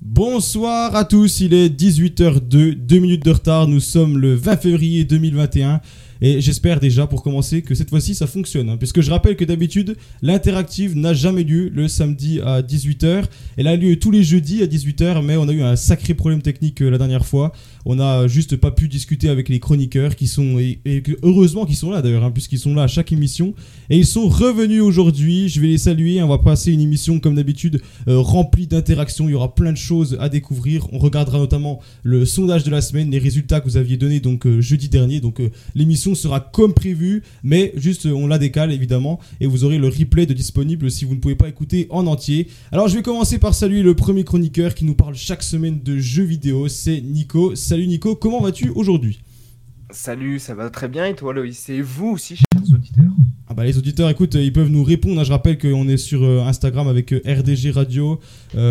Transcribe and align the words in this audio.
Bonsoir 0.00 0.94
à 0.94 1.04
tous, 1.04 1.40
il 1.40 1.52
est 1.52 1.68
18h02, 1.68 2.74
2 2.74 2.98
minutes 3.00 3.24
de 3.24 3.32
retard, 3.32 3.66
nous 3.66 3.80
sommes 3.80 4.16
le 4.16 4.36
20 4.36 4.56
février 4.56 5.04
2021 5.04 5.80
et 6.20 6.40
j'espère 6.40 6.80
déjà 6.80 7.06
pour 7.06 7.22
commencer 7.22 7.62
que 7.62 7.74
cette 7.74 7.90
fois-ci 7.90 8.14
ça 8.14 8.26
fonctionne. 8.26 8.68
hein, 8.68 8.76
puisque 8.76 9.00
je 9.00 9.10
rappelle 9.10 9.36
que 9.36 9.44
d'habitude 9.44 9.96
l'interactive 10.22 10.96
n'a 10.96 11.14
jamais 11.14 11.44
lieu 11.44 11.68
le 11.68 11.88
samedi 11.88 12.40
à 12.40 12.62
18h. 12.62 13.24
Elle 13.56 13.66
a 13.66 13.76
lieu 13.76 13.96
tous 13.98 14.10
les 14.10 14.22
jeudis 14.22 14.62
à 14.62 14.66
18h 14.66 15.24
mais 15.24 15.36
on 15.36 15.48
a 15.48 15.52
eu 15.52 15.62
un 15.62 15.76
sacré 15.76 16.14
problème 16.14 16.42
technique 16.42 16.82
euh, 16.82 16.90
la 16.90 16.98
dernière 16.98 17.26
fois. 17.26 17.52
On 17.90 17.98
a 18.00 18.28
juste 18.28 18.56
pas 18.56 18.70
pu 18.70 18.86
discuter 18.86 19.30
avec 19.30 19.48
les 19.48 19.60
chroniqueurs 19.60 20.14
qui 20.14 20.26
sont, 20.26 20.58
et, 20.58 20.78
heureusement 21.22 21.64
qu'ils 21.64 21.76
sont 21.76 21.90
là 21.90 22.02
d'ailleurs, 22.02 22.24
hein, 22.24 22.30
puisqu'ils 22.30 22.58
sont 22.58 22.74
là 22.74 22.82
à 22.82 22.86
chaque 22.86 23.12
émission. 23.12 23.54
Et 23.88 23.96
ils 23.96 24.06
sont 24.06 24.28
revenus 24.28 24.82
aujourd'hui, 24.82 25.48
je 25.48 25.58
vais 25.60 25.68
les 25.68 25.78
saluer, 25.78 26.22
on 26.22 26.28
va 26.28 26.36
passer 26.36 26.72
une 26.72 26.82
émission 26.82 27.18
comme 27.18 27.36
d'habitude 27.36 27.80
euh, 28.06 28.18
remplie 28.18 28.66
d'interactions, 28.66 29.28
il 29.28 29.32
y 29.32 29.34
aura 29.34 29.54
plein 29.54 29.72
de 29.72 29.78
choses 29.78 30.18
à 30.20 30.28
découvrir. 30.28 30.86
On 30.92 30.98
regardera 30.98 31.38
notamment 31.38 31.80
le 32.02 32.26
sondage 32.26 32.62
de 32.64 32.70
la 32.70 32.82
semaine, 32.82 33.10
les 33.10 33.18
résultats 33.18 33.60
que 33.60 33.64
vous 33.64 33.76
aviez 33.76 33.96
donnés 33.96 34.20
donc 34.20 34.46
euh, 34.46 34.60
jeudi 34.60 34.88
dernier. 34.88 35.20
Donc 35.20 35.40
euh, 35.40 35.50
sera 36.14 36.40
comme 36.40 36.74
prévu, 36.74 37.22
mais 37.42 37.72
juste 37.76 38.06
euh, 38.06 38.12
on 38.12 38.26
la 38.26 38.38
décale 38.38 38.72
évidemment 38.72 39.18
et 39.40 39.46
vous 39.46 39.64
aurez 39.64 39.78
le 39.78 39.88
replay 39.88 40.26
de 40.26 40.34
disponible 40.34 40.90
si 40.90 41.04
vous 41.04 41.14
ne 41.14 41.20
pouvez 41.20 41.36
pas 41.36 41.48
écouter 41.48 41.86
en 41.90 42.06
entier. 42.06 42.48
Alors 42.72 42.88
je 42.88 42.96
vais 42.96 43.02
commencer 43.02 43.38
par 43.38 43.54
saluer 43.54 43.82
le 43.82 43.94
premier 43.94 44.24
chroniqueur 44.24 44.74
qui 44.74 44.84
nous 44.84 44.94
parle 44.94 45.14
chaque 45.14 45.42
semaine 45.42 45.80
de 45.82 45.98
jeux 45.98 46.24
vidéo, 46.24 46.68
c'est 46.68 47.00
Nico. 47.00 47.54
Salut 47.54 47.86
Nico, 47.86 48.14
comment 48.14 48.40
vas-tu 48.40 48.70
aujourd'hui? 48.74 49.20
Salut, 49.90 50.38
ça 50.38 50.54
va 50.54 50.68
très 50.68 50.86
bien 50.88 51.06
et 51.06 51.14
toi 51.14 51.32
Loïs? 51.32 51.70
Et 51.70 51.80
vous 51.80 52.08
aussi, 52.08 52.36
chers 52.36 52.74
auditeurs 52.74 53.10
Ah 53.48 53.54
bah 53.54 53.64
les 53.64 53.78
auditeurs, 53.78 54.10
écoute, 54.10 54.34
euh, 54.34 54.42
ils 54.42 54.52
peuvent 54.52 54.68
nous 54.68 54.84
répondre. 54.84 55.18
hein. 55.18 55.24
Je 55.24 55.30
rappelle 55.30 55.56
qu'on 55.56 55.88
est 55.88 55.96
sur 55.96 56.22
euh, 56.22 56.42
Instagram 56.42 56.88
avec 56.88 57.14
euh, 57.14 57.22
RDG 57.24 57.70
Radio 57.70 58.20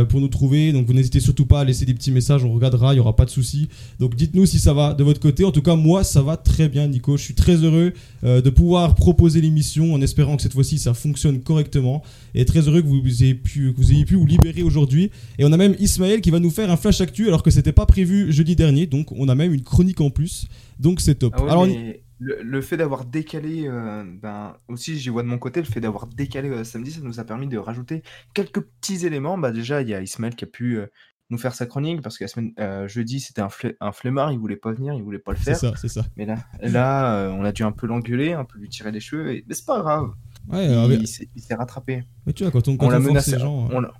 pour 0.09 0.21
nous 0.21 0.27
trouver. 0.27 0.71
Donc 0.73 0.85
vous 0.85 0.93
n'hésitez 0.93 1.19
surtout 1.19 1.47
pas 1.47 1.61
à 1.61 1.63
laisser 1.63 1.85
des 1.85 1.95
petits 1.95 2.11
messages, 2.11 2.43
on 2.43 2.53
regardera, 2.53 2.93
il 2.93 2.97
n'y 2.97 2.99
aura 2.99 3.15
pas 3.15 3.25
de 3.25 3.31
souci. 3.31 3.67
Donc 3.99 4.15
dites-nous 4.15 4.45
si 4.45 4.59
ça 4.59 4.73
va 4.73 4.93
de 4.93 5.03
votre 5.03 5.19
côté. 5.19 5.43
En 5.43 5.51
tout 5.51 5.63
cas, 5.63 5.75
moi, 5.75 6.03
ça 6.03 6.21
va 6.21 6.37
très 6.37 6.69
bien, 6.69 6.87
Nico. 6.87 7.17
Je 7.17 7.23
suis 7.23 7.33
très 7.33 7.55
heureux 7.55 7.93
de 8.23 8.49
pouvoir 8.49 8.93
proposer 8.95 9.41
l'émission 9.41 9.93
en 9.93 10.01
espérant 10.01 10.35
que 10.35 10.41
cette 10.43 10.53
fois-ci 10.53 10.77
ça 10.77 10.93
fonctionne 10.93 11.41
correctement. 11.41 12.03
Et 12.35 12.45
très 12.45 12.67
heureux 12.67 12.81
que 12.81 12.87
vous 12.87 13.23
ayez 13.23 13.33
pu, 13.35 13.73
que 13.73 13.77
vous 13.77 13.91
ayez 13.91 14.05
pu 14.05 14.15
vous 14.15 14.25
libérer 14.25 14.61
aujourd'hui. 14.61 15.09
Et 15.39 15.45
on 15.45 15.51
a 15.51 15.57
même 15.57 15.75
Ismaël 15.79 16.21
qui 16.21 16.29
va 16.31 16.39
nous 16.39 16.51
faire 16.51 16.69
un 16.69 16.77
flash 16.77 17.01
actu 17.01 17.27
alors 17.27 17.43
que 17.43 17.51
c'était 17.51 17.71
pas 17.71 17.85
prévu 17.85 18.31
jeudi 18.31 18.55
dernier. 18.55 18.85
Donc 18.87 19.11
on 19.11 19.27
a 19.29 19.35
même 19.35 19.53
une 19.53 19.63
chronique 19.63 20.01
en 20.01 20.09
plus. 20.09 20.47
Donc 20.79 21.01
c'est 21.01 21.15
top. 21.15 21.33
Ah 21.37 21.43
ouais, 21.43 21.49
alors, 21.51 21.65
mais 21.67 22.03
le, 22.19 22.41
le 22.41 22.61
fait 22.61 22.77
d'avoir 22.77 23.05
décalé, 23.05 23.67
euh, 23.67 24.03
ben, 24.05 24.55
aussi 24.67 24.97
j'y 24.97 25.09
vois 25.09 25.23
de 25.23 25.27
mon 25.27 25.37
côté, 25.37 25.59
le 25.61 25.65
fait 25.67 25.79
d'avoir 25.81 26.07
décalé 26.07 26.49
euh, 26.49 26.63
samedi, 26.63 26.91
ça 26.91 27.01
nous 27.01 27.19
a 27.19 27.23
permis 27.23 27.47
de 27.47 27.57
rajouter 27.57 28.03
quelques 28.33 28.61
petits 28.61 29.05
éléments. 29.05 29.37
Bah, 29.37 29.51
déjà, 29.51 29.81
il 29.81 29.89
y 29.89 29.93
a 29.93 30.01
Ismaël 30.01 30.35
qui 30.35 30.43
a 30.45 30.47
pu 30.47 30.77
euh, 30.77 30.87
nous 31.29 31.37
faire 31.37 31.53
sa 31.53 31.65
chronique 31.65 32.01
parce 32.01 32.17
que 32.17 32.23
la 32.23 32.27
semaine, 32.29 32.53
jeudi, 32.87 33.19
c'était 33.19 33.41
un, 33.41 33.47
fle- 33.47 33.75
un 33.81 33.91
flemmard, 33.91 34.31
il 34.31 34.39
voulait 34.39 34.55
pas 34.55 34.71
venir, 34.71 34.93
il 34.93 35.03
voulait 35.03 35.19
pas 35.19 35.31
le 35.33 35.37
c'est 35.37 35.43
faire. 35.43 35.57
ça, 35.57 35.73
c'est 35.75 35.89
ça. 35.89 36.05
Mais 36.15 36.25
là, 36.25 36.37
là 36.61 37.29
on 37.33 37.43
a 37.43 37.51
dû 37.51 37.63
un 37.63 37.73
peu 37.73 37.85
l'engueuler, 37.85 38.31
un 38.33 38.45
peu 38.45 38.57
lui 38.59 38.69
tirer 38.69 38.91
les 38.93 39.01
cheveux, 39.01 39.33
et... 39.33 39.43
mais 39.47 39.53
c'est 39.53 39.65
pas 39.65 39.81
grave, 39.81 40.11
Ouais, 40.49 40.65
il, 41.01 41.05
s'est- 41.07 41.27
rattrapé. 41.55 42.03
mais 42.25 42.31
tu 42.31 42.43
vois, 42.43 42.51
quand 42.53 42.65
on, 42.69 42.77
quand 42.77 42.85
on 42.85 42.89
l'a 42.91 42.99
on 42.99 43.03
force 43.03 43.27
les 43.27 43.39
gens. 43.39 43.67
on 43.69 43.81
l'a- 43.81 43.91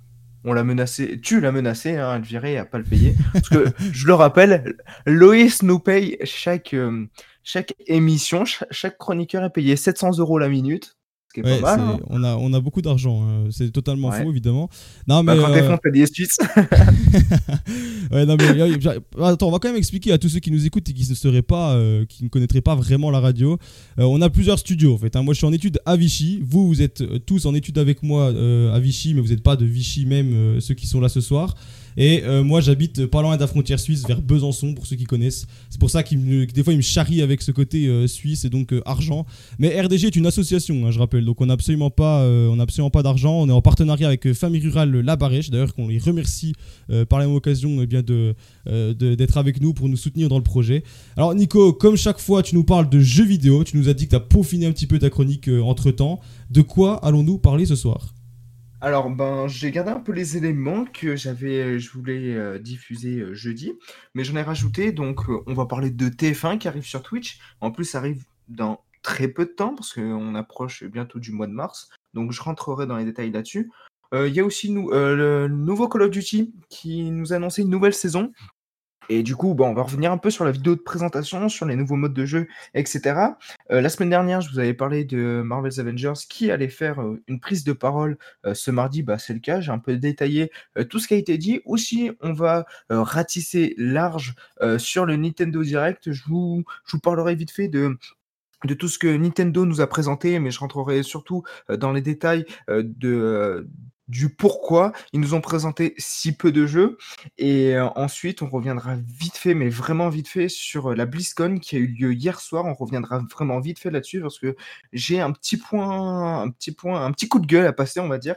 on 0.48 0.52
l'a 0.52 0.64
menacé, 0.64 1.20
tu 1.20 1.40
l'as 1.40 1.52
menacé 1.52 1.96
hein, 1.96 2.08
à 2.08 2.18
le 2.18 2.24
virer 2.24 2.54
et 2.54 2.58
à 2.58 2.64
pas 2.64 2.78
le 2.78 2.84
payer. 2.84 3.14
Parce 3.32 3.48
que, 3.48 3.64
je 3.92 4.06
le 4.06 4.14
rappelle, 4.14 4.74
Loïs 5.06 5.62
nous 5.62 5.78
paye 5.78 6.16
chaque, 6.24 6.74
euh, 6.74 7.06
chaque 7.42 7.74
émission, 7.86 8.44
cha- 8.44 8.66
chaque 8.70 8.98
chroniqueur 8.98 9.44
est 9.44 9.50
payé 9.50 9.76
700 9.76 10.18
euros 10.18 10.38
la 10.38 10.48
minute, 10.48 10.97
ce 11.28 11.34
qui 11.34 11.40
est 11.40 11.44
Ouais, 11.50 11.60
pas 11.60 11.76
mal. 11.76 11.96
c'est- 11.98 12.02
hein. 12.02 12.06
on, 12.10 12.24
a, 12.24 12.36
on 12.36 12.52
a 12.54 12.60
beaucoup 12.60 12.80
d'argent, 12.82 13.22
hein. 13.22 13.48
c'est 13.50 13.70
totalement 13.70 14.08
Ouais. 14.08 14.22
faux 14.22 14.30
évidemment. 14.30 14.68
Non 15.06 15.22
mais, 15.22 15.36
Bah, 15.36 15.42
quand 15.68 15.78
t'es 15.78 15.88
euh, 15.88 15.92
des 15.92 16.02
astuces. 16.02 16.38
ouais, 18.12 18.26
non, 18.26 18.36
mais 18.38 18.44
euh, 18.60 18.76
j'a- 18.80 18.94
attends, 19.22 19.48
on 19.48 19.50
va 19.50 19.58
quand 19.58 19.68
même 19.68 19.76
expliquer 19.76 20.12
à 20.12 20.18
tous 20.18 20.28
ceux 20.28 20.40
qui 20.40 20.50
nous 20.50 20.64
écoutent 20.66 20.88
et 20.88 20.92
qui 20.92 21.08
ne 21.08 21.14
seraient 21.14 21.42
pas, 21.42 21.74
euh, 21.74 22.04
qui 22.06 22.24
ne 22.24 22.28
connaîtraient 22.28 22.60
pas 22.60 22.74
vraiment 22.74 23.10
la 23.10 23.20
radio. 23.20 23.58
Euh, 23.98 24.04
on 24.04 24.20
a 24.22 24.30
plusieurs 24.30 24.58
studios 24.58 24.94
en 24.94 24.98
fait. 24.98 25.14
hein. 25.16 25.22
Moi, 25.22 25.34
je 25.34 25.38
suis 25.38 25.46
en 25.46 25.52
études 25.52 25.80
à 25.86 25.96
Vichy. 25.96 26.40
Vous, 26.42 26.66
vous 26.66 26.82
êtes 26.82 27.00
euh, 27.02 27.18
tous 27.18 27.46
en 27.46 27.54
études 27.54 27.78
avec 27.78 28.02
moi 28.02 28.24
euh, 28.30 28.72
à 28.74 28.80
Vichy, 28.80 29.14
mais 29.14 29.20
vous 29.20 29.28
n'êtes 29.28 29.42
pas 29.42 29.56
de 29.56 29.64
Vichy 29.64 30.06
même 30.06 30.32
euh, 30.32 30.60
ceux 30.60 30.74
qui 30.74 30.86
sont 30.86 31.00
là 31.00 31.08
ce 31.08 31.20
soir. 31.20 31.54
Et 32.00 32.22
euh, 32.22 32.44
moi, 32.44 32.60
j'habite 32.60 33.06
pas 33.06 33.22
loin 33.22 33.34
de 33.34 33.40
la 33.40 33.48
frontière 33.48 33.80
suisse, 33.80 34.06
vers 34.06 34.22
Besançon, 34.22 34.72
pour 34.72 34.86
ceux 34.86 34.94
qui 34.94 35.04
connaissent. 35.04 35.48
C'est 35.68 35.80
pour 35.80 35.90
ça 35.90 36.04
que 36.04 36.14
des 36.14 36.62
fois, 36.62 36.72
il 36.72 36.76
me 36.76 36.82
charrie 36.82 37.22
avec 37.22 37.42
ce 37.42 37.50
côté 37.50 37.88
euh, 37.88 38.06
suisse 38.06 38.44
et 38.44 38.50
donc 38.50 38.72
euh, 38.72 38.80
argent. 38.86 39.26
Mais 39.58 39.78
RDG 39.80 40.06
est 40.06 40.16
une 40.16 40.26
association, 40.26 40.86
hein, 40.86 40.92
je 40.92 41.00
rappelle. 41.00 41.24
Donc, 41.24 41.40
on 41.40 41.46
n'a 41.46 41.54
absolument 41.54 41.90
pas, 41.90 42.22
d'argent. 43.02 43.40
On 43.40 43.48
est 43.48 43.52
en 43.52 43.60
partenariat 43.62 44.06
avec 44.06 44.32
Famille 44.32 44.60
Rurale 44.60 45.00
La 45.00 45.16
Barèche. 45.16 45.50
D'ailleurs, 45.50 45.74
qu'on 45.74 45.88
les 45.88 45.98
remercie 45.98 46.54
par 47.08 47.18
la 47.18 47.26
même 47.26 47.34
occasion 47.34 47.82
eh 47.82 47.86
bien 47.86 48.02
d'être 48.02 49.36
avec 49.36 49.60
nous 49.60 49.74
pour 49.74 49.88
nous 49.88 49.96
soutenir 49.96 50.28
dans 50.28 50.38
le 50.38 50.44
projet. 50.44 50.84
Alors, 51.16 51.34
Nico, 51.34 51.72
comme 51.72 51.96
chaque 51.96 52.20
fois, 52.20 52.44
tu 52.44 52.54
nous 52.54 52.64
parles 52.64 52.88
de 52.88 53.00
jeux 53.00 53.24
vidéo. 53.24 53.64
Tu 53.64 53.76
nous 53.76 53.88
as 53.88 53.94
dit 53.94 54.04
que 54.04 54.10
tu 54.10 54.16
as 54.16 54.20
peaufiné 54.20 54.66
un 54.66 54.72
petit 54.72 54.86
peu 54.86 55.00
ta 55.00 55.10
chronique 55.10 55.50
entre 55.64 55.90
temps. 55.90 56.20
De 56.50 56.62
quoi 56.62 57.04
allons-nous 57.04 57.38
parler 57.38 57.66
ce 57.66 57.74
soir? 57.74 58.14
Alors, 58.80 59.10
ben, 59.10 59.48
j'ai 59.48 59.72
gardé 59.72 59.90
un 59.90 59.98
peu 59.98 60.12
les 60.12 60.36
éléments 60.36 60.84
que 60.84 61.16
j'avais, 61.16 61.62
euh, 61.62 61.78
je 61.78 61.90
voulais 61.90 62.34
euh, 62.36 62.60
diffuser 62.60 63.18
euh, 63.18 63.34
jeudi, 63.34 63.72
mais 64.14 64.22
j'en 64.22 64.36
ai 64.36 64.42
rajouté. 64.42 64.92
Donc, 64.92 65.22
on 65.46 65.54
va 65.54 65.66
parler 65.66 65.90
de 65.90 66.08
TF1 66.08 66.58
qui 66.58 66.68
arrive 66.68 66.84
sur 66.84 67.02
Twitch. 67.02 67.40
En 67.60 67.72
plus, 67.72 67.84
ça 67.84 67.98
arrive 67.98 68.24
dans 68.46 68.80
très 69.02 69.26
peu 69.26 69.46
de 69.46 69.50
temps 69.50 69.74
parce 69.74 69.92
qu'on 69.92 70.34
approche 70.36 70.84
bientôt 70.84 71.18
du 71.18 71.32
mois 71.32 71.48
de 71.48 71.52
mars. 71.52 71.88
Donc, 72.14 72.30
je 72.30 72.40
rentrerai 72.40 72.86
dans 72.86 72.96
les 72.96 73.04
détails 73.04 73.32
là-dessus. 73.32 73.70
Il 74.14 74.32
y 74.32 74.40
a 74.40 74.44
aussi 74.44 74.72
le 74.72 75.48
nouveau 75.48 75.86
Call 75.86 76.00
of 76.00 76.10
Duty 76.10 76.54
qui 76.70 77.10
nous 77.10 77.34
a 77.34 77.36
annoncé 77.36 77.60
une 77.60 77.68
nouvelle 77.68 77.92
saison. 77.92 78.32
Et 79.08 79.22
du 79.22 79.36
coup, 79.36 79.54
bon, 79.54 79.68
on 79.68 79.74
va 79.74 79.82
revenir 79.82 80.12
un 80.12 80.18
peu 80.18 80.30
sur 80.30 80.44
la 80.44 80.50
vidéo 80.50 80.74
de 80.74 80.80
présentation, 80.80 81.48
sur 81.48 81.66
les 81.66 81.76
nouveaux 81.76 81.96
modes 81.96 82.12
de 82.14 82.26
jeu, 82.26 82.46
etc. 82.74 83.20
Euh, 83.70 83.80
la 83.80 83.88
semaine 83.88 84.10
dernière, 84.10 84.40
je 84.40 84.50
vous 84.50 84.58
avais 84.58 84.74
parlé 84.74 85.04
de 85.04 85.42
Marvel's 85.44 85.78
Avengers 85.78 86.20
qui 86.28 86.50
allait 86.50 86.68
faire 86.68 87.00
euh, 87.00 87.22
une 87.26 87.40
prise 87.40 87.64
de 87.64 87.72
parole 87.72 88.18
euh, 88.44 88.54
ce 88.54 88.70
mardi. 88.70 89.02
Bah, 89.02 89.18
c'est 89.18 89.32
le 89.32 89.40
cas. 89.40 89.60
J'ai 89.60 89.72
un 89.72 89.78
peu 89.78 89.96
détaillé 89.96 90.50
tout 90.90 90.98
ce 90.98 91.08
qui 91.08 91.14
a 91.14 91.16
été 91.16 91.38
dit. 91.38 91.60
Aussi, 91.64 92.10
on 92.20 92.32
va 92.32 92.66
ratisser 92.90 93.74
large 93.78 94.34
sur 94.78 95.04
le 95.06 95.16
Nintendo 95.16 95.62
Direct. 95.62 96.12
Je 96.12 96.22
vous, 96.26 96.64
je 96.84 96.92
vous 96.92 97.00
parlerai 97.00 97.34
vite 97.34 97.50
fait 97.50 97.68
de 97.68 97.96
de 98.64 98.74
tout 98.74 98.88
ce 98.88 98.98
que 98.98 99.06
Nintendo 99.06 99.64
nous 99.64 99.80
a 99.80 99.86
présenté, 99.86 100.38
mais 100.40 100.50
je 100.50 100.58
rentrerai 100.58 101.04
surtout 101.04 101.44
dans 101.68 101.92
les 101.92 102.00
détails 102.00 102.44
de, 102.68 103.68
du 104.08 104.28
pourquoi 104.34 104.92
ils 105.12 105.20
nous 105.20 105.34
ont 105.34 105.40
présenté 105.40 105.94
si 105.98 106.36
peu 106.36 106.52
de 106.52 106.66
jeux. 106.66 106.98
Et 107.36 107.76
euh, 107.76 107.88
ensuite, 107.96 108.42
on 108.42 108.48
reviendra 108.48 108.96
vite 108.96 109.36
fait, 109.36 109.54
mais 109.54 109.68
vraiment 109.68 110.08
vite 110.08 110.28
fait, 110.28 110.48
sur 110.48 110.90
euh, 110.90 110.94
la 110.94 111.06
BlizzCon 111.06 111.58
qui 111.58 111.76
a 111.76 111.78
eu 111.78 111.86
lieu 111.86 112.12
hier 112.14 112.40
soir. 112.40 112.64
On 112.64 112.74
reviendra 112.74 113.20
vraiment 113.30 113.60
vite 113.60 113.78
fait 113.78 113.90
là-dessus 113.90 114.20
parce 114.20 114.38
que 114.38 114.56
j'ai 114.92 115.20
un 115.20 115.32
petit 115.32 115.56
point, 115.56 116.42
un 116.42 116.50
petit 116.50 116.72
point, 116.72 117.04
un 117.04 117.12
petit 117.12 117.28
coup 117.28 117.38
de 117.38 117.46
gueule 117.46 117.66
à 117.66 117.72
passer, 117.72 118.00
on 118.00 118.08
va 118.08 118.18
dire. 118.18 118.36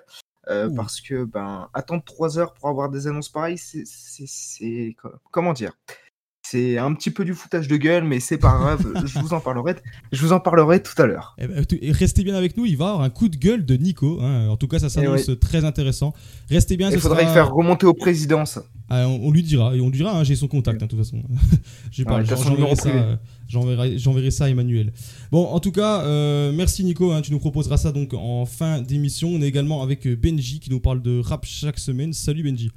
Euh, 0.50 0.70
parce 0.76 1.02
que 1.02 1.24
ben 1.24 1.70
attendre 1.74 2.03
trois 2.03 2.40
heures 2.40 2.53
pour 2.56 2.68
avoir 2.68 2.90
des 2.90 3.06
annonces 3.06 3.30
pareilles, 3.30 3.59
c'est, 3.59 3.84
c'est, 3.86 4.26
c'est- 4.28 4.96
comment 5.30 5.53
dire? 5.53 5.74
C'est 6.51 6.78
un 6.78 6.94
petit 6.94 7.12
peu 7.12 7.23
du 7.23 7.34
foutage 7.34 7.69
de 7.69 7.78
gueule, 7.78 8.03
mais 8.03 8.19
c'est 8.19 8.38
pas 8.38 8.51
grave. 8.57 8.85
je 9.06 9.19
vous 9.19 9.31
en 9.34 9.39
parlerai, 9.39 9.75
je 10.12 10.22
vous 10.22 10.34
en 10.34 10.41
parlerai 10.41 10.84
tout 10.84 11.01
à 11.01 11.06
l'heure. 11.06 11.34
Eh 11.38 11.47
ben, 11.47 11.66
restez 11.94 12.25
bien 12.25 12.35
avec 12.35 12.57
nous, 12.57 12.66
il 12.66 12.75
va 12.75 12.85
y 12.85 12.88
avoir 12.89 13.01
un 13.03 13.09
coup 13.09 13.29
de 13.29 13.38
gueule 13.38 13.66
de 13.66 13.75
Nico. 13.78 14.19
hein. 14.22 14.50
En 14.50 14.57
tout 14.57 14.67
cas, 14.67 14.78
ça 14.79 14.90
s'annonce 14.90 15.31
très 15.40 15.63
intéressant. 15.63 16.13
Restez 16.50 16.75
bien. 16.75 16.91
Il 16.91 17.00
faudrait 17.00 17.22
sera- 17.23 17.34
faire 17.34 17.53
remonter 17.53 17.85
au 17.85 17.94
président. 17.94 18.45
ça. 18.45 18.63
Ah, 18.90 19.07
on, 19.07 19.28
on 19.28 19.31
lui 19.31 19.44
dira, 19.44 19.73
et 19.73 19.79
on 19.79 19.85
lui 19.90 19.95
dira, 19.97 20.11
hein, 20.19 20.25
j'ai 20.25 20.35
son 20.35 20.50
contact, 20.50 20.84
hein, 20.84 20.88
de 20.88 20.90
toute 20.91 21.00
façon. 21.00 21.23
J'ai 21.91 22.03
pas, 22.03 22.17
Ouais, 22.17 22.25
j'enverrai 22.25 22.75
ça, 22.75 22.81
privé. 22.90 23.00
euh, 23.00 23.16
j'enverrai, 23.47 23.97
j'enverrai 23.97 24.31
ça 24.31 24.44
à 24.45 24.50
Emmanuel. 24.50 24.91
Bon, 25.31 25.45
en 25.45 25.61
tout 25.61 25.72
cas, 25.72 26.01
euh, 26.01 26.51
merci 26.51 26.84
Nico, 26.84 27.13
hein, 27.13 27.22
tu 27.22 27.31
nous 27.31 27.40
proposeras 27.40 27.78
ça 27.78 27.94
donc 27.94 28.13
en 28.13 28.45
fin 28.45 28.81
d'émission. 28.81 29.29
On 29.29 29.41
est 29.41 29.47
également 29.47 29.81
avec 29.84 30.06
euh, 30.06 30.17
Benji 30.17 30.59
qui 30.59 30.69
nous 30.69 30.81
parle 30.81 31.01
de 31.01 31.22
rap 31.22 31.45
chaque 31.45 31.79
semaine. 31.79 32.11
Salut 32.11 32.44
Benji. 32.44 32.69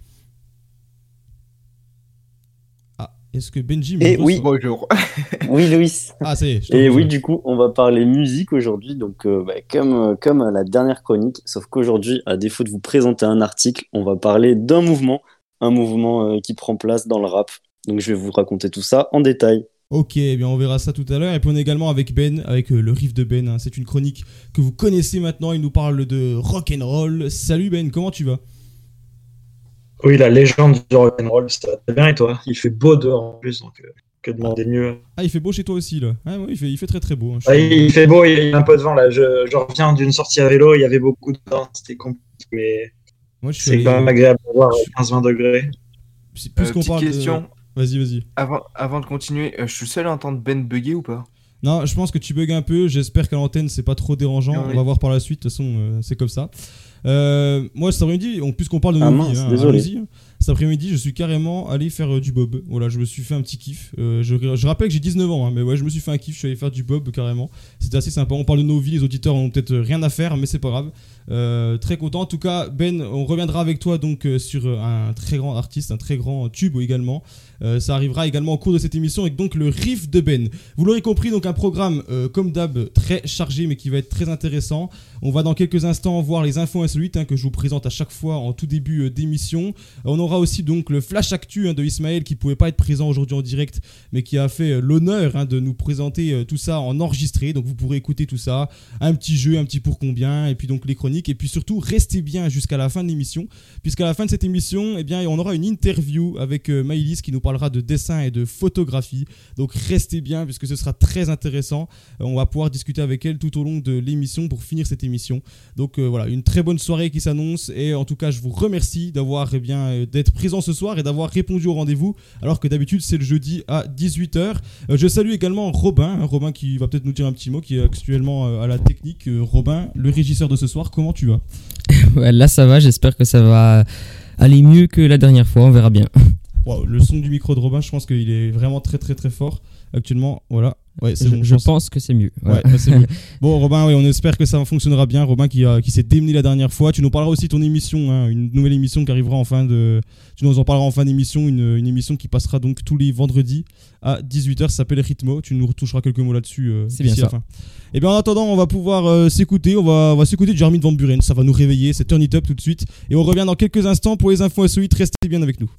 Ah, 2.99 3.17
est-ce 3.35 3.51
que 3.51 3.61
Benji 3.61 3.97
me 3.97 4.03
Eh 4.07 4.17
oui. 4.19 4.41
Bonjour. 4.43 4.89
Oui, 5.51 5.69
Loïs. 5.69 6.15
Ah, 6.21 6.35
ça 6.37 6.47
y 6.47 6.53
est. 6.53 6.71
Et 6.75 6.89
reçois. 6.89 6.97
oui, 6.97 7.07
du 7.07 7.21
coup, 7.21 7.41
on 7.45 7.57
va 7.57 7.69
parler 7.69 8.05
musique 8.07 8.53
aujourd'hui, 8.53 8.95
donc 8.97 9.27
euh, 9.27 9.45
bah, 9.45 9.55
comme, 9.71 9.93
euh, 9.95 10.15
comme 10.21 10.41
à 10.41 10.51
la 10.51 10.65
dernière 10.65 11.03
chronique, 11.03 11.37
sauf 11.45 11.67
qu'aujourd'hui, 11.67 12.23
à 12.27 12.37
défaut 12.37 12.65
de 12.65 12.71
vous 12.71 12.79
présenter 12.81 13.27
un 13.27 13.41
article, 13.41 13.85
on 13.93 14.03
va 14.05 14.17
parler 14.17 14.55
d'un 14.55 14.81
mouvement, 14.81 15.23
un 15.61 15.71
mouvement 15.71 16.33
euh, 16.35 16.41
qui 16.41 16.55
prend 16.55 16.77
place 16.77 17.07
dans 17.07 17.19
le 17.19 17.27
rap. 17.27 17.51
Donc 17.87 18.01
je 18.01 18.13
vais 18.13 18.19
vous 18.19 18.31
raconter 18.33 18.71
tout 18.71 18.83
ça 18.83 19.09
en 19.13 19.21
détail. 19.21 19.67
Ok, 19.91 20.17
eh 20.17 20.37
bien 20.37 20.49
on 20.49 20.57
verra 20.57 20.79
ça 20.79 20.93
tout 20.93 21.05
à 21.11 21.19
l'heure. 21.19 21.35
Et 21.35 21.41
puis 21.41 21.51
on 21.53 21.57
est 21.57 21.61
également 21.61 21.91
avec 21.91 22.15
Ben, 22.15 22.43
avec 22.47 22.73
euh, 22.73 22.81
le 22.81 22.91
riff 22.93 23.13
de 23.15 23.23
Ben. 23.23 23.47
hein. 23.49 23.59
C'est 23.59 23.77
une 23.77 23.85
chronique 23.85 24.25
que 24.55 24.61
vous 24.63 24.73
connaissez 24.73 25.21
maintenant. 25.21 25.53
Il 25.53 25.61
nous 25.61 25.71
parle 25.71 26.07
de 26.07 26.35
rock 26.37 26.73
and 26.77 26.85
roll. 26.85 27.31
Salut 27.31 27.69
Ben, 27.71 27.91
comment 27.91 28.11
tu 28.11 28.25
vas? 28.25 28.39
Oui, 30.05 30.17
la 30.19 30.29
légende 30.29 30.79
du 30.91 30.97
rock'n'roll, 30.97 31.49
ça 31.51 31.71
va 31.71 31.77
très 31.79 31.95
bien 31.95 32.09
et 32.09 32.15
toi? 32.15 32.41
Il 32.47 32.55
fait 32.57 32.71
beau 32.71 32.97
dehors 32.97 33.23
en 33.23 33.33
plus, 33.39 33.61
donc 33.61 33.81
euh, 33.85 33.89
que 34.23 34.31
demander 34.31 34.65
de 34.65 34.71
mieux 34.71 34.97
Ah, 35.17 35.23
il 35.25 35.31
fait 35.31 35.41
beau 35.41 35.53
chez 35.53 35.65
toi 35.65 35.75
aussi 35.77 36.01
là. 36.01 36.15
Ah, 36.27 36.39
ouais, 36.39 36.47
il 36.51 36.57
fait, 36.59 36.71
il 36.71 36.77
fait 36.77 36.87
très 36.87 37.01
très 37.01 37.17
beau. 37.17 37.35
hein. 37.35 37.39
Ah, 37.47 37.57
il 37.57 37.91
fait 37.93 38.07
beau, 38.07 38.25
il 38.25 38.49
y 38.51 38.53
a 38.53 38.57
un 38.59 38.63
peu 38.63 38.77
de 38.77 38.83
vent 38.83 38.95
là. 38.95 39.09
Je, 39.11 39.47
je 39.51 39.57
reviens 39.57 39.93
d'une 39.93 40.13
sortie 40.13 40.41
à 40.41 40.49
vélo, 40.49 40.75
il 40.75 40.81
y 40.81 40.85
avait 40.85 40.99
beaucoup 40.99 41.33
de 41.33 41.39
vent, 41.51 41.69
c'était 41.73 41.97
compliqué, 41.97 42.23
mais 42.53 42.93
Moi, 43.43 43.53
je 43.53 43.61
suis 43.61 43.71
c'est 43.71 43.83
quand 43.83 43.93
même 43.93 44.09
agréable 44.09 44.39
de 44.47 44.53
voir 44.55 44.71
15-20 44.99 45.23
degrés. 45.23 45.71
Si- 46.35 46.51
Plus 46.51 46.67
Euh, 46.69 46.73
qu'on 46.73 46.81
petite 46.81 46.89
parle 46.89 47.01
de- 47.03 47.07
question. 47.11 47.47
Vas-y, 47.77 47.99
vas-y. 47.99 48.23
Avant, 48.37 48.63
avant 48.75 49.01
de 49.01 49.07
continuer, 49.07 49.55
euh, 49.61 49.67
je 49.67 49.75
suis 49.75 49.85
le 49.87 49.91
seul 49.91 50.07
à 50.07 50.13
entendre 50.13 50.39
Ben 50.39 50.65
bugger 50.65 50.95
ou 50.95 51.03
pas? 51.03 51.25
Non, 51.63 51.87
je 51.87 51.95
pense 51.95 52.11
que 52.11 52.19
tu 52.19 52.35
bugs 52.35 52.53
un 52.53 52.63
peu. 52.63 52.89
J'espère 52.89 53.29
qu'à 53.29 53.37
l'antenne, 53.37 53.69
c'est 53.71 53.83
pas 53.83 53.95
trop 53.95 54.17
dérangeant. 54.17 54.65
On 54.65 54.69
oui. 54.69 54.77
va 54.77 54.83
voir 54.83 54.99
par 54.99 55.11
la 55.11 55.19
suite. 55.19 55.41
De 55.41 55.49
toute 55.49 55.53
façon, 55.53 55.65
euh, 55.79 55.99
c'est 56.03 56.15
comme 56.15 56.29
ça. 56.29 56.51
Euh, 57.07 57.69
moi, 57.75 57.93
cet 57.93 58.03
après-midi, 58.03 58.41
on- 58.43 58.53
puisqu'on 58.53 58.81
parle 58.81 58.95
de 58.97 59.01
Ah 59.03 59.11
nos 59.11 59.17
mince, 59.17 59.33
vies, 59.33 59.39
hein, 59.39 59.51
désolé. 59.51 59.83
Cet 60.41 60.49
après-midi, 60.51 60.91
je 60.91 60.97
suis 60.97 61.15
carrément 61.15 61.71
allé 61.71 61.89
faire 61.91 62.15
euh, 62.17 62.21
du 62.21 62.31
bob. 62.33 62.61
Voilà, 62.69 62.89
je 62.91 62.99
me 62.99 63.05
suis 63.05 63.23
fait 63.23 63.35
un 63.35 63.41
petit 63.41 63.57
kiff. 63.57 63.95
Euh, 63.99 64.23
je, 64.23 64.37
je 64.57 64.67
rappelle 64.67 64.89
que 64.89 64.95
j'ai 64.95 65.01
19 65.01 65.31
ans, 65.31 65.47
hein, 65.47 65.53
mais 65.55 65.63
ouais, 65.63 65.77
je 65.77 65.85
me 65.85 65.89
suis 65.91 66.01
fait 66.01 66.11
un 66.11 66.19
kiff. 66.19 66.35
Je 66.35 66.39
suis 66.41 66.49
allé 66.49 66.57
faire 66.57 66.71
du 66.71 66.83
bob 66.83 67.11
carrément. 67.11 67.51
C'était 67.79 67.97
assez 67.97 68.11
sympa. 68.11 68.35
On 68.35 68.45
parle 68.45 68.59
de 68.59 68.65
nos 68.65 68.79
vies. 68.79 68.93
Les 68.93 69.03
auditeurs 69.03 69.35
ont 69.35 69.49
peut-être 69.51 69.75
rien 69.75 70.03
à 70.03 70.11
faire, 70.11 70.37
mais 70.37 70.47
c'est 70.47 70.59
pas 70.59 70.71
grave. 70.71 70.91
Très 71.81 71.97
content. 71.97 72.21
En 72.23 72.27
tout 72.27 72.39
cas, 72.39 72.69
Ben, 72.69 73.01
on 73.01 73.25
reviendra 73.25 73.61
avec 73.63 73.79
toi 73.79 73.97
donc 73.97 74.27
sur 74.39 74.67
un 74.83 75.13
très 75.15 75.39
grand 75.39 75.57
artiste, 75.57 75.91
un 75.93 75.97
très 75.97 76.17
grand 76.19 76.49
tube 76.51 76.77
également. 76.79 77.23
Euh, 77.63 77.81
ça 77.81 77.95
arrivera 77.95 78.27
également 78.27 78.53
au 78.53 78.59
cours 78.59 78.73
de 78.73 78.79
cette 78.79 78.95
émission 78.95 79.23
avec 79.23 79.37
donc 79.37 79.55
le 79.55 79.69
riff 79.69 80.09
de 80.11 80.21
Ben. 80.21 80.49
Vous 80.77 80.85
l'aurez 80.85 81.03
compris, 81.03 81.31
donc 81.31 81.47
un 81.47 81.53
programme 81.53 82.03
euh, 82.11 82.29
comme 82.29 82.53
d'hab 82.53 82.93
très 82.93 83.27
chargé 83.27 83.67
mais 83.67 83.77
qui 83.77 83.91
va 83.91 83.99
être 83.99 84.09
très 84.09 84.29
intéressant. 84.29 84.91
On 85.23 85.31
va 85.31 85.43
dans 85.43 85.55
quelques 85.55 85.85
instants 85.85 86.21
voir 86.21 86.43
les 86.43 86.59
infos 86.59 86.83
insolites 86.83 87.17
hein, 87.17 87.25
que 87.25 87.37
je 87.37 87.43
vous 87.43 87.51
présente 87.51 87.87
à 87.87 87.91
chaque 87.91 88.11
fois 88.11 88.37
en 88.37 88.53
tout 88.53 88.67
début 88.67 89.03
euh, 89.03 89.11
d'émission. 89.11 89.75
On 90.05 90.19
aura 90.19 90.39
aussi 90.39 90.63
donc 90.63 90.91
le 90.91 91.01
flash 91.01 91.33
actu 91.33 91.69
hein, 91.69 91.75
de 91.75 91.85
Ismaël 91.85 92.25
qui 92.25 92.35
pouvait 92.35 92.57
pas 92.57 92.69
être 92.69 92.77
présent 92.77 93.09
aujourd'hui 93.09 93.37
en 93.37 93.43
direct 93.43 93.81
mais 94.13 94.23
qui 94.23 94.39
a 94.39 94.49
fait 94.49 94.81
l'honneur 94.81 95.37
hein, 95.37 95.45
de 95.45 95.61
nous 95.61 95.75
présenter 95.75 96.45
tout 96.47 96.57
ça 96.57 96.81
en 96.81 97.01
enregistré. 97.01 97.53
Donc 97.53 97.65
vous 97.65 97.75
pourrez 97.75 97.97
écouter 97.97 98.27
tout 98.27 98.37
ça, 98.37 98.69
un 99.01 99.15
petit 99.15 99.37
jeu, 99.37 99.59
un 99.59 99.65
petit 99.65 99.81
pour 99.81 99.99
combien 99.99 100.47
et 100.47 100.55
puis 100.55 100.67
donc 100.67 100.87
les 100.87 100.95
chroniques 100.95 101.29
et 101.29 101.35
puis 101.35 101.49
surtout 101.49 101.79
restez 101.79 102.23
bien 102.23 102.49
jusqu'à 102.49 102.77
la 102.77 102.89
fin 102.89 103.03
de 103.03 103.09
l'émission 103.09 103.47
puisqu'à 103.83 104.05
la 104.05 104.15
fin 104.15 104.25
de 104.25 104.31
cette 104.31 104.45
émission, 104.45 104.97
eh 104.99 105.05
bien 105.05 105.27
on 105.29 105.39
aura 105.39 105.55
une 105.55 105.65
interview 105.65 106.37
avec 106.39 106.69
Maïlis 106.69 107.21
qui 107.23 107.33
nous 107.33 107.41
parlera 107.45 107.69
de 107.69 107.83
dessin 107.83 108.21
et 108.23 108.31
de 108.31 108.45
photographie. 108.47 109.27
Donc 109.59 109.75
restez 109.75 110.23
bien 110.23 110.47
puisque 110.47 110.67
ce 110.67 110.77
sera 110.77 110.95
très 110.95 111.29
intéressant. 111.29 111.89
Euh, 112.21 112.25
on 112.25 112.37
va 112.37 112.47
pouvoir 112.47 112.71
discuter 112.71 113.03
avec 113.03 113.25
elle 113.27 113.39
tout 113.39 113.57
au 113.61 113.63
long 113.63 113.79
de 113.79 113.93
l'émission 113.93 114.49
pour 114.49 114.65
finir 114.65 114.87
cette 114.87 115.05
émission. 115.05 115.43
Donc 115.77 115.99
euh, 115.99 116.07
voilà, 116.07 116.27
une 116.27 116.43
très 116.43 116.63
bonne 116.63 116.79
soirée 116.79 117.11
qui 117.11 117.21
s'annonce 117.21 117.71
et 117.77 117.95
en 117.95 118.07
tout 118.07 118.17
cas 118.17 118.31
je 118.31 118.41
vous 118.41 118.49
remercie 118.49 119.13
d'avoir 119.13 119.55
eh 119.55 119.61
bien 119.61 119.81
euh, 119.89 120.07
d'être 120.07 120.33
présent 120.33 120.63
ce 120.63 120.73
soir 120.73 120.99
et 120.99 121.03
d'avoir 121.03 121.29
répondu 121.31 121.67
au 121.67 121.75
rendez-vous 121.75 122.17
alors 122.41 122.61
que 122.61 122.67
d'habitude 122.67 123.03
c'est 123.03 123.19
le 123.19 123.25
jeudi 123.25 123.63
à 123.69 123.85
18h. 123.85 124.39
Euh, 124.39 124.97
je 124.97 125.07
salue 125.07 125.33
également 125.33 125.71
Robin, 125.71 126.19
hein, 126.21 126.25
Robin 126.25 126.51
qui 126.51 126.79
va 126.79 126.89
peut-être 126.89 127.05
nous 127.05 127.13
dire 127.13 127.27
un 127.27 127.33
petit 127.33 127.51
mot 127.51 127.61
qui 127.61 127.77
est 127.77 127.83
actuellement 127.83 128.63
à 128.63 128.67
la 128.67 128.79
technique. 128.79 129.29
Robin, 129.41 129.91
le 129.95 130.09
régisseur 130.09 130.49
de 130.49 130.57
ce 130.57 130.67
soir, 130.67 130.91
comment 130.91 131.13
tu 131.13 131.27
vas? 131.27 131.41
Là 132.33 132.49
ça 132.49 132.65
va, 132.65 132.81
j'espère 132.81 133.15
que 133.17 133.25
ça 133.25 133.43
va 133.43 133.85
aller 134.39 134.63
mieux 134.63 134.87
que 134.87 135.01
la 135.01 135.19
dernière 135.19 135.47
fois, 135.47 135.63
on 135.63 135.71
verra 135.71 135.91
bien. 135.91 136.07
Wow, 136.67 136.85
le 136.87 136.99
son 137.01 137.19
du 137.19 137.29
micro 137.31 137.55
de 137.55 137.61
Robin, 137.61 137.81
je 137.81 137.91
pense 137.91 138.07
qu'il 138.07 138.31
est 138.31 138.51
vraiment 138.51 138.81
très 138.81 138.99
très 138.99 139.15
très 139.15 139.31
fort 139.31 139.61
actuellement. 139.93 140.43
Voilà. 140.51 140.77
Ouais, 141.03 141.15
Je, 141.17 141.29
bon, 141.29 141.43
je 141.43 141.55
pense. 141.55 141.65
pense 141.65 141.91
que 141.91 141.99
c'est 142.01 142.15
mieux. 142.15 142.31
Ouais, 142.45 142.63
c'est 142.79 142.97
mieux. 142.97 143.07
Bon, 143.41 143.59
Robin, 143.59 143.85
on 143.87 144.05
espère 144.05 144.39
que 144.39 144.47
ça 144.47 144.65
fonctionnera 144.65 145.07
bien. 145.07 145.25
Robin 145.25 145.49
qui, 145.49 145.65
a- 145.65 145.81
qui 145.83 145.91
s'est 145.91 146.05
démené 146.05 146.33
la 146.33 146.41
dernière 146.43 146.73
fois. 146.73 146.93
Tu 146.93 147.03
nous 147.03 147.11
parleras 147.11 147.31
aussi 147.33 147.43
de 147.43 147.49
ton 147.49 147.61
émission, 147.61 148.11
hein, 148.13 148.29
une 148.29 148.51
nouvelle 148.53 148.73
émission 148.73 149.05
qui 149.05 149.11
arrivera 149.11 149.37
en 149.37 149.45
fin 149.45 149.65
de. 149.65 150.01
Tu 150.37 150.45
nous 150.45 150.59
en 150.59 150.65
parleras 150.65 150.87
en 150.87 150.91
fin 150.93 151.05
d'émission, 151.05 151.49
une, 151.49 151.77
une 151.77 151.87
émission 151.87 152.17
qui 152.17 152.29
passera 152.29 152.61
donc 152.61 152.85
tous 152.85 152.97
les 152.97 153.11
vendredis 153.13 153.65
à 154.03 154.21
18h. 154.23 154.63
Ça 154.63 154.69
s'appelle 154.69 155.01
Rhythmo. 155.01 155.43
Tu 155.43 155.55
nous 155.55 155.67
retoucheras 155.67 156.01
quelques 156.01 156.21
mots 156.21 156.33
là-dessus. 156.33 156.71
euh, 156.71 156.87
C'est 156.89 157.03
bien 157.03 157.15
ça. 157.15 157.29
fin. 157.29 157.43
Et 157.93 158.01
bien 158.01 158.11
en 158.11 158.17
attendant, 158.17 158.45
on 158.47 158.57
va 158.57 158.67
pouvoir 158.69 159.07
euh, 159.07 159.29
s'écouter. 159.29 159.77
On 159.77 159.83
va, 159.85 160.13
on 160.15 160.17
va 160.17 160.25
s'écouter 160.25 160.57
Jeremy 160.57 160.79
Van 160.79 160.93
Buren. 160.93 161.21
Ça 161.21 161.35
va 161.35 161.43
nous 161.43 161.53
réveiller. 161.53 161.93
C'est 161.93 162.05
Turn 162.05 162.23
It 162.23 162.35
Up 162.37 162.47
tout 162.47 162.55
de 162.55 162.61
suite. 162.61 162.85
Et 163.11 163.17
on 163.17 163.23
revient 163.25 163.45
dans 163.47 163.57
quelques 163.57 163.85
instants 163.85 164.17
pour 164.17 164.31
les 164.31 164.41
infos 164.43 164.63
insolites. 164.63 164.95
Restez 164.95 165.29
bien 165.29 165.43
avec 165.43 165.61
nous. 165.61 165.71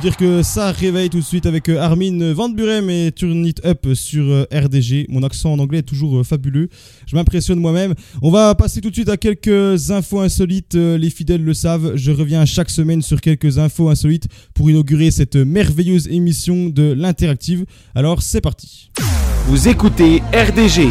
Dire 0.00 0.16
que 0.16 0.42
ça 0.42 0.72
réveille 0.72 1.10
tout 1.10 1.18
de 1.18 1.24
suite 1.24 1.44
avec 1.44 1.68
euh, 1.68 1.78
Armin 1.78 2.32
Van 2.32 2.48
Buren 2.48 2.88
et 2.88 3.12
Turn 3.12 3.44
It 3.44 3.60
Up 3.66 3.86
sur 3.92 4.24
euh, 4.24 4.46
RDG. 4.50 5.06
Mon 5.10 5.22
accent 5.22 5.52
en 5.52 5.58
anglais 5.58 5.80
est 5.80 5.82
toujours 5.82 6.20
euh, 6.20 6.24
fabuleux. 6.24 6.70
Je 7.06 7.16
m'impressionne 7.16 7.60
moi-même. 7.60 7.94
On 8.22 8.30
va 8.30 8.54
passer 8.54 8.80
tout 8.80 8.88
de 8.88 8.94
suite 8.94 9.10
à 9.10 9.18
quelques 9.18 9.90
infos 9.90 10.20
insolites. 10.20 10.74
Les 10.74 11.10
fidèles 11.10 11.44
le 11.44 11.52
savent, 11.52 11.96
je 11.96 12.12
reviens 12.12 12.46
chaque 12.46 12.70
semaine 12.70 13.02
sur 13.02 13.20
quelques 13.20 13.58
infos 13.58 13.90
insolites 13.90 14.28
pour 14.54 14.70
inaugurer 14.70 15.10
cette 15.10 15.36
merveilleuse 15.36 16.08
émission 16.08 16.68
de 16.70 16.92
l'interactive. 16.92 17.66
Alors, 17.94 18.22
c'est 18.22 18.40
parti. 18.40 18.90
Vous 19.48 19.68
écoutez 19.68 20.22
RDG. 20.32 20.88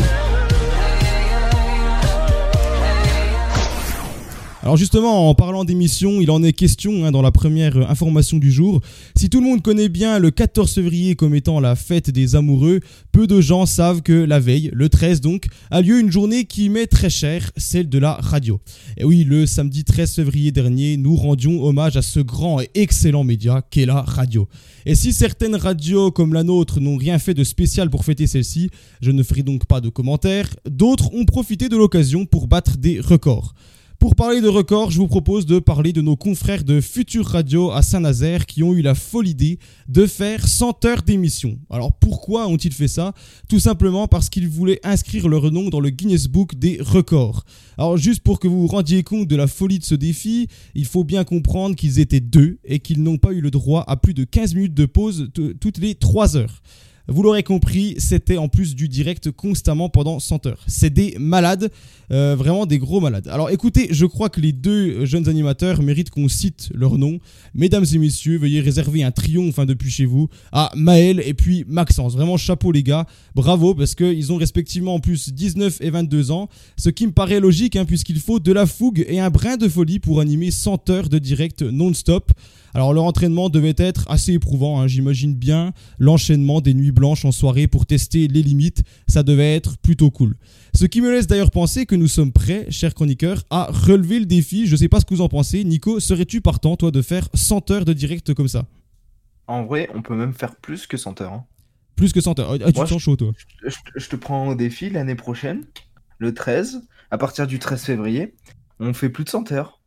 Alors 4.61 4.75
justement, 4.75 5.29
en 5.29 5.35
parlant 5.35 5.63
d'émission, 5.63 6.19
il 6.19 6.29
en 6.29 6.43
est 6.43 6.51
question 6.51 7.05
hein, 7.05 7.11
dans 7.11 7.21
la 7.21 7.31
première 7.31 7.77
euh, 7.77 7.85
information 7.87 8.37
du 8.37 8.51
jour. 8.51 8.81
Si 9.15 9.29
tout 9.29 9.39
le 9.39 9.47
monde 9.47 9.61
connaît 9.61 9.87
bien 9.87 10.19
le 10.19 10.31
14 10.31 10.73
février 10.73 11.15
comme 11.15 11.33
étant 11.33 11.61
la 11.61 11.77
fête 11.77 12.09
des 12.09 12.35
amoureux, 12.35 12.81
peu 13.13 13.25
de 13.25 13.39
gens 13.39 13.65
savent 13.65 14.01
que 14.01 14.11
la 14.11 14.41
veille, 14.41 14.69
le 14.73 14.89
13 14.89 15.21
donc, 15.21 15.45
a 15.71 15.79
lieu 15.79 16.01
une 16.01 16.11
journée 16.11 16.43
qui 16.43 16.67
m'est 16.67 16.87
très 16.87 17.09
chère, 17.09 17.51
celle 17.55 17.87
de 17.87 17.99
la 17.99 18.15
radio. 18.15 18.59
Et 18.97 19.05
oui, 19.05 19.23
le 19.23 19.45
samedi 19.45 19.85
13 19.85 20.15
février 20.15 20.51
dernier, 20.51 20.97
nous 20.97 21.15
rendions 21.15 21.63
hommage 21.63 21.95
à 21.95 22.01
ce 22.01 22.19
grand 22.19 22.59
et 22.59 22.69
excellent 22.75 23.23
média 23.23 23.61
qu'est 23.71 23.85
la 23.85 24.01
radio. 24.01 24.49
Et 24.85 24.93
si 24.93 25.13
certaines 25.13 25.55
radios 25.55 26.11
comme 26.11 26.33
la 26.33 26.43
nôtre 26.43 26.81
n'ont 26.81 26.97
rien 26.97 27.17
fait 27.17 27.33
de 27.33 27.45
spécial 27.45 27.89
pour 27.89 28.03
fêter 28.03 28.27
celle-ci, 28.27 28.71
je 29.01 29.11
ne 29.11 29.23
ferai 29.23 29.41
donc 29.41 29.67
pas 29.67 29.79
de 29.79 29.87
commentaires, 29.87 30.53
d'autres 30.69 31.13
ont 31.13 31.23
profité 31.23 31.69
de 31.69 31.77
l'occasion 31.77 32.25
pour 32.25 32.47
battre 32.47 32.77
des 32.77 32.99
records. 32.99 33.53
Pour 33.99 34.15
parler 34.15 34.39
de 34.39 34.47
records, 34.47 34.91
je 34.91 34.97
vous 34.97 35.09
propose 35.09 35.45
de 35.45 35.59
parler 35.59 35.91
de 35.91 36.01
nos 36.01 36.15
confrères 36.15 36.63
de 36.63 36.79
Future 36.79 37.25
Radio 37.25 37.71
à 37.71 37.81
Saint-Nazaire 37.81 38.45
qui 38.45 38.63
ont 38.63 38.73
eu 38.73 38.81
la 38.81 38.95
folle 38.95 39.27
idée 39.27 39.59
de 39.89 40.07
faire 40.07 40.47
100 40.47 40.85
heures 40.85 41.01
d'émission. 41.01 41.59
Alors 41.69 41.91
pourquoi 41.91 42.47
ont-ils 42.47 42.71
fait 42.71 42.87
ça? 42.87 43.13
Tout 43.49 43.59
simplement 43.59 44.07
parce 44.07 44.29
qu'ils 44.29 44.47
voulaient 44.47 44.79
inscrire 44.85 45.27
leur 45.27 45.51
nom 45.51 45.67
dans 45.67 45.81
le 45.81 45.89
Guinness 45.89 46.27
Book 46.29 46.55
des 46.55 46.79
records. 46.79 47.43
Alors 47.77 47.97
juste 47.97 48.21
pour 48.21 48.39
que 48.39 48.47
vous 48.47 48.61
vous 48.61 48.67
rendiez 48.67 49.03
compte 49.03 49.27
de 49.27 49.35
la 49.35 49.47
folie 49.47 49.79
de 49.79 49.83
ce 49.83 49.95
défi, 49.95 50.47
il 50.75 50.85
faut 50.85 51.03
bien 51.03 51.25
comprendre 51.25 51.75
qu'ils 51.75 51.99
étaient 51.99 52.21
deux 52.21 52.59
et 52.63 52.79
qu'ils 52.79 53.03
n'ont 53.03 53.17
pas 53.17 53.33
eu 53.33 53.41
le 53.41 53.51
droit 53.51 53.83
à 53.85 53.97
plus 53.97 54.13
de 54.13 54.23
15 54.23 54.55
minutes 54.55 54.75
de 54.75 54.85
pause 54.85 55.29
toutes 55.59 55.77
les 55.77 55.95
3 55.95 56.37
heures. 56.37 56.61
Vous 57.11 57.23
l'aurez 57.23 57.41
compris, 57.41 57.95
c'était 57.97 58.37
en 58.37 58.49
plus 58.49 58.75
du 58.75 58.87
direct 58.87 59.31
constamment 59.31 59.89
pendant 59.89 60.19
100 60.19 60.45
heures. 60.45 60.63
C'est 60.67 60.93
des 60.93 61.15
malades, 61.19 61.71
euh, 62.11 62.35
vraiment 62.37 62.67
des 62.67 62.77
gros 62.77 62.99
malades. 62.99 63.27
Alors 63.29 63.49
écoutez, 63.49 63.87
je 63.89 64.05
crois 64.05 64.29
que 64.29 64.39
les 64.39 64.51
deux 64.51 65.05
jeunes 65.05 65.27
animateurs 65.27 65.81
méritent 65.81 66.11
qu'on 66.11 66.27
cite 66.27 66.69
leur 66.75 66.99
nom. 66.99 67.19
Mesdames 67.55 67.85
et 67.91 67.97
messieurs, 67.97 68.37
veuillez 68.37 68.61
réserver 68.61 69.01
un 69.03 69.09
triomphe 69.09 69.57
hein, 69.57 69.65
depuis 69.65 69.89
chez 69.89 70.05
vous 70.05 70.29
à 70.51 70.71
Maël 70.75 71.19
et 71.25 71.33
puis 71.33 71.65
Maxence. 71.67 72.13
Vraiment 72.13 72.37
chapeau 72.37 72.71
les 72.71 72.83
gars, 72.83 73.07
bravo 73.33 73.73
parce 73.73 73.95
qu'ils 73.95 74.31
ont 74.31 74.37
respectivement 74.37 74.93
en 74.93 74.99
plus 74.99 75.33
19 75.33 75.81
et 75.81 75.89
22 75.89 76.29
ans, 76.29 76.47
ce 76.77 76.91
qui 76.91 77.07
me 77.07 77.11
paraît 77.11 77.39
logique 77.39 77.75
hein, 77.75 77.85
puisqu'il 77.85 78.19
faut 78.19 78.39
de 78.39 78.51
la 78.51 78.67
fougue 78.67 79.03
et 79.07 79.19
un 79.19 79.31
brin 79.31 79.57
de 79.57 79.67
folie 79.67 79.97
pour 79.97 80.19
animer 80.19 80.51
100 80.51 80.89
heures 80.91 81.09
de 81.09 81.17
direct 81.17 81.63
non-stop. 81.63 82.31
Alors 82.73 82.93
leur 82.93 83.03
entraînement 83.03 83.49
devait 83.49 83.73
être 83.77 84.09
assez 84.09 84.33
éprouvant, 84.33 84.79
hein, 84.81 84.87
j'imagine 84.87 85.33
bien 85.35 85.73
l'enchaînement 85.97 86.61
des 86.61 86.73
nuits 86.73 86.91
blanches 86.91 87.25
en 87.25 87.31
soirée 87.31 87.67
pour 87.67 87.85
tester 87.85 88.27
les 88.27 88.41
limites, 88.43 88.83
ça 89.07 89.23
devait 89.23 89.55
être 89.55 89.77
plutôt 89.79 90.11
cool. 90.11 90.35
Ce 90.75 90.85
qui 90.85 91.01
me 91.01 91.11
laisse 91.11 91.27
d'ailleurs 91.27 91.51
penser 91.51 91.85
que 91.85 91.95
nous 91.95 92.07
sommes 92.07 92.31
prêts, 92.31 92.67
chers 92.69 92.93
chroniqueurs, 92.93 93.43
à 93.49 93.69
relever 93.71 94.19
le 94.19 94.25
défi. 94.25 94.67
Je 94.67 94.75
sais 94.75 94.87
pas 94.87 94.99
ce 94.99 95.05
que 95.05 95.15
vous 95.15 95.21
en 95.21 95.29
pensez. 95.29 95.63
Nico, 95.63 95.99
serais-tu 95.99 96.41
partant, 96.41 96.75
toi, 96.77 96.91
de 96.91 97.01
faire 97.01 97.27
100 97.33 97.71
heures 97.71 97.85
de 97.85 97.93
direct 97.93 98.33
comme 98.35 98.47
ça? 98.47 98.65
En 99.47 99.65
vrai, 99.65 99.89
on 99.95 100.03
peut 100.03 100.15
même 100.15 100.33
faire 100.33 100.55
plus 100.57 100.85
que 100.85 100.95
100 100.95 101.21
heures. 101.21 101.33
hein. 101.33 101.45
Plus 101.95 102.13
que 102.13 102.21
100 102.21 102.37
heures. 102.39 102.51
Ah, 102.53 102.71
tu 102.71 102.73
te 102.73 102.85
sens 102.85 103.01
chaud, 103.01 103.15
toi? 103.15 103.31
Je, 103.65 103.75
je 103.95 104.07
te 104.09 104.15
prends 104.15 104.47
au 104.47 104.55
défi 104.55 104.89
l'année 104.91 105.15
prochaine, 105.15 105.65
le 106.19 106.33
13, 106.35 106.81
à 107.09 107.17
partir 107.17 107.47
du 107.47 107.57
13 107.57 107.81
février, 107.83 108.35
on 108.79 108.93
fait 108.93 109.09
plus 109.09 109.23
de 109.23 109.29
100 109.29 109.51
heures. 109.51 109.78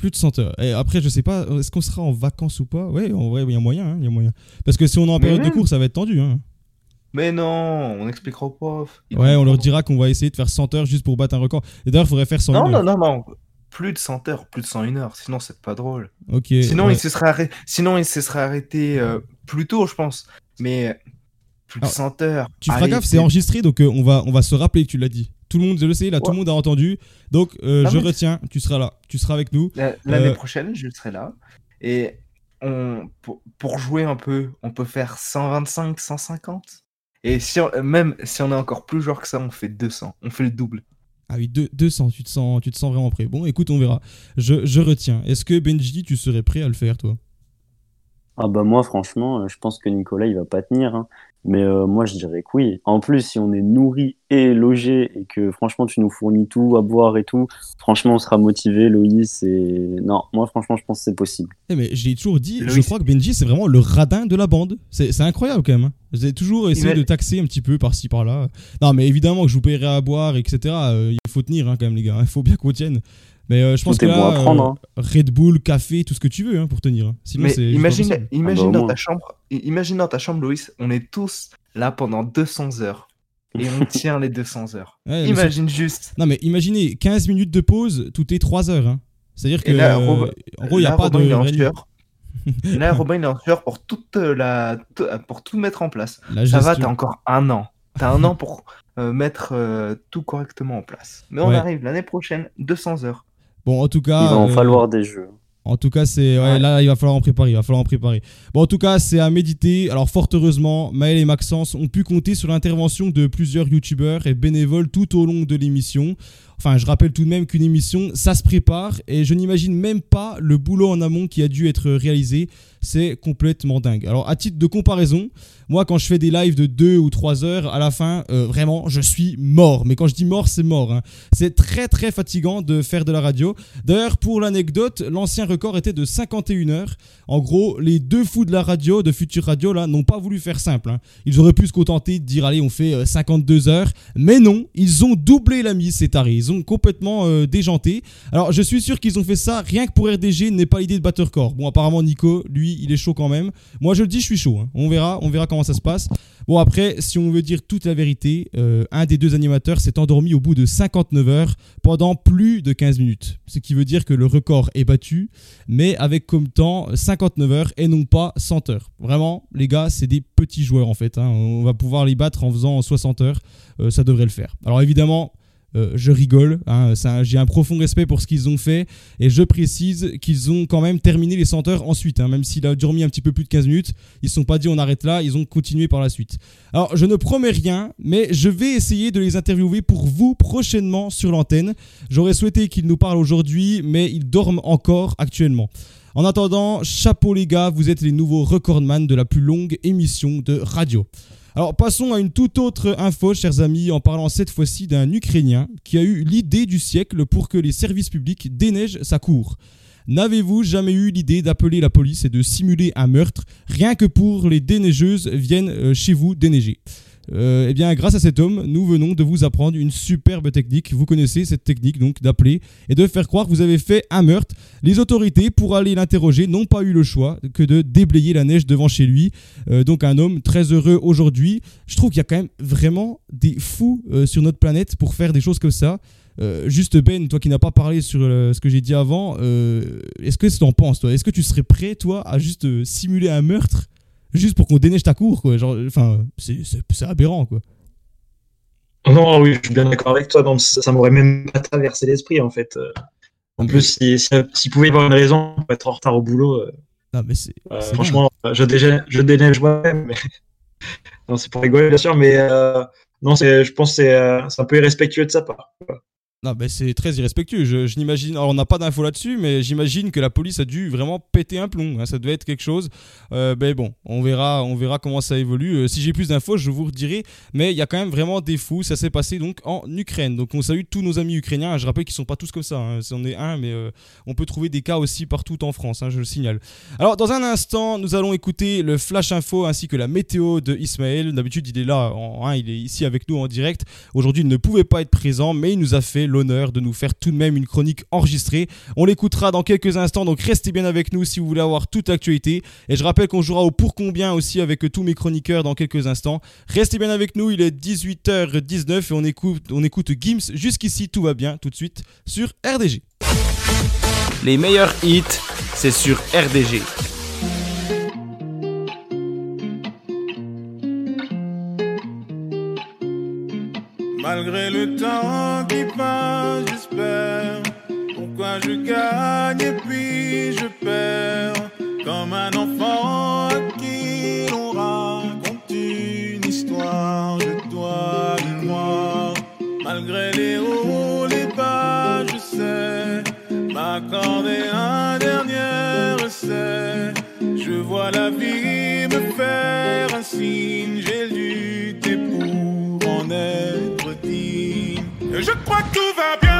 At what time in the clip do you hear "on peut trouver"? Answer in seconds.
284.26-284.70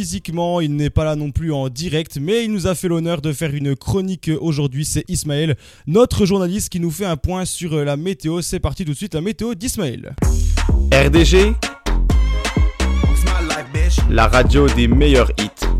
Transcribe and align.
Physiquement, 0.00 0.62
il 0.62 0.76
n'est 0.76 0.88
pas 0.88 1.04
là 1.04 1.14
non 1.14 1.30
plus 1.30 1.52
en 1.52 1.68
direct, 1.68 2.16
mais 2.18 2.46
il 2.46 2.52
nous 2.52 2.66
a 2.66 2.74
fait 2.74 2.88
l'honneur 2.88 3.20
de 3.20 3.34
faire 3.34 3.54
une 3.54 3.76
chronique 3.76 4.30
aujourd'hui. 4.40 4.86
C'est 4.86 5.04
Ismaël, 5.08 5.56
notre 5.86 6.24
journaliste 6.24 6.70
qui 6.70 6.80
nous 6.80 6.90
fait 6.90 7.04
un 7.04 7.18
point 7.18 7.44
sur 7.44 7.74
euh, 7.74 7.84
la 7.84 7.98
météo. 7.98 8.40
C'est 8.40 8.60
parti 8.60 8.86
tout 8.86 8.92
de 8.92 8.96
suite, 8.96 9.12
la 9.12 9.20
météo 9.20 9.54
d'Ismaël. 9.54 10.14
RDG, 10.90 11.52
la 14.08 14.26
radio 14.26 14.66
des 14.68 14.88
meilleurs 14.88 15.32
hits. 15.38 15.79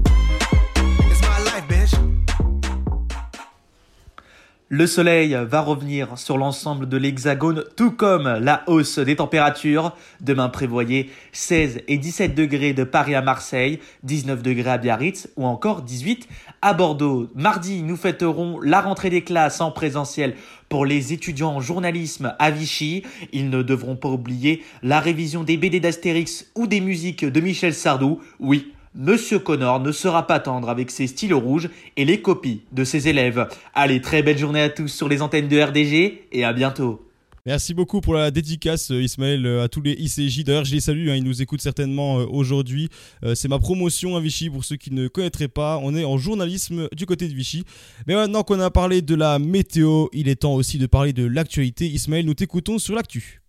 Le 4.72 4.87
soleil 4.87 5.37
va 5.48 5.62
revenir 5.62 6.16
sur 6.16 6.38
l'ensemble 6.38 6.88
de 6.88 6.96
l'hexagone, 6.96 7.64
tout 7.74 7.90
comme 7.90 8.28
la 8.28 8.62
hausse 8.68 9.00
des 9.00 9.16
températures. 9.16 9.96
Demain 10.20 10.48
prévoyez 10.48 11.11
16 11.33 11.80
et 11.88 11.98
17 11.98 12.37
degrés 12.37 12.72
de 12.72 12.85
Paris 12.85 13.16
à 13.16 13.20
Marseille, 13.20 13.80
19 14.04 14.44
degrés 14.44 14.70
à 14.70 14.78
Biarritz 14.78 15.28
ou 15.35 15.44
encore 15.44 15.83
18 15.83 16.28
à 16.62 16.72
Bordeaux. 16.72 17.26
Mardi, 17.35 17.83
nous 17.83 17.96
fêterons 17.96 18.61
la 18.61 18.80
rentrée 18.80 19.11
des 19.11 19.22
classes 19.22 19.61
en 19.61 19.72
présentiel 19.72 20.37
pour 20.68 20.87
les 20.87 21.12
étudiants 21.12 21.56
en 21.56 21.61
journalisme 21.61 22.37
à 22.38 22.52
Vichy. 22.52 23.02
Ils 23.33 23.50
ne 23.50 23.64
devront 23.64 23.96
pas 23.96 24.11
oublier 24.11 24.62
la 24.85 25.00
révision 25.00 25.42
des 25.42 25.56
BD 25.56 25.80
d'Astérix 25.80 26.46
ou 26.54 26.68
des 26.68 26.80
musiques 26.80 27.24
de 27.24 27.40
Michel 27.40 27.74
Sardou. 27.74 28.20
Oui, 28.38 28.72
Monsieur 28.94 29.38
Connor 29.38 29.79
ne 29.79 29.92
sera 29.92 30.26
pas 30.26 30.40
tendre 30.40 30.68
avec 30.68 30.90
ses 30.90 31.07
stylos 31.07 31.38
rouges 31.38 31.70
et 31.96 32.05
les 32.05 32.20
copies 32.20 32.62
de 32.72 32.83
ses 32.83 33.07
élèves. 33.07 33.48
Allez, 33.72 34.00
très 34.00 34.22
belle 34.22 34.38
journée 34.38 34.62
à 34.62 34.68
tous 34.68 34.88
sur 34.88 35.09
les 35.09 35.22
antennes 35.22 35.46
de 35.46 35.61
RDG 35.61 36.26
et 36.33 36.44
à 36.44 36.53
bientôt. 36.53 37.00
Merci 37.46 37.72
beaucoup 37.72 38.03
pour 38.03 38.14
la 38.14 38.31
dédicace, 38.31 38.90
euh, 38.90 39.00
Ismaël, 39.00 39.46
euh, 39.46 39.62
à 39.62 39.68
tous 39.68 39.81
les 39.81 39.92
ICJ. 39.92 40.44
D'ailleurs, 40.44 40.64
je 40.64 40.74
les 40.74 40.81
salue, 40.81 41.09
hein, 41.09 41.14
ils 41.14 41.24
nous 41.24 41.40
écoutent 41.40 41.62
certainement 41.62 42.20
euh, 42.20 42.26
aujourd'hui. 42.26 42.90
C'est 43.35 43.48
ma 43.48 43.59
promotion 43.59 44.16
à 44.16 44.20
Vichy 44.20 44.50
pour 44.50 44.64
ceux 44.64 44.76
qui 44.76 44.92
ne 44.92 45.09
connaîtraient 45.09 45.48
pas. 45.48 45.79
On 45.83 45.94
est 45.94 46.05
en 46.05 46.18
journalisme 46.18 46.88
du 46.92 47.07
côté 47.07 47.29
de 47.29 47.35
Vichy. 47.35 47.64
Mais 48.07 48.14
maintenant 48.14 48.42
qu'on 48.42 48.61
a 48.61 48.70
parlé 48.70 49.03
de 49.03 49.14
la 49.14 49.38
météo, 49.38 50.09
il 50.12 50.29
est 50.29 50.42
temps 50.42 50.55
aussi 50.55 50.79
de 50.79 50.87
parler 50.87 51.12
de 51.12 51.24
l'actualité. 51.24 51.87
Ismaël, 51.87 52.26
nous 52.26 52.35
t'écoutons 52.35 52.79
sur 52.79 52.94
l'actu. 52.94 53.39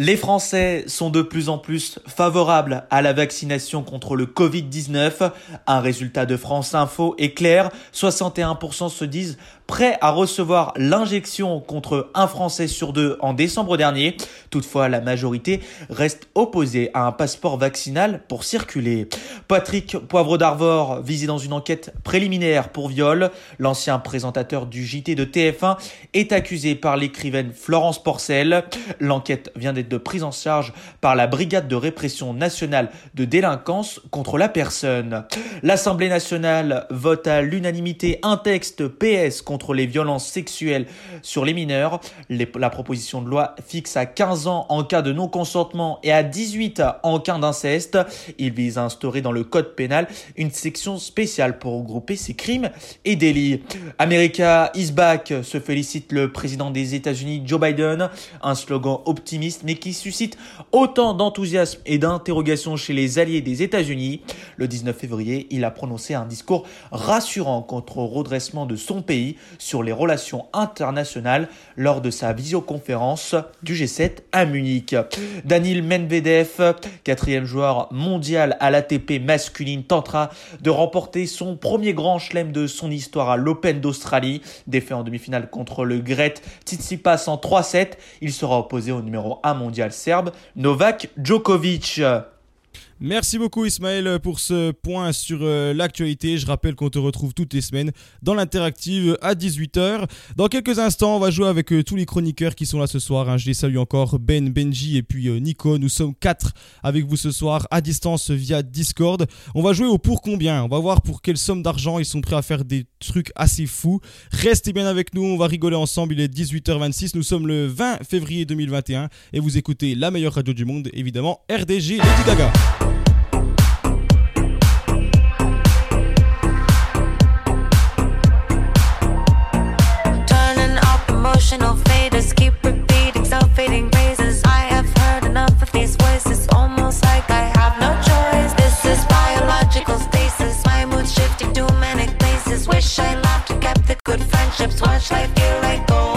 Les 0.00 0.16
Français 0.16 0.84
sont 0.86 1.10
de 1.10 1.22
plus 1.22 1.48
en 1.48 1.58
plus 1.58 1.98
favorables 2.06 2.84
à 2.88 3.02
la 3.02 3.12
vaccination 3.12 3.82
contre 3.82 4.14
le 4.14 4.26
Covid-19. 4.26 5.32
Un 5.66 5.80
résultat 5.80 6.24
de 6.24 6.36
France 6.36 6.76
Info 6.76 7.16
est 7.18 7.34
clair. 7.34 7.72
61% 7.92 8.90
se 8.90 9.04
disent 9.04 9.38
prêts 9.68 9.98
à 10.00 10.10
recevoir 10.10 10.72
l'injection 10.76 11.60
contre 11.60 12.10
un 12.14 12.26
Français 12.26 12.66
sur 12.66 12.94
deux 12.94 13.18
en 13.20 13.34
décembre 13.34 13.76
dernier. 13.76 14.16
Toutefois, 14.50 14.88
la 14.88 15.02
majorité 15.02 15.60
reste 15.90 16.26
opposée 16.34 16.90
à 16.94 17.06
un 17.06 17.12
passeport 17.12 17.58
vaccinal 17.58 18.22
pour 18.28 18.44
circuler. 18.44 19.08
Patrick 19.46 19.98
Poivre 19.98 20.38
d'Arvor, 20.38 21.02
visé 21.02 21.26
dans 21.26 21.36
une 21.36 21.52
enquête 21.52 21.92
préliminaire 22.02 22.70
pour 22.70 22.88
viol, 22.88 23.30
l'ancien 23.58 23.98
présentateur 23.98 24.64
du 24.64 24.86
JT 24.86 25.14
de 25.14 25.26
TF1 25.26 25.76
est 26.14 26.32
accusé 26.32 26.74
par 26.74 26.96
l'écrivaine 26.96 27.52
Florence 27.52 28.02
Porcel. 28.02 28.64
L'enquête 29.00 29.52
vient 29.54 29.74
d'être 29.74 29.98
prise 29.98 30.24
en 30.24 30.32
charge 30.32 30.72
par 31.02 31.14
la 31.14 31.26
Brigade 31.26 31.68
de 31.68 31.76
répression 31.76 32.32
nationale 32.32 32.88
de 33.14 33.26
délinquance 33.26 34.00
contre 34.10 34.38
la 34.38 34.48
personne. 34.48 35.24
L'Assemblée 35.62 36.08
nationale 36.08 36.86
vote 36.88 37.26
à 37.26 37.42
l'unanimité 37.42 38.18
un 38.22 38.38
texte 38.38 38.88
PS 38.88 39.42
contre 39.42 39.57
les 39.74 39.86
violences 39.86 40.26
sexuelles 40.26 40.86
sur 41.22 41.44
les 41.44 41.54
mineurs. 41.54 42.00
La 42.28 42.70
proposition 42.70 43.22
de 43.22 43.28
loi 43.28 43.54
fixe 43.66 43.96
à 43.96 44.06
15 44.06 44.46
ans 44.46 44.66
en 44.68 44.84
cas 44.84 45.02
de 45.02 45.12
non-consentement 45.12 45.98
et 46.02 46.12
à 46.12 46.22
18 46.22 46.82
en 47.02 47.20
cas 47.20 47.38
d'inceste. 47.38 47.98
Il 48.38 48.52
vise 48.52 48.78
à 48.78 48.84
instaurer 48.84 49.20
dans 49.20 49.32
le 49.32 49.44
code 49.44 49.74
pénal 49.74 50.08
une 50.36 50.50
section 50.50 50.98
spéciale 50.98 51.58
pour 51.58 51.78
regrouper 51.78 52.16
ces 52.16 52.34
crimes 52.34 52.70
et 53.04 53.16
délits. 53.16 53.62
America 53.98 54.70
is 54.74 54.92
back, 54.92 55.32
se 55.42 55.60
félicite 55.60 56.12
le 56.12 56.32
président 56.32 56.70
des 56.70 56.94
États-Unis 56.94 57.42
Joe 57.44 57.60
Biden. 57.60 58.08
Un 58.42 58.54
slogan 58.54 58.98
optimiste 59.04 59.62
mais 59.64 59.74
qui 59.74 59.92
suscite 59.92 60.38
autant 60.72 61.14
d'enthousiasme 61.14 61.80
et 61.86 61.98
d'interrogation 61.98 62.76
chez 62.76 62.92
les 62.92 63.18
alliés 63.18 63.40
des 63.40 63.62
États-Unis. 63.62 64.22
Le 64.56 64.68
19 64.68 64.96
février, 64.96 65.46
il 65.50 65.64
a 65.64 65.70
prononcé 65.70 66.14
un 66.14 66.24
discours 66.24 66.66
rassurant 66.90 67.62
contre 67.62 67.98
le 67.98 68.04
redressement 68.04 68.66
de 68.66 68.76
son 68.76 69.02
pays 69.02 69.36
sur 69.58 69.82
les 69.82 69.92
relations 69.92 70.46
internationales 70.52 71.48
lors 71.76 72.00
de 72.00 72.10
sa 72.10 72.32
visioconférence 72.32 73.34
du 73.62 73.74
G7 73.74 74.18
à 74.32 74.44
Munich. 74.44 74.94
Daniil 75.44 75.82
Medvedev, 75.82 76.74
quatrième 77.04 77.44
joueur 77.44 77.92
mondial 77.92 78.56
à 78.60 78.70
l'ATP 78.70 79.20
masculine, 79.20 79.84
tentera 79.84 80.30
de 80.60 80.70
remporter 80.70 81.26
son 81.26 81.56
premier 81.56 81.94
grand 81.94 82.18
chelem 82.18 82.52
de 82.52 82.66
son 82.66 82.90
histoire 82.90 83.30
à 83.30 83.36
l'Open 83.36 83.80
d'Australie. 83.80 84.42
Défait 84.66 84.94
en 84.94 85.02
demi-finale 85.02 85.50
contre 85.50 85.84
le 85.84 85.98
Grec 85.98 86.42
Tsitsipas 86.64 87.24
en 87.28 87.36
3-7, 87.36 87.92
il 88.20 88.32
sera 88.32 88.58
opposé 88.58 88.92
au 88.92 89.02
numéro 89.02 89.40
1 89.42 89.54
mondial 89.54 89.92
serbe 89.92 90.30
Novak 90.56 91.08
Djokovic. 91.16 92.00
Merci 93.00 93.38
beaucoup 93.38 93.64
Ismaël 93.64 94.18
pour 94.20 94.40
ce 94.40 94.72
point 94.72 95.12
sur 95.12 95.38
euh, 95.42 95.72
l'actualité. 95.72 96.36
Je 96.36 96.46
rappelle 96.46 96.74
qu'on 96.74 96.90
te 96.90 96.98
retrouve 96.98 97.32
toutes 97.32 97.54
les 97.54 97.60
semaines 97.60 97.92
dans 98.22 98.34
l'interactive 98.34 99.16
à 99.22 99.34
18h. 99.34 100.06
Dans 100.36 100.48
quelques 100.48 100.80
instants, 100.80 101.14
on 101.16 101.20
va 101.20 101.30
jouer 101.30 101.46
avec 101.46 101.72
euh, 101.72 101.84
tous 101.84 101.94
les 101.94 102.06
chroniqueurs 102.06 102.56
qui 102.56 102.66
sont 102.66 102.80
là 102.80 102.88
ce 102.88 102.98
soir. 102.98 103.28
hein. 103.28 103.36
Je 103.36 103.46
les 103.46 103.54
salue 103.54 103.76
encore, 103.76 104.18
Ben, 104.18 104.48
Benji 104.50 104.96
et 104.96 105.04
puis 105.04 105.28
euh, 105.28 105.38
Nico. 105.38 105.78
Nous 105.78 105.88
sommes 105.88 106.12
quatre 106.14 106.52
avec 106.82 107.04
vous 107.06 107.16
ce 107.16 107.30
soir 107.30 107.68
à 107.70 107.80
distance 107.80 108.32
via 108.32 108.64
Discord. 108.64 109.26
On 109.54 109.62
va 109.62 109.72
jouer 109.72 109.86
au 109.86 109.98
pour 109.98 110.20
combien? 110.20 110.64
On 110.64 110.68
va 110.68 110.80
voir 110.80 111.00
pour 111.02 111.22
quelle 111.22 111.38
somme 111.38 111.62
d'argent 111.62 112.00
ils 112.00 112.04
sont 112.04 112.20
prêts 112.20 112.36
à 112.36 112.42
faire 112.42 112.64
des 112.64 112.84
trucs 112.98 113.30
assez 113.36 113.66
fous. 113.66 114.00
Restez 114.32 114.72
bien 114.72 114.86
avec 114.86 115.14
nous, 115.14 115.22
on 115.22 115.36
va 115.36 115.46
rigoler 115.46 115.76
ensemble. 115.76 116.14
Il 116.14 116.20
est 116.20 116.34
18h26. 116.34 117.12
Nous 117.14 117.22
sommes 117.22 117.46
le 117.46 117.66
20 117.68 118.02
février 118.02 118.44
2021 118.44 119.08
et 119.32 119.38
vous 119.38 119.56
écoutez 119.56 119.94
la 119.94 120.10
meilleure 120.10 120.34
radio 120.34 120.52
du 120.52 120.64
monde, 120.64 120.90
évidemment 120.92 121.42
RDG 121.48 121.98
Lady 121.98 122.24
Gaga. 122.26 122.50
Wish 142.88 143.00
I 143.00 143.20
laughed 143.20 143.50
and 143.50 143.60
kept 143.60 143.86
the 143.86 143.96
good 144.02 144.22
friendships. 144.22 144.80
Watch 144.80 145.10
life 145.10 145.30
feel 145.36 145.60
like 145.60 145.86
go 145.88 146.07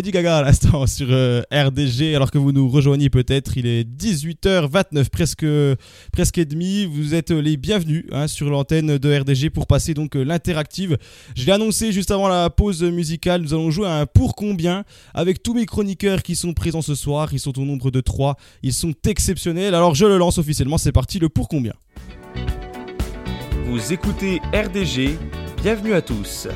Lady 0.00 0.12
Gaga 0.12 0.38
à 0.38 0.42
l'instant 0.42 0.86
sur 0.86 1.08
euh, 1.10 1.42
RDG, 1.52 2.14
alors 2.14 2.30
que 2.30 2.38
vous 2.38 2.52
nous 2.52 2.70
rejoignez 2.70 3.10
peut-être, 3.10 3.58
il 3.58 3.66
est 3.66 3.86
18h29, 3.86 5.10
presque, 5.10 5.44
presque 6.10 6.38
et 6.38 6.46
demi. 6.46 6.86
Vous 6.86 7.14
êtes 7.14 7.30
les 7.30 7.58
bienvenus 7.58 8.06
hein, 8.10 8.26
sur 8.26 8.48
l'antenne 8.48 8.96
de 8.96 9.18
RDG 9.18 9.50
pour 9.50 9.66
passer 9.66 9.92
donc 9.92 10.16
euh, 10.16 10.22
l'interactive. 10.22 10.96
Je 11.36 11.44
l'ai 11.44 11.52
annoncé 11.52 11.92
juste 11.92 12.10
avant 12.10 12.28
la 12.28 12.48
pause 12.48 12.82
musicale, 12.82 13.42
nous 13.42 13.52
allons 13.52 13.70
jouer 13.70 13.88
à 13.88 13.96
un 13.96 14.06
pour 14.06 14.36
combien? 14.36 14.84
Avec 15.12 15.42
tous 15.42 15.52
mes 15.52 15.66
chroniqueurs 15.66 16.22
qui 16.22 16.34
sont 16.34 16.54
présents 16.54 16.80
ce 16.80 16.94
soir. 16.94 17.34
Ils 17.34 17.38
sont 17.38 17.58
au 17.58 17.66
nombre 17.66 17.90
de 17.90 18.00
3, 18.00 18.36
ils 18.62 18.72
sont 18.72 18.94
exceptionnels. 19.06 19.74
Alors 19.74 19.94
je 19.94 20.06
le 20.06 20.16
lance 20.16 20.38
officiellement, 20.38 20.78
c'est 20.78 20.92
parti, 20.92 21.18
le 21.18 21.28
pour 21.28 21.46
combien? 21.46 21.74
Vous 23.66 23.92
écoutez 23.92 24.40
RDG, 24.54 25.18
bienvenue 25.62 25.92
à 25.92 26.00
tous. 26.00 26.48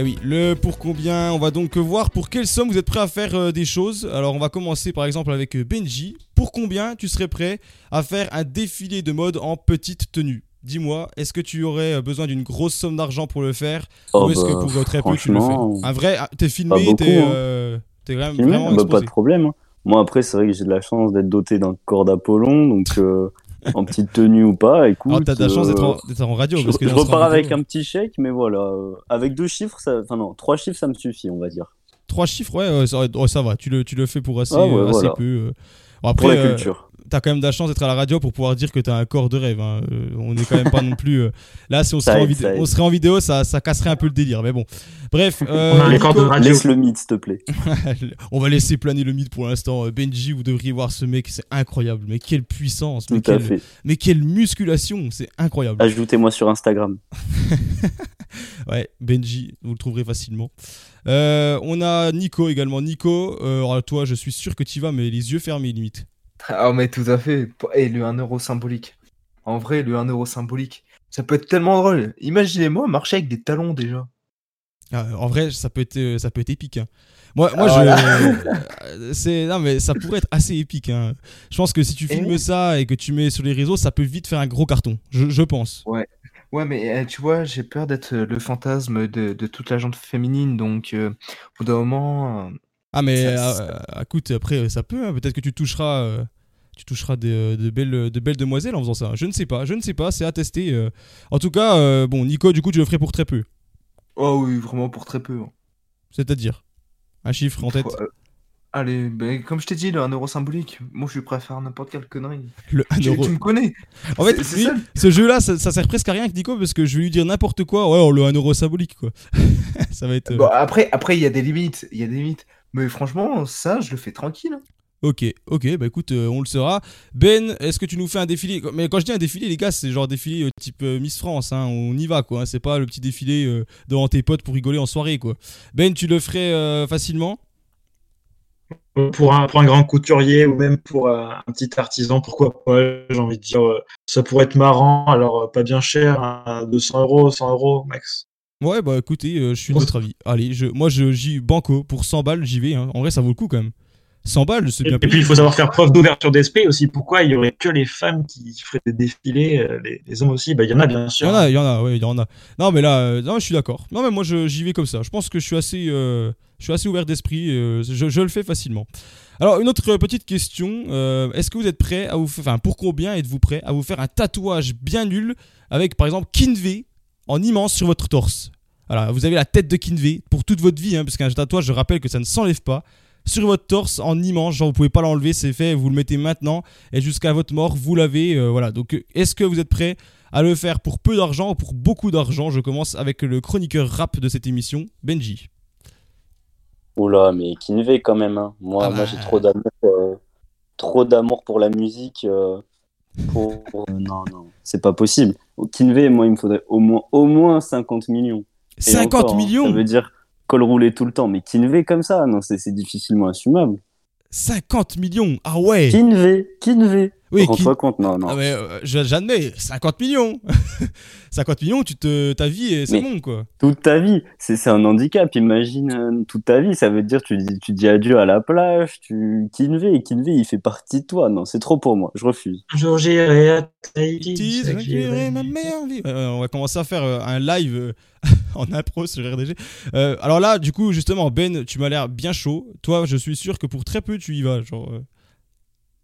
Eh 0.00 0.02
oui, 0.04 0.16
le 0.22 0.54
pour 0.54 0.78
combien, 0.78 1.32
on 1.32 1.40
va 1.40 1.50
donc 1.50 1.76
voir 1.76 2.10
pour 2.10 2.30
quelle 2.30 2.46
somme 2.46 2.68
vous 2.70 2.78
êtes 2.78 2.86
prêt 2.86 3.00
à 3.00 3.08
faire 3.08 3.34
euh, 3.34 3.50
des 3.50 3.64
choses. 3.64 4.08
Alors 4.14 4.32
on 4.32 4.38
va 4.38 4.48
commencer 4.48 4.92
par 4.92 5.04
exemple 5.06 5.32
avec 5.32 5.56
euh, 5.56 5.64
Benji. 5.64 6.16
Pour 6.36 6.52
combien 6.52 6.94
tu 6.94 7.08
serais 7.08 7.26
prêt 7.26 7.58
à 7.90 8.04
faire 8.04 8.28
un 8.30 8.44
défilé 8.44 9.02
de 9.02 9.10
mode 9.10 9.38
en 9.38 9.56
petite 9.56 10.12
tenue? 10.12 10.44
Dis-moi, 10.62 11.08
est-ce 11.16 11.32
que 11.32 11.40
tu 11.40 11.64
aurais 11.64 11.94
euh, 11.94 12.00
besoin 12.00 12.28
d'une 12.28 12.44
grosse 12.44 12.74
somme 12.74 12.96
d'argent 12.96 13.26
pour 13.26 13.42
le 13.42 13.52
faire? 13.52 13.86
Oh, 14.12 14.26
Ou 14.26 14.30
est-ce 14.30 14.44
que 14.44 14.52
bah, 14.52 14.66
pour 14.72 14.84
très 14.84 15.02
peu 15.02 15.16
tu 15.16 15.32
le 15.32 15.40
fais? 15.40 15.56
Un 15.82 15.92
vrai, 15.92 16.14
ah, 16.16 16.28
t'es 16.38 16.48
filmé, 16.48 16.94
t'es 16.96 17.18
hein. 17.18 17.28
euh, 17.32 17.78
t'es 18.04 18.14
vraiment, 18.14 18.34
Filmé, 18.34 18.76
bah, 18.76 18.84
pas 18.88 19.00
de 19.00 19.06
problème. 19.06 19.46
hein. 19.46 19.54
Moi, 19.84 20.00
après, 20.00 20.22
c'est 20.22 20.36
vrai 20.36 20.46
que 20.46 20.52
j'ai 20.52 20.64
de 20.64 20.70
la 20.70 20.80
chance 20.80 21.12
d'être 21.12 21.28
doté 21.28 21.58
d'un 21.58 21.74
corps 21.86 22.04
d'Apollon, 22.04 22.68
donc 22.68 22.86
euh, 22.98 23.30
en 23.74 23.84
petite 23.84 24.12
tenue 24.12 24.44
ou 24.44 24.54
pas, 24.56 24.88
écoute. 24.88 25.12
Alors 25.12 25.24
t'as 25.24 25.34
de 25.34 25.40
la 25.42 25.48
chance 25.48 25.68
d'être 25.68 25.82
euh, 25.82 25.94
en, 25.94 26.08
d'être 26.08 26.20
en 26.22 26.34
radio. 26.34 26.58
Je, 26.58 26.64
parce 26.64 26.78
que 26.78 26.86
repars 26.86 27.22
avec 27.22 27.50
un 27.52 27.62
petit 27.62 27.84
chèque, 27.84 28.14
mais 28.18 28.30
voilà. 28.30 28.58
euh, 28.60 28.94
avec 29.08 29.34
deux 29.34 29.48
chiffres, 29.48 29.78
ça... 29.80 30.00
enfin 30.02 30.16
non, 30.16 30.34
trois 30.34 30.56
chiffres, 30.56 30.78
ça 30.78 30.86
me 30.86 30.94
suffit, 30.94 31.30
on 31.30 31.38
va 31.38 31.48
dire. 31.48 31.66
Trois 32.06 32.26
chiffres, 32.26 32.54
ouais, 32.54 32.86
ça, 32.86 33.42
va. 33.42 33.56
Tu 33.56 33.68
le, 33.68 33.84
tu 33.84 33.94
le 33.94 34.06
fais 34.06 34.20
pour 34.22 34.40
assez, 34.40 34.54
Ah 34.56 34.64
ouais, 34.64 34.74
euh, 34.74 34.84
assez 34.88 34.92
voilà. 35.00 35.14
peu. 35.16 35.24
euh. 35.24 35.52
Bon, 36.02 36.14
Pour 36.14 36.30
après, 36.30 36.36
la 36.36 36.40
euh, 36.42 36.48
culture. 36.54 36.87
T'as 37.08 37.20
quand 37.20 37.30
même 37.30 37.40
de 37.40 37.46
la 37.46 37.52
chance 37.52 37.68
d'être 37.68 37.82
à 37.82 37.86
la 37.86 37.94
radio 37.94 38.20
pour 38.20 38.32
pouvoir 38.32 38.54
dire 38.56 38.70
que 38.72 38.80
t'as 38.80 38.96
un 38.96 39.04
corps 39.04 39.28
de 39.28 39.36
rêve. 39.36 39.60
hein. 39.60 39.80
Euh, 39.90 40.08
on 40.18 40.34
n'est 40.34 40.44
quand 40.44 40.56
même 40.56 40.70
pas 40.70 40.82
non 40.82 40.96
plus. 40.96 41.22
euh, 41.22 41.30
Là, 41.70 41.84
si 41.84 41.94
on 41.94 42.00
serait, 42.00 42.20
en, 42.20 42.24
vidéo, 42.26 42.42
ça 42.48 42.54
aide. 42.54 42.60
on 42.60 42.66
serait 42.66 42.82
en 42.82 42.88
vidéo, 42.90 43.20
ça, 43.20 43.44
ça 43.44 43.60
casserait 43.60 43.90
un 43.90 43.96
peu 43.96 44.06
le 44.06 44.12
délire. 44.12 44.42
Mais 44.42 44.52
bon. 44.52 44.64
Bref. 45.10 45.42
On 45.42 45.46
a 45.46 45.86
euh, 45.86 45.88
les 45.88 45.98
cordes 45.98 46.16
de 46.18 46.22
radio. 46.22 46.50
Laisse 46.50 46.64
le 46.64 46.74
mythe, 46.76 46.98
s'il 46.98 47.06
te 47.06 47.14
plaît. 47.14 47.38
on 48.32 48.40
va 48.40 48.48
laisser 48.48 48.76
planer 48.76 49.04
le 49.04 49.12
mythe 49.12 49.30
pour 49.30 49.46
l'instant. 49.48 49.86
Euh, 49.86 49.90
Benji, 49.90 50.32
vous 50.32 50.42
devriez 50.42 50.72
voir 50.72 50.92
ce 50.92 51.04
mec, 51.06 51.28
c'est 51.28 51.44
incroyable. 51.50 52.04
Mais 52.08 52.18
quelle 52.18 52.42
puissance, 52.44 53.08
mais 53.10 53.20
Tout 53.20 53.30
à 53.30 53.34
quelle, 53.38 53.42
fait. 53.46 53.62
mais 53.84 53.96
quelle 53.96 54.22
musculation, 54.22 55.08
c'est 55.10 55.28
incroyable. 55.38 55.82
Ajoutez-moi 55.82 56.30
sur 56.30 56.48
Instagram. 56.48 56.98
Ouais, 58.68 58.88
Benji, 59.00 59.54
vous 59.62 59.72
le 59.72 59.78
trouverez 59.78 60.04
facilement. 60.04 60.50
Euh, 61.06 61.58
on 61.62 61.80
a 61.80 62.12
Nico 62.12 62.48
également. 62.50 62.82
Nico, 62.82 63.38
euh, 63.42 63.60
alors 63.60 63.82
toi, 63.82 64.04
je 64.04 64.14
suis 64.14 64.32
sûr 64.32 64.54
que 64.54 64.62
tu 64.64 64.80
vas, 64.80 64.92
mais 64.92 65.08
les 65.08 65.32
yeux 65.32 65.38
fermés 65.38 65.72
limite. 65.72 66.04
Ah, 66.48 66.72
mais 66.72 66.88
tout 66.88 67.04
à 67.06 67.18
fait. 67.18 67.48
Et 67.74 67.88
le 67.88 68.04
1 68.04 68.14
euro 68.14 68.38
symbolique. 68.38 68.94
En 69.44 69.58
vrai, 69.58 69.82
le 69.82 69.96
1 69.96 70.04
euro 70.06 70.26
symbolique. 70.26 70.84
Ça 71.10 71.22
peut 71.22 71.34
être 71.36 71.48
tellement 71.48 71.78
drôle. 71.78 72.14
Imaginez-moi 72.18 72.86
marcher 72.86 73.16
avec 73.16 73.28
des 73.28 73.40
talons 73.42 73.72
déjà. 73.74 74.06
Ah, 74.92 75.06
en 75.18 75.26
vrai, 75.26 75.50
ça 75.50 75.68
peut 75.70 75.82
être, 75.82 75.96
euh, 75.98 76.18
ça 76.18 76.30
peut 76.30 76.40
être 76.40 76.50
épique. 76.50 76.78
hein. 76.78 76.86
Moi, 77.36 77.52
moi 77.56 77.66
Ah, 77.70 77.84
je, 77.84 78.86
euh, 78.86 79.12
c'est, 79.12 79.46
non 79.46 79.58
mais 79.58 79.80
ça 79.80 79.94
pourrait 79.94 80.18
être 80.18 80.28
assez 80.30 80.56
épique. 80.56 80.88
hein. 80.88 81.14
Je 81.50 81.56
pense 81.58 81.72
que 81.74 81.82
si 81.82 81.94
tu 81.94 82.06
Eh 82.08 82.14
filmes 82.14 82.38
ça 82.38 82.80
et 82.80 82.86
que 82.86 82.94
tu 82.94 83.12
mets 83.12 83.30
sur 83.30 83.44
les 83.44 83.52
réseaux, 83.52 83.76
ça 83.76 83.90
peut 83.92 84.02
vite 84.02 84.26
faire 84.26 84.38
un 84.38 84.46
gros 84.46 84.64
carton. 84.66 84.98
Je, 85.10 85.28
je 85.28 85.42
pense. 85.42 85.88
Ouais, 86.50 86.64
mais 86.64 87.02
euh, 87.02 87.04
tu 87.04 87.20
vois, 87.20 87.44
j'ai 87.44 87.62
peur 87.62 87.86
d'être 87.86 88.14
euh, 88.14 88.24
le 88.26 88.38
fantasme 88.38 89.06
de, 89.06 89.34
de 89.34 89.46
toute 89.46 89.68
la 89.70 89.76
gente 89.78 89.96
féminine. 89.96 90.56
Donc, 90.56 90.94
euh, 90.94 91.10
au 91.10 91.14
bout 91.58 91.64
d'un 91.64 91.74
moment. 91.84 92.50
Ah 92.92 93.02
mais 93.02 93.24
Ça- 93.36 93.62
euh, 93.62 93.78
euh, 93.96 94.02
écoute, 94.02 94.30
après 94.30 94.68
ça 94.68 94.82
peut. 94.82 95.06
hein. 95.06 95.12
Peut-être 95.12 95.34
que 95.34 95.40
tu 95.40 95.52
toucheras, 95.52 96.02
euh, 96.02 96.24
tu 96.76 96.84
toucheras 96.84 97.16
des, 97.16 97.56
de 97.56 97.70
belles, 97.70 98.10
de 98.10 98.20
belles 98.20 98.36
demoiselles 98.36 98.74
en 98.74 98.80
faisant 98.80 98.94
ça. 98.94 99.12
Je 99.14 99.26
ne 99.26 99.32
sais 99.32 99.46
pas, 99.46 99.64
je 99.64 99.74
ne 99.74 99.80
sais 99.80 99.94
pas. 99.94 100.10
C'est 100.10 100.24
à 100.24 100.32
tester. 100.32 100.72
euh. 100.72 100.90
En 101.30 101.38
tout 101.38 101.50
cas, 101.50 101.76
euh, 101.76 102.06
bon, 102.06 102.24
Nico, 102.24 102.52
du 102.52 102.62
coup, 102.62 102.72
tu 102.72 102.78
le 102.78 102.84
ferais 102.84 102.98
pour 102.98 103.12
très 103.12 103.24
peu. 103.24 103.42
Oh 104.16 104.42
oui, 104.46 104.56
vraiment 104.58 104.88
pour 104.88 105.04
très 105.04 105.20
peu. 105.20 105.38
hein. 105.40 105.50
C'est-à-dire 106.10 106.64
un 107.24 107.32
chiffre 107.32 107.62
en 107.64 107.70
tête. 107.70 107.86
Euh, 108.00 108.06
allez, 108.72 109.10
ben, 109.10 109.42
comme 109.42 109.60
je 109.60 109.66
t'ai 109.66 109.74
dit, 109.74 109.90
le 109.90 110.00
1 110.00 110.08
euro 110.08 110.26
symbolique. 110.26 110.78
Moi, 110.92 111.06
je 111.08 111.12
suis 111.12 111.20
prêt 111.22 111.36
à 111.36 111.40
faire 111.40 111.60
n'importe 111.60 111.90
quelle 111.90 112.06
connerie. 112.08 112.48
Le 112.72 112.84
1 112.90 112.98
Tu, 113.00 113.08
euro. 113.10 113.24
tu 113.24 113.30
me 113.30 113.38
connais. 113.38 113.74
En 114.16 114.24
fait, 114.24 114.36
lui, 114.56 114.66
ce 114.96 115.10
jeu-là, 115.10 115.40
ça, 115.40 115.58
ça 115.58 115.70
sert 115.72 115.86
presque 115.86 116.08
à 116.08 116.12
rien 116.12 116.22
avec 116.22 116.34
Nico 116.34 116.56
parce 116.56 116.72
que 116.72 116.86
je 116.86 116.96
vais 116.96 117.04
lui 117.04 117.10
dire 117.10 117.24
n'importe 117.26 117.64
quoi. 117.64 117.90
Ouais, 117.90 117.98
on 117.98 118.10
le 118.10 118.24
1 118.24 118.32
euro 118.32 118.54
symbolique 118.54 118.94
quoi. 118.94 119.10
ça 119.90 120.06
va 120.06 120.14
être. 120.14 120.30
euh, 120.32 120.36
Bon, 120.38 120.46
après, 120.46 120.88
après, 120.90 121.16
il 121.18 121.20
y 121.22 121.26
a 121.26 121.30
des 121.30 121.42
limites. 121.42 121.86
Il 121.92 121.98
y 121.98 122.02
a 122.02 122.06
des 122.06 122.14
limites. 122.16 122.46
Mais 122.72 122.88
franchement, 122.88 123.46
ça, 123.46 123.80
je 123.80 123.90
le 123.90 123.96
fais 123.96 124.12
tranquille. 124.12 124.58
Ok, 125.00 125.24
ok, 125.46 125.76
bah 125.76 125.86
écoute, 125.86 126.10
euh, 126.10 126.26
on 126.26 126.40
le 126.40 126.46
saura. 126.46 126.80
Ben, 127.14 127.56
est-ce 127.60 127.78
que 127.78 127.86
tu 127.86 127.96
nous 127.96 128.08
fais 128.08 128.18
un 128.18 128.26
défilé? 128.26 128.60
Mais 128.74 128.88
quand 128.88 128.98
je 128.98 129.04
dis 129.04 129.12
un 129.12 129.16
défilé, 129.18 129.48
les 129.48 129.56
gars, 129.56 129.70
c'est 129.70 129.92
genre 129.92 130.08
défilé 130.08 130.42
euh, 130.44 130.50
type 130.60 130.82
euh, 130.82 130.98
Miss 130.98 131.18
France, 131.18 131.52
hein, 131.52 131.66
on 131.66 131.96
y 131.96 132.08
va 132.08 132.24
quoi. 132.24 132.40
hein, 132.42 132.46
c'est 132.46 132.58
pas 132.58 132.80
le 132.80 132.86
petit 132.86 133.00
défilé 133.00 133.44
euh, 133.46 133.64
devant 133.86 134.08
tes 134.08 134.24
potes 134.24 134.42
pour 134.42 134.54
rigoler 134.54 134.78
en 134.78 134.86
soirée 134.86 135.18
quoi. 135.18 135.34
Ben, 135.72 135.94
tu 135.94 136.08
le 136.08 136.18
ferais 136.18 136.52
euh, 136.52 136.88
facilement? 136.88 137.38
Pour 139.12 139.32
un, 139.34 139.46
pour 139.46 139.60
un 139.60 139.64
grand 139.64 139.84
couturier 139.84 140.44
ou 140.46 140.56
même 140.56 140.76
pour 140.78 141.08
euh, 141.08 141.28
un 141.46 141.52
petit 141.52 141.70
artisan, 141.78 142.20
pourquoi 142.20 142.64
pas 142.64 142.80
J'ai 143.08 143.20
envie 143.20 143.38
de 143.38 143.42
dire, 143.42 143.64
euh, 143.64 143.80
ça 144.06 144.22
pourrait 144.24 144.44
être 144.44 144.56
marrant. 144.56 145.06
Alors, 145.06 145.42
euh, 145.44 145.46
pas 145.46 145.62
bien 145.62 145.80
cher, 145.80 146.20
hein, 146.22 146.66
200 146.66 147.00
euros, 147.02 147.30
100 147.30 147.50
euros 147.52 147.84
max. 147.86 148.27
Ouais, 148.62 148.82
bah 148.82 148.96
écoutez, 148.98 149.36
euh, 149.38 149.54
je 149.54 149.60
suis 149.62 149.72
de 149.72 149.78
votre 149.78 149.96
avis. 149.96 150.14
Allez, 150.24 150.52
je, 150.52 150.66
moi 150.66 150.88
je 150.88 151.12
j'y 151.12 151.38
banco 151.38 151.84
pour 151.84 152.04
100 152.04 152.24
balles, 152.24 152.44
j'y 152.44 152.58
vais. 152.58 152.74
hein. 152.74 152.90
En 152.92 153.00
vrai, 153.00 153.12
ça 153.12 153.20
vaut 153.20 153.28
le 153.28 153.34
coup 153.34 153.46
quand 153.46 153.58
même. 153.58 153.70
100 154.24 154.44
balles, 154.46 154.70
c'est 154.72 154.84
Et, 154.84 154.88
bien 154.88 154.96
et 155.00 155.06
puis, 155.06 155.18
il 155.20 155.24
faut 155.24 155.36
savoir 155.36 155.54
faire 155.54 155.70
preuve 155.70 155.92
d'ouverture 155.92 156.32
d'esprit 156.32 156.66
aussi. 156.66 156.88
Pourquoi 156.88 157.22
il 157.22 157.30
y 157.30 157.36
aurait 157.36 157.52
que 157.52 157.68
les 157.68 157.84
femmes 157.84 158.26
qui 158.26 158.52
feraient 158.62 158.80
des 158.84 158.92
défilés, 158.92 159.58
euh, 159.58 159.78
les, 159.84 160.02
les 160.06 160.22
hommes 160.22 160.30
aussi? 160.30 160.56
Bah, 160.56 160.64
il 160.64 160.70
y 160.70 160.74
en 160.74 160.80
a 160.80 160.86
bien 160.88 161.06
Il 161.06 161.10
sûr. 161.10 161.28
y 161.28 161.30
en 161.30 161.34
a, 161.34 161.48
il 161.48 161.52
y 161.52 161.56
en 161.56 161.62
a, 161.64 161.82
ouais, 161.84 161.96
il 161.96 162.02
y 162.02 162.04
en 162.04 162.18
a. 162.18 162.26
Non, 162.58 162.72
mais 162.72 162.82
là, 162.82 162.98
euh, 162.98 163.22
non, 163.22 163.38
je 163.38 163.44
suis 163.44 163.54
d'accord. 163.54 163.86
Non, 163.92 164.02
mais 164.02 164.10
moi, 164.10 164.24
j'y 164.24 164.64
vais 164.64 164.72
comme 164.72 164.86
ça. 164.86 165.02
Je 165.02 165.08
pense 165.08 165.28
que 165.28 165.38
je 165.38 165.46
suis 165.46 165.56
assez, 165.56 165.86
euh, 165.88 166.32
je 166.58 166.64
suis 166.64 166.72
assez 166.72 166.88
ouvert 166.88 167.06
d'esprit. 167.06 167.50
euh, 167.50 167.84
je, 167.84 168.08
je 168.08 168.20
le 168.20 168.28
fais 168.28 168.42
facilement. 168.42 168.86
Alors, 169.40 169.60
une 169.60 169.68
autre 169.68 169.96
petite 169.98 170.24
question. 170.24 170.82
euh, 170.90 171.30
Est-ce 171.32 171.48
que 171.48 171.56
vous 171.58 171.66
êtes 171.68 171.78
prêt 171.78 172.08
à 172.08 172.16
vous 172.16 172.26
faire, 172.26 172.42
enfin, 172.42 172.58
pour 172.58 172.76
combien 172.76 173.14
êtes-vous 173.14 173.38
prêt 173.38 173.62
à 173.64 173.70
vous 173.72 173.84
faire 173.84 174.00
un 174.00 174.08
tatouage 174.08 174.74
bien 174.74 175.04
nul 175.06 175.36
avec, 175.70 175.94
par 175.94 176.08
exemple, 176.08 176.28
Kinvey? 176.32 176.84
En 177.28 177.42
immense 177.42 177.72
sur 177.74 177.86
votre 177.86 178.08
torse 178.08 178.50
Voilà, 178.88 179.12
vous 179.12 179.24
avez 179.26 179.34
la 179.34 179.44
tête 179.44 179.68
de 179.68 179.76
Kinvey 179.76 180.22
pour 180.30 180.44
toute 180.44 180.60
votre 180.60 180.80
vie, 180.82 180.96
hein, 180.96 181.04
parce 181.04 181.16
qu'un 181.16 181.28
tatouage, 181.30 181.64
je 181.64 181.72
rappelle 181.72 182.00
que 182.00 182.08
ça 182.08 182.18
ne 182.18 182.24
s'enlève 182.24 182.62
pas. 182.62 182.82
Sur 183.26 183.46
votre 183.46 183.66
torse 183.66 183.98
en 183.98 184.18
immense, 184.22 184.54
genre 184.54 184.68
vous 184.68 184.72
pouvez 184.72 184.88
pas 184.88 185.02
l'enlever, 185.02 185.34
c'est 185.34 185.52
fait, 185.52 185.74
vous 185.74 185.90
le 185.90 185.94
mettez 185.94 186.16
maintenant 186.16 186.62
et 186.92 187.00
jusqu'à 187.02 187.32
votre 187.34 187.52
mort, 187.52 187.76
vous 187.76 187.94
l'avez. 187.94 188.34
euh, 188.34 188.48
voilà, 188.48 188.72
donc 188.72 188.94
euh, 188.94 189.04
est-ce 189.14 189.34
que 189.34 189.44
vous 189.44 189.60
êtes 189.60 189.68
prêt 189.68 189.96
à 190.32 190.42
le 190.42 190.54
faire 190.54 190.80
pour 190.80 190.98
peu 190.98 191.14
d'argent 191.16 191.50
ou 191.50 191.54
pour 191.54 191.74
beaucoup 191.74 192.10
d'argent? 192.10 192.50
Je 192.50 192.60
commence 192.60 192.94
avec 192.94 193.20
le 193.22 193.40
chroniqueur 193.42 193.86
rap 193.90 194.18
de 194.18 194.28
cette 194.30 194.46
émission, 194.46 194.86
Benji. 195.02 195.48
Oula, 196.96 197.32
mais 197.32 197.54
Kinvey 197.56 198.00
quand 198.00 198.16
même. 198.16 198.38
hein. 198.38 198.54
Moi, 198.60 198.86
Ah 198.86 198.90
moi 198.90 199.04
bah. 199.04 199.04
j'ai 199.04 199.18
trop 199.18 199.38
d'amour, 199.40 199.62
euh, 199.84 200.14
trop 200.78 201.04
d'amour 201.04 201.44
pour 201.44 201.58
la 201.58 201.68
musique. 201.68 202.24
euh, 202.24 202.60
pour... 203.32 203.62
non, 203.90 204.24
non, 204.30 204.46
c'est 204.62 204.82
pas 204.82 204.92
possible. 204.92 205.34
Kinvey, 205.72 206.08
moi, 206.08 206.26
il 206.26 206.32
me 206.32 206.36
faudrait 206.36 206.62
au 206.68 206.78
moins, 206.78 207.02
au 207.12 207.26
moins 207.26 207.60
50 207.60 208.08
millions. 208.08 208.44
Et 208.76 208.82
50 208.82 209.14
encore, 209.14 209.34
hein, 209.34 209.36
millions 209.36 209.64
Ça 209.64 209.72
veut 209.72 209.84
dire 209.84 210.12
col 210.46 210.62
roulé 210.62 210.94
tout 210.94 211.04
le 211.04 211.12
temps. 211.12 211.28
Mais 211.28 211.40
Kinvey 211.40 211.84
comme 211.84 212.02
ça, 212.02 212.26
non, 212.26 212.40
c'est 212.40 212.58
c'est 212.58 212.72
difficilement 212.72 213.28
assumable. 213.28 213.78
50 214.30 214.98
millions 214.98 215.36
Ah 215.44 215.58
ouais 215.58 215.88
Kinvey, 215.90 216.48
Kinvey. 216.60 217.12
Oui, 217.30 217.46
Kin- 217.46 217.74
compte, 217.74 217.98
non, 217.98 218.18
non. 218.18 218.28
Ah 218.28 218.34
mais 218.36 218.52
euh, 218.52 218.78
je- 218.82 219.04
j'admets, 219.04 219.52
50 219.56 220.00
millions 220.00 220.40
50 221.30 221.60
millions, 221.62 221.82
tu 221.82 221.94
te, 221.96 222.32
ta 222.32 222.48
vie, 222.48 222.74
et 222.74 222.86
c'est 222.86 223.00
bon 223.02 223.20
quoi. 223.20 223.44
Toute 223.58 223.82
ta 223.82 223.98
vie, 223.98 224.22
c'est 224.38 224.56
c'est 224.56 224.70
un 224.70 224.84
handicap. 224.84 225.34
Imagine 225.34 225.92
euh, 225.92 226.24
toute 226.26 226.44
ta 226.46 226.60
vie, 226.60 226.74
ça 226.74 226.88
veut 226.88 227.02
dire 227.02 227.20
tu 227.22 227.36
dis, 227.36 227.58
tu 227.60 227.72
dis 227.72 227.86
adieu 227.88 228.18
à 228.18 228.24
la 228.24 228.40
plage, 228.40 229.00
tu 229.00 229.48
Kinvey, 229.52 229.94
et 229.94 230.02
Kinvey, 230.02 230.34
il 230.34 230.44
fait 230.44 230.58
partie 230.58 231.02
de 231.02 231.06
toi. 231.06 231.28
Non, 231.28 231.44
c'est 231.44 231.58
trop 231.58 231.76
pour 231.78 231.96
moi. 231.96 232.10
Je 232.14 232.24
refuse. 232.24 232.64
J'irai 232.74 233.50
à 233.50 233.70
Tahiti. 233.94 234.62
Ma 235.32 235.42
meilleure 235.42 235.86
vie. 235.86 236.02
Euh, 236.06 236.28
on 236.28 236.40
va 236.40 236.48
commencer 236.48 236.78
à 236.78 236.84
faire 236.84 237.02
euh, 237.04 237.20
un 237.20 237.38
live 237.38 237.74
euh, 237.76 237.92
en 238.54 238.72
impro 238.72 239.06
sur 239.06 239.22
RDG. 239.30 239.54
Euh, 239.94 240.16
alors 240.20 240.40
là, 240.40 240.58
du 240.58 240.72
coup, 240.72 240.92
justement, 240.92 241.30
Ben, 241.30 241.64
tu 241.64 241.78
m'as 241.78 241.88
l'air 241.88 242.08
bien 242.08 242.32
chaud. 242.32 242.72
Toi, 242.82 243.04
je 243.06 243.16
suis 243.16 243.36
sûr 243.36 243.58
que 243.58 243.66
pour 243.66 243.84
très 243.84 244.00
peu, 244.00 244.18
tu 244.18 244.34
y 244.34 244.42
vas. 244.42 244.62
Genre, 244.62 244.90
euh, 244.92 245.04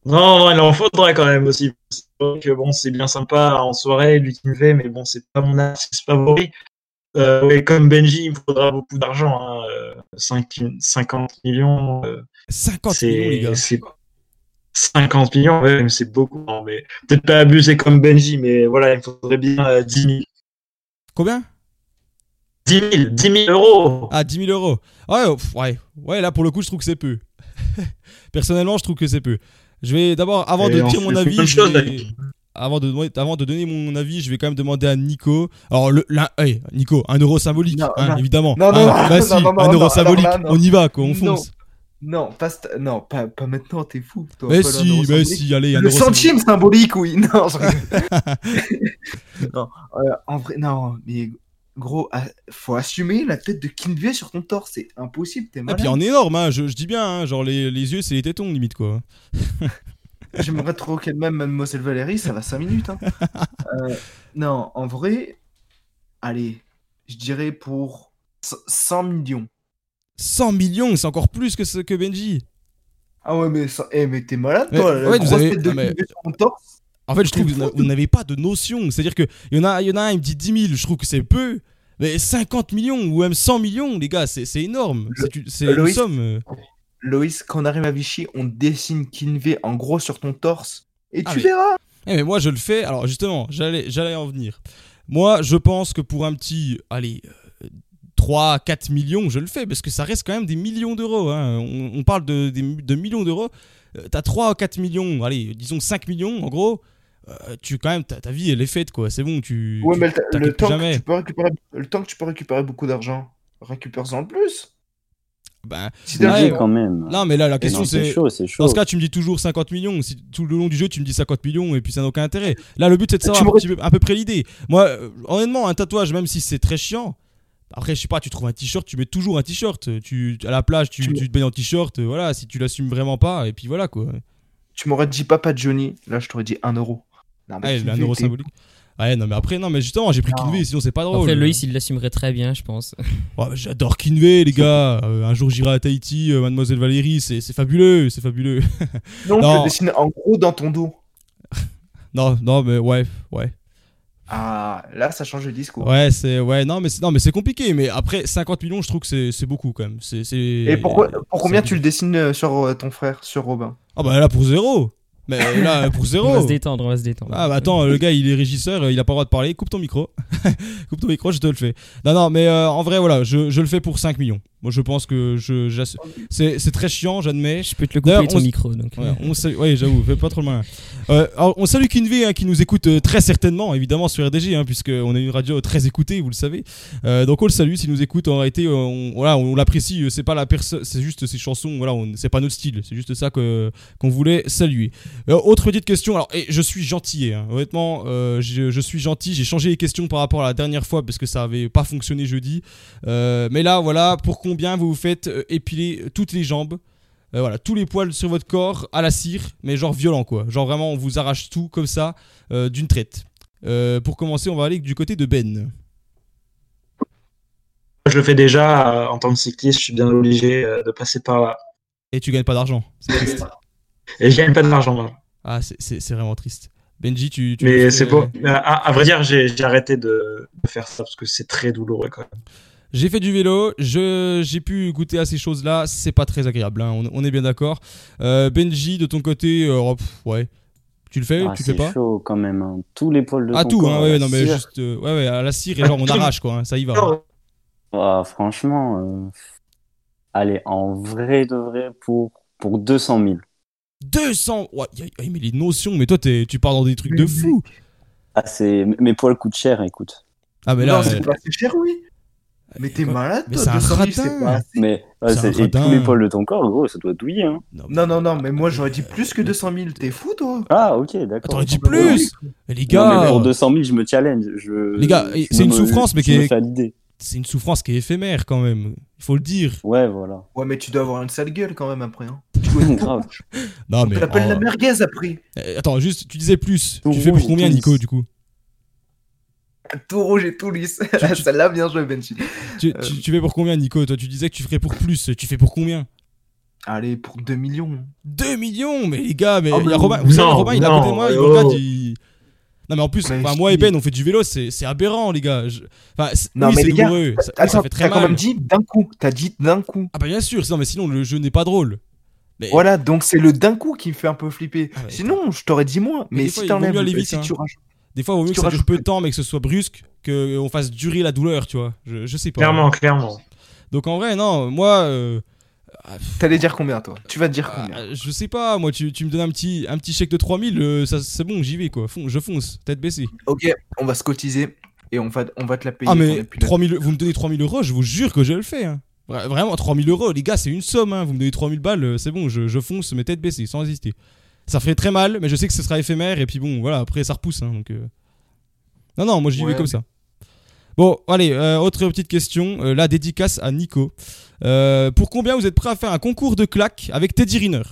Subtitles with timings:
[0.05, 1.73] Non, non, il en faudrait quand même aussi.
[1.90, 5.05] C'est vrai que bon, c'est bien sympa en soirée, lui qui me fait, mais bon,
[5.05, 6.51] c'est pas mon artiste favori.
[7.17, 9.40] Euh, ouais, comme Benji, il me faudra beaucoup d'argent.
[9.40, 10.47] Hein, euh, 5
[10.79, 12.05] 50 millions.
[12.05, 13.55] euh, 50 millions, les gars.
[13.55, 13.81] c'est
[14.75, 16.45] 50 millions, ouais, mais c'est beaucoup.
[16.49, 20.03] hein, mais peut-être pas abuser comme Benji, mais voilà, il me faudrait bien euh, 10
[20.03, 20.21] 000.
[21.14, 21.45] Combien?
[22.67, 24.09] 10 000, 10 000 euros.
[24.11, 24.79] Ah, 10 000 euros.
[25.09, 27.19] Ouais, ouais, ouais, là pour le coup, je trouve que c'est peu.
[28.33, 29.38] Personnellement, je trouve que c'est peu.
[29.85, 32.07] Je vais d'abord, avant Et de dire mon avis, chose vais-
[32.55, 35.51] avant, de, ouais, avant de donner mon avis, je vais quand même demander à Nico.
[35.70, 38.16] Alors, le, la- hey, Nico, un euro symbolique, Non, hein, non.
[38.16, 38.55] évidemment.
[38.59, 40.59] Non, non, Hein, non, bah non, si, non, non, un non, euro symbolique, là, on
[40.59, 41.14] y va, quoi, on Non.
[41.14, 41.51] fonce.
[42.07, 44.27] Non, pas, st- non pas, pas maintenant, t'es fou.
[44.38, 47.16] toi, Mais pas si, l'euro mais si, allez, un Le centime symbolique, oui.
[47.16, 47.59] Non, je
[49.55, 51.31] non, euh, en vrai, non, mais
[51.77, 55.63] gros, ah, faut assumer la tête de Kinvey sur ton torse, c'est impossible, t'es Et
[55.63, 55.81] malade.
[55.81, 58.23] puis en énorme, hein, je, je dis bien, hein, genre les, les yeux, c'est les
[58.23, 59.01] tétons, limite, quoi.
[60.39, 62.91] J'aimerais trop qu'elle m'aime, Mademoiselle Valérie, ça va 5 minutes.
[62.91, 62.99] Hein.
[63.83, 63.95] Euh,
[64.37, 65.39] non, en vrai,
[66.23, 66.63] allez,
[67.09, 69.49] je dirais pour c- 100 millions.
[70.17, 72.45] 100 millions, c'est encore plus que, ce, que Benji.
[73.25, 75.63] Ah ouais, mais, ça- eh, mais t'es malade, Mais- toi, la ouais, vous avez- tête
[75.63, 76.83] de ah, mais- sur ton torse.
[77.07, 78.90] En fait, je trouve que vous n'avez pas de notion.
[78.90, 80.83] C'est-à-dire qu'il y, en a- y en a un, il me dit 10 000, je
[80.83, 81.61] trouve que c'est peu.
[82.01, 85.11] Mais 50 millions ou même 100 millions, les gars, c'est énorme.
[85.17, 85.37] C'est
[85.67, 86.19] une- somme.
[86.19, 86.40] euh.
[87.03, 90.87] Loïs, quand on arrive à Vichy, on dessine Kinvey en gros sur ton torse.
[91.12, 91.77] Et Ah, tu mais- verras.
[92.07, 92.85] Eh, mais moi, je le fais.
[92.85, 94.61] Alors, justement, j'allais en venir.
[95.07, 97.21] Moi, je pense que pour un petit, allez,
[97.62, 97.69] euh,
[98.17, 99.67] 3, 4 millions, je le fais.
[99.67, 101.29] Parce que ça reste quand même des millions d'euros.
[101.29, 101.59] hein.
[101.59, 103.51] On, on parle de, de millions d'euros.
[103.99, 106.81] Euh, T'as 3 ou 4 millions, allez, disons 5 millions, en gros.
[107.29, 109.11] Euh, tu, quand même, ta, ta vie, elle est faite, quoi.
[109.11, 109.81] C'est bon, tu.
[109.85, 110.93] Ouais, tu- mais le, temps jamais.
[110.93, 114.71] que tu peux récupérer, le temps que tu peux récupérer beaucoup d'argent, récupère-en le plus.
[115.67, 117.09] Ben, Si Ouais, quand même.
[117.11, 118.15] Non, mais là, la question c'est.
[118.15, 120.03] Dans ce cas, tu me dis toujours 50 millions.
[120.03, 122.07] Si tout le long du jeu, tu me dis 50 millions et puis ça n'a
[122.07, 122.55] aucun intérêt.
[122.77, 124.45] Là, le but, c'est de Tu savoir un, peu- à peu près l'idée.
[124.69, 127.17] Moi, euh, honnêtement, un tatouage, même si c'est très chiant.
[127.73, 129.89] Après, je sais pas, tu trouves un t-shirt, tu mets toujours un t-shirt.
[130.03, 131.99] Tu, à la plage, tu, Tu- tu te baignes en t-shirt.
[131.99, 134.07] Voilà, si tu l'assumes vraiment pas, et puis voilà quoi.
[134.75, 137.05] Tu m'aurais dit Papa Johnny, là je t'aurais dit 1 euro.
[137.48, 138.46] Non, mais Ouais, Kinvey, un euro symbolique.
[138.98, 140.33] Ouais, non, mais après, non, mais justement, j'ai pris.
[140.33, 141.20] Kinvey, sinon c'est pas drôle.
[141.22, 142.94] Après, Loïs, il l'assumerait très bien, je pense.
[143.38, 145.00] Ouais, J'adore Kinvey, les gars.
[145.02, 148.62] Euh, un jour, j'irai à Tahiti, euh, Mademoiselle Valérie, c'est c'est fabuleux, c'est fabuleux.
[149.28, 149.53] Non, Non.
[149.53, 150.95] je le dessine en gros dans ton dos.
[152.14, 153.53] non, non, mais ouais, ouais.
[154.26, 155.86] Ah, là ça change le discours.
[155.86, 158.88] Ouais, c'est ouais, non mais c'est non mais c'est compliqué mais après 50 millions, je
[158.88, 159.99] trouve que c'est c'est beaucoup quand même.
[160.01, 163.76] C'est Et pourquoi, pour combien tu le dessines euh, sur euh, ton frère, sur Robin?
[163.97, 164.92] Ah bah là pour zéro.
[165.27, 166.33] Mais là pour On zéro.
[166.35, 167.33] va se détendre, on va se détendre.
[167.35, 169.31] Ah bah attends, le gars il est régisseur, euh, il a pas le droit de
[169.31, 170.11] parler, coupe ton micro.
[170.91, 171.75] coupe ton micro, je te le fais.
[172.05, 174.41] Non non, mais euh, en vrai voilà, je, je le fais pour 5 millions.
[174.65, 175.69] Moi je pense que je
[176.31, 177.62] c'est c'est très chiant, j'admets.
[177.62, 178.75] Je peux te le couper ton on micro.
[178.75, 180.62] Donc, Ouais, on salue, ouais, j'avoue, fais pas trop le malin.
[181.11, 184.55] Euh, alors, on salue Kinvey hein, qui nous écoute euh, très certainement, évidemment sur RDG,
[184.57, 186.65] hein, puisque on est une radio très écoutée, vous le savez.
[187.05, 188.27] Euh, donc on le salue s'il nous écoute.
[188.29, 190.03] En réalité, euh, on, voilà, on l'apprécie.
[190.03, 191.77] euh, C'est pas la personne, c'est juste ses chansons.
[191.77, 192.81] Voilà, c'est pas notre style.
[192.89, 194.91] C'est juste ça que qu'on voulait saluer.
[195.29, 196.15] Euh, autre petite question.
[196.15, 197.33] Alors, et je suis gentil.
[197.35, 199.35] Hein, honnêtement, euh, je, je suis gentil.
[199.35, 201.85] J'ai changé les questions par rapport à la dernière fois parce que ça avait pas
[201.85, 202.62] fonctionné jeudi.
[203.07, 206.78] Euh, mais là, voilà, pour combien vous vous faites euh, épiler toutes les jambes
[207.34, 210.44] euh, voilà, tous les poils sur votre corps à la cire, mais genre violent quoi.
[210.48, 212.14] Genre vraiment, on vous arrache tout comme ça
[212.52, 213.24] euh, d'une traite.
[213.66, 215.68] Euh, pour commencer, on va aller du côté de Ben.
[218.07, 220.92] Je le fais déjà euh, en tant que cycliste, je suis bien obligé euh, de
[220.92, 221.57] passer par là.
[222.12, 222.84] Et tu gagnes pas d'argent.
[224.20, 225.11] Et je gagne pas d'argent.
[225.42, 226.70] Ah, c'est- vraiment triste.
[227.00, 227.57] Benji, tu.
[227.62, 228.30] Mais c'est pas.
[228.40, 231.48] mais À, à vrai dire, j'ai j'ai arrêté de, de faire ça parce que c'est
[231.48, 232.42] très douloureux quand même.
[232.95, 236.82] J'ai fait du vélo, je j'ai pu goûter à ces choses-là, c'est pas très agréable,
[236.82, 237.80] hein, on, on est bien d'accord.
[238.22, 240.49] Euh, Benji, de ton côté, euh, oh, pff, ouais.
[241.11, 241.95] Tu le fais Ah, Tu le fais c'est pas?
[241.95, 242.62] chaud quand même.
[242.62, 242.80] hein.
[242.95, 244.47] Tous les poils de Ah, ton tout, corps hein, à ouais, la non, mais cire.
[244.47, 244.78] juste.
[244.78, 246.95] euh, ouais, ouais, à la cire et genre on arrache quoi, hein, ça y va.
[246.95, 247.09] hein.
[247.92, 249.30] Ah, franchement, euh,
[250.32, 253.40] allez, en vrai de vrai, pour, pour 200 000.
[254.03, 254.86] 200 ouais,
[255.18, 257.62] Mais les notions, mais toi t'es- tu pars dans des trucs de fou
[258.34, 258.84] Ah, c'est...
[259.01, 260.26] Mes poils coûtent cher, écoute.
[260.66, 261.01] Ah, mais là.
[261.01, 261.90] non, c'est euh, cher, oui.
[262.81, 264.81] Mais t'es malade, Mais toi, c'est un 200 000, c'est pas assez.
[264.81, 267.45] Mais ouais, C'est et tous les poils de ton corps, gros, ça doit douiller.
[267.45, 267.61] Hein.
[267.72, 269.91] Non, non, non, mais moi j'aurais dit plus que 200 000.
[269.91, 271.51] T'es fou, toi Ah, ok, d'accord.
[271.51, 272.31] T'aurais dit plus
[272.68, 274.45] Mais les Non, gars, mais pour 200 000, je me challenge.
[274.57, 277.93] Je, Les gars, je c'est une me- souffrance, mais qui est- c'est une souffrance qui
[277.93, 278.95] est éphémère quand même.
[279.18, 279.72] Il faut le dire.
[279.85, 280.43] Ouais, voilà.
[280.55, 282.27] Ouais, mais tu dois avoir une sale gueule quand même après.
[282.27, 282.41] Hein.
[282.97, 283.22] Grave.
[283.89, 284.18] Non, On mais.
[284.18, 284.51] t'appelle oh.
[284.51, 285.41] la merguez après.
[285.59, 287.01] Euh, Attends, juste, tu disais plus.
[287.03, 288.25] Tout tu fais pour combien, Nico, du coup?
[290.09, 291.01] Tout rouge et tout lisse.
[291.45, 292.35] Celle-là, bien joué, Benji.
[292.78, 293.01] tu, Euh.
[293.01, 295.30] tu- tu fais pour combien, Nico Toi, tu disais que tu ferais pour plus.
[295.37, 296.07] Tu fais pour combien
[296.87, 297.99] Allez, pour 2 millions.
[298.24, 300.74] 2 millions Mais les gars, mais Oh, il y a Robin, vous savez, non, Robin,
[300.74, 301.49] il est à non, côté de moi, il me oh.
[301.51, 302.14] regarde, il.
[302.91, 305.41] Non, mais en plus, Mais moi et Ben, on fait du vélo, c'est aberrant, les
[305.41, 305.66] gars.
[305.68, 305.80] Je-
[306.18, 307.09] Enfin, c'est- Non, oui, mais c'est les gars.
[307.41, 308.28] Ça, Attends, ça fait très t'as quand mal.
[308.28, 309.09] même dit d'un coup.
[309.18, 310.09] T'as dit d'un coup.
[310.12, 311.99] Ah, bah, bien sûr, sinon, mais sinon, le jeu n'est pas drôle.
[312.61, 314.91] Mais, Voilà, donc c'est le d'un coup qui me fait un peu flipper.
[314.95, 315.05] Ah ouais.
[315.09, 316.26] Sinon, je t'aurais dit moins.
[316.30, 317.41] Mais Mais, si t'enlèves, si hein.
[317.43, 317.78] tu rajoutes.
[318.15, 319.43] Des fois, il vaut mieux Tu que ça dure peu de temps, mais que ce
[319.43, 321.95] soit brusque, qu'on fasse durer la douleur, tu vois.
[322.07, 322.61] Je, je sais pas.
[322.61, 323.41] Clairement, clairement.
[323.91, 325.41] Donc en vrai, non, moi, euh,
[326.39, 327.15] T'allais dire combien, toi?
[327.29, 327.97] Tu vas te dire combien?
[327.97, 330.37] euh, je sais pas, moi, tu, tu me donnes un petit, un petit chèque de
[330.37, 332.09] 3000, euh, ça, c'est bon, j'y vais, quoi.
[332.09, 333.27] Fon- je fonce, tête baissée.
[333.47, 333.67] Ok,
[333.99, 334.77] on va se cotiser
[335.12, 336.11] et on va, on va te la payer.
[336.11, 336.69] Ah, mais épilateur.
[336.69, 338.85] 3000, vous me donnez 3000 euros, je vous jure que je le fais.
[338.85, 339.01] Hein.
[339.29, 341.12] Vra- Vraiment, 3000 euros, les gars, c'est une somme.
[341.12, 341.25] Hein.
[341.25, 343.85] Vous me donnez 3000 balles, euh, c'est bon, je, je fonce, mais tête baissée, sans
[343.85, 344.12] hésiter.
[344.67, 346.99] Ça ferait très mal, mais je sais que ce sera éphémère, et puis bon, voilà,
[346.99, 347.62] après ça repousse.
[347.62, 348.07] Hein, donc, euh.
[349.19, 350.03] Non, non, moi j'y vais Ouais, comme mais- ça.
[350.97, 352.79] Bon, allez, euh, autre petite question.
[352.85, 354.12] euh, la dédicace à Nico.
[355.17, 357.83] Pour combien vous êtes prêt à faire un concours de claques avec Teddy Riner?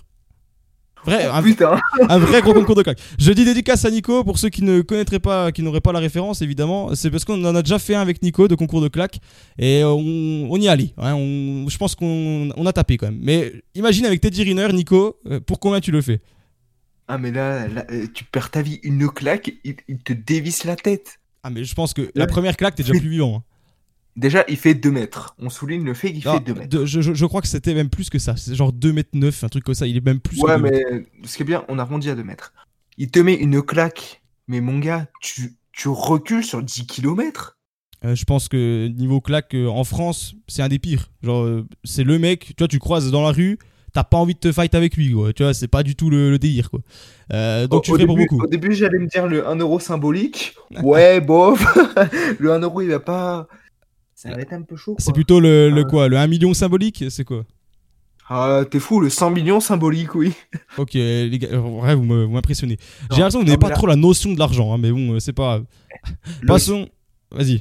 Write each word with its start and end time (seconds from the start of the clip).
Vrai, 1.05 1.25
un, 1.25 1.43
Putain 1.43 1.81
un 2.09 2.19
vrai 2.19 2.43
gros 2.43 2.55
concours 2.55 2.77
de 2.77 2.83
claques. 2.83 3.01
Je 3.19 3.33
dis 3.33 3.45
dédicace 3.45 3.85
à 3.85 3.91
Nico 3.91 4.23
pour 4.23 4.39
ceux 4.39 4.51
qui 4.51 4.63
ne 4.63 4.83
connaîtraient 4.83 5.19
pas, 5.19 5.51
qui 5.51 5.61
n'auraient 5.65 5.81
pas 5.81 5.91
la 5.93 5.99
référence 5.99 6.43
évidemment. 6.43 6.95
C'est 6.95 7.11
parce 7.11 7.25
qu'on 7.25 7.45
en 7.45 7.55
a 7.57 7.63
déjà 7.63 7.81
fait 7.81 7.97
un 7.97 8.01
avec 8.01 8.23
Nico 8.23 8.47
de 8.47 8.55
concours 8.55 8.81
de 8.81 8.87
claques 8.87 9.19
et 9.59 9.83
on, 9.83 10.47
on 10.49 10.57
y 10.61 10.69
allait. 10.69 10.95
hein. 10.99 11.15
On- 11.17 11.69
je 11.69 11.77
pense 11.77 11.97
qu'on 11.97 12.51
on 12.57 12.67
a 12.67 12.73
tapé 12.73 12.99
quand 12.99 13.07
même. 13.07 13.19
Mais 13.21 13.53
imagine 13.75 14.07
avec 14.07 14.21
Teddy 14.21 14.45
Riner, 14.45 14.69
Nico, 14.73 15.19
pour 15.45 15.59
combien 15.59 15.81
tu 15.81 15.91
le 15.91 16.01
fais? 16.03 16.21
Ah, 17.15 17.19
mais 17.19 17.31
là, 17.31 17.69
là, 17.69 17.85
euh, 17.91 18.07
tu 18.15 18.25
perds 18.25 18.51
ta 18.51 18.63
vie. 18.63 18.81
Une 18.83 19.09
claque, 19.11 19.53
il, 19.65 19.77
il 19.89 19.99
te 19.99 20.13
dévisse 20.15 20.65
la 20.65 20.77
tête. 20.77 21.21
Ah 21.43 21.51
mais 21.51 21.65
je 21.65 21.75
pense 21.75 21.93
que 21.93 22.11
la 22.15 22.27
première 22.27 22.57
claque 22.57 22.75
t'es 22.77 22.83
déjà 22.85 22.99
plus 22.99 23.11
vivant. 23.11 23.37
hein. 23.39 23.43
Déjà, 24.17 24.45
il 24.49 24.57
fait 24.59 24.75
2 24.75 24.91
mètres. 24.91 25.35
On 25.39 25.49
souligne 25.49 25.85
le 25.85 25.95
fait 25.95 26.13
qu'il 26.13 26.23
fait 26.23 26.41
2 26.41 26.55
mètres. 26.55 26.69
de- 26.69 26.85
je, 26.85 27.01
je- 27.01 27.25
crois 27.27 27.41
que 27.41 27.49
c'était 27.49 27.73
même 27.75 27.89
plus 27.89 28.11
que 28.11 28.19
ça. 28.19 28.37
C'est 28.37 28.55
genre 28.55 28.73
2 28.73 28.93
mètres 28.93 29.11
9, 29.15 29.43
un 29.45 29.49
truc 29.49 29.65
comme 29.65 29.75
ça. 29.75 29.87
Il 29.87 29.97
est 29.97 30.05
même 30.05 30.21
plus. 30.21 30.39
Ouais, 30.43 30.59
mais 30.59 30.83
ce 31.25 31.37
qui 31.37 31.43
est 31.43 31.47
bien, 31.47 31.65
on 31.69 31.79
arrondit 31.79 32.11
à 32.11 32.15
2 32.15 32.23
mètres. 32.23 32.53
Il 32.99 33.11
te 33.11 33.19
met 33.19 33.35
une 33.35 33.63
claque. 33.63 34.23
Mais 34.49 34.61
mon 34.61 34.79
gars, 34.79 35.07
tu, 35.23 35.55
tu 35.73 35.89
recules 35.89 36.45
sur 36.45 36.63
10 36.63 36.87
km. 36.87 37.57
Euh, 38.05 38.15
je 38.15 38.25
pense 38.25 38.49
que 38.49 38.89
niveau 38.89 39.21
claque 39.21 39.55
euh, 39.55 39.67
en 39.69 39.85
France, 39.85 40.35
c'est 40.49 40.61
un 40.63 40.69
des 40.69 40.79
pires. 40.79 41.11
Genre, 41.23 41.45
euh, 41.45 41.67
c'est 41.85 42.05
le 42.05 42.19
mec, 42.19 42.49
tu 42.49 42.55
vois, 42.59 42.69
tu 42.69 42.79
croises 42.81 43.11
dans 43.11 43.23
la 43.23 43.31
rue, 43.33 43.59
t'as 43.93 44.05
pas 44.05 44.17
envie 44.17 44.35
de 44.35 44.39
te 44.39 44.53
fight 44.53 44.75
avec 44.75 44.97
lui, 44.97 45.13
quoi. 45.13 45.33
Tu 45.33 45.43
vois, 45.43 45.55
c'est 45.55 45.69
pas 45.69 45.83
du 45.83 45.95
tout 45.97 46.11
le, 46.11 46.31
le 46.31 46.39
délire, 46.39 46.71
quoi. 46.71 46.81
Euh, 47.33 47.67
donc 47.67 47.85
tu 47.85 47.93
au, 47.93 47.97
fais 47.99 48.07
pour 48.07 48.17
beaucoup. 48.17 48.41
au 48.43 48.47
début, 48.47 48.73
j'allais 48.75 48.99
me 48.99 49.07
dire 49.07 49.27
le 49.27 49.47
1 49.47 49.57
euro 49.57 49.79
symbolique. 49.81 50.55
Ouais, 50.83 51.21
bof. 51.27 51.65
le 52.39 52.53
1 52.53 52.61
euro, 52.61 52.81
il 52.81 52.89
va 52.89 53.01
pas. 53.01 53.49
Ça 54.15 54.31
va 54.31 54.37
être 54.41 54.53
un 54.53 54.63
peu 54.63 54.77
chaud. 54.77 54.95
C'est 54.99 55.13
plutôt 55.13 55.41
le, 55.41 55.69
le 55.71 55.81
Ah. 55.83 55.85
quoi 55.91 56.09
Le 56.09 56.17
1 56.17 56.27
million 56.29 56.55
symbolique 56.55 57.05
C'est 57.11 57.25
quoi? 57.25 57.45
Ah, 58.29 58.63
t'es 58.71 58.79
fou, 58.79 59.01
le 59.01 59.11
100 59.11 59.31
millions 59.31 59.61
symbolique, 59.61 60.15
oui. 60.15 60.33
Ok, 60.79 60.95
les 60.95 61.39
gars, 61.39 61.59
en 61.61 61.81
vrai, 61.81 61.95
vous 61.95 62.05
m'impressionnez. 62.05 62.79
J'ai 63.11 63.17
l'impression 63.19 63.41
que 63.41 63.45
vous 63.45 63.49
n'avez 63.51 63.59
pas 63.59 63.69
là- 63.69 63.75
trop 63.75 63.87
la 63.87 63.97
notion 63.97 64.33
de 64.33 64.39
l'argent, 64.39 64.73
hein, 64.73 64.79
mais 64.79 64.91
bon, 64.93 65.15
euh, 65.15 65.19
c'est 65.21 65.33
pas 65.33 65.43
grave. 65.43 65.65
Le- 66.41 66.47
Passons. 66.47 66.89
Vas-y. 67.31 67.61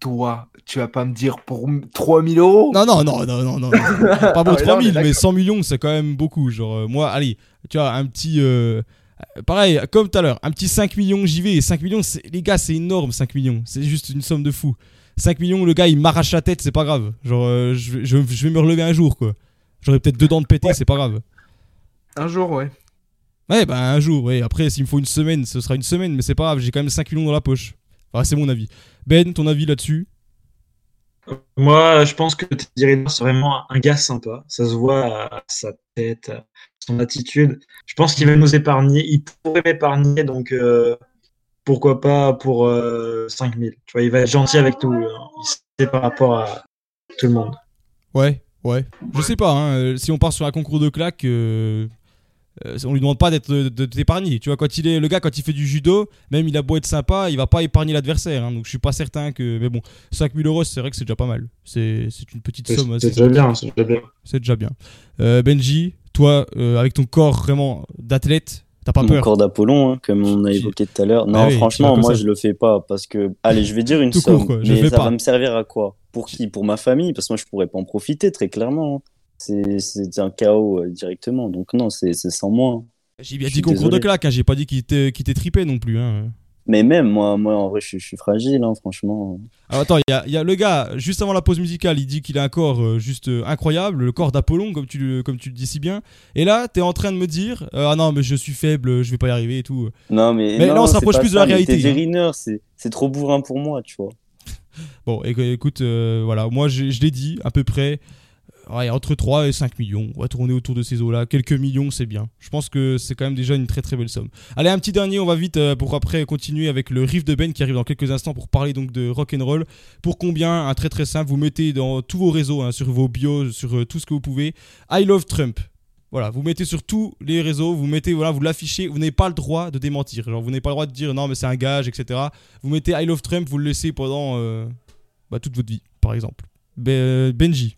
Toi, 0.00 0.48
tu 0.64 0.78
vas 0.78 0.88
pas 0.88 1.04
me 1.04 1.14
dire 1.14 1.38
pour 1.40 1.68
3000 1.94 2.38
euros? 2.38 2.72
Non, 2.74 2.84
non, 2.86 3.04
non, 3.04 3.24
non, 3.26 3.42
non, 3.42 3.58
non. 3.58 3.70
pas 3.70 3.78
pour 3.78 4.08
Ah, 4.08 4.42
mais 4.44 4.44
là, 4.44 4.52
on 4.52 4.56
est 4.56 4.62
3000, 4.64 4.86
mais 4.88 4.92
d'accord. 4.92 5.14
100 5.20 5.32
millions, 5.32 5.62
c'est 5.62 5.78
quand 5.78 5.88
même 5.88 6.16
beaucoup. 6.16 6.50
Genre, 6.50 6.74
euh, 6.78 6.86
moi, 6.88 7.10
allez, 7.10 7.36
tu 7.70 7.78
vois, 7.78 7.92
un 7.92 8.06
petit. 8.06 8.36
euh, 8.40 8.82
pareil, 9.46 9.80
comme 9.92 10.08
tout 10.08 10.18
à 10.18 10.22
l'heure, 10.22 10.38
un 10.42 10.50
petit 10.50 10.68
5 10.68 10.96
millions, 10.96 11.24
j'y 11.26 11.42
vais. 11.42 11.54
Et 11.54 11.60
5 11.60 11.80
millions, 11.82 12.00
les 12.32 12.42
gars, 12.42 12.58
c'est 12.58 12.74
énorme, 12.74 13.12
5 13.12 13.34
millions. 13.34 13.62
C'est 13.64 13.82
juste 13.82 14.08
une 14.10 14.22
somme 14.22 14.42
de 14.42 14.50
fou. 14.50 14.74
5 15.16 15.38
millions, 15.40 15.64
le 15.64 15.72
gars, 15.72 15.88
il 15.88 15.98
m'arrache 15.98 16.32
la 16.32 16.42
tête, 16.42 16.60
c'est 16.62 16.72
pas 16.72 16.84
grave. 16.84 17.12
Genre, 17.24 17.44
euh, 17.46 17.74
je, 17.74 17.98
vais- 17.98 18.04
je, 18.04 18.18
je 18.28 18.48
vais 18.48 18.52
me 18.54 18.60
relever 18.60 18.82
un 18.82 18.92
jour, 18.92 19.16
quoi. 19.16 19.32
J'aurai 19.80 20.00
peut-être 20.00 20.16
deux 20.16 20.28
dents 20.28 20.40
de 20.40 20.46
pété, 20.46 20.68
c'est 20.74 20.84
pas 20.84 20.96
grave. 20.96 21.20
Un 22.16 22.26
jour, 22.28 22.50
ouais. 22.50 22.70
Ouais, 23.48 23.64
bah 23.64 23.92
un 23.92 24.00
jour, 24.00 24.24
ouais. 24.24 24.42
Après, 24.42 24.68
s'il 24.70 24.82
me 24.84 24.88
faut 24.88 24.98
une 24.98 25.04
semaine, 25.06 25.44
ce 25.46 25.60
sera 25.60 25.74
une 25.74 25.82
semaine, 25.82 26.14
mais 26.14 26.22
c'est 26.22 26.34
pas 26.34 26.44
grave, 26.44 26.58
j'ai 26.58 26.70
quand 26.70 26.80
même 26.80 26.90
5 26.90 27.10
millions 27.12 27.26
dans 27.26 27.32
la 27.32 27.40
poche. 27.40 27.74
Enfin, 28.12 28.24
c'est 28.24 28.36
mon 28.36 28.48
avis. 28.48 28.68
Ben, 29.06 29.32
ton 29.32 29.46
avis 29.46 29.66
là-dessus 29.66 30.06
Moi, 31.56 32.04
je 32.04 32.14
pense 32.14 32.34
que 32.34 32.46
Teddy 32.46 32.86
Riner, 32.86 33.08
c'est 33.08 33.22
vraiment 33.22 33.70
un 33.70 33.78
gars 33.80 33.96
sympa. 33.96 34.44
Ça 34.48 34.64
se 34.64 34.74
voit 34.74 35.26
à 35.34 35.42
sa 35.46 35.72
tête, 35.94 36.30
à 36.30 36.44
son 36.86 36.98
attitude. 37.00 37.58
Je 37.86 37.94
pense 37.94 38.14
qu'il 38.14 38.26
va 38.26 38.36
nous 38.36 38.54
épargner. 38.54 39.04
Il 39.06 39.22
pourrait 39.24 39.62
m'épargner, 39.64 40.24
donc 40.24 40.52
euh, 40.52 40.96
pourquoi 41.64 42.00
pas 42.00 42.32
pour 42.32 42.66
euh, 42.66 43.26
5000. 43.28 43.72
Tu 43.86 43.92
vois, 43.92 44.02
il 44.02 44.10
va 44.10 44.20
être 44.20 44.30
gentil 44.30 44.56
avec 44.58 44.78
tout. 44.78 44.92
hein. 44.92 45.28
Il 45.78 45.84
sait 45.84 45.90
par 45.90 46.02
rapport 46.02 46.38
à 46.38 46.64
tout 47.18 47.26
le 47.26 47.32
monde. 47.32 47.54
Ouais, 48.14 48.42
ouais. 48.64 48.86
Je 49.14 49.20
sais 49.22 49.36
pas, 49.36 49.50
hein, 49.52 49.76
euh, 49.76 49.96
si 49.96 50.10
on 50.10 50.18
part 50.18 50.32
sur 50.32 50.46
un 50.46 50.50
concours 50.50 50.80
de 50.80 50.88
claques, 50.88 51.24
euh, 51.24 51.88
on 52.84 52.92
lui 52.92 53.00
demande 53.00 53.18
pas 53.18 53.30
d'être 53.30 53.52
de, 53.52 53.84
t'épargner. 53.86 54.38
Tu 54.38 54.48
vois, 54.48 54.56
quand 54.56 54.78
il 54.78 54.86
est 54.86 55.00
le 55.00 55.08
gars, 55.08 55.20
quand 55.20 55.36
il 55.36 55.42
fait 55.42 55.52
du 55.52 55.66
judo, 55.66 56.08
même 56.30 56.48
il 56.48 56.56
a 56.56 56.62
beau 56.62 56.76
être 56.76 56.86
sympa, 56.86 57.30
il 57.30 57.36
va 57.36 57.46
pas 57.46 57.62
épargner 57.62 57.92
l'adversaire. 57.92 58.44
hein, 58.44 58.52
donc 58.52 58.64
je 58.64 58.70
suis 58.70 58.78
pas 58.78 58.92
certain 58.92 59.32
que. 59.32 59.58
Mais 59.60 59.68
bon, 59.68 59.80
5000 60.12 60.46
euros, 60.46 60.64
c'est 60.64 60.80
vrai 60.80 60.90
que 60.90 60.96
c'est 60.96 61.04
déjà 61.04 61.16
pas 61.16 61.26
mal. 61.26 61.48
C'est 61.64 62.08
c'est 62.10 62.32
une 62.34 62.40
petite 62.40 62.68
somme. 62.70 62.98
c'est 63.00 63.06
assez 63.08 63.20
déjà 63.20 63.28
bien, 63.28 63.54
c'est 63.54 63.66
déjà 63.76 63.88
bien. 63.88 64.00
C'est 64.24 64.38
déjà 64.40 64.56
bien. 64.56 64.70
Euh, 65.20 65.42
Benji, 65.42 65.94
toi, 66.12 66.46
euh, 66.56 66.78
avec 66.78 66.94
ton 66.94 67.04
corps 67.04 67.34
vraiment 67.34 67.84
d'athlète, 67.98 68.64
t'as 68.84 68.92
pas 68.92 69.02
Mon 69.02 69.08
peur? 69.08 69.22
corps 69.22 69.36
d'Apollon, 69.36 69.92
hein, 69.92 69.98
comme 70.02 70.24
on 70.24 70.44
a 70.44 70.52
évoqué 70.52 70.86
tout 70.86 71.02
à 71.02 71.04
l'heure. 71.04 71.26
Non, 71.26 71.40
Ah 71.40 71.46
oui, 71.46 71.52
vas 71.52 71.58
franchement, 71.58 71.96
moi, 71.96 72.14
je 72.14 72.24
le 72.24 72.34
fais 72.34 72.54
pas 72.54 72.80
parce 72.80 73.06
que, 73.06 73.32
allez, 73.42 73.64
je 73.64 73.74
vais 73.74 73.82
dire 73.82 74.00
une 74.00 74.10
Tout 74.10 74.20
somme, 74.20 74.38
court, 74.38 74.46
quoi, 74.46 74.58
je 74.62 74.72
mais 74.72 74.80
fais 74.80 74.90
ça 74.90 74.96
pas. 74.98 75.04
va 75.04 75.10
me 75.10 75.18
servir 75.18 75.54
à 75.56 75.64
quoi? 75.64 75.96
Pour 76.12 76.26
qui? 76.26 76.46
Pour 76.48 76.64
ma 76.64 76.76
famille 76.76 77.12
Parce 77.12 77.28
que 77.28 77.32
moi, 77.34 77.36
je 77.38 77.44
pourrais 77.44 77.66
pas 77.66 77.78
en 77.78 77.84
profiter 77.84 78.32
très 78.32 78.48
clairement. 78.48 78.96
hein. 78.96 79.10
C'est 79.38 80.18
un 80.18 80.30
chaos 80.30 80.82
euh, 80.82 80.88
directement. 80.90 81.48
Donc 81.48 81.72
non, 81.72 81.90
c'est 81.90 82.12
sans 82.14 82.50
moi. 82.50 82.82
J'ai 83.20 83.38
bien 83.38 83.48
dit 83.48 83.62
concours 83.62 83.90
de 83.90 83.98
claques, 83.98 84.24
hein, 84.24 84.30
j'ai 84.30 84.44
pas 84.44 84.54
dit 84.54 84.66
qu'il 84.66 84.84
t'ait 84.84 85.12
tripé 85.34 85.64
non 85.64 85.78
plus. 85.78 85.98
Hein. 85.98 86.30
Mais 86.70 86.82
même 86.82 87.08
moi, 87.08 87.38
moi 87.38 87.56
en 87.56 87.70
vrai, 87.70 87.80
je, 87.80 87.86
suis- 87.86 87.98
je 87.98 88.06
suis 88.06 88.16
fragile, 88.18 88.62
hein, 88.62 88.74
franchement. 88.78 89.40
Alors 89.70 89.82
attends, 89.82 89.96
il 89.96 90.02
y 90.26 90.32
y 90.32 90.36
a 90.36 90.42
le 90.44 90.54
gars, 90.54 90.90
juste 90.96 91.22
avant 91.22 91.32
la 91.32 91.40
pause 91.40 91.58
musicale, 91.58 91.98
il 91.98 92.06
dit 92.06 92.20
qu'il 92.20 92.36
a 92.38 92.42
un 92.42 92.50
corps 92.50 92.82
euh, 92.82 92.98
juste 92.98 93.28
euh, 93.28 93.42
incroyable, 93.46 94.04
le 94.04 94.12
corps 94.12 94.32
d'Apollon, 94.32 94.72
comme 94.74 94.86
tu, 94.86 94.98
le- 94.98 95.22
comme 95.22 95.38
tu 95.38 95.48
le 95.48 95.54
dis 95.54 95.66
si 95.66 95.80
bien. 95.80 96.02
Et 96.34 96.44
là, 96.44 96.68
t'es 96.68 96.82
en 96.82 96.92
train 96.92 97.10
de 97.10 97.16
me 97.16 97.26
dire, 97.26 97.62
euh, 97.72 97.88
ah 97.90 97.96
non, 97.96 98.12
mais 98.12 98.22
je 98.22 98.34
suis 98.34 98.52
faible, 98.52 99.02
je 99.02 99.10
vais 99.10 99.16
pas 99.18 99.28
y 99.28 99.30
arriver 99.30 99.58
et 99.58 99.62
tout. 99.62 99.88
Non, 100.10 100.34
mais, 100.34 100.58
Mais 100.58 100.66
non, 100.66 100.74
là, 100.74 100.82
on 100.82 100.86
s'approche 100.86 101.18
plus 101.18 101.30
de 101.30 101.36
la 101.36 101.44
réalité, 101.44 101.72
hein. 102.16 102.32
C'est 102.76 102.90
trop 102.90 103.08
bourrin 103.08 103.40
pour 103.40 103.58
moi, 103.58 103.82
tu 103.82 103.96
vois. 103.98 104.10
Bon, 105.06 105.22
éc- 105.24 105.40
écoute, 105.40 105.80
voilà, 105.80 106.48
moi 106.48 106.68
je 106.68 106.84
l'ai 107.00 107.10
dit, 107.10 107.38
à 107.44 107.50
peu 107.50 107.64
près, 107.64 107.98
ouais, 108.70 108.90
entre 108.90 109.14
3 109.14 109.48
et 109.48 109.52
5 109.52 109.78
millions. 109.78 110.10
On 110.16 110.20
va 110.20 110.28
tourner 110.28 110.52
autour 110.52 110.74
de 110.74 110.82
ces 110.82 111.00
eaux-là. 111.02 111.26
Quelques 111.26 111.52
millions, 111.52 111.90
c'est 111.90 112.06
bien. 112.06 112.28
Je 112.38 112.48
pense 112.48 112.68
que 112.68 112.98
c'est 112.98 113.14
quand 113.14 113.24
même 113.24 113.34
déjà 113.34 113.54
une 113.54 113.66
très 113.66 113.82
très 113.82 113.96
belle 113.96 114.08
somme. 114.08 114.28
Allez, 114.56 114.70
un 114.70 114.78
petit 114.78 114.92
dernier, 114.92 115.18
on 115.20 115.26
va 115.26 115.34
vite 115.36 115.56
euh, 115.56 115.76
pour 115.76 115.94
après 115.94 116.24
continuer 116.24 116.68
avec 116.68 116.90
le 116.90 117.04
riff 117.04 117.24
de 117.24 117.34
Ben 117.34 117.52
qui 117.52 117.62
arrive 117.62 117.74
dans 117.76 117.84
quelques 117.84 118.10
instants 118.10 118.34
pour 118.34 118.48
parler 118.48 118.72
donc 118.72 118.92
de 118.92 119.08
rock 119.08 119.34
and 119.34 119.44
roll. 119.44 119.64
Pour 120.02 120.18
combien? 120.18 120.68
Un 120.68 120.74
très 120.74 120.88
très 120.88 121.06
simple, 121.06 121.28
vous 121.30 121.36
mettez 121.36 121.72
dans 121.72 122.02
tous 122.02 122.18
vos 122.18 122.30
réseaux, 122.30 122.62
hein, 122.62 122.72
sur 122.72 122.90
vos 122.90 123.08
bios, 123.08 123.50
sur 123.52 123.76
euh, 123.76 123.84
tout 123.84 123.98
ce 123.98 124.06
que 124.06 124.14
vous 124.14 124.20
pouvez. 124.20 124.54
I 124.90 125.04
love 125.04 125.24
Trump. 125.26 125.60
Voilà, 126.10 126.30
vous 126.30 126.42
mettez 126.42 126.64
sur 126.64 126.82
tous 126.82 127.14
les 127.20 127.42
réseaux, 127.42 127.74
vous 127.74 127.86
mettez, 127.86 128.14
voilà, 128.14 128.30
vous 128.30 128.40
l'affichez, 128.40 128.86
vous 128.86 128.98
n'avez 128.98 129.10
pas 129.12 129.28
le 129.28 129.34
droit 129.34 129.70
de 129.70 129.78
démentir. 129.78 130.24
Genre, 130.24 130.40
vous 130.40 130.50
n'avez 130.50 130.62
pas 130.62 130.70
le 130.70 130.74
droit 130.74 130.86
de 130.86 130.92
dire 130.92 131.12
non, 131.12 131.28
mais 131.28 131.34
c'est 131.34 131.44
un 131.46 131.54
gage, 131.56 131.86
etc. 131.86 132.18
Vous 132.62 132.70
mettez 132.70 132.92
I 132.92 133.04
love 133.04 133.20
Trump, 133.20 133.46
vous 133.48 133.58
le 133.58 133.64
laissez 133.64 133.92
pendant 133.92 134.36
euh, 134.38 134.66
bah, 135.30 135.38
toute 135.38 135.54
votre 135.54 135.68
vie, 135.70 135.82
par 136.00 136.14
exemple. 136.14 136.46
Be- 136.78 137.32
Benji, 137.32 137.76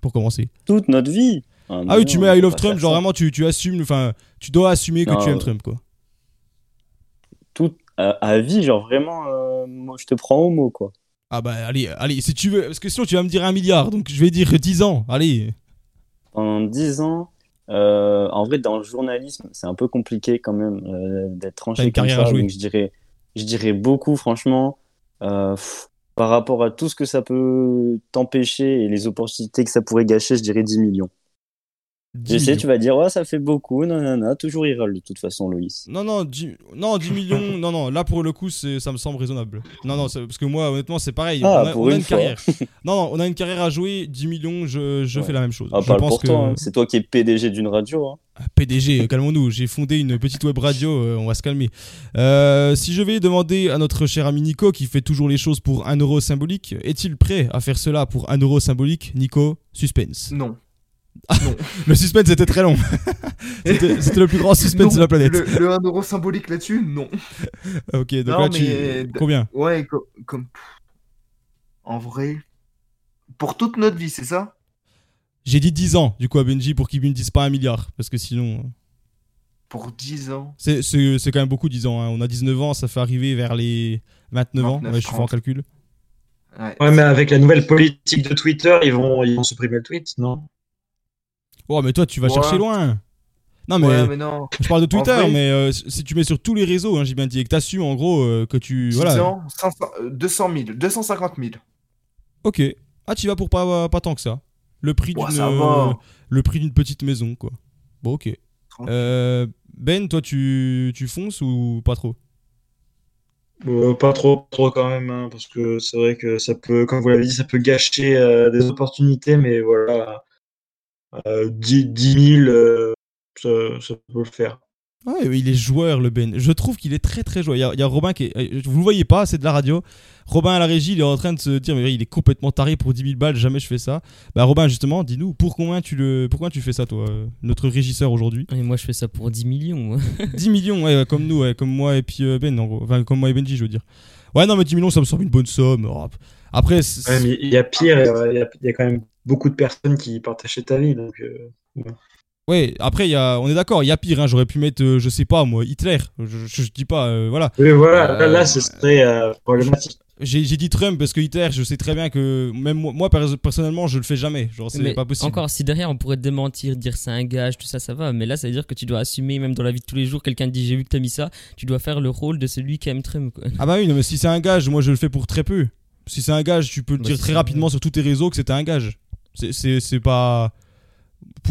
pour 0.00 0.12
commencer. 0.12 0.48
Toute 0.64 0.88
notre 0.88 1.10
vie. 1.10 1.42
Ah 1.68 1.82
mais 1.84 1.96
oui, 1.98 2.04
tu 2.04 2.18
mets 2.18 2.36
I 2.36 2.40
love 2.40 2.56
Trump, 2.56 2.78
genre 2.78 2.90
ça. 2.90 2.96
vraiment, 2.96 3.12
tu, 3.12 3.30
tu 3.30 3.46
assumes, 3.46 3.80
enfin, 3.82 4.12
tu 4.40 4.50
dois 4.50 4.70
assumer 4.70 5.04
que 5.06 5.10
Non, 5.10 5.18
tu 5.18 5.28
aimes 5.30 5.38
Trump, 5.38 5.62
quoi. 5.62 5.76
Tout 7.54 7.76
à, 7.96 8.10
à 8.10 8.40
vie, 8.40 8.62
genre 8.62 8.82
vraiment, 8.82 9.26
euh, 9.28 9.66
moi, 9.66 9.96
je 9.98 10.06
te 10.06 10.14
prends 10.14 10.38
au 10.38 10.50
mot, 10.50 10.70
quoi. 10.70 10.92
Ah 11.30 11.42
bah, 11.42 11.54
allez, 11.66 11.86
allez, 11.88 12.20
si 12.20 12.34
tu 12.34 12.50
veux, 12.50 12.62
parce 12.62 12.80
que 12.80 12.88
sinon 12.88 13.06
tu 13.06 13.14
vas 13.14 13.22
me 13.22 13.28
dire 13.28 13.44
un 13.44 13.52
milliard, 13.52 13.90
donc 13.90 14.08
je 14.10 14.20
vais 14.20 14.30
dire 14.30 14.48
10 14.58 14.82
ans, 14.82 15.04
allez. 15.08 15.54
En 16.32 16.60
10 16.62 17.00
ans, 17.00 17.30
euh, 17.70 18.28
en 18.30 18.44
vrai, 18.44 18.58
dans 18.58 18.78
le 18.78 18.84
journalisme, 18.84 19.48
c'est 19.52 19.66
un 19.66 19.74
peu 19.74 19.88
compliqué 19.88 20.38
quand 20.40 20.52
même 20.52 20.84
euh, 20.86 21.28
d'être 21.30 21.56
tranché 21.56 21.92
comme 21.92 21.92
carrière 21.92 22.20
à 22.20 22.24
ça. 22.24 22.30
jouer. 22.30 22.42
Donc 22.42 22.50
je 22.50 22.58
dirais, 22.58 22.92
je 23.36 23.44
dirais 23.44 23.72
beaucoup, 23.72 24.16
franchement, 24.16 24.78
euh, 25.22 25.54
pff, 25.54 25.89
par 26.20 26.28
rapport 26.28 26.62
à 26.62 26.70
tout 26.70 26.90
ce 26.90 26.94
que 26.94 27.06
ça 27.06 27.22
peut 27.22 27.98
t'empêcher 28.12 28.84
et 28.84 28.88
les 28.88 29.06
opportunités 29.06 29.64
que 29.64 29.70
ça 29.70 29.80
pourrait 29.80 30.04
gâcher, 30.04 30.36
je 30.36 30.42
dirais 30.42 30.62
10 30.62 30.78
millions. 30.78 31.08
10 32.14 32.32
Je 32.32 32.38
sais, 32.38 32.44
millions. 32.50 32.60
tu 32.60 32.66
vas 32.66 32.78
dire, 32.78 32.96
ouais, 32.96 33.08
ça 33.08 33.24
fait 33.24 33.38
beaucoup, 33.38 33.86
non, 33.86 34.00
non, 34.02 34.16
non, 34.16 34.34
toujours 34.34 34.66
il 34.66 34.76
râle 34.76 34.92
de 34.94 34.98
toute 34.98 35.20
façon, 35.20 35.48
Loïs. 35.48 35.86
Non, 35.88 36.02
non, 36.02 36.24
10, 36.24 36.56
non, 36.74 36.98
10 36.98 37.12
millions, 37.12 37.40
non, 37.58 37.70
non, 37.70 37.88
là 37.88 38.02
pour 38.02 38.24
le 38.24 38.32
coup, 38.32 38.50
c'est- 38.50 38.80
ça 38.80 38.90
me 38.90 38.96
semble 38.96 39.16
raisonnable. 39.18 39.62
Non, 39.84 39.96
non, 39.96 40.08
parce 40.08 40.36
que 40.36 40.44
moi, 40.44 40.72
honnêtement, 40.72 40.98
c'est 40.98 41.12
pareil. 41.12 41.40
Ah, 41.44 41.62
on 41.64 41.68
a, 41.68 41.72
pour 41.72 41.82
on 41.82 41.88
a 41.88 41.94
une 41.94 42.02
carrière. 42.02 42.36
non, 42.84 42.96
non, 42.96 43.10
on 43.12 43.20
a 43.20 43.24
a 43.24 43.26
une 43.28 43.34
carrière 43.34 43.62
à 43.62 43.70
jouer, 43.70 44.08
10 44.08 44.26
millions, 44.26 44.66
je, 44.66 45.04
je 45.04 45.20
Ouais. 45.20 45.26
fais 45.26 45.32
la 45.32 45.40
même 45.40 45.52
chose. 45.52 45.70
Ah, 45.72 45.78
je 45.82 45.86
parle 45.86 46.00
pense 46.00 46.08
pour 46.10 46.22
que. 46.22 46.26
toi, 46.26 46.46
hein. 46.48 46.54
c'est 46.56 46.72
toi 46.72 46.84
qui 46.84 46.96
es 46.96 47.00
PDG 47.00 47.50
d'une 47.50 47.68
radio. 47.68 48.08
Hein. 48.08 48.16
PDG, 48.56 49.06
calmons-nous, 49.06 49.50
j'ai 49.50 49.66
fondé 49.68 49.98
une 50.00 50.18
petite 50.18 50.42
web 50.42 50.56
radio, 50.58 50.90
euh, 50.90 51.16
on 51.16 51.26
va 51.26 51.34
se 51.34 51.42
calmer. 51.42 51.68
Euh, 52.16 52.74
si 52.74 52.92
je 52.92 53.02
vais 53.02 53.20
demander 53.20 53.68
à 53.70 53.78
notre 53.78 54.06
cher 54.06 54.26
ami 54.26 54.40
Nico, 54.40 54.72
qui 54.72 54.86
fait 54.86 55.02
toujours 55.02 55.28
les 55.28 55.36
choses 55.38 55.60
pour 55.60 55.86
1 55.86 55.96
euro 55.98 56.20
symbolique, 56.20 56.74
est-il 56.82 57.16
prêt 57.16 57.48
à 57.52 57.60
faire 57.60 57.78
cela 57.78 58.06
pour 58.06 58.28
1 58.30 58.38
euro 58.38 58.58
symbolique? 58.58 59.12
Nico, 59.14 59.58
suspense. 59.72 60.32
Non. 60.32 60.56
Le 61.86 61.94
suspense 61.94 62.28
était 62.30 62.46
très 62.46 62.62
long. 62.62 62.76
C'était 63.64 64.20
le 64.20 64.26
plus 64.26 64.38
grand 64.38 64.54
suspense 64.54 64.92
Non, 64.92 64.94
de 64.96 65.00
la 65.00 65.08
planète. 65.08 65.32
Le, 65.32 65.58
le 65.58 65.70
1 65.72 65.78
euro 65.84 66.02
symbolique 66.02 66.48
là-dessus, 66.48 66.82
non. 66.84 67.08
Ok, 67.92 68.14
donc 68.14 68.26
Non, 68.26 68.40
là, 68.40 68.48
mais- 68.52 69.04
tu... 69.06 69.12
Combien 69.18 69.48
Ouais, 69.52 69.86
co- 69.86 70.08
comme. 70.26 70.46
En 71.84 71.98
vrai. 71.98 72.38
Pour 73.38 73.56
toute 73.56 73.76
notre 73.76 73.96
vie, 73.96 74.10
c'est 74.10 74.24
ça? 74.24 74.56
J'ai 75.44 75.60
dit 75.60 75.72
10 75.72 75.96
ans, 75.96 76.16
du 76.20 76.28
coup, 76.28 76.38
à 76.38 76.44
Benji, 76.44 76.74
pour 76.74 76.88
qu'il 76.88 77.00
me 77.00 77.10
dise 77.10 77.30
pas 77.30 77.44
un 77.44 77.50
milliard, 77.50 77.90
parce 77.96 78.08
que 78.10 78.18
sinon... 78.18 78.58
euh, 78.58 78.68
Pour 79.68 79.90
10 79.92 80.30
ans? 80.32 80.54
C'est 80.58 81.30
quand 81.32 81.40
même 81.40 81.48
beaucoup 81.48 81.68
10 81.68 81.86
ans. 81.86 82.00
hein. 82.02 82.08
On 82.08 82.20
a 82.20 82.26
19 82.28 82.60
ans, 82.60 82.74
ça 82.74 82.88
fait 82.88 83.00
arriver 83.00 83.34
vers 83.34 83.54
les 83.54 84.02
29 84.32 84.64
ans. 84.64 84.74
29, 84.76 84.92
Ouais, 84.92 85.00
je 85.00 85.06
suis 85.06 85.10
fort 85.14 85.20
en 85.24 85.26
30. 85.26 85.30
calcul. 85.42 85.62
Ouais. 86.58 86.76
Ouais, 86.80 86.90
mais 86.90 87.02
avec 87.02 87.30
la 87.30 87.38
nouvelle 87.38 87.66
politique 87.66 88.28
de 88.28 88.34
Twitter, 88.34 88.78
ils 88.82 88.92
vont, 88.92 89.22
ils 89.22 89.36
vont 89.36 89.44
supprimer 89.44 89.76
le 89.76 89.82
tweet, 89.82 90.08
non? 90.18 90.42
Oh, 91.70 91.82
mais 91.82 91.92
toi, 91.92 92.04
tu 92.04 92.20
vas 92.20 92.26
Ouais. 92.28 92.34
chercher 92.34 92.58
loin. 92.58 93.00
Non, 93.68 93.78
mais, 93.78 93.86
Ouais, 93.88 94.08
mais 94.08 94.16
non. 94.16 94.48
je 94.60 94.68
parle 94.68 94.80
de 94.82 94.86
Twitter, 94.86 95.12
vrai- 95.12 95.30
mais 95.30 95.50
euh, 95.50 95.72
si 95.72 96.04
tu 96.04 96.14
mets 96.16 96.24
sur 96.24 96.38
tous 96.40 96.54
les 96.54 96.64
réseaux, 96.64 96.98
hein, 96.98 97.04
j'ai 97.04 97.14
bien 97.14 97.28
dit, 97.28 97.40
et 97.40 97.44
que 97.44 97.48
t'assumes 97.50 97.82
en 97.82 97.94
gros 97.94 98.22
euh, 98.24 98.46
que 98.46 98.56
tu. 98.56 98.88
10 98.90 98.96
Voilà. 98.96 99.22
ans, 99.24 99.42
500, 99.48 99.86
euh, 100.00 100.10
200 100.10 100.48
000, 100.50 100.74
250 100.74 101.38
000. 101.38 101.58
Ok. 102.44 102.62
Ah, 103.06 103.14
tu 103.14 103.26
vas 103.26 103.36
pour 103.36 103.50
pas, 103.50 103.88
pas 103.88 104.00
tant 104.00 104.14
que 104.14 104.20
ça. 104.20 104.40
Le 104.80 104.94
prix 104.94 105.14
Ouais, 105.14 105.26
d'une 105.28 105.36
ça 105.36 105.48
euh, 105.48 105.88
va. 105.88 105.98
le 106.28 106.42
prix 106.42 106.60
d'une 106.60 106.72
petite 106.72 107.02
maison, 107.02 107.34
quoi. 107.34 107.50
Bon, 108.02 108.14
ok. 108.14 108.30
Euh, 108.88 109.46
ben, 109.76 110.08
toi, 110.08 110.22
tu, 110.22 110.92
tu 110.94 111.06
fonces 111.06 111.40
ou 111.42 111.82
pas 111.84 111.96
trop? 111.96 112.16
Euh, 113.66 113.94
Pas 113.94 114.12
trop, 114.14 114.46
trop 114.50 114.70
quand 114.70 114.88
même, 114.88 115.10
hein, 115.10 115.28
parce 115.30 115.46
que 115.46 115.78
c'est 115.78 115.96
vrai 115.98 116.16
que 116.16 116.38
ça 116.38 116.54
peut, 116.54 116.86
comme 116.86 117.00
vous 117.02 117.08
l'avez 117.10 117.24
dit, 117.26 117.32
ça 117.32 117.44
peut 117.44 117.58
gâcher 117.58 118.16
euh, 118.16 118.50
des 118.50 118.70
opportunités, 118.70 119.36
mais 119.36 119.60
voilà, 119.60 120.24
10, 121.50 121.86
10 121.86 122.12
000, 122.44 122.48
euh, 122.48 122.92
ça, 123.38 123.48
ça 123.80 123.94
peut 124.12 124.18
le 124.20 124.24
faire. 124.24 124.58
Ouais, 125.06 125.26
il 125.38 125.48
est 125.48 125.54
joueur, 125.54 125.98
le 125.98 126.10
Ben. 126.10 126.38
Je 126.38 126.52
trouve 126.52 126.76
qu'il 126.76 126.92
est 126.92 126.98
très 126.98 127.22
très 127.22 127.42
joueur. 127.42 127.56
Il 127.56 127.60
y 127.60 127.62
a, 127.64 127.72
il 127.72 127.80
y 127.80 127.82
a 127.82 127.86
Robin 127.86 128.12
qui 128.12 128.24
est. 128.24 128.36
euh, 128.36 128.60
Vous 128.66 128.76
le 128.76 128.82
voyez 128.82 129.04
pas, 129.04 129.24
c'est 129.24 129.38
de 129.38 129.44
la 129.44 129.52
radio. 129.52 129.82
Robin 130.26 130.50
à 130.52 130.58
la 130.58 130.66
régie, 130.66 130.92
il 130.92 131.00
est 131.00 131.04
en 131.04 131.16
train 131.16 131.32
de 131.32 131.40
se 131.40 131.56
dire, 131.58 131.74
mais 131.74 131.92
il 131.94 132.02
est 132.02 132.06
complètement 132.06 132.52
taré 132.52 132.76
pour 132.76 132.92
10 132.92 133.02
000 133.02 133.14
balles, 133.16 133.34
jamais 133.34 133.60
je 133.60 133.66
fais 133.66 133.78
ça. 133.78 134.02
Bah, 134.34 134.44
Robin, 134.44 134.68
justement, 134.68 135.02
dis-nous, 135.02 135.32
pour 135.32 135.56
combien 135.56 135.80
tu 135.80 135.96
le, 135.96 136.28
pourquoi 136.30 136.50
tu 136.50 136.60
fais 136.60 136.74
ça, 136.74 136.84
toi, 136.84 137.06
euh, 137.08 137.26
notre 137.42 137.66
régisseur 137.70 138.12
aujourd'hui? 138.12 138.46
Et 138.52 138.62
moi, 138.62 138.76
je 138.76 138.84
fais 138.84 138.92
ça 138.92 139.08
pour 139.08 139.30
10 139.30 139.46
millions. 139.46 139.78
moi. 139.78 139.98
10 140.34 140.50
millions, 140.50 140.84
ouais, 140.84 141.04
comme 141.08 141.26
nous, 141.26 141.40
ouais, 141.40 141.54
comme 141.54 141.70
moi 141.70 141.96
et 141.96 142.02
puis 142.02 142.18
euh, 142.22 142.38
Ben, 142.38 142.56
en 142.60 142.66
gros. 142.66 142.82
Enfin, 142.82 143.02
comme 143.02 143.20
moi 143.20 143.30
et 143.30 143.32
Benji, 143.32 143.56
je 143.56 143.62
veux 143.62 143.68
dire. 143.68 143.80
Ouais, 144.34 144.44
non, 144.46 144.54
mais 144.54 144.64
10 144.64 144.74
millions, 144.76 144.90
ça 144.90 145.00
me 145.00 145.06
semble 145.06 145.22
une 145.22 145.30
bonne 145.30 145.46
somme. 145.46 145.86
Oh, 145.90 146.08
Après, 146.52 146.76
Ouais, 146.76 147.22
il 147.40 147.48
y 147.48 147.56
a 147.56 147.64
pire, 147.64 147.98
il 148.00 148.06
y 148.06 148.08
a, 148.42 148.48
il 148.60 148.66
y 148.66 148.68
a 148.70 148.72
quand 148.72 148.84
même 148.84 149.02
beaucoup 149.24 149.48
de 149.50 149.54
personnes 149.54 149.96
qui 149.96 150.20
partageaient 150.20 150.62
ta 150.62 150.78
vie, 150.78 150.94
donc 150.94 151.12
euh, 151.20 151.50
bon. 151.76 151.90
ouais, 152.48 152.74
après, 152.78 153.06
il 153.08 153.10
y 153.12 153.14
a, 153.16 153.38
on 153.40 153.48
est 153.48 153.54
d'accord, 153.54 153.82
il 153.82 153.86
y 153.86 153.92
a 153.92 153.96
pire. 153.96 154.20
Hein, 154.20 154.26
J'aurais 154.26 154.46
pu 154.46 154.58
mettre, 154.58 154.82
euh, 154.82 154.98
je 154.98 155.08
sais 155.08 155.24
pas, 155.24 155.44
moi, 155.44 155.64
Hitler. 155.64 155.98
Je, 156.18 156.46
je, 156.46 156.62
je 156.62 156.70
dis 156.72 156.84
pas, 156.84 157.06
euh, 157.06 157.28
voilà. 157.30 157.52
Oui, 157.58 157.70
voilà, 157.70 158.08
là, 158.08 158.20
Euh, 158.24 158.28
là, 158.28 158.46
ce 158.46 158.60
serait 158.60 159.02
euh, 159.02 159.32
problématique. 159.44 159.98
J'ai 160.22 160.42
dit 160.58 160.68
Trump 160.68 160.98
parce 160.98 161.14
que 161.14 161.20
Hitler, 161.22 161.48
je 161.50 161.62
sais 161.62 161.78
très 161.78 161.94
bien 161.94 162.10
que 162.10 162.52
même 162.54 162.76
moi, 162.76 162.92
moi, 162.92 163.08
perso- 163.08 163.38
personnellement, 163.38 163.86
je 163.86 163.96
le 163.96 164.04
fais 164.04 164.16
jamais. 164.16 164.50
Genre, 164.52 164.70
c'est 164.70 164.92
pas 164.92 165.06
possible. 165.06 165.28
Encore, 165.28 165.48
si 165.48 165.64
derrière 165.64 165.88
on 165.88 165.96
pourrait 165.96 166.16
te 166.18 166.20
démentir, 166.20 166.76
dire 166.76 166.98
c'est 166.98 167.10
un 167.10 167.24
gage, 167.24 167.56
tout 167.56 167.66
ça, 167.66 167.78
ça 167.78 167.94
va. 167.94 168.12
Mais 168.12 168.26
là, 168.26 168.36
ça 168.36 168.46
veut 168.46 168.52
dire 168.52 168.66
que 168.66 168.74
tu 168.74 168.84
dois 168.84 168.98
assumer, 168.98 169.38
même 169.38 169.54
dans 169.54 169.62
la 169.62 169.72
vie 169.72 169.80
de 169.80 169.84
tous 169.86 169.96
les 169.96 170.04
jours, 170.04 170.22
quelqu'un 170.22 170.44
te 170.44 170.50
dit 170.50 170.66
j'ai 170.66 170.76
vu 170.76 170.84
que 170.84 170.90
t'as 170.90 170.98
mis 170.98 171.08
ça, 171.08 171.30
tu 171.56 171.64
dois 171.64 171.78
faire 171.78 172.02
le 172.02 172.10
rôle 172.10 172.38
de 172.38 172.46
celui 172.46 172.78
qui 172.78 172.90
aime 172.90 173.00
Trump. 173.02 173.32
Quoi. 173.34 173.44
Ah 173.58 173.64
bah 173.64 173.76
oui, 173.78 173.86
non, 173.88 173.94
mais 173.94 174.02
si 174.02 174.18
c'est 174.18 174.28
un 174.28 174.40
gage, 174.40 174.68
moi 174.68 174.82
je 174.82 174.90
le 174.90 174.98
fais 174.98 175.08
pour 175.08 175.26
très 175.26 175.42
peu. 175.42 175.68
Si 176.06 176.22
c'est 176.22 176.32
un 176.32 176.42
gage, 176.42 176.70
tu 176.70 176.82
peux 176.82 176.94
le 176.94 176.98
Bah, 177.02 177.04
dire 177.08 177.18
très 177.18 177.34
rapidement 177.34 177.68
sur 177.68 177.80
tous 177.80 177.90
tes 177.90 178.00
réseaux 178.00 178.30
que 178.30 178.36
c'était 178.36 178.52
un 178.52 178.62
gage. 178.62 178.98
C'est 179.34 180.00
pas. 180.00 180.52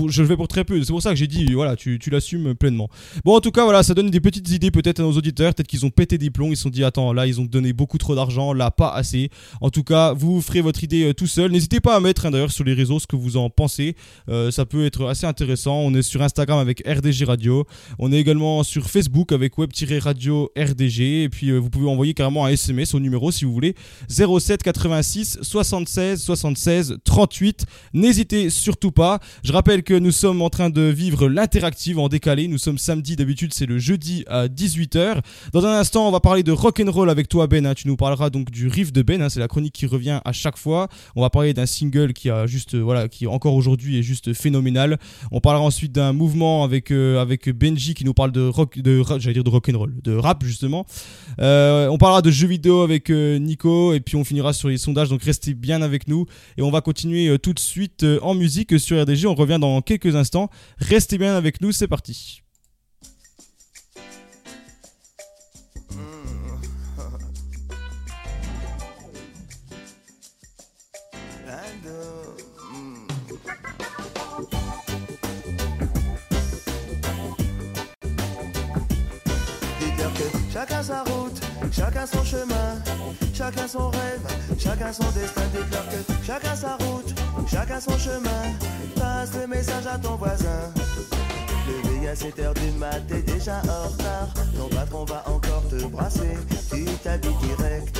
Je 0.08 0.22
le 0.22 0.28
fais 0.28 0.36
pour 0.36 0.48
très 0.48 0.64
peu. 0.64 0.82
C'est 0.84 0.92
pour 0.92 1.02
ça 1.02 1.10
que 1.12 1.16
j'ai 1.16 1.28
dit, 1.28 1.54
voilà, 1.54 1.76
tu, 1.76 2.00
l'assumes 2.12 2.56
pleinement. 2.56 2.90
Bon, 3.26 3.36
en 3.36 3.42
tout 3.42 3.52
cas, 3.52 3.64
voilà, 3.64 3.84
ça 3.84 3.94
donne 3.94 4.10
des 4.10 4.20
petites 4.20 4.50
idées 4.50 4.72
peut-être 4.72 5.00
à 5.00 5.04
nos 5.04 5.12
auditeurs. 5.12 5.54
Peut-être 5.54 5.68
qu'ils 5.68 5.86
ont 5.86 5.90
pété 5.90 6.18
des 6.18 6.30
plombs. 6.30 6.52
Ils 6.52 6.58
se 6.58 6.64
sont 6.64 6.70
dit, 6.70 6.84
attends, 6.84 7.14
là, 7.14 7.28
ils 7.28 7.40
ont 7.40 7.46
donné 7.46 7.74
beaucoup 7.74 7.98
trop 7.98 8.16
d'argent. 8.16 8.54
Là, 8.54 8.72
pas 8.72 8.90
assez. 8.90 9.30
En 9.62 9.70
tout 9.70 9.84
cas, 9.84 10.14
vous 10.14 10.42
ferez 10.42 10.62
votre 10.62 10.84
idée 10.84 11.10
euh, 11.10 11.14
tout 11.14 11.28
seul. 11.28 11.52
N'hésitez 11.52 11.80
pas 11.80 11.96
à 11.96 12.00
mettre 12.00 12.30
d'ailleurs 12.30 12.52
sur 12.52 12.64
les 12.64 12.74
réseaux 12.74 13.00
ce 13.00 13.08
que 13.08 13.16
vous 13.16 13.38
en 13.38 13.50
pensez. 13.50 13.96
Euh, 14.30 14.52
ça 14.52 14.66
peut 14.66 14.86
être 14.86 15.08
assez 15.08 15.26
intéressant. 15.26 15.80
On 15.80 15.94
est 15.94 16.02
sur 16.02 16.22
Instagram 16.22 16.60
avec 16.60 16.84
RDG 16.88 17.26
Radio. 17.26 17.66
On 17.98 18.12
est 18.12 18.20
également 18.20 18.64
sur 18.64 18.90
Facebook 18.90 19.32
avec 19.32 19.58
web-radio 19.58 20.52
RDG. 20.58 21.24
Et 21.24 21.30
puis, 21.30 21.50
euh, 21.50 21.58
vous 21.58 21.70
pouvez 21.70 21.90
envoyer 21.90 22.14
carrément 22.14 22.46
un 22.46 22.50
SMS 22.50 22.94
au 22.94 23.00
numéro 23.00 23.32
si 23.32 23.46
vous 23.46 23.54
voulez 23.54 23.76
07 24.10 24.64
86 24.64 25.40
76 25.42 26.22
76 26.22 26.98
38. 27.04 27.66
N'hésitez 27.94 28.50
surtout 28.50 28.92
pas. 28.92 29.20
Je 29.44 29.52
rappelle 29.52 29.79
que 29.82 29.94
nous 29.94 30.12
sommes 30.12 30.42
en 30.42 30.50
train 30.50 30.70
de 30.70 30.82
vivre 30.82 31.28
l'interactive 31.28 32.00
en 32.00 32.08
décalé. 32.10 32.48
Nous 32.48 32.58
sommes 32.58 32.78
samedi, 32.78 33.16
d'habitude 33.16 33.54
c'est 33.54 33.66
le 33.66 33.78
jeudi 33.78 34.24
à 34.28 34.48
18h. 34.48 35.22
Dans 35.54 35.66
un 35.66 35.80
instant, 35.80 36.08
on 36.08 36.12
va 36.12 36.20
parler 36.20 36.44
de 36.44 36.52
rock'n'roll 36.52 37.10
avec 37.10 37.28
toi 37.30 37.48
Ben. 37.48 37.66
hein. 37.66 37.74
Tu 37.76 37.88
nous 37.88 37.96
parleras 37.96 38.30
donc 38.30 38.52
du 38.52 38.68
riff 38.68 38.92
de 38.92 39.02
Ben. 39.02 39.22
hein. 39.22 39.30
C'est 39.30 39.40
la 39.40 39.48
chronique 39.48 39.74
qui 39.74 39.86
revient 39.86 40.20
à 40.26 40.32
chaque 40.32 40.58
fois. 40.58 40.88
On 41.16 41.22
va 41.22 41.30
parler 41.30 41.54
d'un 41.54 41.66
single 41.66 42.14
qui 42.14 42.30
a 42.30 42.48
juste, 42.48 42.76
euh, 42.76 42.80
voilà, 42.80 43.08
qui 43.08 43.28
encore 43.28 43.54
aujourd'hui 43.54 44.00
est 44.00 44.04
juste 44.04 44.34
phénoménal. 44.34 44.98
On 45.32 45.40
parlera 45.40 45.64
ensuite 45.64 45.92
d'un 45.92 46.14
mouvement 46.14 46.64
avec, 46.64 46.92
euh, 46.92 47.22
avec 47.22 47.50
Benji 47.50 47.94
qui 47.94 48.06
nous 48.06 48.14
parle 48.14 48.32
de 48.32 48.42
rock, 48.48 48.80
de, 48.80 49.04
j'allais 49.20 49.34
dire 49.34 49.44
de 49.44 49.50
rock'n'roll, 49.50 49.94
de 50.04 50.16
rap 50.16 50.44
justement. 50.44 50.86
Euh, 51.40 51.88
on 51.90 51.98
parlera 51.98 52.22
de 52.22 52.32
jeux 52.32 52.48
vidéo 52.48 52.82
avec 52.82 53.10
Nico 53.10 53.94
et 53.94 54.00
puis 54.00 54.16
on 54.16 54.24
finira 54.24 54.54
sur 54.54 54.70
les 54.70 54.78
sondages. 54.78 55.10
Donc 55.10 55.24
restez 55.24 55.54
bien 55.54 55.82
avec 55.82 56.08
nous 56.08 56.26
et 56.58 56.62
on 56.62 56.72
va 56.72 56.82
continuer 56.82 57.38
tout 57.40 57.54
de 57.54 57.60
suite 57.60 58.06
en 58.22 58.34
musique 58.34 58.80
sur 58.80 59.02
RDG. 59.02 59.28
On 59.28 59.36
revient 59.36 59.58
dans 59.60 59.69
quelques 59.86 60.16
instants. 60.16 60.50
Restez 60.78 61.18
bien 61.18 61.36
avec 61.36 61.62
nous, 61.62 61.72
c'est 61.72 61.88
parti. 61.88 62.44
Chacun 81.72 82.06
son 82.06 82.24
chemin, 82.24 82.82
chacun 83.34 83.68
son 83.68 83.90
rêve, 83.90 84.22
chacun 84.58 84.94
son 84.94 85.10
destin. 85.12 85.42
Dites-leur 85.54 85.90
que 85.90 86.26
chacun 86.26 86.56
sa 86.56 86.76
route, 86.78 87.14
chacun 87.48 87.80
son 87.80 87.98
chemin. 87.98 88.44
Passe 88.96 89.32
le 89.40 89.48
message 89.48 89.88
à 89.88 89.98
ton 89.98 90.16
voisin. 90.16 90.74
Levé 91.68 92.10
à 92.10 92.16
7 92.16 92.40
heures 92.40 92.54
du 92.54 92.72
mat, 92.72 93.02
t'es 93.08 93.22
déjà 93.22 93.58
en 93.58 93.90
retard. 93.90 94.34
Ton 94.58 94.68
patron 94.76 95.06
va 95.06 95.24
encore 95.28 95.68
te 95.70 95.86
brasser. 95.86 96.38
Tu 96.72 96.86
t'habilles 97.04 97.36
direct. 97.42 98.00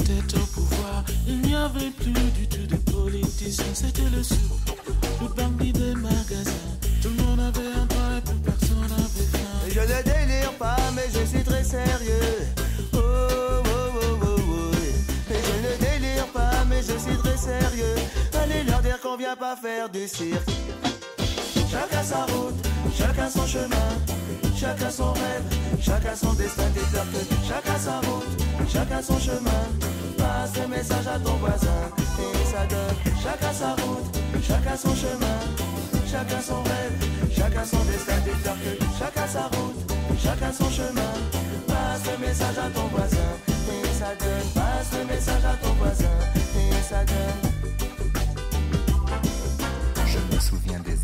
Il 1.27 1.41
n'y 1.41 1.55
avait 1.55 1.91
plus 1.91 2.11
du 2.11 2.47
tout 2.47 2.65
de 2.67 2.77
politiciens, 2.91 3.73
c'était 3.73 4.09
le 4.15 4.23
sou, 4.23 4.35
le 5.21 5.27
bandit 5.27 5.73
des 5.73 5.95
magasins. 5.95 6.51
Tout 7.01 7.09
le 7.09 7.23
monde 7.23 7.39
avait 7.39 7.67
un 7.67 7.85
toit 7.87 8.17
et 8.17 8.21
plus 8.21 8.39
personne 8.39 8.81
n'avait 8.81 9.29
faim. 9.31 9.39
Je 9.67 9.79
ne 9.79 10.03
délire 10.03 10.53
pas, 10.57 10.77
mais 10.95 11.07
je 11.13 11.25
suis 11.25 11.43
très 11.43 11.63
sérieux. 11.63 12.47
Oh, 12.93 12.97
oh, 12.99 13.61
oh, 13.65 14.19
oh, 14.21 14.35
oh. 14.49 15.31
Et 15.31 15.39
je 15.47 15.55
ne 15.67 15.99
délire 15.99 16.27
pas, 16.27 16.65
mais 16.69 16.81
je 16.81 16.97
suis 16.97 17.17
très 17.17 17.37
sérieux. 17.37 17.95
Allez 18.41 18.63
leur 18.63 18.81
dire 18.81 18.99
qu'on 18.99 19.17
vient 19.17 19.35
pas 19.35 19.55
faire 19.55 19.89
du 19.89 20.07
cirque. 20.07 20.49
Chacun 21.71 22.03
sa 22.03 22.25
route, 22.25 22.65
chacun 22.97 23.29
son 23.29 23.47
chemin, 23.47 23.91
chacun 24.61 24.91
son 24.91 25.11
rêve, 25.13 25.45
chacun 25.81 26.15
son 26.15 26.33
destin. 26.33 26.69
Que 26.73 27.47
chacun 27.47 27.79
sa 27.79 27.95
route, 28.05 28.29
chacun 28.71 29.01
son 29.01 29.19
chemin. 29.19 29.63
Passe 30.17 30.53
le 30.61 30.67
message 30.67 31.07
à 31.07 31.19
ton 31.19 31.33
voisin 31.37 31.81
et 32.19 32.45
ça 32.45 32.65
donne 32.69 32.95
chacun 33.23 33.53
sa 33.53 33.69
route, 33.81 34.17
chacun 34.47 34.77
son 34.77 34.95
chemin, 34.95 35.37
chacun 36.05 36.41
son 36.41 36.61
rêve, 36.61 36.95
chacun 37.35 37.65
son 37.65 37.83
destin, 37.85 38.17
que 38.21 38.73
chacun 38.99 39.27
sa 39.27 39.43
route, 39.53 39.79
chacun 40.23 40.53
son 40.53 40.69
chemin. 40.69 41.13
Passe 41.67 42.03
le 42.11 42.27
message 42.27 42.57
à 42.57 42.69
ton 42.69 42.87
voisin, 42.87 43.29
et 43.47 43.87
ça 43.99 44.13
donne. 44.19 44.47
Passe 44.53 44.91
le 44.99 45.05
message 45.11 45.45
à 45.45 45.55
ton 45.65 45.73
voisin, 45.73 46.15
et 46.35 46.83
ça 46.87 47.03
donne. 47.05 47.50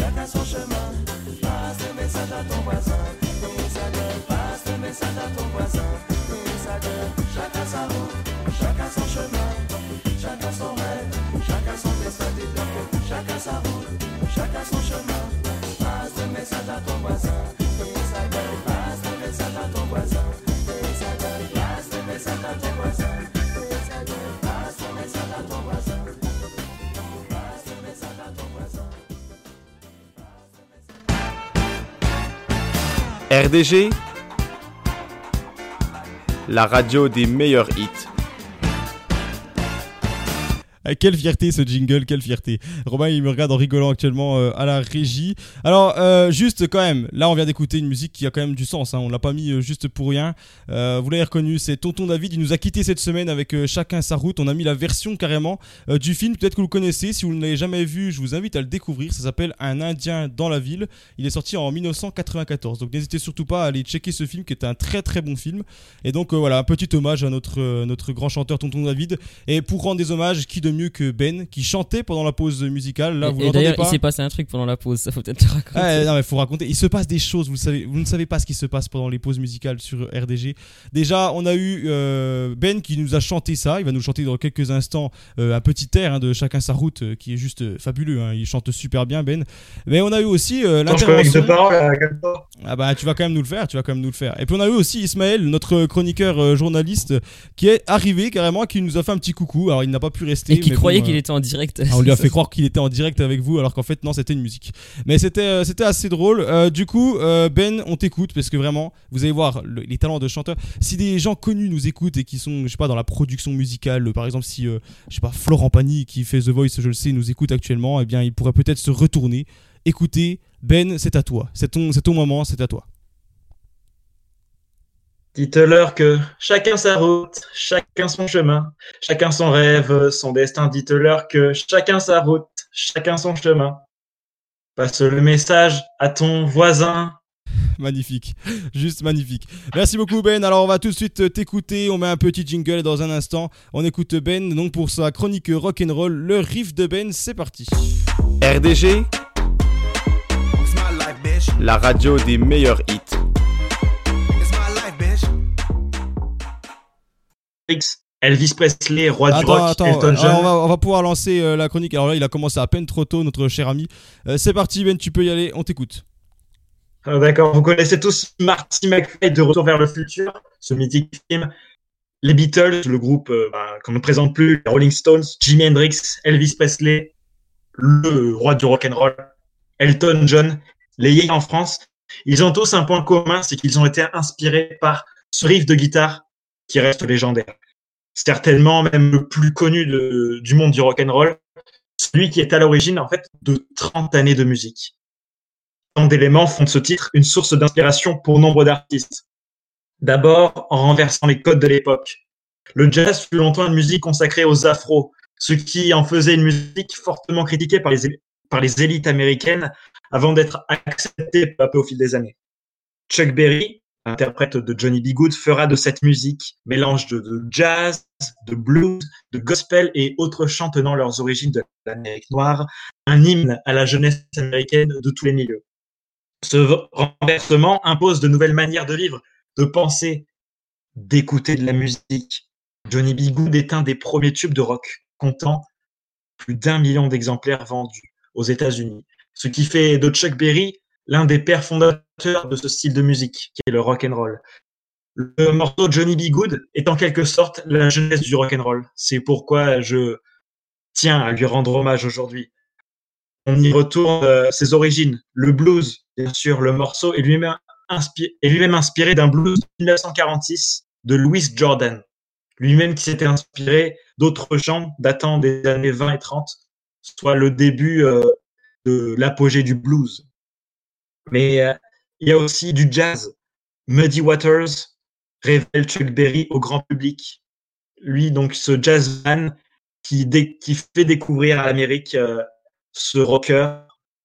chacun 0.00 0.26
son 0.26 0.44
chemin. 0.44 0.86
Passe 1.42 1.78
le 1.86 1.92
message 2.00 2.32
à 2.32 2.42
ton 2.48 2.60
voisin. 2.62 3.02
Passe 4.28 4.64
le 4.66 4.78
message 4.78 5.18
à 5.18 5.28
ton 5.36 5.46
voisin. 5.54 5.88
Chacun 7.34 7.66
sa 7.66 7.82
route, 7.86 8.14
chacun 8.58 8.88
son 8.96 9.06
chemin, 9.14 9.50
chacun 10.20 10.52
son 10.52 10.74
rêve, 10.74 11.10
chacun 11.46 11.76
son 11.76 11.92
destin. 12.02 12.24
Chacun 13.08 13.38
sa 13.38 13.52
route, 13.52 13.88
chacun 14.34 14.64
son 14.70 14.80
chemin. 14.80 15.24
Passe 15.78 16.14
le 16.18 16.26
message 16.38 16.68
à 16.68 16.80
ton 16.80 16.98
voisin, 16.98 17.19
RDG, 33.32 33.90
la 36.48 36.66
radio 36.66 37.08
des 37.08 37.26
meilleurs 37.26 37.68
hits. 37.78 38.09
Ah, 40.84 40.94
Quelle 40.94 41.14
fierté 41.16 41.52
ce 41.52 41.62
jingle, 41.62 42.06
quelle 42.06 42.22
fierté. 42.22 42.58
Romain 42.86 43.10
il 43.10 43.22
me 43.22 43.28
regarde 43.28 43.52
en 43.52 43.56
rigolant 43.56 43.90
actuellement 43.90 44.38
euh, 44.38 44.50
à 44.56 44.64
la 44.64 44.80
régie. 44.80 45.34
Alors 45.62 45.94
euh, 45.98 46.30
juste 46.30 46.68
quand 46.68 46.80
même, 46.80 47.06
là 47.12 47.28
on 47.28 47.34
vient 47.34 47.44
d'écouter 47.44 47.78
une 47.78 47.86
musique 47.86 48.12
qui 48.12 48.26
a 48.26 48.30
quand 48.30 48.40
même 48.40 48.54
du 48.54 48.64
sens, 48.64 48.94
hein, 48.94 48.98
on 48.98 49.10
l'a 49.10 49.18
pas 49.18 49.34
mis 49.34 49.50
euh, 49.50 49.60
juste 49.60 49.88
pour 49.88 50.08
rien. 50.08 50.34
Euh, 50.70 51.00
vous 51.02 51.10
l'avez 51.10 51.24
reconnu, 51.24 51.58
c'est 51.58 51.76
Tonton 51.76 52.06
David, 52.06 52.32
il 52.32 52.40
nous 52.40 52.54
a 52.54 52.58
quitté 52.58 52.82
cette 52.82 52.98
semaine 52.98 53.28
avec 53.28 53.52
euh, 53.54 53.66
chacun 53.66 54.00
sa 54.00 54.16
route. 54.16 54.40
On 54.40 54.48
a 54.48 54.54
mis 54.54 54.64
la 54.64 54.74
version 54.74 55.16
carrément 55.16 55.58
euh, 55.90 55.98
du 55.98 56.14
film, 56.14 56.34
peut-être 56.36 56.54
que 56.54 56.62
vous 56.62 56.66
le 56.66 56.68
connaissez, 56.68 57.12
si 57.12 57.26
vous 57.26 57.34
ne 57.34 57.42
l'avez 57.42 57.56
jamais 57.58 57.84
vu, 57.84 58.10
je 58.10 58.20
vous 58.20 58.34
invite 58.34 58.56
à 58.56 58.60
le 58.60 58.66
découvrir. 58.66 59.12
Ça 59.12 59.22
s'appelle 59.24 59.54
Un 59.58 59.82
Indien 59.82 60.28
dans 60.34 60.48
la 60.48 60.60
ville. 60.60 60.86
Il 61.18 61.26
est 61.26 61.30
sorti 61.30 61.58
en 61.58 61.70
1994, 61.70 62.78
donc 62.78 62.92
n'hésitez 62.92 63.18
surtout 63.18 63.44
pas 63.44 63.64
à 63.64 63.66
aller 63.66 63.82
checker 63.82 64.12
ce 64.12 64.24
film 64.24 64.44
qui 64.44 64.54
est 64.54 64.64
un 64.64 64.74
très 64.74 65.02
très 65.02 65.20
bon 65.20 65.36
film. 65.36 65.62
Et 66.04 66.12
donc 66.12 66.32
euh, 66.32 66.36
voilà, 66.36 66.58
un 66.58 66.64
petit 66.64 66.88
hommage 66.96 67.22
à 67.22 67.28
notre, 67.30 67.60
euh, 67.60 67.84
notre 67.84 68.12
grand 68.12 68.28
chanteur 68.30 68.58
Tonton 68.58 68.84
David. 68.84 69.18
Et 69.46 69.60
pour 69.62 69.82
rendre 69.82 69.98
des 69.98 70.10
hommages, 70.10 70.46
qui 70.46 70.60
mieux 70.72 70.88
que 70.88 71.10
Ben, 71.10 71.46
qui 71.46 71.62
chantait 71.62 72.02
pendant 72.02 72.24
la 72.24 72.32
pause 72.32 72.62
musicale. 72.62 73.18
Là, 73.18 73.28
Et- 73.28 73.32
vous 73.32 73.40
et 73.40 73.44
l'entendez 73.44 73.58
d'ailleurs, 73.64 73.74
il 73.74 73.82
pas 73.82 73.90
s'est 73.90 73.98
passé 73.98 74.22
un 74.22 74.28
truc 74.28 74.48
pendant 74.48 74.66
la 74.66 74.76
pause, 74.76 75.00
ça 75.00 75.12
faut 75.12 75.22
peut-être 75.22 75.38
te 75.46 75.52
raconter. 75.52 75.78
Ouais, 75.78 76.04
non, 76.04 76.14
mais 76.14 76.22
faut 76.22 76.36
raconter. 76.36 76.66
Il 76.68 76.76
se 76.76 76.86
passe 76.86 77.06
des 77.06 77.18
choses, 77.18 77.46
vous 77.46 77.54
le 77.54 77.58
savez. 77.58 77.84
Vous 77.84 77.98
ne 77.98 78.04
savez 78.04 78.26
pas 78.26 78.38
ce 78.38 78.46
qui 78.46 78.54
se 78.54 78.66
passe 78.66 78.88
pendant 78.88 79.08
les 79.08 79.18
pauses 79.18 79.38
musicales 79.38 79.80
sur 79.80 80.08
RDG. 80.14 80.54
Déjà, 80.92 81.32
on 81.34 81.46
a 81.46 81.54
eu 81.54 81.84
euh, 81.86 82.54
Ben 82.56 82.80
qui 82.82 82.96
nous 82.98 83.14
a 83.14 83.20
chanté 83.20 83.56
ça. 83.56 83.80
Il 83.80 83.84
va 83.84 83.92
nous 83.92 84.00
chanter 84.02 84.24
dans 84.24 84.36
quelques 84.36 84.70
instants 84.70 85.10
euh, 85.38 85.54
un 85.56 85.60
petit 85.60 85.88
air 85.96 86.14
hein, 86.14 86.18
de 86.18 86.32
Chacun 86.32 86.60
sa 86.60 86.72
route 86.72 87.02
euh, 87.02 87.14
qui 87.14 87.34
est 87.34 87.36
juste 87.36 87.62
euh, 87.62 87.76
fabuleux. 87.78 88.20
hein. 88.22 88.34
Il 88.34 88.46
chante 88.46 88.70
super 88.70 89.06
bien, 89.06 89.22
Ben. 89.22 89.44
Mais 89.86 90.00
on 90.00 90.12
a 90.12 90.20
eu 90.20 90.24
aussi 90.24 90.64
euh, 90.64 90.84
l'intervention. 90.84 91.44
Ah 92.64 92.76
bah 92.76 92.94
tu 92.94 93.06
vas 93.06 93.14
quand 93.14 93.24
même 93.24 93.32
nous 93.32 93.40
le 93.42 93.46
faire, 93.46 93.66
tu 93.68 93.76
vas 93.76 93.82
quand 93.82 93.92
même 93.92 94.02
nous 94.02 94.08
le 94.10 94.14
faire. 94.14 94.38
Et 94.40 94.46
puis 94.46 94.54
on 94.56 94.60
a 94.60 94.66
eu 94.66 94.70
aussi 94.72 95.00
Ismaël, 95.00 95.42
notre 95.46 95.86
chroniqueur 95.86 96.38
euh, 96.40 96.56
journaliste, 96.56 97.14
qui 97.56 97.68
est 97.68 97.82
arrivé 97.86 98.30
carrément, 98.30 98.64
qui 98.64 98.82
nous 98.82 98.96
a 98.98 99.02
fait 99.02 99.12
un 99.12 99.18
petit 99.18 99.32
coucou. 99.32 99.70
Alors 99.70 99.82
il 99.84 99.90
n'a 99.90 100.00
pas 100.00 100.10
pu 100.10 100.24
rester. 100.24 100.54
Et 100.60 100.64
qui 100.64 100.70
mais 100.70 100.76
croyait 100.76 101.00
bon, 101.00 101.06
qu'il 101.06 101.14
euh, 101.14 101.18
était 101.18 101.30
en 101.30 101.40
direct. 101.40 101.82
on 101.94 102.00
lui 102.02 102.10
a 102.10 102.16
fait 102.16 102.28
croire 102.28 102.48
qu'il 102.50 102.64
était 102.64 102.78
en 102.80 102.88
direct 102.88 103.20
avec 103.20 103.40
vous, 103.40 103.58
alors 103.58 103.74
qu'en 103.74 103.82
fait 103.82 104.02
non, 104.04 104.12
c'était 104.12 104.32
une 104.32 104.40
musique. 104.42 104.72
Mais 105.06 105.18
c'était 105.18 105.40
euh, 105.40 105.64
c'était 105.64 105.84
assez 105.84 106.08
drôle. 106.08 106.40
Euh, 106.40 106.70
du 106.70 106.86
coup, 106.86 107.16
euh, 107.18 107.48
Ben, 107.48 107.82
on 107.86 107.96
t'écoute 107.96 108.32
parce 108.34 108.48
que 108.50 108.56
vraiment, 108.56 108.92
vous 109.10 109.24
allez 109.24 109.32
voir 109.32 109.62
le- 109.64 109.82
les 109.82 109.98
talents 109.98 110.18
de 110.18 110.28
chanteur. 110.28 110.56
Si 110.80 110.96
des 110.96 111.18
gens 111.18 111.34
connus 111.34 111.68
nous 111.68 111.86
écoutent 111.88 112.16
et 112.16 112.24
qui 112.24 112.38
sont, 112.38 112.62
je 112.64 112.68
sais 112.68 112.76
pas, 112.76 112.88
dans 112.88 112.94
la 112.94 113.04
production 113.04 113.52
musicale, 113.52 114.12
par 114.12 114.26
exemple, 114.26 114.44
si 114.44 114.66
euh, 114.66 114.78
je 115.08 115.16
sais 115.16 115.20
pas 115.20 115.32
Florent 115.32 115.70
Pagny 115.70 116.04
qui 116.06 116.24
fait 116.24 116.40
The 116.40 116.48
Voice, 116.50 116.68
je 116.78 116.88
le 116.88 116.94
sais, 116.94 117.12
nous 117.12 117.30
écoute 117.30 117.52
actuellement, 117.52 118.00
eh 118.00 118.06
bien, 118.06 118.22
il 118.22 118.32
pourrait 118.32 118.52
peut-être 118.52 118.78
se 118.78 118.90
retourner. 118.90 119.46
Écoutez, 119.86 120.40
Ben, 120.62 120.98
c'est 120.98 121.16
à 121.16 121.22
toi. 121.22 121.48
C'est 121.54 121.70
ton, 121.70 121.90
c'est 121.92 122.02
ton 122.02 122.12
moment, 122.14 122.44
c'est 122.44 122.60
à 122.60 122.66
toi. 122.66 122.86
Dites-leur 125.34 125.94
que 125.94 126.18
chacun 126.40 126.76
sa 126.76 126.96
route, 126.96 127.40
chacun 127.54 128.08
son 128.08 128.26
chemin, 128.26 128.72
chacun 129.00 129.30
son 129.30 129.52
rêve, 129.52 130.10
son 130.10 130.32
destin. 130.32 130.66
Dites-leur 130.66 131.28
que 131.28 131.52
chacun 131.52 132.00
sa 132.00 132.20
route, 132.20 132.48
chacun 132.72 133.16
son 133.16 133.36
chemin. 133.36 133.78
Passe 134.74 135.00
le 135.00 135.20
message 135.20 135.80
à 136.00 136.08
ton 136.08 136.46
voisin. 136.46 137.12
Magnifique, 137.78 138.34
juste 138.74 139.02
magnifique. 139.02 139.46
Merci 139.74 139.96
beaucoup 139.96 140.20
Ben. 140.20 140.42
Alors 140.42 140.64
on 140.64 140.66
va 140.66 140.80
tout 140.80 140.88
de 140.88 140.94
suite 140.94 141.32
t'écouter. 141.32 141.90
On 141.90 141.98
met 141.98 142.08
un 142.08 142.16
petit 142.16 142.44
jingle 142.44 142.82
dans 142.82 143.00
un 143.00 143.10
instant. 143.10 143.50
On 143.72 143.84
écoute 143.84 144.16
Ben 144.16 144.52
donc 144.52 144.72
pour 144.72 144.90
sa 144.90 145.12
chronique 145.12 145.50
rock'n'roll. 145.52 146.12
Le 146.12 146.40
riff 146.40 146.74
de 146.74 146.88
Ben, 146.88 147.12
c'est 147.12 147.34
parti. 147.34 147.66
RDG, 148.42 149.04
la 151.60 151.78
radio 151.78 152.18
des 152.18 152.36
meilleurs 152.36 152.80
hits. 152.88 153.29
Elvis 158.22 158.52
Presley, 158.54 159.08
roi 159.08 159.32
du 159.32 159.46
rock, 159.46 159.70
attends, 159.70 159.86
Elton 159.86 160.08
euh, 160.08 160.16
John. 160.16 160.36
on, 160.36 160.42
va, 160.42 160.56
on 160.56 160.68
va 160.68 160.76
pouvoir 160.76 161.02
lancer 161.02 161.40
euh, 161.40 161.56
la 161.56 161.68
chronique. 161.68 161.94
Alors 161.94 162.08
là, 162.08 162.14
il 162.14 162.22
a 162.22 162.28
commencé 162.28 162.60
à 162.60 162.66
peine 162.66 162.84
trop 162.84 163.04
tôt, 163.06 163.24
notre 163.24 163.48
cher 163.48 163.68
ami. 163.68 163.88
Euh, 164.26 164.36
c'est 164.36 164.52
parti 164.52 164.84
Ben, 164.84 164.98
tu 164.98 165.10
peux 165.10 165.24
y 165.24 165.30
aller, 165.30 165.52
on 165.54 165.62
t'écoute. 165.62 166.04
Ah, 167.04 167.18
D'accord, 167.18 167.54
vous 167.54 167.62
connaissez 167.62 167.98
tous 167.98 168.34
Marty 168.38 168.88
McFly 168.88 169.30
de 169.30 169.40
Retour 169.40 169.64
vers 169.64 169.78
le 169.78 169.86
futur, 169.86 170.34
ce 170.60 170.74
mythique 170.74 171.18
film. 171.30 171.50
Les 172.22 172.34
Beatles, 172.34 172.82
le 172.86 172.98
groupe 172.98 173.30
euh, 173.30 173.48
bah, 173.50 173.78
qu'on 173.84 173.92
ne 173.92 173.98
présente 173.98 174.34
plus, 174.34 174.62
les 174.66 174.70
Rolling 174.70 174.90
Stones, 174.90 175.24
Jimi 175.40 175.66
Hendrix, 175.66 175.98
Elvis 176.24 176.56
Presley, 176.56 177.14
le 177.72 178.36
roi 178.36 178.54
du 178.54 178.66
rock'n'roll, 178.66 179.16
Elton 179.78 180.26
John, 180.26 180.60
les 180.98 181.12
Yay 181.14 181.30
en 181.30 181.40
France. 181.40 181.78
Ils 182.26 182.44
ont 182.44 182.52
tous 182.52 182.74
un 182.74 182.82
point 182.82 183.02
commun, 183.02 183.42
c'est 183.42 183.56
qu'ils 183.56 183.78
ont 183.78 183.86
été 183.86 184.04
inspirés 184.12 184.76
par 184.82 185.06
ce 185.30 185.46
riff 185.46 185.64
de 185.64 185.74
guitare 185.74 186.26
qui 186.70 186.80
reste 186.80 187.02
légendaire. 187.02 187.52
Certainement 188.14 188.82
même 188.84 189.10
le 189.10 189.28
plus 189.28 189.52
connu 189.52 189.86
du 190.40 190.54
monde 190.54 190.70
du 190.70 190.80
rock'n'roll, 190.80 191.36
celui 191.96 192.30
qui 192.30 192.40
est 192.40 192.52
à 192.52 192.58
l'origine 192.58 192.98
en 192.98 193.08
fait 193.08 193.28
de 193.42 193.66
30 193.76 194.14
années 194.14 194.34
de 194.34 194.44
musique. 194.44 194.96
Tant 195.94 196.06
d'éléments 196.06 196.46
font 196.46 196.64
de 196.64 196.68
ce 196.68 196.78
titre 196.78 197.10
une 197.12 197.24
source 197.24 197.54
d'inspiration 197.54 198.16
pour 198.18 198.38
nombre 198.38 198.64
d'artistes. 198.64 199.26
D'abord, 200.00 200.68
en 200.70 200.82
renversant 200.82 201.26
les 201.26 201.42
codes 201.42 201.58
de 201.58 201.66
l'époque. 201.66 202.18
Le 202.74 202.90
jazz 202.90 203.26
fut 203.26 203.36
longtemps 203.36 203.66
une 203.66 203.74
musique 203.74 204.02
consacrée 204.02 204.44
aux 204.44 204.66
afros, 204.66 205.12
ce 205.38 205.52
qui 205.52 205.92
en 205.92 206.04
faisait 206.04 206.34
une 206.34 206.44
musique 206.44 206.94
fortement 206.94 207.44
critiquée 207.44 207.80
par 207.80 207.90
les, 207.90 208.20
par 208.48 208.60
les 208.60 208.80
élites 208.82 209.08
américaines 209.08 209.72
avant 210.12 210.32
d'être 210.32 210.64
acceptée 210.68 211.48
peu 211.48 211.64
à 211.64 211.68
peu 211.68 211.78
au 211.78 211.84
fil 211.84 211.98
des 211.98 212.14
années. 212.14 212.36
Chuck 213.10 213.34
Berry, 213.34 213.82
interprète 214.10 214.56
de 214.56 214.74
Johnny 214.78 215.00
B. 215.00 215.14
Good, 215.14 215.32
fera 215.32 215.66
de 215.66 215.76
cette 215.76 216.02
musique 216.02 216.56
mélange 216.66 217.06
de, 217.06 217.42
jazz, 217.50 218.06
de 218.46 218.54
blues, 218.54 219.02
de 219.32 219.38
gospel 219.38 219.90
et 219.94 220.14
autres 220.18 220.46
chants 220.46 220.70
tenant 220.70 220.94
leurs 220.94 221.20
origines 221.20 221.50
de 221.50 221.62
l'Amérique 221.86 222.30
noire, 222.30 222.66
un 223.06 223.22
hymne 223.22 223.60
à 223.64 223.72
la 223.72 223.86
jeunesse 223.86 224.24
américaine 224.36 224.88
de 224.88 225.10
tous 225.10 225.24
les 225.24 225.32
milieux. 225.32 225.64
Ce 226.44 226.56
renversement 226.92 227.84
impose 227.86 228.20
de 228.20 228.28
nouvelles 228.28 228.54
manières 228.54 228.86
de 228.86 228.94
vivre, 228.94 229.22
de 229.56 229.64
penser, 229.64 230.26
d'écouter 230.96 231.56
de 231.56 231.64
la 231.64 231.72
musique. 231.72 232.48
Johnny 232.88 233.14
B. 233.14 233.32
Good 233.32 233.54
est 233.54 233.72
un 233.72 233.82
des 233.82 233.94
premiers 233.94 234.32
tubes 234.32 234.54
de 234.54 234.60
rock, 234.60 235.04
comptant 235.18 235.64
plus 236.38 236.54
d'un 236.54 236.78
million 236.78 237.08
d'exemplaires 237.08 237.64
vendus 237.66 238.14
aux 238.34 238.42
États-Unis, 238.42 239.04
ce 239.34 239.48
qui 239.48 239.64
fait 239.64 239.98
de 239.98 240.10
Chuck 240.10 240.36
Berry 240.36 240.80
l'un 241.10 241.26
des 241.26 241.40
pères 241.40 241.64
fondateurs 241.64 242.48
de 242.48 242.56
ce 242.56 242.68
style 242.68 242.94
de 242.94 243.02
musique, 243.02 243.52
qui 243.54 243.62
est 243.66 243.72
le 243.72 243.80
rock 243.80 244.04
and 244.04 244.14
roll. 244.14 244.40
Le 245.16 245.50
morceau 245.50 245.90
Johnny 245.90 246.16
B. 246.16 246.30
Good 246.30 246.62
est 246.74 246.88
en 246.88 246.96
quelque 246.96 247.24
sorte 247.24 247.60
la 247.66 247.90
jeunesse 247.90 248.20
du 248.20 248.34
rock 248.36 248.52
and 248.52 248.62
roll. 248.62 248.86
C'est 248.94 249.20
pourquoi 249.20 249.80
je 249.80 250.16
tiens 250.94 251.20
à 251.20 251.32
lui 251.32 251.44
rendre 251.44 251.74
hommage 251.74 252.04
aujourd'hui. 252.04 252.52
on 253.46 253.60
y 253.60 253.72
retourne 253.72 254.24
euh, 254.24 254.50
ses 254.52 254.72
origines, 254.72 255.20
le 255.32 255.52
blues, 255.52 256.06
bien 256.16 256.32
sûr, 256.32 256.60
le 256.60 256.72
morceau 256.72 257.12
est 257.14 257.22
lui-même 257.22 257.56
inspiré 257.88 259.14
d'un 259.14 259.28
blues 259.28 259.58
de 259.58 259.66
1946 259.80 260.86
de 261.04 261.16
Louis 261.16 261.42
Jordan, 261.54 262.02
lui-même 262.58 262.94
qui 262.94 263.02
s'était 263.02 263.26
inspiré 263.26 263.96
d'autres 264.18 264.58
chants 264.58 264.94
datant 265.00 265.38
des 265.38 265.66
années 265.66 265.90
20 265.90 266.12
et 266.12 266.18
30, 266.18 266.48
soit 267.02 267.34
le 267.34 267.50
début 267.50 268.04
euh, 268.04 268.22
de 268.84 269.16
l'apogée 269.18 269.64
du 269.64 269.74
blues. 269.74 270.29
Mais 271.30 271.60
euh, 271.60 271.74
il 272.20 272.28
y 272.28 272.32
a 272.32 272.38
aussi 272.38 272.72
du 272.72 272.88
jazz. 272.90 273.34
Muddy 273.86 274.20
Waters 274.20 274.88
révèle 275.42 275.84
Chuck 275.84 276.10
Berry 276.10 276.46
au 276.50 276.60
grand 276.60 276.80
public. 276.80 277.42
Lui, 278.00 278.30
donc, 278.30 278.54
ce 278.54 278.80
jazzman 278.80 279.56
qui, 280.02 280.26
fait 280.94 281.04
découvrir 281.04 281.60
à 281.60 281.66
l'Amérique 281.66 282.14
euh, 282.14 282.42
ce 282.92 283.18
rocker 283.18 283.82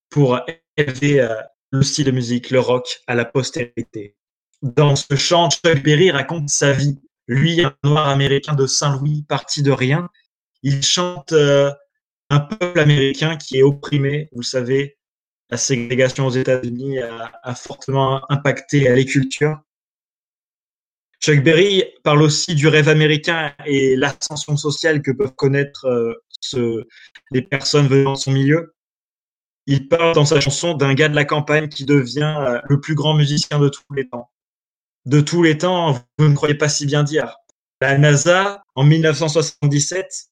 pour 0.10 0.40
élever 0.78 1.20
euh, 1.20 1.36
le 1.72 1.84
style 1.84 2.06
de 2.06 2.12
musique, 2.12 2.52
le 2.52 2.60
rock, 2.60 3.02
à 3.08 3.16
la 3.16 3.26
postérité. 3.26 4.16
Dans 4.62 4.96
ce 4.96 5.16
chant, 5.16 5.50
Chuck 5.50 5.84
Berry 5.84 6.12
raconte 6.12 6.50
sa 6.50 6.72
vie. 6.72 7.00
Lui, 7.28 7.64
un 7.64 7.76
noir 7.84 8.08
américain 8.08 8.54
de 8.54 8.66
Saint-Louis, 8.66 9.26
parti 9.28 9.64
de 9.64 9.72
rien, 9.72 10.10
il 10.62 10.84
chante 10.84 11.34
un 12.30 12.40
peuple 12.40 12.80
américain 12.80 13.36
qui 13.36 13.58
est 13.58 13.64
opprimé. 13.64 14.30
Vous 14.32 14.44
savez, 14.44 14.98
la 15.50 15.58
ségrégation 15.58 16.26
aux 16.26 16.32
États-Unis 16.32 17.00
a, 17.00 17.56
fortement 17.56 18.22
impacté 18.32 18.94
les 18.94 19.06
cultures. 19.06 19.60
Chuck 21.22 21.44
Berry 21.44 21.84
parle 22.04 22.22
aussi 22.22 22.56
du 22.56 22.68
rêve 22.68 22.90
américain 22.90 23.54
et 23.66 23.96
l'ascension 23.96 24.58
sociale 24.58 25.02
que 25.02 25.12
peuvent 25.12 25.34
connaître 25.34 25.88
euh, 26.54 26.88
les 27.32 27.42
personnes 27.42 27.88
venant 27.88 28.14
de 28.14 28.18
son 28.18 28.32
milieu. 28.32 28.76
Il 29.66 29.88
parle 29.88 30.14
dans 30.14 30.26
sa 30.26 30.40
chanson 30.40 30.76
d'un 30.76 30.94
gars 30.94 31.10
de 31.10 31.16
la 31.16 31.26
campagne 31.26 31.70
qui 31.70 31.86
devient 31.86 32.36
euh, 32.40 32.60
le 32.66 32.80
plus 32.80 32.94
grand 32.94 33.16
musicien 33.16 33.60
de 33.60 33.70
tous 33.70 33.82
les 33.96 34.08
temps. 34.08 34.30
De 35.06 35.22
tous 35.22 35.42
les 35.42 35.58
temps, 35.58 35.94
vous 36.18 36.28
ne 36.28 36.36
croyez 36.36 36.56
pas 36.56 36.70
si 36.70 36.86
bien 36.86 37.04
dire. 37.04 37.36
La 37.82 37.98
NASA, 37.98 38.64
en 38.76 38.84
1977, 38.84 40.30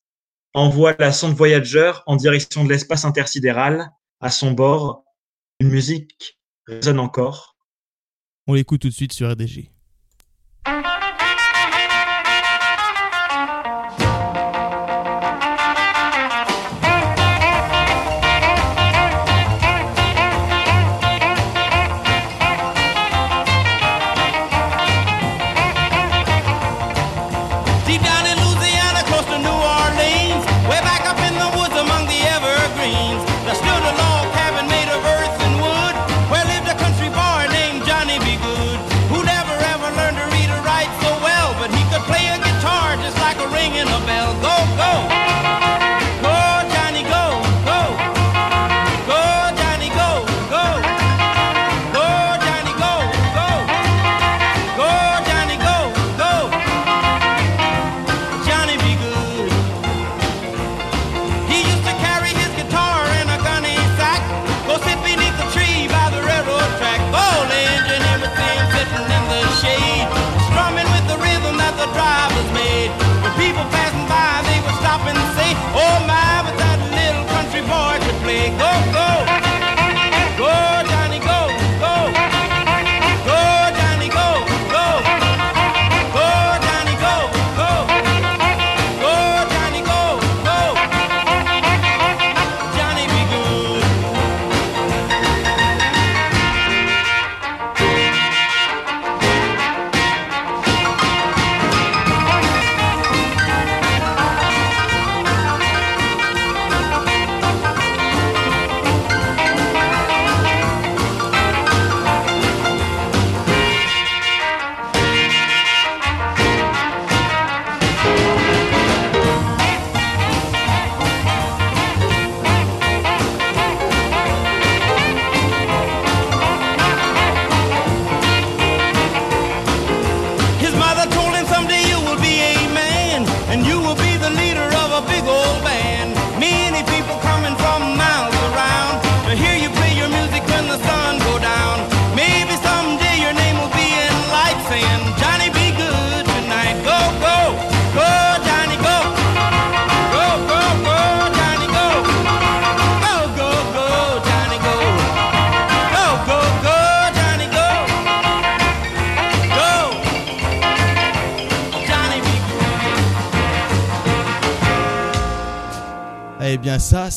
envoie 0.53 0.95
la 0.99 1.11
sonde 1.11 1.33
Voyager 1.33 1.91
en 2.05 2.15
direction 2.15 2.63
de 2.63 2.69
l'espace 2.69 3.05
intersidéral. 3.05 3.91
À 4.23 4.29
son 4.29 4.51
bord, 4.51 5.03
une 5.59 5.67
musique 5.67 6.39
résonne 6.65 7.01
encore. 7.01 7.57
On 8.47 8.53
l'écoute 8.53 8.79
tout 8.79 8.87
de 8.87 8.93
suite 8.93 9.11
sur 9.11 9.29
RDG. 9.29 9.69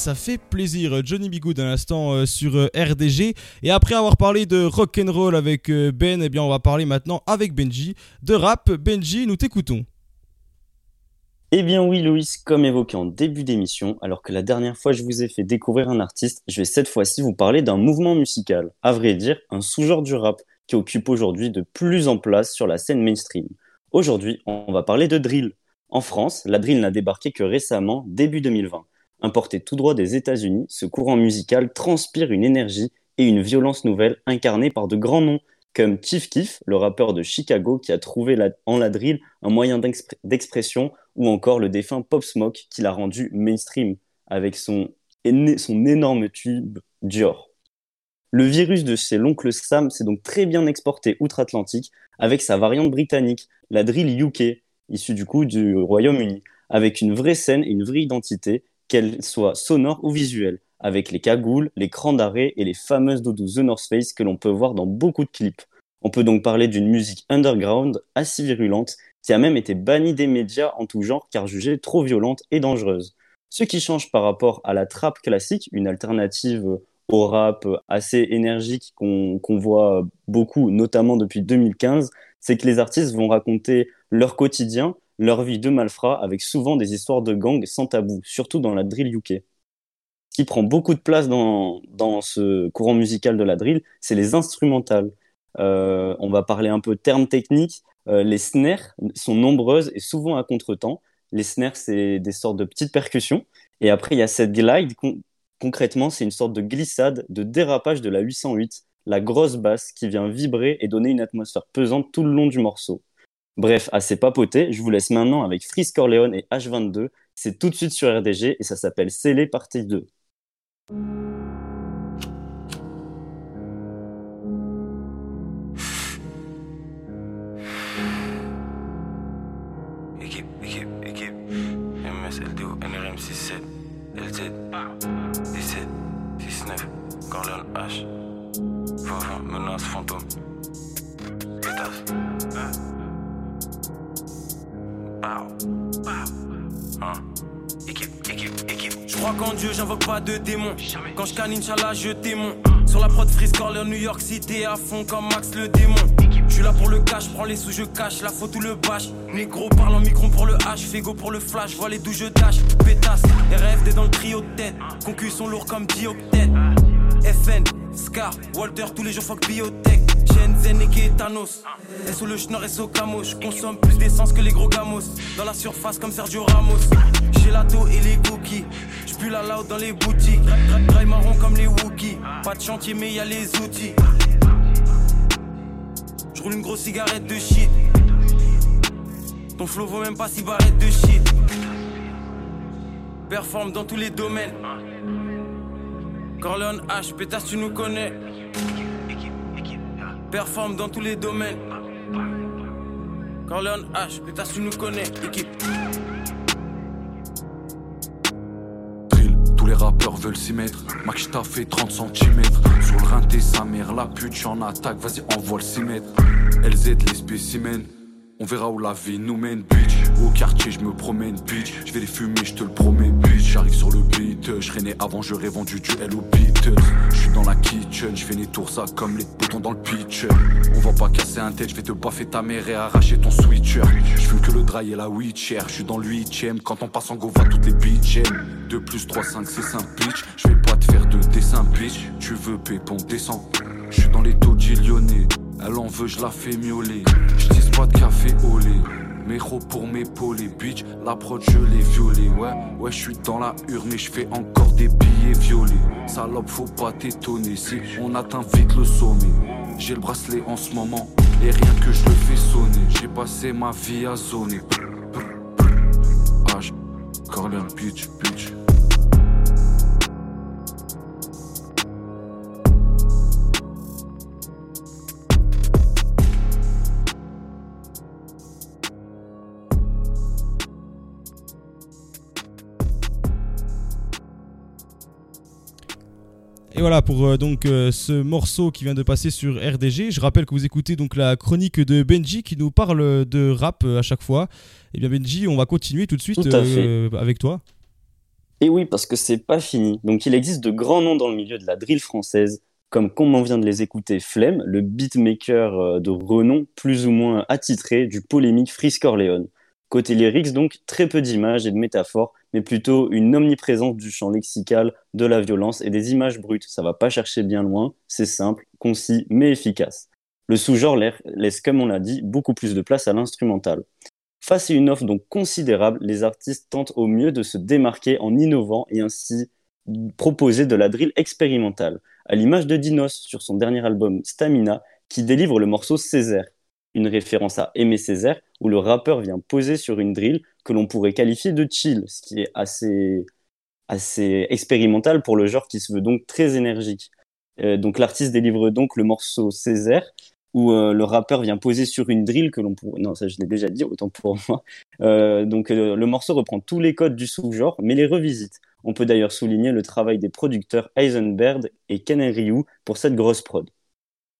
Ça, 0.06 0.14
fait 0.14 0.38
plaisir. 0.38 1.00
Johnny 1.04 1.28
B. 1.28 1.40
Good 1.40 1.58
à 1.58 1.64
l'instant 1.64 2.12
euh, 2.12 2.26
sur 2.26 2.54
euh, 2.54 2.68
RDG. 2.76 3.34
Et 3.64 3.72
après 3.72 3.96
avoir 3.96 4.16
parlé 4.16 4.46
de 4.46 4.64
rock'n'roll 4.64 5.34
avec 5.34 5.68
euh, 5.68 5.90
Ben, 5.90 6.22
eh 6.22 6.28
bien 6.28 6.44
on 6.44 6.48
va 6.48 6.60
parler 6.60 6.84
maintenant 6.84 7.24
avec 7.26 7.52
Benji 7.52 7.96
de 8.22 8.34
rap. 8.34 8.70
Benji, 8.70 9.26
nous 9.26 9.34
t'écoutons. 9.34 9.84
Eh 11.50 11.64
bien 11.64 11.82
oui, 11.82 12.02
Loïs, 12.02 12.36
comme 12.36 12.64
évoqué 12.64 12.96
en 12.96 13.04
début 13.04 13.42
d'émission, 13.42 13.98
alors 14.00 14.22
que 14.22 14.32
la 14.32 14.42
dernière 14.42 14.76
fois 14.76 14.92
je 14.92 15.02
vous 15.02 15.24
ai 15.24 15.28
fait 15.28 15.42
découvrir 15.42 15.88
un 15.88 15.98
artiste, 15.98 16.44
je 16.46 16.60
vais 16.60 16.64
cette 16.64 16.86
fois-ci 16.86 17.20
vous 17.20 17.34
parler 17.34 17.62
d'un 17.62 17.76
mouvement 17.76 18.14
musical, 18.14 18.70
à 18.82 18.92
vrai 18.92 19.14
dire 19.14 19.40
un 19.50 19.60
sous-genre 19.60 20.02
du 20.02 20.14
rap 20.14 20.40
qui 20.68 20.76
occupe 20.76 21.08
aujourd'hui 21.08 21.50
de 21.50 21.62
plus 21.72 22.06
en 22.06 22.16
place 22.16 22.54
sur 22.54 22.68
la 22.68 22.78
scène 22.78 23.02
mainstream. 23.02 23.48
Aujourd'hui, 23.90 24.40
on 24.46 24.70
va 24.70 24.84
parler 24.84 25.08
de 25.08 25.18
drill. 25.18 25.52
En 25.88 26.00
France, 26.00 26.42
la 26.46 26.60
drill 26.60 26.78
n'a 26.78 26.92
débarqué 26.92 27.32
que 27.32 27.42
récemment, 27.42 28.04
début 28.06 28.40
2020. 28.40 28.84
Importé 29.20 29.60
tout 29.60 29.76
droit 29.76 29.94
des 29.94 30.14
États-Unis, 30.14 30.66
ce 30.68 30.86
courant 30.86 31.16
musical 31.16 31.72
transpire 31.72 32.32
une 32.32 32.44
énergie 32.44 32.92
et 33.18 33.26
une 33.26 33.40
violence 33.40 33.84
nouvelle 33.84 34.18
incarnée 34.26 34.70
par 34.70 34.88
de 34.88 34.96
grands 34.96 35.22
noms 35.22 35.40
comme 35.74 35.98
Chief 36.02 36.30
Keef, 36.30 36.62
le 36.66 36.76
rappeur 36.76 37.12
de 37.12 37.22
Chicago 37.22 37.78
qui 37.78 37.92
a 37.92 37.98
trouvé 37.98 38.36
en 38.64 38.78
la 38.78 38.88
drill 38.88 39.20
un 39.42 39.50
moyen 39.50 39.78
d'expr- 39.78 40.14
d'expression, 40.24 40.92
ou 41.16 41.28
encore 41.28 41.60
le 41.60 41.68
défunt 41.68 42.00
Pop 42.00 42.24
Smoke 42.24 42.60
qui 42.70 42.80
l'a 42.80 42.92
rendu 42.92 43.30
mainstream 43.34 43.96
avec 44.26 44.56
son, 44.56 44.88
son 45.24 45.86
énorme 45.86 46.30
tube 46.30 46.78
Dior. 47.02 47.50
Le 48.30 48.44
virus 48.44 48.84
de 48.84 48.96
chez 48.96 49.18
l'oncle 49.18 49.52
Sam 49.52 49.90
s'est 49.90 50.04
donc 50.04 50.22
très 50.22 50.46
bien 50.46 50.66
exporté 50.66 51.16
outre-Atlantique 51.20 51.90
avec 52.18 52.40
sa 52.40 52.56
variante 52.56 52.90
britannique, 52.90 53.48
la 53.70 53.84
drill 53.84 54.20
UK, 54.20 54.62
issue 54.88 55.14
du 55.14 55.26
coup 55.26 55.44
du 55.44 55.76
Royaume-Uni, 55.76 56.42
avec 56.70 57.02
une 57.02 57.14
vraie 57.14 57.34
scène 57.34 57.64
et 57.64 57.70
une 57.70 57.84
vraie 57.84 58.02
identité, 58.02 58.64
qu'elle 58.88 59.22
soit 59.22 59.54
sonore 59.54 60.00
ou 60.02 60.10
visuelle, 60.10 60.60
avec 60.80 61.10
les 61.10 61.20
cagoules, 61.20 61.70
les 61.76 61.88
crans 61.88 62.12
d'arrêt 62.12 62.52
et 62.56 62.64
les 62.64 62.74
fameuses 62.74 63.22
doudous 63.22 63.54
The 63.54 63.58
North 63.58 63.86
Face 63.88 64.12
que 64.12 64.22
l'on 64.22 64.36
peut 64.36 64.50
voir 64.50 64.74
dans 64.74 64.86
beaucoup 64.86 65.24
de 65.24 65.30
clips. 65.30 65.62
On 66.02 66.10
peut 66.10 66.24
donc 66.24 66.42
parler 66.42 66.68
d'une 66.68 66.88
musique 66.88 67.24
underground 67.28 68.00
assez 68.14 68.44
virulente 68.44 68.96
qui 69.22 69.32
a 69.32 69.38
même 69.38 69.56
été 69.56 69.74
bannie 69.74 70.14
des 70.14 70.26
médias 70.26 70.72
en 70.76 70.86
tout 70.86 71.02
genre 71.02 71.28
car 71.30 71.46
jugée 71.46 71.78
trop 71.78 72.04
violente 72.04 72.42
et 72.50 72.60
dangereuse. 72.60 73.16
Ce 73.48 73.64
qui 73.64 73.80
change 73.80 74.10
par 74.10 74.22
rapport 74.22 74.60
à 74.64 74.74
la 74.74 74.86
trap 74.86 75.18
classique, 75.20 75.68
une 75.72 75.88
alternative 75.88 76.78
au 77.08 77.26
rap 77.26 77.66
assez 77.88 78.26
énergique 78.30 78.92
qu'on 78.94 79.38
qu'on 79.38 79.58
voit 79.58 80.06
beaucoup, 80.28 80.70
notamment 80.70 81.16
depuis 81.16 81.42
2015, 81.42 82.10
c'est 82.40 82.56
que 82.56 82.66
les 82.66 82.78
artistes 82.78 83.14
vont 83.14 83.28
raconter 83.28 83.88
leur 84.10 84.36
quotidien, 84.36 84.94
leur 85.18 85.42
vie 85.42 85.58
de 85.58 85.70
malfrats, 85.70 86.22
avec 86.22 86.42
souvent 86.42 86.76
des 86.76 86.94
histoires 86.94 87.22
de 87.22 87.34
gang 87.34 87.64
sans 87.66 87.86
tabou, 87.86 88.20
surtout 88.24 88.60
dans 88.60 88.74
la 88.74 88.84
drill 88.84 89.14
UK. 89.14 89.42
Ce 90.30 90.36
qui 90.42 90.44
prend 90.44 90.62
beaucoup 90.62 90.94
de 90.94 91.00
place 91.00 91.28
dans, 91.28 91.80
dans 91.88 92.20
ce 92.20 92.68
courant 92.70 92.94
musical 92.94 93.36
de 93.38 93.44
la 93.44 93.56
drill, 93.56 93.82
c'est 94.00 94.14
les 94.14 94.34
instrumentales. 94.34 95.10
Euh, 95.58 96.14
on 96.18 96.30
va 96.30 96.42
parler 96.42 96.68
un 96.68 96.80
peu 96.80 96.96
termes 96.96 97.26
techniques. 97.28 97.82
Euh, 98.08 98.22
les 98.22 98.38
snares 98.38 98.94
sont 99.14 99.34
nombreuses 99.34 99.90
et 99.94 100.00
souvent 100.00 100.36
à 100.36 100.44
contretemps. 100.44 101.02
Les 101.32 101.42
snares, 101.42 101.76
c'est 101.76 102.18
des 102.20 102.32
sortes 102.32 102.56
de 102.58 102.64
petites 102.64 102.92
percussions. 102.92 103.44
Et 103.80 103.90
après, 103.90 104.14
il 104.14 104.18
y 104.18 104.22
a 104.22 104.26
cette 104.28 104.52
glide. 104.52 104.94
Con- 104.94 105.20
concrètement, 105.60 106.10
c'est 106.10 106.24
une 106.24 106.30
sorte 106.30 106.52
de 106.52 106.60
glissade, 106.60 107.24
de 107.28 107.42
dérapage 107.42 108.00
de 108.02 108.10
la 108.10 108.20
808, 108.20 108.84
la 109.06 109.20
grosse 109.20 109.56
basse 109.56 109.92
qui 109.92 110.08
vient 110.08 110.28
vibrer 110.28 110.76
et 110.80 110.88
donner 110.88 111.10
une 111.10 111.20
atmosphère 111.20 111.66
pesante 111.72 112.12
tout 112.12 112.22
le 112.24 112.32
long 112.32 112.46
du 112.46 112.58
morceau. 112.58 113.02
Bref, 113.56 113.88
assez 113.92 114.16
papoté, 114.16 114.70
je 114.72 114.82
vous 114.82 114.90
laisse 114.90 115.08
maintenant 115.10 115.42
avec 115.42 115.66
Freeze 115.66 115.90
Corleone 115.92 116.34
et 116.34 116.46
H22. 116.50 117.08
C'est 117.34 117.58
tout 117.58 117.70
de 117.70 117.74
suite 117.74 117.92
sur 117.92 118.14
RDG 118.14 118.56
et 118.58 118.62
ça 118.62 118.76
s'appelle 118.76 119.10
Scellé 119.10 119.46
partie 119.46 119.84
2. 119.84 120.06
Équipe, 130.20 130.46
équipe, 130.62 130.88
équipe. 131.02 131.34
MSLDO, 132.04 132.76
NRM 132.82 133.16
67, 133.16 133.62
LZ, 134.16 134.52
17, 135.54 135.88
69, 136.40 136.88
Corleone 137.30 137.66
H, 137.74 138.04
Vavin, 139.06 139.38
menace 139.44 139.82
fantôme. 139.82 140.22
Pétasse. 141.62 142.95
Pow, 145.26 145.48
pow. 146.04 146.10
Hein. 147.02 147.14
Équipe, 147.88 148.12
équipe, 148.30 148.70
équipe. 148.70 148.92
Je 149.08 149.16
crois 149.16 149.34
qu'en 149.36 149.54
Dieu, 149.54 149.70
j'invoque 149.72 150.06
pas 150.06 150.20
de 150.20 150.36
démons. 150.36 150.76
Quand 151.16 151.24
je 151.24 151.34
canne, 151.34 151.50
Inch'Allah, 151.50 151.94
je 151.94 152.10
démon. 152.10 152.54
Sur 152.86 153.00
la 153.00 153.08
prod 153.08 153.28
Freeze 153.28 153.50
Corleone, 153.50 153.88
New 153.88 153.96
York 153.96 154.20
City, 154.20 154.64
à 154.64 154.76
fond 154.76 155.04
comme 155.04 155.24
Max 155.24 155.52
le 155.56 155.66
démon. 155.66 155.96
Je 156.46 156.54
suis 156.54 156.62
là 156.62 156.72
pour 156.72 156.88
le 156.88 157.00
cash, 157.00 157.28
prends 157.30 157.44
les 157.44 157.56
sous, 157.56 157.72
je 157.72 157.82
cache. 157.82 158.22
La 158.22 158.28
faute 158.28 158.54
ou 158.54 158.60
le 158.60 158.76
bâche. 158.76 159.08
Négro 159.34 159.68
parle 159.70 159.96
en 159.96 160.00
micron 160.00 160.30
pour 160.30 160.46
le 160.46 160.54
H. 160.58 160.78
Fego 160.78 161.12
pour 161.12 161.32
le 161.32 161.40
flash, 161.40 161.74
vois 161.74 161.88
les 161.88 161.98
d'où 161.98 162.12
je 162.12 162.26
dash. 162.26 162.58
Pétasse, 162.84 163.22
RFD 163.50 163.94
dans 163.96 164.04
le 164.04 164.10
trio 164.10 164.42
de 164.42 164.56
tête. 164.56 164.76
Concus 165.04 165.34
sont 165.34 165.48
lourds 165.48 165.66
comme 165.66 165.86
dioctète. 165.86 166.50
FN, 167.24 167.64
Scar, 167.96 168.30
Walter, 168.54 168.84
tous 168.94 169.02
les 169.02 169.12
jours 169.12 169.24
fuck 169.24 169.44
biotech. 169.48 169.95
Shenzhen 170.26 170.80
et 170.80 170.88
Kétanos. 170.88 171.62
Et 172.08 172.12
sous 172.12 172.26
le 172.26 172.36
schnorr 172.36 172.64
et 172.64 172.68
sous 172.68 172.88
camo. 172.88 173.22
Je 173.22 173.34
consomme 173.36 173.76
plus 173.78 173.98
d'essence 173.98 174.32
que 174.32 174.40
les 174.40 174.52
gros 174.52 174.68
gamos. 174.68 175.02
Dans 175.36 175.44
la 175.44 175.54
surface 175.54 175.98
comme 175.98 176.12
Sergio 176.12 176.44
Ramos. 176.44 176.78
Gelato 177.42 177.86
et 177.86 178.00
les 178.00 178.16
cookies. 178.28 178.64
J'pue 179.06 179.30
la 179.30 179.42
loud 179.42 179.66
dans 179.68 179.78
les 179.78 179.92
boutiques. 179.92 180.40
Dry 180.88 181.06
marron 181.06 181.34
comme 181.40 181.56
les 181.56 181.66
Wookiees. 181.66 182.18
Pas 182.42 182.54
de 182.54 182.60
chantier, 182.60 182.94
mais 182.94 183.12
y 183.12 183.20
a 183.20 183.24
les 183.24 183.48
outils. 183.60 183.92
J'roule 186.34 186.54
une 186.54 186.62
grosse 186.62 186.80
cigarette 186.80 187.26
de 187.26 187.34
shit. 187.34 187.70
Ton 189.56 189.66
flow 189.66 189.86
vaut 189.86 190.00
même 190.00 190.16
pas 190.16 190.28
six 190.28 190.42
barrettes 190.42 190.78
de 190.78 190.86
shit. 190.90 191.22
Performe 193.30 193.72
dans 193.72 193.84
tous 193.84 193.96
les 193.96 194.10
domaines. 194.10 194.54
Corleone 196.40 196.82
H, 196.88 197.14
pétasse, 197.14 197.46
tu 197.46 197.56
nous 197.56 197.70
connais. 197.70 198.12
Performe 200.30 200.76
dans 200.76 200.88
tous 200.88 201.00
les 201.00 201.16
domaines. 201.16 201.58
Corleone 203.48 203.86
H, 203.94 204.20
pétasse, 204.24 204.52
tu 204.54 204.60
nous 204.60 204.70
connais. 204.70 205.04
Équipe. 205.24 205.46
Tous 209.56 209.66
les 209.66 209.74
rappeurs 209.74 210.16
veulent 210.16 210.36
s'y 210.36 210.52
mettre. 210.52 210.84
Max 211.04 211.30
t'a 211.30 211.44
fait 211.44 211.64
30 211.64 211.90
cm. 211.90 212.42
Sur 212.82 212.96
le 212.96 213.06
rinté, 213.06 213.40
sa 213.40 213.64
mère, 213.64 213.94
la 213.94 214.06
pute, 214.06 214.32
j'suis 214.32 214.46
en 214.46 214.60
attaque, 214.62 214.98
vas-y, 214.98 215.22
envoie 215.36 215.58
le 215.58 215.64
6 215.64 215.82
mètres. 215.82 216.12
LZ, 216.62 216.96
les 217.06 217.14
spécimens. 217.14 217.95
On 218.38 218.44
verra 218.44 218.68
où 218.70 218.78
la 218.78 218.92
vie 218.92 219.18
nous 219.18 219.38
mène, 219.38 219.62
bitch. 219.62 219.96
Au 220.22 220.28
quartier, 220.28 220.70
je 220.70 220.80
me 220.80 220.92
promène, 220.92 221.36
bitch. 221.46 221.72
Je 221.86 221.92
vais 221.94 222.00
les 222.00 222.06
fumer, 222.06 222.44
je 222.44 222.52
te 222.52 222.64
le 222.64 222.68
promets, 222.68 223.08
bitch. 223.08 223.52
J'arrive 223.52 223.74
sur 223.74 223.90
le 223.90 224.00
beat, 224.02 224.60
je 224.60 224.78
né 224.80 224.94
avant, 224.98 225.22
j'aurais 225.22 225.48
vendu 225.48 225.80
du 225.80 225.90
au 225.92 226.20
Beatles. 226.20 226.74
Je 227.08 227.16
suis 227.16 227.30
dans 227.30 227.44
la 227.44 227.54
kitchen, 227.54 228.14
je 228.14 228.24
fais 228.26 228.34
tours 228.44 228.68
ça 228.68 228.84
comme 228.94 229.16
les 229.16 229.24
boutons 229.24 229.60
dans 229.60 229.70
le 229.70 229.78
pitch. 229.78 230.26
On 230.74 230.80
va 230.80 230.92
pas 230.92 231.08
casser 231.08 231.38
un 231.38 231.50
tête, 231.50 231.70
je 231.70 231.74
vais 231.76 231.82
te 231.82 231.92
baffer 231.92 232.26
ta 232.26 232.42
mère 232.42 232.68
et 232.68 232.74
arracher 232.74 233.16
ton 233.16 233.30
switcher. 233.30 233.80
Je 234.16 234.20
fume 234.20 234.40
que 234.40 234.52
le 234.52 234.64
dry 234.64 234.92
et 234.92 234.96
la 234.96 235.08
witcher. 235.08 235.60
Je 235.68 235.72
suis 235.72 235.84
dans 235.84 235.98
8ème, 235.98 236.60
quand 236.60 236.82
on 236.82 236.88
passe 236.88 237.10
en 237.10 237.16
go, 237.16 237.32
va 237.34 237.44
toutes 237.44 237.64
les 237.64 237.72
bitches. 237.72 238.22
2 238.68 238.80
plus 238.82 239.06
3, 239.06 239.22
5, 239.22 239.46
c'est 239.48 239.62
5 239.62 239.80
bitch. 239.96 240.24
Je 240.36 240.48
vais 240.48 240.60
pas 240.60 240.76
te 240.76 240.84
faire 240.92 241.06
de 241.06 241.18
dessin, 241.32 241.64
bitch. 241.64 242.10
Tu 242.20 242.34
veux 242.34 242.58
pépon, 242.58 242.98
descends. 243.08 243.50
Je 243.88 244.02
suis 244.02 244.10
dans 244.10 244.20
les 244.20 244.38
taux 244.38 244.54
lyonnais. 244.54 245.26
Elle 245.64 245.78
en 245.78 245.86
veut, 245.86 246.06
je 246.06 246.20
la 246.20 246.30
fais 246.30 246.56
miauler. 246.56 247.02
Dis 247.50 247.70
pas 247.76 247.86
de 247.86 247.98
café 247.98 248.28
au 248.44 248.58
lait. 248.58 248.82
Méro 249.26 249.58
pour 249.58 249.86
m'épauler, 249.86 250.48
bitch. 250.48 250.84
La 251.04 251.16
prod, 251.16 251.42
je 251.42 251.58
l'ai 251.58 251.82
violée. 251.82 252.28
Ouais, 252.28 252.52
ouais, 252.78 252.92
je 252.92 252.96
suis 252.96 253.16
dans 253.24 253.38
la 253.38 253.54
urne, 253.68 253.88
mais 253.90 253.98
je 253.98 254.10
fais 254.10 254.28
encore 254.30 254.72
des 254.72 254.88
billets 254.88 255.38
violets. 255.40 255.72
Salope, 256.06 256.48
faut 256.48 256.66
pas 256.66 256.92
t'étonner 256.92 257.56
si 257.56 257.80
on 258.00 258.14
atteint 258.14 258.42
vite 258.54 258.76
le 258.76 258.84
sommet. 258.84 259.32
J'ai 259.78 259.94
le 259.94 260.00
bracelet 260.00 260.42
en 260.46 260.56
ce 260.56 260.72
moment, 260.74 261.08
et 261.42 261.50
rien 261.50 261.74
que 261.84 261.92
je 261.92 262.04
le 262.04 262.12
fais 262.12 262.36
sonner. 262.36 262.86
J'ai 262.88 263.08
passé 263.08 263.52
ma 263.52 263.72
vie 263.72 264.06
à 264.06 264.14
zoner. 264.14 264.60
H, 266.54 266.72
Corleone, 267.28 267.66
bitch, 267.76 268.08
bitch. 268.22 268.55
Et 286.76 286.80
voilà 286.80 287.00
pour 287.00 287.24
euh, 287.24 287.38
donc 287.38 287.64
euh, 287.64 287.90
ce 287.90 288.12
morceau 288.12 288.70
qui 288.70 288.84
vient 288.84 288.92
de 288.92 289.02
passer 289.02 289.30
sur 289.30 289.54
RDG. 289.56 290.10
Je 290.10 290.20
rappelle 290.20 290.44
que 290.44 290.54
vous 290.54 290.66
écoutez 290.66 290.94
donc 290.94 291.16
la 291.16 291.34
chronique 291.34 291.80
de 291.80 292.02
Benji 292.02 292.42
qui 292.42 292.54
nous 292.54 292.70
parle 292.70 293.24
de 293.24 293.50
rap 293.50 293.82
euh, 293.86 293.98
à 293.98 294.02
chaque 294.02 294.20
fois. 294.20 294.48
Et 294.92 295.00
bien 295.00 295.08
Benji, 295.08 295.48
on 295.48 295.56
va 295.56 295.64
continuer 295.64 296.06
tout 296.06 296.16
de 296.16 296.20
suite 296.20 296.42
Tout 296.42 296.54
avec 297.16 297.38
toi. 297.38 297.62
Et 298.60 298.68
oui, 298.68 298.84
parce 298.84 299.06
que 299.06 299.16
c'est 299.16 299.38
pas 299.38 299.58
fini. 299.58 300.00
Donc 300.04 300.26
il 300.26 300.34
existe 300.34 300.62
de 300.62 300.70
grands 300.70 301.00
noms 301.00 301.16
dans 301.16 301.28
le 301.30 301.36
milieu 301.36 301.56
de 301.56 301.64
la 301.64 301.76
drill 301.76 301.98
française, 301.98 302.62
comme 302.90 303.08
comme 303.08 303.34
on 303.34 303.42
vient 303.42 303.56
de 303.56 303.64
les 303.64 303.80
écouter, 303.80 304.20
Flemme, 304.20 304.62
le 304.66 304.82
beatmaker 304.82 306.02
de 306.02 306.10
renom, 306.10 306.66
plus 306.76 307.06
ou 307.06 307.10
moins 307.10 307.46
attitré 307.48 308.06
du 308.06 308.20
polémique 308.20 308.70
Freeze 308.70 308.98
Corleone. 308.98 309.46
Côté 309.88 310.14
lyrics, 310.14 310.52
donc, 310.52 310.78
très 310.86 311.08
peu 311.08 311.22
d'images 311.22 311.66
et 311.66 311.70
de 311.70 311.76
métaphores, 311.76 312.34
mais 312.52 312.60
plutôt 312.60 313.10
une 313.12 313.34
omniprésence 313.36 313.96
du 313.96 314.10
champ 314.10 314.30
lexical, 314.30 314.92
de 315.14 315.26
la 315.26 315.40
violence 315.40 315.80
et 315.80 315.90
des 315.90 316.12
images 316.12 316.40
brutes. 316.40 316.64
Ça 316.66 316.82
va 316.82 316.92
pas 316.92 317.08
chercher 317.08 317.42
bien 317.44 317.62
loin, 317.62 317.94
c'est 318.08 318.26
simple, 318.26 318.66
concis, 318.78 319.26
mais 319.30 319.52
efficace. 319.52 320.08
Le 320.48 320.56
sous-genre 320.56 320.96
laisse, 320.96 321.60
comme 321.60 321.80
on 321.80 321.86
l'a 321.86 322.00
dit, 322.00 322.20
beaucoup 322.22 322.54
plus 322.54 322.74
de 322.74 322.80
place 322.80 323.08
à 323.08 323.12
l'instrumental. 323.12 323.82
Face 324.40 324.70
à 324.70 324.74
une 324.74 324.90
offre 324.90 325.04
donc 325.04 325.22
considérable, 325.28 325.98
les 326.02 326.22
artistes 326.22 326.68
tentent 326.70 326.92
au 326.96 327.06
mieux 327.06 327.32
de 327.32 327.42
se 327.42 327.58
démarquer 327.58 328.18
en 328.20 328.36
innovant 328.36 328.86
et 328.90 329.00
ainsi 329.00 329.50
proposer 330.16 330.66
de 330.66 330.76
la 330.76 330.88
drill 330.88 331.12
expérimentale, 331.16 332.00
à 332.26 332.34
l'image 332.34 332.66
de 332.66 332.76
Dinos 332.76 333.12
sur 333.12 333.42
son 333.42 333.54
dernier 333.54 333.84
album 333.84 334.20
Stamina, 334.24 334.82
qui 335.08 335.22
délivre 335.22 335.60
le 335.60 335.66
morceau 335.66 335.96
Césaire, 335.96 336.46
une 336.96 337.08
référence 337.08 337.58
à 337.58 337.70
Aimé 337.74 337.98
Césaire, 337.98 338.40
où 338.60 338.68
le 338.70 338.78
rappeur 338.78 339.20
vient 339.20 339.38
poser 339.38 339.76
sur 339.76 340.00
une 340.00 340.14
drill 340.14 340.42
que 340.64 340.72
l'on 340.72 340.86
pourrait 340.86 341.12
qualifier 341.12 341.52
de 341.52 341.68
chill, 341.70 342.04
ce 342.06 342.22
qui 342.22 342.40
est 342.40 342.50
assez, 342.54 343.26
assez 343.88 344.46
expérimental 344.50 345.22
pour 345.22 345.36
le 345.36 345.46
genre 345.46 345.68
qui 345.68 345.78
se 345.78 345.92
veut 345.92 346.00
donc 346.00 346.26
très 346.26 346.56
énergique. 346.56 347.10
Euh, 347.60 347.76
donc 347.76 347.98
l'artiste 347.98 348.32
délivre 348.32 348.70
donc 348.70 348.96
le 348.96 349.04
morceau 349.04 349.50
Césaire, 349.50 350.10
où 350.54 350.72
euh, 350.72 350.94
le 350.94 351.04
rappeur 351.04 351.42
vient 351.42 351.58
poser 351.58 351.84
sur 351.84 352.08
une 352.08 352.24
drill 352.24 352.50
que 352.50 352.62
l'on 352.62 352.74
pourrait... 352.74 353.00
Non, 353.00 353.14
ça 353.14 353.28
je 353.28 353.36
l'ai 353.38 353.46
déjà 353.46 353.68
dit, 353.68 353.84
autant 353.84 354.08
pour 354.08 354.38
moi. 354.48 354.62
Euh, 355.02 355.44
donc 355.44 355.68
le 355.68 356.06
morceau 356.06 356.34
reprend 356.34 356.60
tous 356.60 356.80
les 356.80 356.94
codes 356.94 357.14
du 357.14 357.26
sous-genre, 357.26 357.76
mais 357.82 357.94
les 357.94 358.06
revisite, 358.06 358.60
On 358.84 358.94
peut 358.94 359.04
d'ailleurs 359.04 359.32
souligner 359.32 359.70
le 359.70 359.82
travail 359.82 360.18
des 360.18 360.30
producteurs 360.30 360.90
Eisenberg 360.96 361.70
et 361.90 362.00
Ken 362.02 362.22
Ryu 362.22 362.64
pour 362.86 362.96
cette 362.96 363.16
grosse 363.16 363.42
prod. 363.42 363.68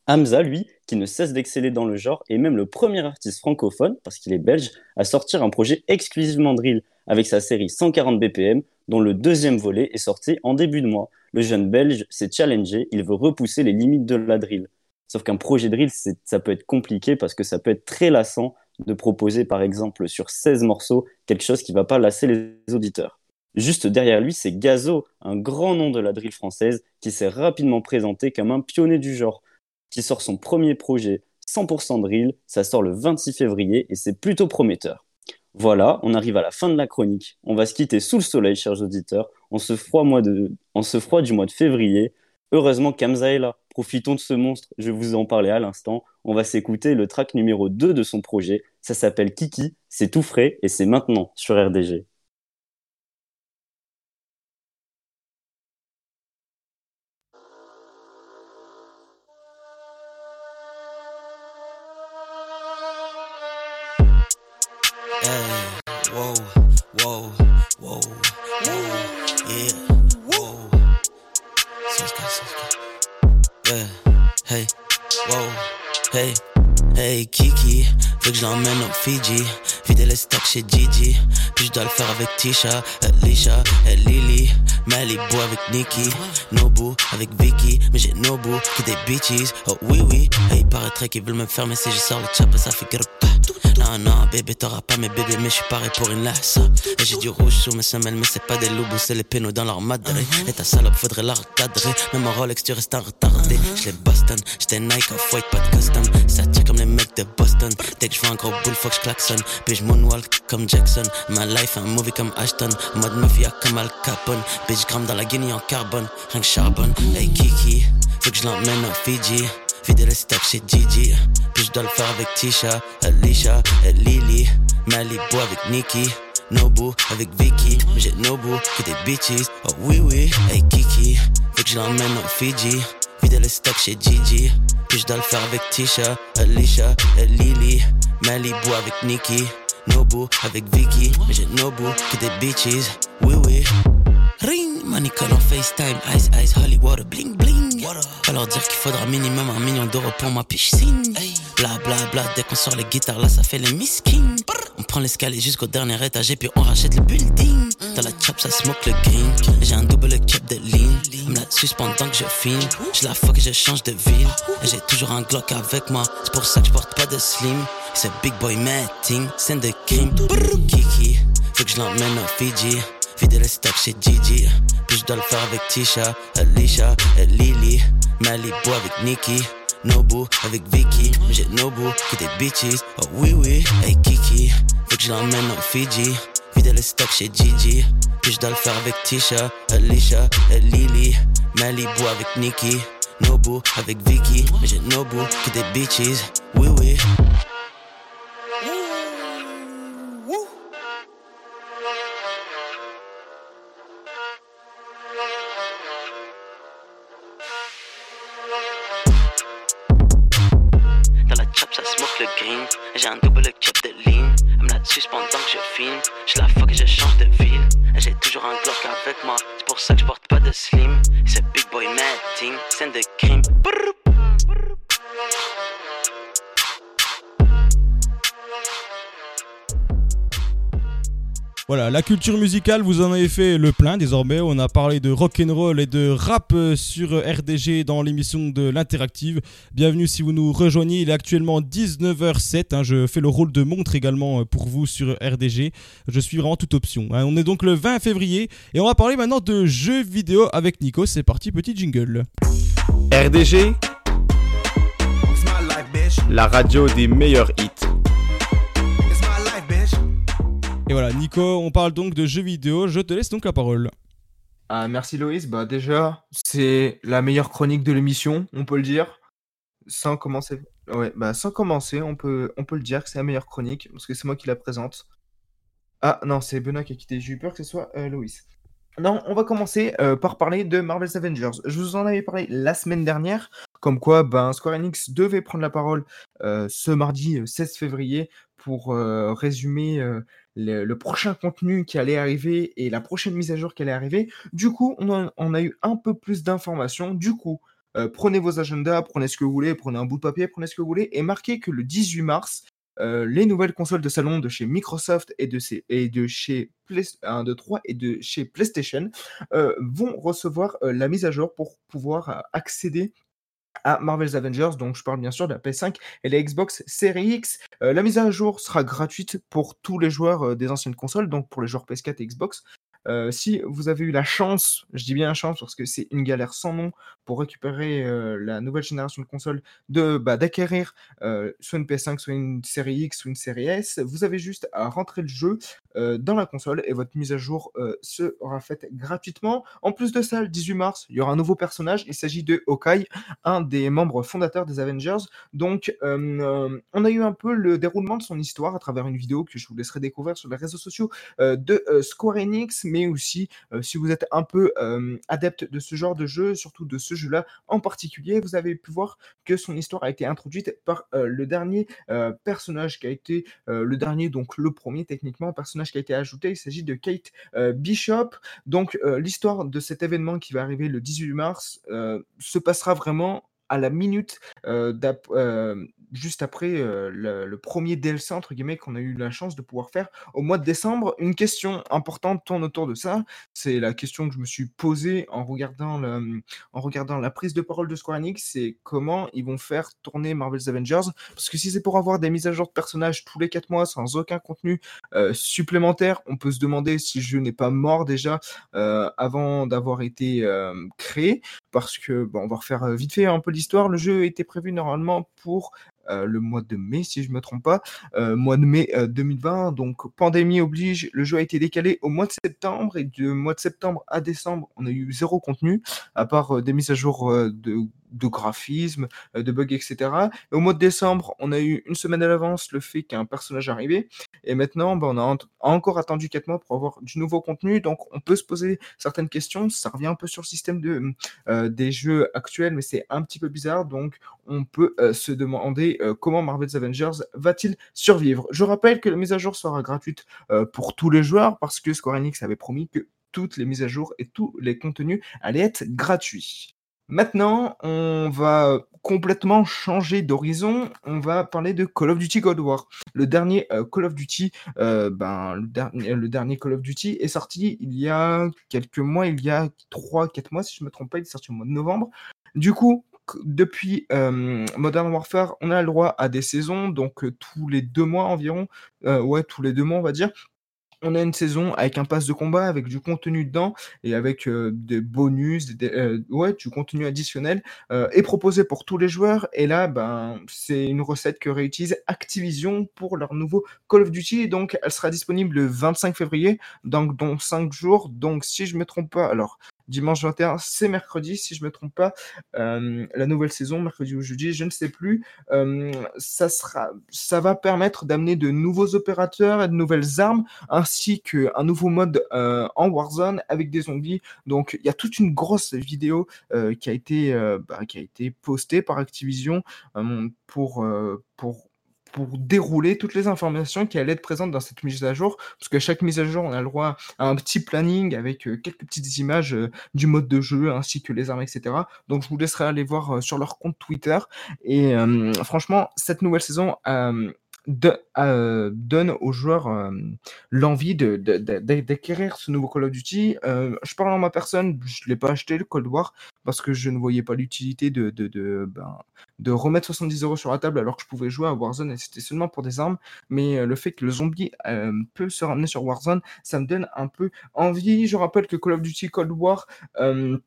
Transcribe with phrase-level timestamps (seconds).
[0.09, 3.97] Hamza, lui, qui ne cesse d'exceller dans le genre, est même le premier artiste francophone,
[4.05, 8.63] parce qu'il est belge, à sortir un projet exclusivement drill avec sa série 140 BPM,
[8.89, 11.11] dont le deuxième volet est sorti en début de mois.
[11.33, 14.69] Le jeune belge s'est challengé, il veut repousser les limites de la drill.
[15.09, 18.55] Sauf qu'un projet drill, ça peut être compliqué parce que ça peut être très lassant
[18.85, 23.21] de proposer, par exemple, sur 16 morceaux, quelque chose qui va pas lasser les auditeurs.
[23.55, 27.81] Juste derrière lui, c'est Gazo, un grand nom de la drill française, qui s'est rapidement
[27.81, 29.43] présenté comme un pionnier du genre,
[29.97, 34.47] qui sort son premier projet 100% drill, ça sort le 26 février et c'est plutôt
[34.47, 35.07] prometteur.
[35.55, 37.39] Voilà, on arrive à la fin de la chronique.
[37.45, 40.05] On va se quitter sous le soleil, chers auditeurs, en ce froid,
[41.23, 42.13] du mois de février.
[42.53, 43.41] Heureusement qu'Amza est.
[43.71, 46.05] Profitons de ce monstre, je vous en parlais à l'instant.
[46.25, 48.65] On va s'écouter le track numéro 2 de son projet.
[48.83, 52.05] Ça s'appelle Kiki, c'est tout frais et c'est maintenant sur RDG.
[76.17, 76.35] Hey,
[76.97, 77.87] hey, Kiki,
[78.23, 79.43] veux que je l'emmène au Fidji,
[79.89, 81.17] vider les chez Gigi,
[81.55, 84.51] puis je dois le faire avec Tisha, Alicia, et Lily,
[84.87, 86.11] Malibu avec Nikki,
[86.53, 91.09] Nobu avec Vicky, mais j'ai Nobu que des bitches, oh oui oui, hey, il paraîtrait
[91.09, 93.26] qu'ils veulent me faire, mais si je sors le chap, ça fait grrrr.
[93.79, 96.59] Non, non, bébé, t'auras pas mes bébés, mais je suis paré pour une lasse.
[96.99, 99.53] Et j'ai du rouge sous mes semelles, mais c'est pas des loups, c'est les pénaux
[99.53, 100.25] dans leur madré.
[100.47, 101.95] Et ta salope, faudrait la recadrer.
[102.13, 103.59] Même en Rolex, tu restes un retardé.
[103.77, 106.03] Je les Boston, j'étais Nike off-white, pas de custom.
[106.27, 107.71] Ça tire comme les mecs de Boston.
[108.01, 109.43] Dès que je vois un gros boule, faut que je klaxonne.
[109.65, 111.05] Puis je moonwalk comme Jackson.
[111.29, 112.71] Ma life, un movie comme Ashton.
[112.95, 114.41] Mode mafia comme Al Capone.
[114.69, 116.07] Bitch, gramme dans la Guinée en carbone.
[116.33, 116.95] Rien que charbonne.
[117.15, 117.85] Hey Kiki,
[118.21, 119.45] faut que je l'emmène au Fidji.
[119.87, 121.15] Vider les stocks chez Gigi.
[121.55, 123.63] Puis je dois le faire avec Tisha, Alicia
[123.95, 124.49] Lily.
[124.87, 126.11] Malibu avec Nikki.
[126.51, 127.79] Nobu avec Vicky.
[127.97, 129.47] J'ai Nobu que des bitches.
[129.65, 130.31] Oh oui, oui.
[130.51, 131.17] Hey Kiki,
[131.55, 132.81] faut que je l'emmène au Fidji.
[133.23, 134.53] Vider les stocks chez Gigi.
[134.89, 137.83] Puis je dois le faire avec Tisha, Alicia Lily.
[138.25, 139.45] Malibu avec Nikki.
[139.89, 141.13] Nobu avec Vicky.
[141.27, 142.91] Mais j'ai Nobu que des bitches.
[143.23, 143.65] Oui, oui.
[144.41, 147.56] Ring, money call en FaceTime, ice ice, holy water, bling bling.
[148.27, 151.15] Va leur dire qu'il faudra minimum un million d'euros pour ma piscine.
[151.57, 154.23] Bla bla bla, dès qu'on sort les guitares, là ça fait les miskin.
[154.79, 157.71] On prend l'escalier jusqu'au dernier étage et puis on rachète le building.
[157.95, 159.33] Dans la chop, ça smoke le green.
[159.63, 160.97] J'ai un double cap de ligne.
[161.13, 162.61] Elle me la suce pendant que je filme.
[162.93, 164.29] Je la fuck et je change de ville.
[164.63, 166.03] Et j'ai toujours un Glock avec moi.
[166.25, 167.65] C'est pour ça que je porte pas de slim.
[167.95, 170.13] C'est big boy matting, scène de crime.
[170.69, 171.19] Kiki,
[171.55, 172.79] faut que je l'emmène au Fidji.
[173.21, 174.49] Vider les stocks chez Gigi.
[174.87, 177.83] Puis je dois le faire avec Tisha, Alicia et Lily.
[178.21, 179.43] Malibu avec Nikki.
[179.85, 181.13] Nobu avec Vicky.
[181.31, 182.81] J'ai Nobu que des bitches.
[182.99, 183.65] Oh oui, oui.
[183.85, 184.51] Hey Kiki,
[184.89, 186.15] faut que je l'emmène au Fidji.
[186.57, 187.85] Vider les stocks chez Gigi.
[188.23, 191.17] Puis je dois le faire avec Tisha, Alicia et Lily.
[191.59, 192.79] Malibu avec Nikki.
[193.21, 194.45] Nobu avec Vicky.
[194.65, 196.25] J'ai Nobu que des bitches.
[196.57, 196.97] Oui, oui.
[212.99, 214.35] J'ai un double cap de ligne.
[214.59, 216.01] Elle me la suce pendant que je filme.
[216.27, 217.69] Je la fuck et je change de ville.
[217.97, 219.37] J'ai toujours un Glock avec moi.
[219.59, 221.03] C'est pour ça que je porte pas de slim.
[221.27, 223.43] C'est big boy matting, scène de crime.
[223.63, 223.93] Brrr.
[231.69, 234.39] Voilà, la culture musicale, vous en avez fait le plein désormais.
[234.41, 238.51] On a parlé de rock and roll et de rap euh, sur RDG dans l'émission
[238.51, 239.41] de l'interactive.
[239.75, 241.01] Bienvenue si vous nous rejoignez.
[241.01, 242.67] Il est actuellement 19h07.
[242.73, 242.85] hein.
[242.85, 245.73] Je fais le rôle de montre également euh, pour vous sur RDG.
[246.07, 247.09] Je suis vraiment toute option.
[247.11, 247.25] hein.
[247.27, 250.81] On est donc le 20 février et on va parler maintenant de jeux vidéo avec
[250.81, 251.05] Nico.
[251.05, 252.23] C'est parti, petit jingle.
[253.13, 253.75] RDG,
[256.31, 257.96] la radio des meilleurs hits.
[260.89, 262.87] Et voilà, Nico, on parle donc de jeux vidéo.
[262.87, 263.91] Je te laisse donc la parole.
[264.69, 265.49] Ah, merci Loïs.
[265.49, 269.21] Bah déjà, c'est la meilleure chronique de l'émission, on peut le dire.
[269.89, 270.63] Sans commencer.
[270.93, 273.89] Ouais, bah sans commencer, on peut, on peut le dire que c'est la meilleure chronique,
[273.91, 275.09] parce que c'est moi qui la présente.
[276.03, 277.19] Ah non, c'est Benoît qui a quitté.
[277.19, 278.47] J'ai eu peur que ce soit euh, Loïs.
[278.99, 281.51] Non, on va commencer euh, par parler de Marvel's Avengers.
[281.65, 285.63] Je vous en avais parlé la semaine dernière, comme quoi ben, Square Enix devait prendre
[285.63, 286.05] la parole
[286.43, 290.21] euh, ce mardi euh, 16 février pour euh, résumer euh,
[290.57, 294.31] le, prochain contenu qui allait arriver et la prochaine mise à jour qui allait arriver.
[294.53, 295.11] Du coup, on
[295.55, 297.15] a, eu un peu plus d'informations.
[297.15, 297.61] Du coup,
[297.97, 300.67] euh, prenez vos agendas, prenez ce que vous voulez, prenez un bout de papier, prenez
[300.67, 302.65] ce que vous voulez, et marquez que le 18 mars,
[302.99, 305.59] euh, les nouvelles consoles de salon de chez Microsoft et de,
[305.91, 309.11] et de chez Play, 1, 2, 3 et de chez PlayStation
[309.53, 313.13] euh, vont recevoir la mise à jour pour pouvoir accéder
[313.87, 317.35] à Marvel's Avengers, donc je parle bien sûr de la PS5 et la Xbox Series
[317.35, 317.61] X.
[317.85, 321.29] Euh, la mise à jour sera gratuite pour tous les joueurs euh, des anciennes consoles,
[321.29, 322.65] donc pour les joueurs PS4 et Xbox.
[323.07, 326.09] Euh, si vous avez eu la chance, je dis bien la chance parce que c'est
[326.11, 326.91] une galère sans nom
[327.27, 328.05] pour récupérer
[328.39, 329.61] la nouvelle génération de consoles,
[329.91, 330.95] de bah, d'acquérir
[331.61, 334.89] soit une PS5, soit une série X, ou une série S, vous avez juste à
[334.89, 335.59] rentrer le jeu
[335.95, 339.65] dans la console et votre mise à jour sera faite gratuitement.
[339.83, 342.05] En plus de ça, le 18 mars, il y aura un nouveau personnage.
[342.07, 343.07] Il s'agit de Hawkeye,
[343.45, 345.17] un des membres fondateurs des Avengers.
[345.53, 349.43] Donc, on a eu un peu le déroulement de son histoire à travers une vidéo
[349.43, 351.11] que je vous laisserai découvrir sur les réseaux sociaux
[351.41, 353.49] de Square Enix, mais aussi
[353.81, 354.73] si vous êtes un peu
[355.27, 358.91] adepte de ce genre de jeu, surtout de ce jeu-là en particulier, vous avez pu
[358.91, 363.11] voir que son histoire a été introduite par euh, le dernier euh, personnage qui a
[363.11, 366.51] été euh, le dernier, donc le premier techniquement personnage qui a été ajouté.
[366.51, 367.33] Il s'agit de Kate
[367.75, 368.31] Bishop.
[368.67, 371.81] Donc l'histoire de cet événement qui va arriver le 18 mars
[372.39, 374.93] se passera vraiment à la minute euh,
[375.31, 379.91] euh, juste après le, premier DLC entre guillemets qu'on a eu la chance de pouvoir
[379.91, 381.15] faire au mois de décembre.
[381.19, 383.25] Une question importante tourne autour de ça.
[383.55, 386.43] C'est la question que je me suis posée en regardant le,
[386.73, 390.35] en regardant la prise de parole de Square Enix, c'est comment ils vont faire tourner
[390.35, 391.09] Marvel's Avengers.
[391.35, 393.71] Parce que si c'est pour avoir des mises à jour de personnages tous les 4
[393.71, 394.81] mois sans aucun contenu
[395.33, 398.41] supplémentaire, on peut se demander si le jeu n'est pas mort déjà
[398.73, 400.47] avant d'avoir été
[400.99, 401.43] créé.
[401.71, 403.89] Parce que, bon, on va refaire vite fait un peu l'histoire.
[403.89, 405.73] Le jeu était prévu normalement pour
[406.09, 407.83] le mois de mai, si je ne me trompe pas,
[408.15, 409.73] euh, mois de mai euh, 2020.
[409.73, 412.97] Donc, pandémie oblige, le jeu a été décalé au mois de septembre.
[412.97, 415.83] Et du mois de septembre à décembre, on a eu zéro contenu,
[416.15, 417.77] à part euh, des mises à jour euh, de,
[418.11, 419.97] de graphisme, euh, de bugs, etc.
[420.53, 423.25] Et au mois de décembre, on a eu une semaine à l'avance le fait qu'un
[423.25, 424.09] personnage arrivait.
[424.45, 427.81] Et maintenant, bah, on a encore attendu 4 mois pour avoir du nouveau contenu.
[427.81, 429.69] Donc, on peut se poser certaines questions.
[429.71, 431.15] Ça revient un peu sur le système de,
[431.49, 433.85] euh, des jeux actuels, mais c'est un petit peu bizarre.
[433.85, 438.47] Donc, on peut euh, se demander comment Marvel's Avengers va-t-il survivre?
[438.51, 440.25] Je rappelle que la mise à jour sera gratuite
[440.73, 443.89] pour tous les joueurs parce que Square Enix avait promis que toutes les mises à
[443.89, 446.76] jour et tous les contenus allaient être gratuits.
[447.09, 450.91] Maintenant, on va complètement changer d'horizon.
[451.05, 452.89] On va parler de Call of Duty Cold War.
[453.15, 457.77] Le dernier euh, Call of Duty, euh, ben, le, dernier, Call of Duty est sorti
[457.79, 461.11] il y a quelques mois, il y a 3-4 mois, si je ne me trompe
[461.11, 462.11] pas, il est sorti au mois de novembre.
[462.57, 463.05] Du coup,
[463.45, 467.83] depuis euh, Modern Warfare, on a le droit à des saisons, donc euh, tous les
[467.83, 468.67] deux mois environ,
[469.05, 470.33] ouais, tous les deux mois, on va dire.
[471.03, 474.49] On a une saison avec un pass de combat, avec du contenu dedans et avec
[474.49, 477.63] euh, des bonus, euh, du contenu additionnel
[477.93, 479.47] euh, est proposé pour tous les joueurs.
[479.53, 484.49] Et là, ben, c'est une recette que réutilise Activision pour leur nouveau Call of Duty.
[484.49, 488.09] Donc, elle sera disponible le 25 février, donc dans 5 jours.
[488.09, 489.59] Donc, si je me trompe pas, alors
[489.89, 492.13] dimanche 21, c'est mercredi, si je me trompe pas,
[492.57, 495.25] euh, la nouvelle saison, mercredi ou jeudi, je ne sais plus.
[495.51, 501.21] Euh, ça sera, ça va permettre d'amener de nouveaux opérateurs et de nouvelles armes, ainsi
[501.21, 504.21] qu'un nouveau mode euh, en Warzone avec des zombies.
[504.47, 507.99] Donc, il y a toute une grosse vidéo euh, qui a été, euh, bah, qui
[507.99, 509.63] a été postée par Activision
[509.97, 510.87] euh, pour,
[511.37, 511.66] pour
[512.17, 515.69] pour dérouler toutes les informations qui allaient être présentes dans cette mise à jour, parce
[515.69, 518.57] que chaque mise à jour, on a le droit à un petit planning avec euh,
[518.57, 521.75] quelques petites images euh, du mode de jeu ainsi que les armes, etc.
[522.09, 524.19] Donc je vous laisserai aller voir euh, sur leur compte Twitter.
[524.65, 524.95] Et
[525.45, 526.77] franchement, cette nouvelle saison
[527.67, 529.91] donne aux joueurs
[530.51, 531.39] l'envie de- de-
[531.81, 533.37] d'acquérir ce nouveau Call of Duty.
[533.45, 536.15] Je parle en ma personne, je ne l'ai pas acheté le Cold War
[536.47, 538.99] parce que je ne voyais pas l'utilité de, de, de, ben,
[539.39, 541.97] de remettre 70 euros sur la table alors que je pouvais jouer à Warzone et
[541.99, 542.97] c'était seulement pour des armes.
[543.29, 546.67] Mais euh, le fait que le zombie euh, peut se ramener sur Warzone, ça me
[546.67, 548.07] donne un peu envie.
[548.07, 549.67] Je rappelle que Call of Duty Cold War
[549.99, 550.39] euh,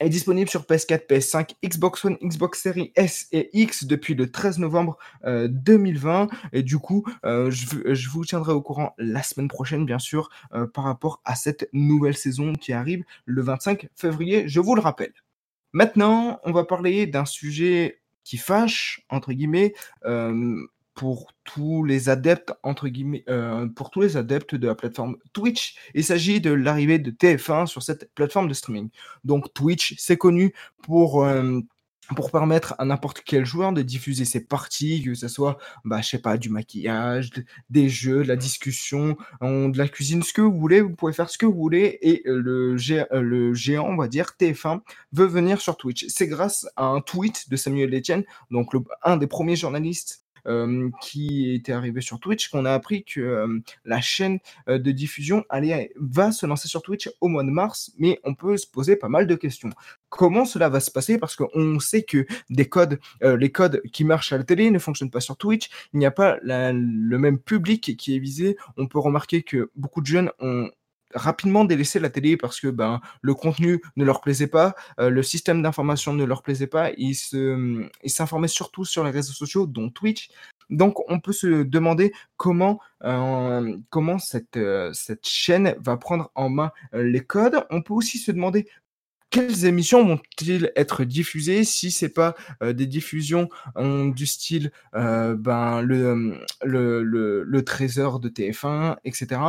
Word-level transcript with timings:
est 0.00 0.08
disponible 0.08 0.48
sur 0.48 0.62
PS4, 0.62 1.08
PS5, 1.08 1.56
Xbox 1.64 2.04
One, 2.04 2.16
Xbox 2.22 2.62
Series 2.62 2.92
S 2.94 3.26
et 3.32 3.50
X 3.52 3.84
depuis 3.84 4.14
le 4.14 4.30
13 4.30 4.60
novembre 4.60 4.96
euh, 5.24 5.48
2020. 5.50 6.28
Et 6.52 6.62
du 6.62 6.78
coup, 6.78 7.04
je, 7.24 7.94
je 7.94 8.08
vous 8.08 8.24
tiendrai 8.24 8.52
au 8.52 8.62
courant 8.62 8.94
la 8.96 9.24
semaine 9.24 9.48
prochaine, 9.48 9.84
bien 9.84 9.98
sûr, 9.98 10.30
par 10.72 10.84
rapport 10.84 11.20
à 11.24 11.34
cette 11.34 11.68
nouvelle 11.72 12.16
saison 12.16 12.52
qui 12.52 12.72
arrive 12.72 13.02
le 13.24 13.42
25 13.42 13.88
février, 13.96 14.48
je 14.48 14.60
vous 14.60 14.76
le 14.76 14.80
rappelle. 14.80 15.12
Maintenant, 15.72 16.40
on 16.44 16.52
va 16.52 16.64
parler 16.64 17.06
d'un 17.06 17.24
sujet 17.24 18.00
qui 18.24 18.36
fâche, 18.36 19.00
entre 19.10 19.32
guillemets, 19.32 19.74
euh, 20.04 20.66
pour 20.94 21.32
tous 21.44 21.84
les 21.84 22.08
adeptes, 22.08 22.52
guillemets, 22.84 23.22
euh, 23.28 23.68
pour 23.68 23.90
tous 23.90 24.00
les 24.00 24.16
adeptes 24.16 24.54
de 24.56 24.66
la 24.66 24.74
plateforme 24.74 25.16
Twitch. 25.32 25.76
Il 25.94 26.02
s'agit 26.04 26.40
de 26.40 26.50
l'arrivée 26.50 26.98
de 26.98 27.10
TF1 27.10 27.66
sur 27.66 27.82
cette 27.82 28.12
plateforme 28.14 28.48
de 28.48 28.54
streaming. 28.54 28.90
Donc 29.22 29.54
Twitch, 29.54 29.94
c'est 29.96 30.16
connu 30.16 30.52
pour 30.82 31.24
euh, 31.24 31.60
pour 32.16 32.30
permettre 32.30 32.74
à 32.78 32.84
n'importe 32.84 33.22
quel 33.24 33.44
joueur 33.44 33.72
de 33.72 33.82
diffuser 33.82 34.24
ses 34.24 34.44
parties, 34.44 35.02
que 35.02 35.14
ce 35.14 35.28
soit, 35.28 35.58
bah, 35.84 36.00
je 36.00 36.08
sais 36.08 36.18
pas, 36.18 36.36
du 36.38 36.48
maquillage, 36.48 37.30
des 37.70 37.88
jeux, 37.88 38.22
de 38.22 38.28
la 38.28 38.36
discussion, 38.36 39.16
on- 39.40 39.68
de 39.68 39.78
la 39.78 39.88
cuisine, 39.88 40.22
ce 40.22 40.32
que 40.32 40.40
vous 40.42 40.58
voulez, 40.58 40.80
vous 40.80 40.94
pouvez 40.94 41.12
faire 41.12 41.28
ce 41.30 41.38
que 41.38 41.46
vous 41.46 41.54
voulez, 41.54 41.98
et 42.02 42.22
le, 42.24 42.76
euh, 43.12 43.54
géant, 43.54 43.86
on 43.88 43.96
va 43.96 44.08
dire, 44.08 44.36
TF1, 44.36 44.82
veut 45.12 45.26
venir 45.26 45.60
sur 45.60 45.76
Twitch. 45.76 46.06
C'est 46.08 46.26
grâce 46.28 46.66
à 46.76 46.84
un 46.86 47.00
tweet 47.00 47.48
de 47.50 47.56
Samuel 47.56 47.94
Etienne, 47.94 48.24
donc 48.50 48.72
un 49.02 49.16
des 49.16 49.26
premiers 49.26 49.56
journalistes 49.56 50.22
euh, 50.46 50.90
qui 51.00 51.54
était 51.54 51.72
arrivé 51.72 52.00
sur 52.00 52.20
Twitch, 52.20 52.48
qu'on 52.48 52.64
a 52.64 52.72
appris 52.72 53.04
que 53.04 53.20
euh, 53.20 53.60
la 53.84 54.00
chaîne 54.00 54.38
euh, 54.68 54.78
de 54.78 54.90
diffusion 54.90 55.44
va 55.96 56.32
se 56.32 56.46
lancer 56.46 56.68
sur 56.68 56.82
Twitch 56.82 57.10
au 57.20 57.28
mois 57.28 57.44
de 57.44 57.50
mars, 57.50 57.92
mais 57.98 58.20
on 58.24 58.34
peut 58.34 58.56
se 58.56 58.66
poser 58.66 58.96
pas 58.96 59.08
mal 59.08 59.26
de 59.26 59.34
questions. 59.34 59.70
Comment 60.08 60.44
cela 60.44 60.68
va 60.68 60.80
se 60.80 60.90
passer? 60.90 61.18
Parce 61.18 61.36
qu'on 61.36 61.78
sait 61.80 62.02
que 62.02 62.26
les 62.48 62.68
codes 62.68 63.82
qui 63.92 64.04
marchent 64.04 64.32
à 64.32 64.38
la 64.38 64.44
télé 64.44 64.70
ne 64.70 64.78
fonctionnent 64.78 65.10
pas 65.10 65.20
sur 65.20 65.36
Twitch. 65.36 65.68
Il 65.92 65.98
n'y 65.98 66.06
a 66.06 66.10
pas 66.10 66.38
le 66.42 67.16
même 67.18 67.38
public 67.38 67.96
qui 67.96 68.16
est 68.16 68.18
visé. 68.18 68.56
On 68.76 68.86
peut 68.86 68.98
remarquer 68.98 69.42
que 69.42 69.70
beaucoup 69.76 70.00
de 70.00 70.06
jeunes 70.06 70.30
ont 70.38 70.70
rapidement 71.14 71.64
délaissé 71.64 71.98
la 71.98 72.10
télé 72.10 72.36
parce 72.36 72.60
que 72.60 72.68
ben 72.68 73.00
le 73.22 73.34
contenu 73.34 73.80
ne 73.96 74.04
leur 74.04 74.20
plaisait 74.20 74.46
pas, 74.46 74.74
euh, 75.00 75.10
le 75.10 75.22
système 75.22 75.62
d'information 75.62 76.12
ne 76.12 76.24
leur 76.24 76.42
plaisait 76.42 76.66
pas, 76.66 76.90
ils 76.96 77.14
se 77.14 77.88
ils 78.02 78.10
s'informaient 78.10 78.48
surtout 78.48 78.84
sur 78.84 79.04
les 79.04 79.10
réseaux 79.10 79.32
sociaux 79.32 79.66
dont 79.66 79.90
Twitch. 79.90 80.30
Donc 80.70 80.98
on 81.10 81.18
peut 81.20 81.32
se 81.32 81.62
demander 81.62 82.12
comment 82.36 82.80
euh, 83.04 83.76
comment 83.90 84.18
cette 84.18 84.56
euh, 84.56 84.92
cette 84.92 85.26
chaîne 85.26 85.74
va 85.78 85.96
prendre 85.96 86.30
en 86.34 86.48
main 86.50 86.72
les 86.92 87.24
codes. 87.24 87.64
On 87.70 87.82
peut 87.82 87.94
aussi 87.94 88.18
se 88.18 88.32
demander 88.32 88.68
quelles 89.30 89.66
émissions 89.66 90.06
vont-ils 90.06 90.72
être 90.74 91.04
diffusées 91.04 91.64
si 91.64 91.90
c'est 91.90 92.08
pas 92.08 92.34
euh, 92.62 92.72
des 92.72 92.86
diffusions 92.86 93.48
euh, 93.76 94.10
du 94.12 94.26
style 94.26 94.72
euh, 94.94 95.36
ben 95.36 95.82
le, 95.82 96.38
le 96.64 97.64
trésor 97.64 98.20
de 98.20 98.28
TF1, 98.28 98.96
etc. 99.04 99.40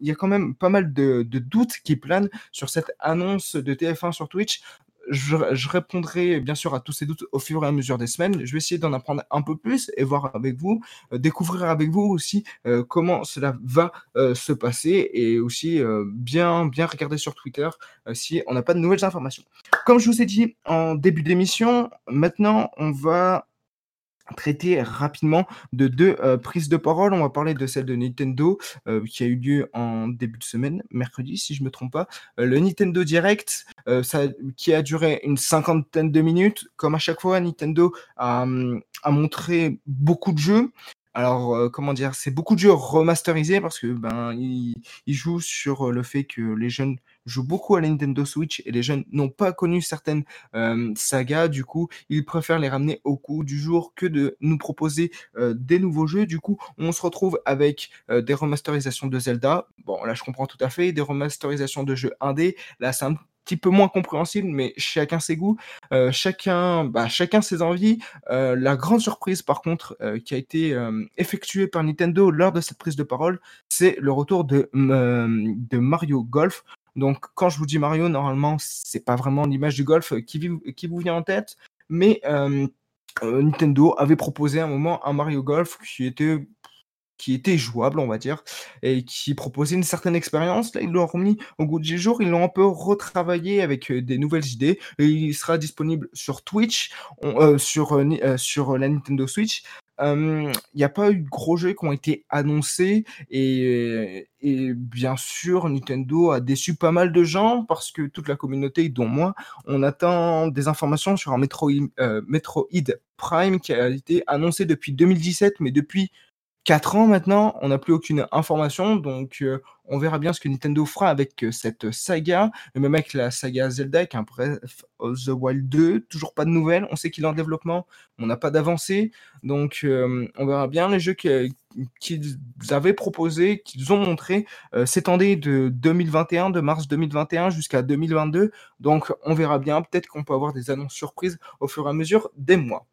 Il 0.00 0.08
y 0.08 0.10
a 0.10 0.14
quand 0.14 0.28
même 0.28 0.54
pas 0.54 0.68
mal 0.68 0.92
de 0.92 1.22
doutes 1.22 1.74
qui 1.84 1.96
planent 1.96 2.28
sur 2.52 2.68
cette 2.68 2.92
annonce 3.00 3.56
de 3.56 3.74
TF1 3.74 4.12
sur 4.12 4.28
Twitch. 4.28 4.60
Je, 5.08 5.36
je 5.52 5.68
répondrai 5.68 6.40
bien 6.40 6.54
sûr 6.54 6.74
à 6.74 6.80
tous 6.80 6.92
ces 6.92 7.06
doutes 7.06 7.24
au 7.32 7.38
fur 7.38 7.64
et 7.64 7.66
à 7.66 7.72
mesure 7.72 7.98
des 7.98 8.06
semaines. 8.06 8.44
Je 8.44 8.52
vais 8.52 8.58
essayer 8.58 8.78
d'en 8.78 8.92
apprendre 8.92 9.22
un 9.30 9.42
peu 9.42 9.56
plus 9.56 9.90
et 9.96 10.04
voir 10.04 10.34
avec 10.34 10.56
vous, 10.56 10.82
euh, 11.12 11.18
découvrir 11.18 11.64
avec 11.64 11.90
vous 11.90 12.02
aussi 12.02 12.44
euh, 12.66 12.82
comment 12.82 13.24
cela 13.24 13.56
va 13.64 13.92
euh, 14.16 14.34
se 14.34 14.52
passer 14.52 15.10
et 15.12 15.38
aussi 15.38 15.80
euh, 15.80 16.04
bien, 16.06 16.66
bien 16.66 16.86
regarder 16.86 17.18
sur 17.18 17.34
Twitter 17.34 17.68
euh, 18.08 18.14
si 18.14 18.42
on 18.46 18.54
n'a 18.54 18.62
pas 18.62 18.74
de 18.74 18.80
nouvelles 18.80 19.04
informations. 19.04 19.44
Comme 19.84 19.98
je 19.98 20.10
vous 20.10 20.22
ai 20.22 20.26
dit 20.26 20.56
en 20.64 20.94
début 20.94 21.22
d'émission, 21.22 21.90
maintenant 22.08 22.70
on 22.76 22.90
va 22.90 23.46
traiter 24.34 24.82
rapidement 24.82 25.46
de 25.72 25.88
deux 25.88 26.16
euh, 26.20 26.36
prises 26.36 26.68
de 26.68 26.76
parole. 26.76 27.14
On 27.14 27.20
va 27.20 27.30
parler 27.30 27.54
de 27.54 27.66
celle 27.66 27.84
de 27.84 27.94
Nintendo 27.94 28.58
euh, 28.88 29.04
qui 29.04 29.22
a 29.22 29.26
eu 29.26 29.36
lieu 29.36 29.70
en 29.72 30.08
début 30.08 30.38
de 30.38 30.44
semaine, 30.44 30.82
mercredi 30.90 31.36
si 31.38 31.54
je 31.54 31.62
me 31.62 31.70
trompe 31.70 31.92
pas. 31.92 32.08
Euh, 32.40 32.46
le 32.46 32.58
Nintendo 32.58 33.04
Direct 33.04 33.66
qui 34.56 34.74
a 34.74 34.82
duré 34.82 35.20
une 35.22 35.36
cinquantaine 35.36 36.10
de 36.10 36.20
minutes. 36.20 36.66
Comme 36.76 36.94
à 36.94 36.98
chaque 36.98 37.20
fois, 37.20 37.38
Nintendo 37.40 37.94
a, 38.16 38.42
hum, 38.42 38.82
a 39.02 39.10
montré 39.10 39.78
beaucoup 39.86 40.32
de 40.32 40.38
jeux. 40.38 40.72
Alors, 41.14 41.70
comment 41.70 41.94
dire, 41.94 42.14
c'est 42.14 42.30
beaucoup 42.30 42.54
de 42.56 42.60
jeux 42.60 42.72
remasterisés 42.72 43.60
parce 43.60 43.78
que 43.78 43.86
ben 43.86 44.34
ils, 44.34 44.74
ils 45.06 45.14
jouent 45.14 45.40
sur 45.40 45.90
le 45.90 46.02
fait 46.02 46.24
que 46.24 46.42
les 46.42 46.68
jeunes 46.68 46.98
jouent 47.26 47.46
beaucoup 47.46 47.76
à 47.76 47.80
la 47.80 47.88
Nintendo 47.88 48.24
Switch 48.24 48.62
et 48.64 48.72
les 48.72 48.82
jeunes 48.82 49.04
n'ont 49.10 49.28
pas 49.28 49.52
connu 49.52 49.82
certaines 49.82 50.24
euh, 50.54 50.92
sagas. 50.94 51.48
Du 51.48 51.64
coup, 51.64 51.88
ils 52.08 52.24
préfèrent 52.24 52.58
les 52.58 52.68
ramener 52.68 53.00
au 53.04 53.16
coup 53.16 53.44
du 53.44 53.58
jour 53.58 53.92
que 53.94 54.06
de 54.06 54.36
nous 54.40 54.58
proposer 54.58 55.10
euh, 55.36 55.54
des 55.56 55.78
nouveaux 55.78 56.06
jeux. 56.06 56.26
Du 56.26 56.40
coup, 56.40 56.58
on 56.78 56.92
se 56.92 57.02
retrouve 57.02 57.40
avec 57.44 57.90
euh, 58.10 58.22
des 58.22 58.34
remasterisations 58.34 59.08
de 59.08 59.18
Zelda. 59.18 59.68
Bon, 59.84 60.02
là, 60.04 60.14
je 60.14 60.22
comprends 60.22 60.46
tout 60.46 60.58
à 60.60 60.70
fait. 60.70 60.92
Des 60.92 61.00
remasterisations 61.00 61.82
de 61.82 61.94
jeux 61.94 62.12
indés. 62.20 62.56
Là, 62.80 62.92
c'est 62.92 63.04
un 63.04 63.16
petit 63.44 63.56
peu 63.56 63.70
moins 63.70 63.86
compréhensible, 63.86 64.48
mais 64.48 64.72
chacun 64.76 65.20
ses 65.20 65.36
goûts, 65.36 65.56
chacun, 66.10 66.84
bah, 66.84 67.06
chacun 67.06 67.40
ses 67.40 67.62
envies. 67.62 68.00
La 68.28 68.74
grande 68.74 69.00
surprise, 69.00 69.42
par 69.42 69.62
contre, 69.62 69.96
qui 70.24 70.34
a 70.34 70.36
été 70.36 70.76
effectuée 71.16 71.68
par 71.68 71.84
Nintendo 71.84 72.32
lors 72.32 72.50
de 72.50 72.60
cette 72.60 72.76
prise 72.76 72.96
de 72.96 73.04
parole, 73.04 73.38
c'est 73.68 73.98
le 74.00 74.10
retour 74.10 74.46
de 74.46 74.68
Mario 74.72 76.24
Golf. 76.24 76.64
Donc, 76.96 77.26
quand 77.34 77.50
je 77.50 77.58
vous 77.58 77.66
dis 77.66 77.78
Mario, 77.78 78.08
normalement, 78.08 78.56
c'est 78.58 79.04
pas 79.04 79.16
vraiment 79.16 79.44
l'image 79.44 79.74
du 79.74 79.84
golf 79.84 80.14
qui, 80.24 80.38
vous 80.88 80.98
vient 80.98 81.14
en 81.14 81.22
tête, 81.22 81.56
mais 81.88 82.20
euh, 82.24 82.66
euh, 83.22 83.42
Nintendo 83.42 83.94
avait 83.98 84.16
proposé 84.16 84.60
à 84.60 84.64
un 84.64 84.68
moment 84.68 85.06
un 85.06 85.12
Mario 85.12 85.42
Golf 85.42 85.78
qui 85.78 86.06
était 86.06 86.46
qui 87.18 87.32
était 87.32 87.56
jouable, 87.56 87.98
on 87.98 88.06
va 88.06 88.18
dire, 88.18 88.44
et 88.82 89.02
qui 89.02 89.34
proposait 89.34 89.74
une 89.74 89.82
certaine 89.84 90.14
expérience. 90.14 90.74
Là, 90.74 90.82
ils 90.82 90.90
l'ont 90.90 91.06
remis 91.06 91.38
au 91.58 91.64
goût 91.64 91.80
du 91.80 91.98
jour, 91.98 92.20
ils 92.20 92.28
l'ont 92.28 92.44
un 92.44 92.48
peu 92.50 92.66
retravaillé 92.66 93.62
avec 93.62 93.90
euh, 93.90 94.02
des 94.02 94.18
nouvelles 94.18 94.46
idées, 94.46 94.78
et 94.98 95.06
il 95.06 95.32
sera 95.34 95.56
disponible 95.56 96.10
sur 96.12 96.42
Twitch, 96.42 96.92
sur, 97.56 98.04
sur 98.36 98.78
la 98.78 98.88
Nintendo 98.88 99.26
Switch. 99.26 99.62
Il 100.00 100.52
n'y 100.74 100.84
a 100.84 100.88
pas 100.88 101.10
eu 101.10 101.16
de 101.18 101.28
gros 101.28 101.56
jeux 101.56 101.72
qui 101.72 101.84
ont 101.84 101.92
été 101.92 102.24
annoncés, 102.28 103.04
et, 103.30 104.28
et 104.40 104.74
bien 104.74 105.16
sûr, 105.16 105.68
Nintendo 105.68 106.30
a 106.30 106.40
déçu 106.40 106.74
pas 106.74 106.92
mal 106.92 107.12
de 107.12 107.24
gens, 107.24 107.64
parce 107.64 107.90
que 107.92 108.02
toute 108.06 108.28
la 108.28 108.36
communauté, 108.36 108.88
dont 108.88 109.08
moi, 109.08 109.34
on 109.66 109.82
attend 109.82 110.48
des 110.48 110.68
informations 110.68 111.16
sur 111.16 111.32
un 111.32 111.38
Metroid, 111.38 111.88
euh, 112.00 112.22
Metroid 112.26 112.66
Prime 113.16 113.60
qui 113.60 113.72
a 113.72 113.88
été 113.88 114.22
annoncé 114.26 114.66
depuis 114.66 114.92
2017, 114.92 115.60
mais 115.60 115.70
depuis 115.70 116.10
4 116.66 116.96
ans 116.96 117.06
maintenant, 117.06 117.56
on 117.62 117.68
n'a 117.68 117.78
plus 117.78 117.92
aucune 117.92 118.26
information, 118.32 118.96
donc 118.96 119.38
euh, 119.40 119.62
on 119.84 119.98
verra 119.98 120.18
bien 120.18 120.32
ce 120.32 120.40
que 120.40 120.48
Nintendo 120.48 120.84
fera 120.84 121.10
avec 121.10 121.44
euh, 121.44 121.52
cette 121.52 121.92
saga, 121.92 122.50
et 122.74 122.80
même 122.80 122.92
avec 122.96 123.14
la 123.14 123.30
saga 123.30 123.70
Zelda, 123.70 124.00
avec 124.00 124.16
un 124.16 124.24
Breath 124.24 124.60
of 124.98 125.16
the 125.24 125.28
Wild 125.28 125.68
2, 125.68 126.00
toujours 126.00 126.34
pas 126.34 126.44
de 126.44 126.50
nouvelles, 126.50 126.88
on 126.90 126.96
sait 126.96 127.12
qu'il 127.12 127.22
est 127.22 127.28
en 127.28 127.34
développement, 127.34 127.86
on 128.18 128.26
n'a 128.26 128.36
pas 128.36 128.50
d'avancée, 128.50 129.12
donc 129.44 129.82
euh, 129.84 130.26
on 130.36 130.44
verra 130.44 130.66
bien 130.66 130.88
les 130.88 130.98
jeux 130.98 131.14
qu'ils 131.14 131.52
avaient 132.70 132.94
proposés, 132.94 133.62
qu'ils 133.64 133.92
ont 133.92 133.98
montrés, 133.98 134.44
s'étendaient 134.86 135.36
de 135.36 135.68
2021, 135.68 136.50
de 136.50 136.60
mars 136.60 136.88
2021 136.88 137.50
jusqu'à 137.50 137.82
2022, 137.82 138.50
donc 138.80 139.12
on 139.24 139.34
verra 139.34 139.60
bien, 139.60 139.82
peut-être 139.82 140.08
qu'on 140.08 140.24
peut 140.24 140.34
avoir 140.34 140.52
des 140.52 140.72
annonces 140.72 140.94
surprises 140.94 141.38
au 141.60 141.68
fur 141.68 141.86
et 141.86 141.90
à 141.90 141.92
mesure 141.92 142.28
des 142.36 142.56
mois. 142.56 142.88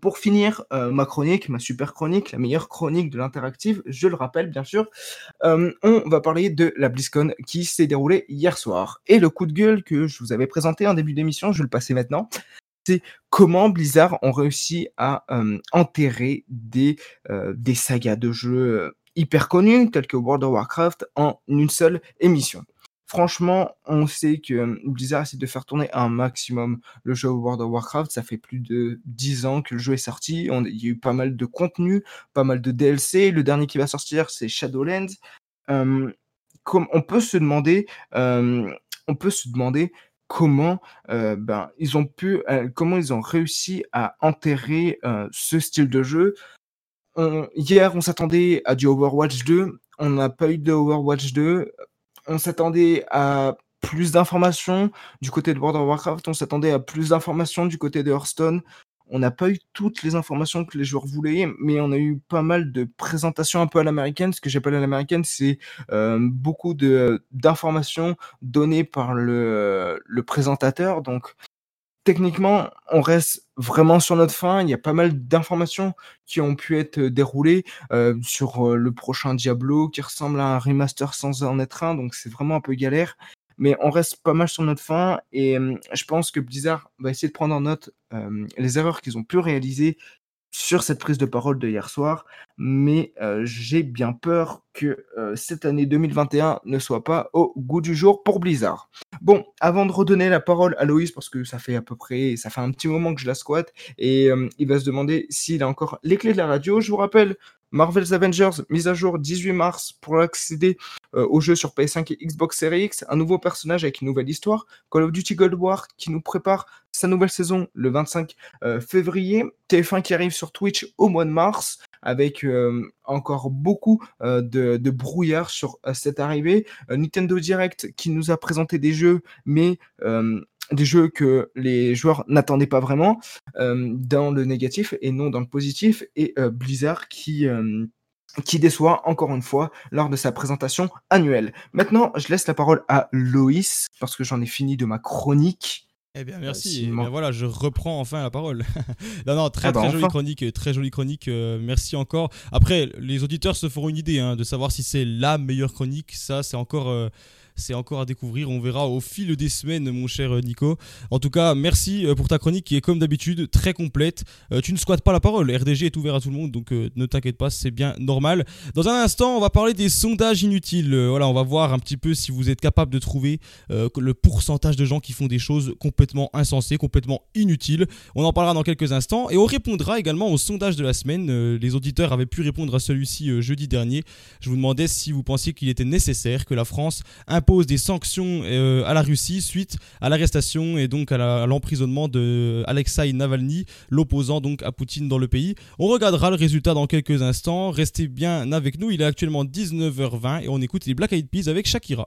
Pour 0.00 0.18
finir 0.18 0.64
euh, 0.72 0.90
ma 0.90 1.04
chronique, 1.04 1.48
ma 1.48 1.58
super 1.58 1.92
chronique, 1.92 2.32
la 2.32 2.38
meilleure 2.38 2.68
chronique 2.68 3.10
de 3.10 3.18
l'interactive, 3.18 3.82
je 3.86 4.08
le 4.08 4.14
rappelle 4.14 4.48
bien 4.48 4.64
sûr, 4.64 4.86
euh, 5.44 5.72
on 5.82 6.02
va 6.08 6.20
parler 6.20 6.50
de 6.50 6.72
la 6.76 6.88
BlizzCon 6.88 7.32
qui 7.46 7.64
s'est 7.64 7.86
déroulée 7.86 8.24
hier 8.28 8.56
soir. 8.56 9.00
Et 9.06 9.18
le 9.18 9.28
coup 9.28 9.46
de 9.46 9.52
gueule 9.52 9.82
que 9.82 10.06
je 10.06 10.18
vous 10.20 10.32
avais 10.32 10.46
présenté 10.46 10.86
en 10.86 10.94
début 10.94 11.12
d'émission, 11.12 11.52
je 11.52 11.58
vais 11.58 11.64
le 11.64 11.70
passer 11.70 11.94
maintenant, 11.94 12.28
c'est 12.86 13.02
comment 13.30 13.68
Blizzard 13.68 14.18
ont 14.22 14.32
réussi 14.32 14.88
à 14.96 15.24
euh, 15.30 15.58
enterrer 15.72 16.44
des, 16.48 16.96
des 17.54 17.74
sagas 17.74 18.16
de 18.16 18.32
jeux 18.32 18.94
hyper 19.14 19.48
connus 19.48 19.90
tels 19.90 20.06
que 20.06 20.16
World 20.16 20.42
of 20.44 20.52
Warcraft 20.52 21.06
en 21.16 21.40
une 21.48 21.68
seule 21.68 22.00
émission. 22.18 22.64
Franchement, 23.12 23.72
on 23.84 24.06
sait 24.06 24.38
que 24.38 24.54
euh, 24.54 24.80
Blizzard 24.86 25.20
essaie 25.24 25.36
de 25.36 25.44
faire 25.46 25.66
tourner 25.66 25.92
un 25.92 26.08
maximum 26.08 26.80
le 27.04 27.12
jeu 27.12 27.28
World 27.28 27.60
of 27.60 27.70
Warcraft. 27.70 28.10
Ça 28.10 28.22
fait 28.22 28.38
plus 28.38 28.58
de 28.58 29.02
10 29.04 29.44
ans 29.44 29.60
que 29.60 29.74
le 29.74 29.78
jeu 29.80 29.92
est 29.92 29.96
sorti. 29.98 30.48
On- 30.50 30.64
il 30.64 30.82
y 30.82 30.86
a 30.86 30.90
eu 30.92 30.96
pas 30.98 31.12
mal 31.12 31.36
de 31.36 31.44
contenu, 31.44 32.02
pas 32.32 32.42
mal 32.42 32.62
de 32.62 32.70
DLC. 32.70 33.30
Le 33.30 33.42
dernier 33.42 33.66
qui 33.66 33.76
va 33.76 33.86
sortir, 33.86 34.30
c'est 34.30 34.48
Shadowlands. 34.48 35.12
Euh, 35.68 36.10
comme 36.62 36.86
on 36.94 37.02
peut 37.02 37.20
se 37.20 37.36
demander, 37.36 37.84
euh, 38.14 38.72
on 39.08 39.14
peut 39.14 39.28
se 39.28 39.50
demander 39.50 39.92
comment 40.26 40.80
euh, 41.10 41.36
ben, 41.36 41.70
ils 41.76 41.98
ont 41.98 42.06
pu, 42.06 42.42
euh, 42.48 42.66
comment 42.74 42.96
ils 42.96 43.12
ont 43.12 43.20
réussi 43.20 43.84
à 43.92 44.16
enterrer 44.22 44.98
ce 45.32 45.60
style 45.60 45.90
de 45.90 46.02
jeu. 46.02 46.34
Hier, 47.54 47.94
on 47.94 48.00
s'attendait 48.00 48.62
à 48.64 48.74
du 48.74 48.86
Overwatch 48.86 49.44
2. 49.44 49.78
On 49.98 50.08
n'a 50.08 50.30
pas 50.30 50.50
eu 50.50 50.56
de 50.56 50.72
Overwatch 50.72 51.34
2 51.34 51.72
on 52.26 52.38
s'attendait 52.38 53.04
à 53.10 53.56
plus 53.80 54.12
d'informations 54.12 54.90
du 55.20 55.30
côté 55.30 55.52
de 55.52 55.58
World 55.58 55.76
of 55.76 55.86
Warcraft, 55.86 56.28
on 56.28 56.32
s'attendait 56.32 56.70
à 56.70 56.78
plus 56.78 57.10
d'informations 57.10 57.66
du 57.66 57.78
côté 57.78 58.02
de 58.02 58.10
Hearthstone. 58.10 58.62
On 59.14 59.18
n'a 59.18 59.30
pas 59.30 59.50
eu 59.50 59.58
toutes 59.74 60.02
les 60.02 60.14
informations 60.14 60.64
que 60.64 60.78
les 60.78 60.84
joueurs 60.84 61.04
voulaient, 61.04 61.46
mais 61.58 61.80
on 61.80 61.92
a 61.92 61.98
eu 61.98 62.18
pas 62.28 62.40
mal 62.40 62.72
de 62.72 62.88
présentations 62.96 63.60
un 63.60 63.66
peu 63.66 63.80
à 63.80 63.84
l'américaine. 63.84 64.32
Ce 64.32 64.40
que 64.40 64.48
j'appelle 64.48 64.74
à 64.74 64.80
l'américaine, 64.80 65.24
c'est 65.24 65.58
euh, 65.90 66.18
beaucoup 66.22 66.72
d'informations 66.74 68.16
données 68.40 68.84
par 68.84 69.12
le, 69.12 70.00
le 70.06 70.22
présentateur. 70.22 71.02
Donc, 71.02 71.34
techniquement, 72.04 72.70
on 72.90 73.00
reste 73.00 73.46
vraiment 73.56 74.00
sur 74.00 74.16
notre 74.16 74.34
fin. 74.34 74.62
Il 74.62 74.68
y 74.68 74.74
a 74.74 74.78
pas 74.78 74.92
mal 74.92 75.26
d'informations 75.26 75.94
qui 76.26 76.40
ont 76.40 76.54
pu 76.54 76.78
être 76.78 76.98
euh, 76.98 77.10
déroulées 77.10 77.64
euh, 77.92 78.14
sur 78.22 78.68
euh, 78.68 78.76
le 78.76 78.92
prochain 78.92 79.34
Diablo 79.34 79.88
qui 79.88 80.00
ressemble 80.00 80.40
à 80.40 80.46
un 80.46 80.58
remaster 80.58 81.14
sans 81.14 81.42
en 81.42 81.58
être 81.58 81.82
un, 81.82 81.94
donc 81.94 82.14
c'est 82.14 82.30
vraiment 82.30 82.56
un 82.56 82.60
peu 82.60 82.74
galère. 82.74 83.16
mais 83.58 83.76
on 83.80 83.90
reste 83.90 84.22
pas 84.22 84.34
mal 84.34 84.48
sur 84.48 84.62
notre 84.64 84.82
fin 84.82 85.20
et 85.32 85.56
je 85.92 86.04
pense 86.04 86.30
que 86.30 86.40
Blizzard 86.40 86.90
va 86.98 87.10
essayer 87.10 87.28
de 87.28 87.32
prendre 87.32 87.54
en 87.54 87.60
note 87.60 87.90
les 88.58 88.78
erreurs 88.78 89.00
qu'ils 89.02 89.18
ont 89.18 89.24
pu 89.24 89.38
réaliser 89.38 89.98
sur 90.50 90.82
cette 90.82 90.98
prise 90.98 91.18
de 91.18 91.26
parole 91.26 91.58
de 91.58 91.68
hier 91.68 91.88
soir, 91.90 92.24
mais 92.56 93.12
j'ai 93.44 93.82
bien 93.82 94.12
peur 94.14 94.61
que 94.72 95.04
euh, 95.18 95.36
cette 95.36 95.64
année 95.64 95.86
2021 95.86 96.60
ne 96.64 96.78
soit 96.78 97.04
pas 97.04 97.30
au 97.32 97.52
goût 97.56 97.80
du 97.80 97.94
jour 97.94 98.22
pour 98.22 98.40
Blizzard. 98.40 98.90
Bon, 99.20 99.44
avant 99.60 99.86
de 99.86 99.92
redonner 99.92 100.28
la 100.28 100.40
parole 100.40 100.74
à 100.78 100.84
Loïs, 100.84 101.10
parce 101.10 101.28
que 101.28 101.44
ça 101.44 101.58
fait 101.58 101.76
à 101.76 101.82
peu 101.82 101.96
près, 101.96 102.36
ça 102.36 102.50
fait 102.50 102.60
un 102.60 102.70
petit 102.70 102.88
moment 102.88 103.14
que 103.14 103.20
je 103.20 103.26
la 103.26 103.34
squatte, 103.34 103.72
et 103.98 104.30
euh, 104.30 104.48
il 104.58 104.68
va 104.68 104.78
se 104.78 104.84
demander 104.84 105.26
s'il 105.30 105.62
a 105.62 105.68
encore 105.68 105.98
les 106.02 106.16
clés 106.16 106.32
de 106.32 106.38
la 106.38 106.46
radio. 106.46 106.80
Je 106.80 106.90
vous 106.90 106.96
rappelle, 106.96 107.36
Marvel's 107.72 108.12
Avengers, 108.12 108.62
mise 108.68 108.86
à 108.86 108.94
jour 108.94 109.18
18 109.18 109.52
mars 109.52 109.92
pour 109.92 110.20
accéder 110.20 110.76
euh, 111.14 111.26
au 111.30 111.40
jeu 111.40 111.54
sur 111.54 111.70
PS5 111.70 112.12
et 112.12 112.26
Xbox 112.26 112.58
Series 112.58 112.84
X, 112.84 113.04
un 113.08 113.16
nouveau 113.16 113.38
personnage 113.38 113.82
avec 113.82 114.02
une 114.02 114.08
nouvelle 114.08 114.28
histoire, 114.28 114.66
Call 114.90 115.04
of 115.04 115.12
Duty 115.12 115.34
Gold 115.34 115.54
War 115.54 115.88
qui 115.96 116.10
nous 116.10 116.20
prépare 116.20 116.66
sa 116.92 117.08
nouvelle 117.08 117.30
saison 117.30 117.66
le 117.72 117.90
25 117.90 118.36
euh, 118.62 118.80
février, 118.80 119.44
TF1 119.70 120.02
qui 120.02 120.12
arrive 120.12 120.32
sur 120.32 120.52
Twitch 120.52 120.92
au 120.98 121.08
mois 121.08 121.24
de 121.24 121.30
mars, 121.30 121.78
avec 122.02 122.44
euh, 122.44 122.92
encore 123.04 123.50
beaucoup 123.50 124.02
euh, 124.22 124.42
de, 124.42 124.90
brouillard 124.90 125.50
sur 125.50 125.78
euh, 125.86 125.94
cette 125.94 126.20
arrivée, 126.20 126.66
Nintendo 126.90 127.38
Direct 127.38 127.92
qui 127.96 128.10
nous 128.10 128.30
a 128.30 128.36
présenté 128.36 128.78
des 128.78 128.92
jeux, 128.92 129.22
mais 129.46 129.78
des 130.70 130.84
jeux 130.84 131.08
que 131.08 131.50
les 131.54 131.94
joueurs 131.94 132.24
n'attendaient 132.28 132.66
pas 132.66 132.80
vraiment 132.80 133.20
dans 133.56 134.30
le 134.30 134.44
négatif 134.44 134.94
et 135.00 135.12
non 135.12 135.30
dans 135.30 135.40
le 135.40 135.46
positif, 135.46 136.04
et 136.16 136.34
Blizzard 136.52 137.08
qui... 137.08 137.46
qui 138.44 138.58
déçoit 138.58 139.06
encore 139.08 139.34
une 139.34 139.42
fois 139.42 139.70
lors 139.90 140.08
de 140.08 140.16
sa 140.16 140.32
présentation 140.32 140.88
annuelle. 141.10 141.52
Maintenant, 141.72 142.12
je 142.16 142.28
laisse 142.28 142.46
la 142.46 142.54
parole 142.54 142.82
à 142.88 143.08
Loïs 143.12 143.86
parce 144.00 144.16
que 144.16 144.24
j'en 144.24 144.40
ai 144.40 144.46
fini 144.46 144.76
de 144.76 144.86
ma 144.86 144.98
chronique. 144.98 145.91
Eh 146.14 146.24
bien, 146.24 146.38
merci. 146.38 146.84
Et 146.84 146.86
manque- 146.88 147.04
bien 147.04 147.10
voilà, 147.10 147.32
je 147.32 147.46
reprends 147.46 147.98
enfin 147.98 148.22
la 148.22 148.30
parole. 148.30 148.64
non, 149.26 149.34
non, 149.34 149.48
très 149.48 149.68
Ah 149.68 149.72
bah, 149.72 149.80
très 149.80 149.90
jolie 149.92 150.04
enfin. 150.04 150.10
chronique, 150.10 150.42
euh, 150.42 150.50
très 150.52 150.74
jolie 150.74 150.90
chronique. 150.90 151.26
euh, 151.28 151.58
merci 151.60 151.96
encore. 151.96 152.28
Après, 152.52 152.90
les 152.98 153.24
auditeurs 153.24 153.56
se 153.56 153.68
feront 153.70 153.88
une 153.88 153.96
idée 153.96 154.18
hein, 154.18 154.36
de 154.36 154.44
savoir 154.44 154.72
si 154.72 154.82
c'est 154.82 155.06
la 155.06 155.38
meilleure 155.38 155.72
chronique. 155.72 156.12
Ça, 156.14 156.42
c'est 156.42 156.56
encore. 156.56 156.88
euh, 156.90 157.08
c'est 157.62 157.74
encore 157.74 158.00
à 158.00 158.04
découvrir, 158.04 158.50
on 158.50 158.60
verra 158.60 158.88
au 158.88 159.00
fil 159.00 159.36
des 159.36 159.48
semaines, 159.48 159.88
mon 159.90 160.08
cher 160.08 160.34
Nico. 160.42 160.76
En 161.10 161.20
tout 161.20 161.30
cas, 161.30 161.54
merci 161.54 162.04
euh, 162.06 162.14
pour 162.16 162.26
ta 162.26 162.38
chronique 162.38 162.64
qui 162.64 162.76
est 162.76 162.80
comme 162.80 162.98
d'habitude 162.98 163.48
très 163.50 163.72
complète. 163.72 164.24
Euh, 164.52 164.60
tu 164.60 164.72
ne 164.72 164.78
squattes 164.78 165.02
pas 165.02 165.12
la 165.12 165.20
parole, 165.20 165.48
RDG 165.54 165.86
est 165.86 165.96
ouvert 165.96 166.16
à 166.16 166.20
tout 166.20 166.28
le 166.28 166.34
monde, 166.34 166.50
donc 166.50 166.72
euh, 166.72 166.90
ne 166.96 167.06
t'inquiète 167.06 167.38
pas, 167.38 167.50
c'est 167.50 167.70
bien 167.70 167.94
normal. 168.00 168.44
Dans 168.74 168.88
un 168.88 169.04
instant, 169.04 169.36
on 169.36 169.40
va 169.40 169.48
parler 169.48 169.74
des 169.74 169.88
sondages 169.88 170.42
inutiles. 170.42 170.94
Voilà, 171.08 171.28
on 171.28 171.32
va 171.32 171.44
voir 171.44 171.72
un 171.72 171.78
petit 171.78 171.96
peu 171.96 172.14
si 172.14 172.32
vous 172.32 172.50
êtes 172.50 172.60
capable 172.60 172.92
de 172.92 172.98
trouver 172.98 173.38
le 173.70 174.12
pourcentage 174.12 174.76
de 174.76 174.84
gens 174.84 175.00
qui 175.00 175.12
font 175.12 175.26
des 175.26 175.38
choses 175.38 175.74
complètement 175.78 176.30
insensées, 176.32 176.76
complètement 176.76 177.22
inutiles. 177.34 177.86
On 178.14 178.24
en 178.24 178.32
parlera 178.32 178.54
dans 178.54 178.62
quelques 178.62 178.92
instants 178.92 179.30
et 179.30 179.36
on 179.36 179.46
répondra 179.46 179.98
également 179.98 180.30
au 180.30 180.38
sondage 180.38 180.76
de 180.76 180.82
la 180.82 180.92
semaine. 180.92 181.56
Les 181.56 181.74
auditeurs 181.74 182.12
avaient 182.12 182.26
pu 182.26 182.42
répondre 182.42 182.74
à 182.74 182.80
celui-ci 182.80 183.40
jeudi 183.40 183.68
dernier. 183.68 184.02
Je 184.40 184.50
vous 184.50 184.56
demandais 184.56 184.88
si 184.88 185.12
vous 185.12 185.22
pensiez 185.22 185.52
qu'il 185.52 185.68
était 185.68 185.84
nécessaire 185.84 186.44
que 186.44 186.54
la 186.54 186.64
France 186.64 187.02
impose 187.26 187.51
des 187.60 187.78
sanctions 187.78 188.42
euh, 188.44 188.82
à 188.86 188.94
la 188.94 189.02
Russie 189.02 189.42
suite 189.42 189.76
à 190.00 190.08
l'arrestation 190.08 190.78
et 190.78 190.88
donc 190.88 191.12
à 191.12 191.46
l'emprisonnement 191.46 192.08
de 192.08 192.64
Alexei 192.66 193.12
Navalny, 193.12 193.66
l'opposant 193.90 194.40
donc 194.40 194.62
à 194.62 194.72
Poutine 194.72 195.08
dans 195.08 195.18
le 195.18 195.28
pays. 195.28 195.54
On 195.78 195.88
regardera 195.88 196.30
le 196.30 196.36
résultat 196.36 196.74
dans 196.74 196.86
quelques 196.86 197.22
instants. 197.22 197.70
Restez 197.70 198.08
bien 198.08 198.50
avec 198.52 198.78
nous. 198.78 198.90
Il 198.90 199.02
est 199.02 199.04
actuellement 199.04 199.44
19h20 199.44 200.44
et 200.44 200.48
on 200.48 200.60
écoute 200.60 200.86
les 200.86 200.94
Black 200.94 201.12
Eyed 201.12 201.28
Peas 201.28 201.48
avec 201.48 201.66
Shakira. 201.66 202.06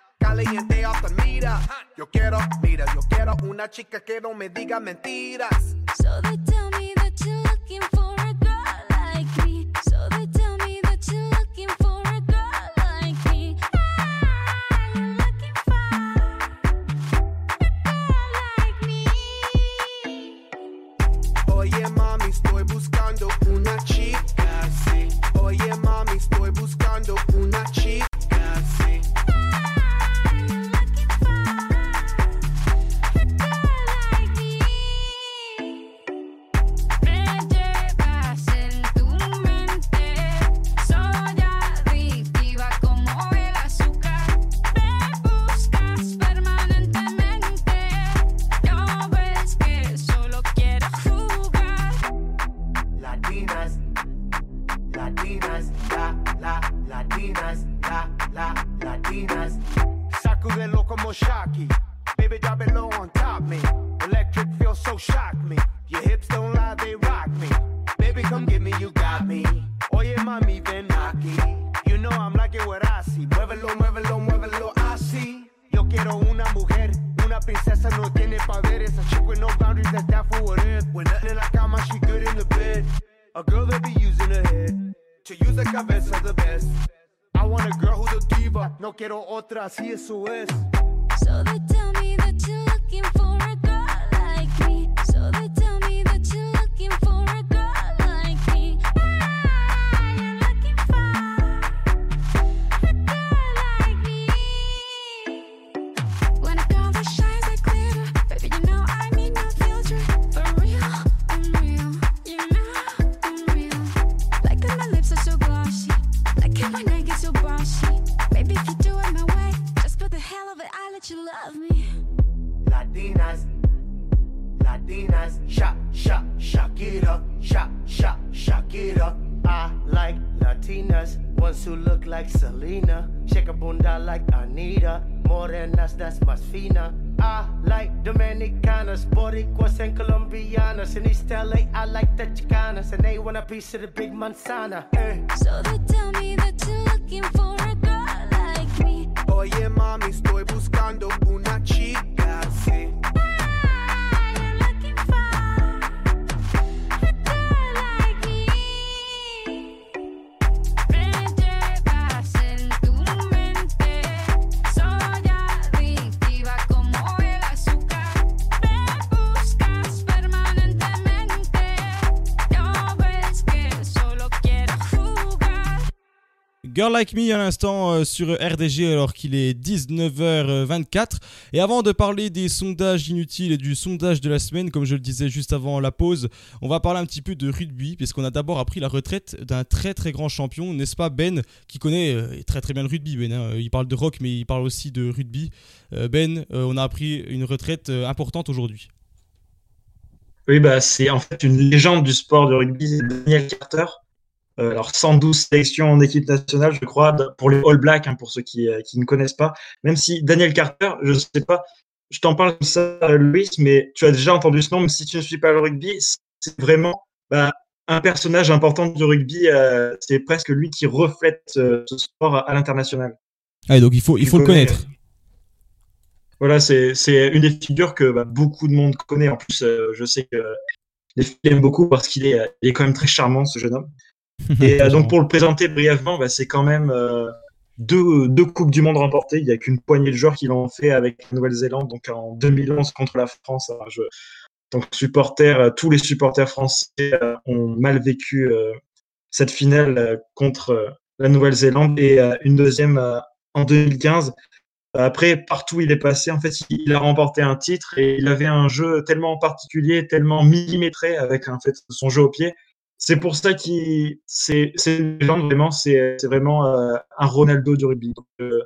Caliente 0.21 0.83
the 1.01 1.09
mira. 1.23 1.59
Yo 1.97 2.05
quiero, 2.09 2.37
mira, 2.61 2.85
yo 2.93 3.01
quiero 3.09 3.35
una 3.43 3.69
chica 3.69 3.99
que 4.01 4.21
no 4.21 4.33
me 4.35 4.49
diga 4.49 4.79
mentiras. 4.79 5.75
So 5.97 6.21
they 6.21 6.37
tell 6.45 6.69
me 6.79 6.93
that 6.95 7.19
you're 7.25 7.41
looking 7.41 7.81
for 7.91 8.13
a 8.19 8.33
girl 8.35 8.85
like 8.89 9.45
me. 9.45 9.67
So 9.89 9.97
they 10.11 10.27
tell 10.27 10.57
me 10.57 10.79
that 10.83 11.05
you're 11.11 11.29
looking 11.39 11.69
for 11.79 12.01
a 12.05 12.21
girl 12.21 12.71
like 12.77 13.17
me. 13.31 13.57
Ah, 13.73 14.91
you're 14.95 15.15
looking 15.17 15.55
for 15.65 15.73
a 17.59 17.69
girl 17.83 18.29
like 18.37 18.79
me. 18.87 19.05
Oye 21.47 21.87
mami, 21.95 22.29
estoy 22.29 22.63
buscando 22.63 23.27
una 23.49 23.75
chica, 23.83 24.69
sí. 24.85 25.09
Oye 25.39 25.75
mami, 25.83 26.11
estoy 26.17 26.51
buscando 26.51 26.70
quiero 89.01 89.25
otra, 89.27 89.65
así 89.65 89.93
eso 89.93 90.27
es. 90.27 90.47
So 91.25 91.43
they 91.43 91.57
big 144.51 145.00
Girl 176.81 176.93
Like 176.93 177.13
Me 177.13 177.31
à 177.31 177.37
l'instant 177.37 177.91
euh, 177.91 178.03
sur 178.03 178.33
RDG 178.41 178.91
alors 178.91 179.13
qu'il 179.13 179.35
est 179.35 179.53
19h24. 179.53 181.17
Et 181.53 181.59
avant 181.59 181.83
de 181.83 181.91
parler 181.91 182.31
des 182.31 182.49
sondages 182.49 183.07
inutiles 183.07 183.51
et 183.51 183.57
du 183.57 183.75
sondage 183.75 184.19
de 184.19 184.27
la 184.31 184.39
semaine, 184.39 184.71
comme 184.71 184.83
je 184.83 184.95
le 184.95 184.99
disais 184.99 185.29
juste 185.29 185.53
avant 185.53 185.79
la 185.79 185.91
pause, 185.91 186.27
on 186.59 186.67
va 186.67 186.79
parler 186.79 186.99
un 186.99 187.05
petit 187.05 187.21
peu 187.21 187.35
de 187.35 187.51
rugby, 187.51 187.97
puisqu'on 187.97 188.23
a 188.23 188.31
d'abord 188.31 188.57
appris 188.57 188.79
la 188.79 188.87
retraite 188.87 189.39
d'un 189.43 189.63
très 189.63 189.93
très 189.93 190.11
grand 190.11 190.27
champion, 190.27 190.73
n'est-ce 190.73 190.95
pas 190.95 191.11
Ben, 191.11 191.43
qui 191.67 191.77
connaît 191.77 192.15
euh, 192.15 192.41
très 192.47 192.61
très 192.61 192.73
bien 192.73 192.81
le 192.81 192.89
rugby, 192.89 193.15
Ben. 193.15 193.31
hein. 193.31 193.51
Il 193.57 193.69
parle 193.69 193.85
de 193.87 193.93
rock, 193.93 194.17
mais 194.19 194.35
il 194.39 194.45
parle 194.47 194.63
aussi 194.63 194.91
de 194.91 195.07
rugby. 195.07 195.51
Euh, 195.93 196.07
ben, 196.07 196.45
on 196.49 196.77
a 196.77 196.81
appris 196.81 197.17
une 197.27 197.43
retraite 197.43 197.91
importante 197.91 198.49
aujourd'hui. 198.49 198.87
Oui, 200.47 200.59
bah, 200.59 200.81
c'est 200.81 201.11
en 201.11 201.19
fait 201.19 201.43
une 201.43 201.59
légende 201.59 202.03
du 202.03 202.13
sport 202.13 202.49
de 202.49 202.55
rugby, 202.55 203.01
Daniel 203.07 203.47
Carter. 203.49 203.85
Euh, 204.61 204.71
alors, 204.71 204.95
112 204.95 205.47
sélections 205.49 205.91
en 205.91 205.99
équipe 205.99 206.27
nationale, 206.27 206.73
je 206.73 206.85
crois, 206.85 207.15
pour 207.37 207.49
les 207.49 207.61
All 207.67 207.77
Blacks, 207.77 208.07
hein, 208.07 208.15
pour 208.15 208.31
ceux 208.31 208.43
qui, 208.43 208.69
euh, 208.69 208.81
qui 208.81 208.99
ne 208.99 209.05
connaissent 209.05 209.33
pas. 209.33 209.53
Même 209.83 209.97
si 209.97 210.23
Daniel 210.23 210.53
Carter, 210.53 210.91
je 211.01 211.13
ne 211.13 211.19
sais 211.19 211.41
pas, 211.45 211.63
je 212.11 212.19
t'en 212.19 212.35
parle 212.35 212.57
comme 212.57 212.67
ça, 212.67 212.99
euh, 213.03 213.17
Louis, 213.17 213.49
mais 213.57 213.91
tu 213.95 214.05
as 214.05 214.11
déjà 214.11 214.35
entendu 214.35 214.61
ce 214.61 214.73
nom, 214.73 214.81
même 214.81 214.89
si 214.89 215.05
tu 215.05 215.17
ne 215.17 215.21
suis 215.21 215.39
pas 215.39 215.51
le 215.51 215.59
rugby, 215.59 215.97
c'est 216.39 216.59
vraiment 216.59 217.03
bah, 217.29 217.51
un 217.87 218.01
personnage 218.01 218.51
important 218.51 218.87
du 218.87 219.03
rugby. 219.03 219.47
euh, 219.47 219.95
c'est 220.01 220.19
presque 220.19 220.49
lui 220.49 220.69
qui 220.69 220.85
reflète 220.85 221.51
euh, 221.57 221.83
ce 221.87 221.97
sport 221.97 222.35
à, 222.47 222.53
l'international. 222.53 223.17
Ah, 223.69 223.79
donc 223.79 223.93
il 223.93 224.01
faut, 224.01 224.17
il 224.17 224.27
faut 224.27 224.39
le 224.39 224.45
connaître. 224.45 224.85
Voilà, 226.39 226.59
c'est 226.59 226.93
une 227.33 227.41
des 227.41 227.51
figures 227.51 227.93
que 227.93 228.11
bah, 228.11 228.25
beaucoup 228.25 228.67
de 228.67 228.73
monde 228.73 228.95
connaît. 228.95 229.29
En 229.29 229.37
plus, 229.37 229.61
euh, 229.61 229.91
je 229.93 230.05
sais 230.05 230.27
que 230.31 230.43
les 231.15 231.23
filles 231.23 231.37
l'aiment 231.43 231.61
beaucoup 231.61 231.87
parce 231.87 232.07
qu'il 232.07 232.25
est, 232.25 232.39
il 232.61 232.69
est 232.69 232.73
quand 232.73 232.83
même 232.83 232.93
très 232.93 233.07
charmant, 233.07 233.45
ce 233.45 233.59
jeune 233.59 233.75
homme. 233.75 233.89
Et 234.61 234.81
euh, 234.81 234.89
donc, 234.89 235.09
pour 235.09 235.19
le 235.19 235.27
présenter 235.27 235.67
brièvement, 235.67 236.17
bah, 236.17 236.29
c'est 236.29 236.47
quand 236.47 236.63
même 236.63 236.89
euh, 236.89 237.29
deux, 237.77 238.27
deux 238.27 238.45
Coupes 238.45 238.71
du 238.71 238.81
Monde 238.81 238.97
remportées. 238.97 239.39
Il 239.39 239.45
n'y 239.45 239.51
a 239.51 239.57
qu'une 239.57 239.79
poignée 239.79 240.11
de 240.11 240.15
joueurs 240.15 240.35
qui 240.35 240.47
l'ont 240.47 240.69
fait 240.69 240.91
avec 240.91 241.25
la 241.31 241.37
Nouvelle-Zélande, 241.37 241.87
donc 241.87 242.09
en 242.09 242.35
2011 242.35 242.91
contre 242.91 243.17
la 243.17 243.27
France. 243.27 243.69
Alors, 243.69 243.89
je, 243.89 244.01
en 244.01 244.05
tant 244.69 244.79
que 244.81 244.95
supporter, 244.95 245.59
euh, 245.59 245.69
tous 245.69 245.89
les 245.89 245.97
supporters 245.97 246.49
français 246.49 247.11
ont 247.45 247.75
mal 247.79 248.01
vécu 248.01 248.51
cette 249.29 249.51
finale 249.51 250.21
contre 250.33 250.95
la 251.19 251.29
Nouvelle-Zélande 251.29 251.99
et 251.99 252.19
une 252.43 252.55
deuxième 252.55 252.99
en 253.53 253.63
2015. 253.63 254.33
Après, 254.93 255.37
partout 255.37 255.77
où 255.77 255.81
il 255.81 255.91
est 255.91 255.97
passé, 255.97 256.31
en 256.31 256.39
fait, 256.39 256.53
il 256.69 256.93
a 256.93 256.99
remporté 256.99 257.41
un 257.41 257.55
titre 257.55 257.97
et 257.97 258.17
il 258.17 258.27
avait 258.27 258.45
un 258.45 258.67
jeu 258.67 259.03
tellement 259.05 259.37
particulier, 259.37 260.05
tellement 260.07 260.43
millimétré 260.43 261.15
avec 261.15 261.47
en 261.47 261.59
fait 261.59 261.75
son 261.89 262.09
jeu 262.09 262.23
au 262.23 262.29
pied. 262.29 262.53
C'est 263.03 263.15
pour 263.15 263.35
ça 263.35 263.55
qu'il, 263.55 264.19
c'est, 264.27 264.73
vraiment, 265.23 265.71
c'est, 265.71 266.17
c'est 266.19 266.27
vraiment 266.27 266.67
euh, 266.67 266.93
un 267.17 267.25
Ronaldo 267.25 267.75
du 267.75 267.85
rugby. 267.85 268.13
Euh, 268.39 268.61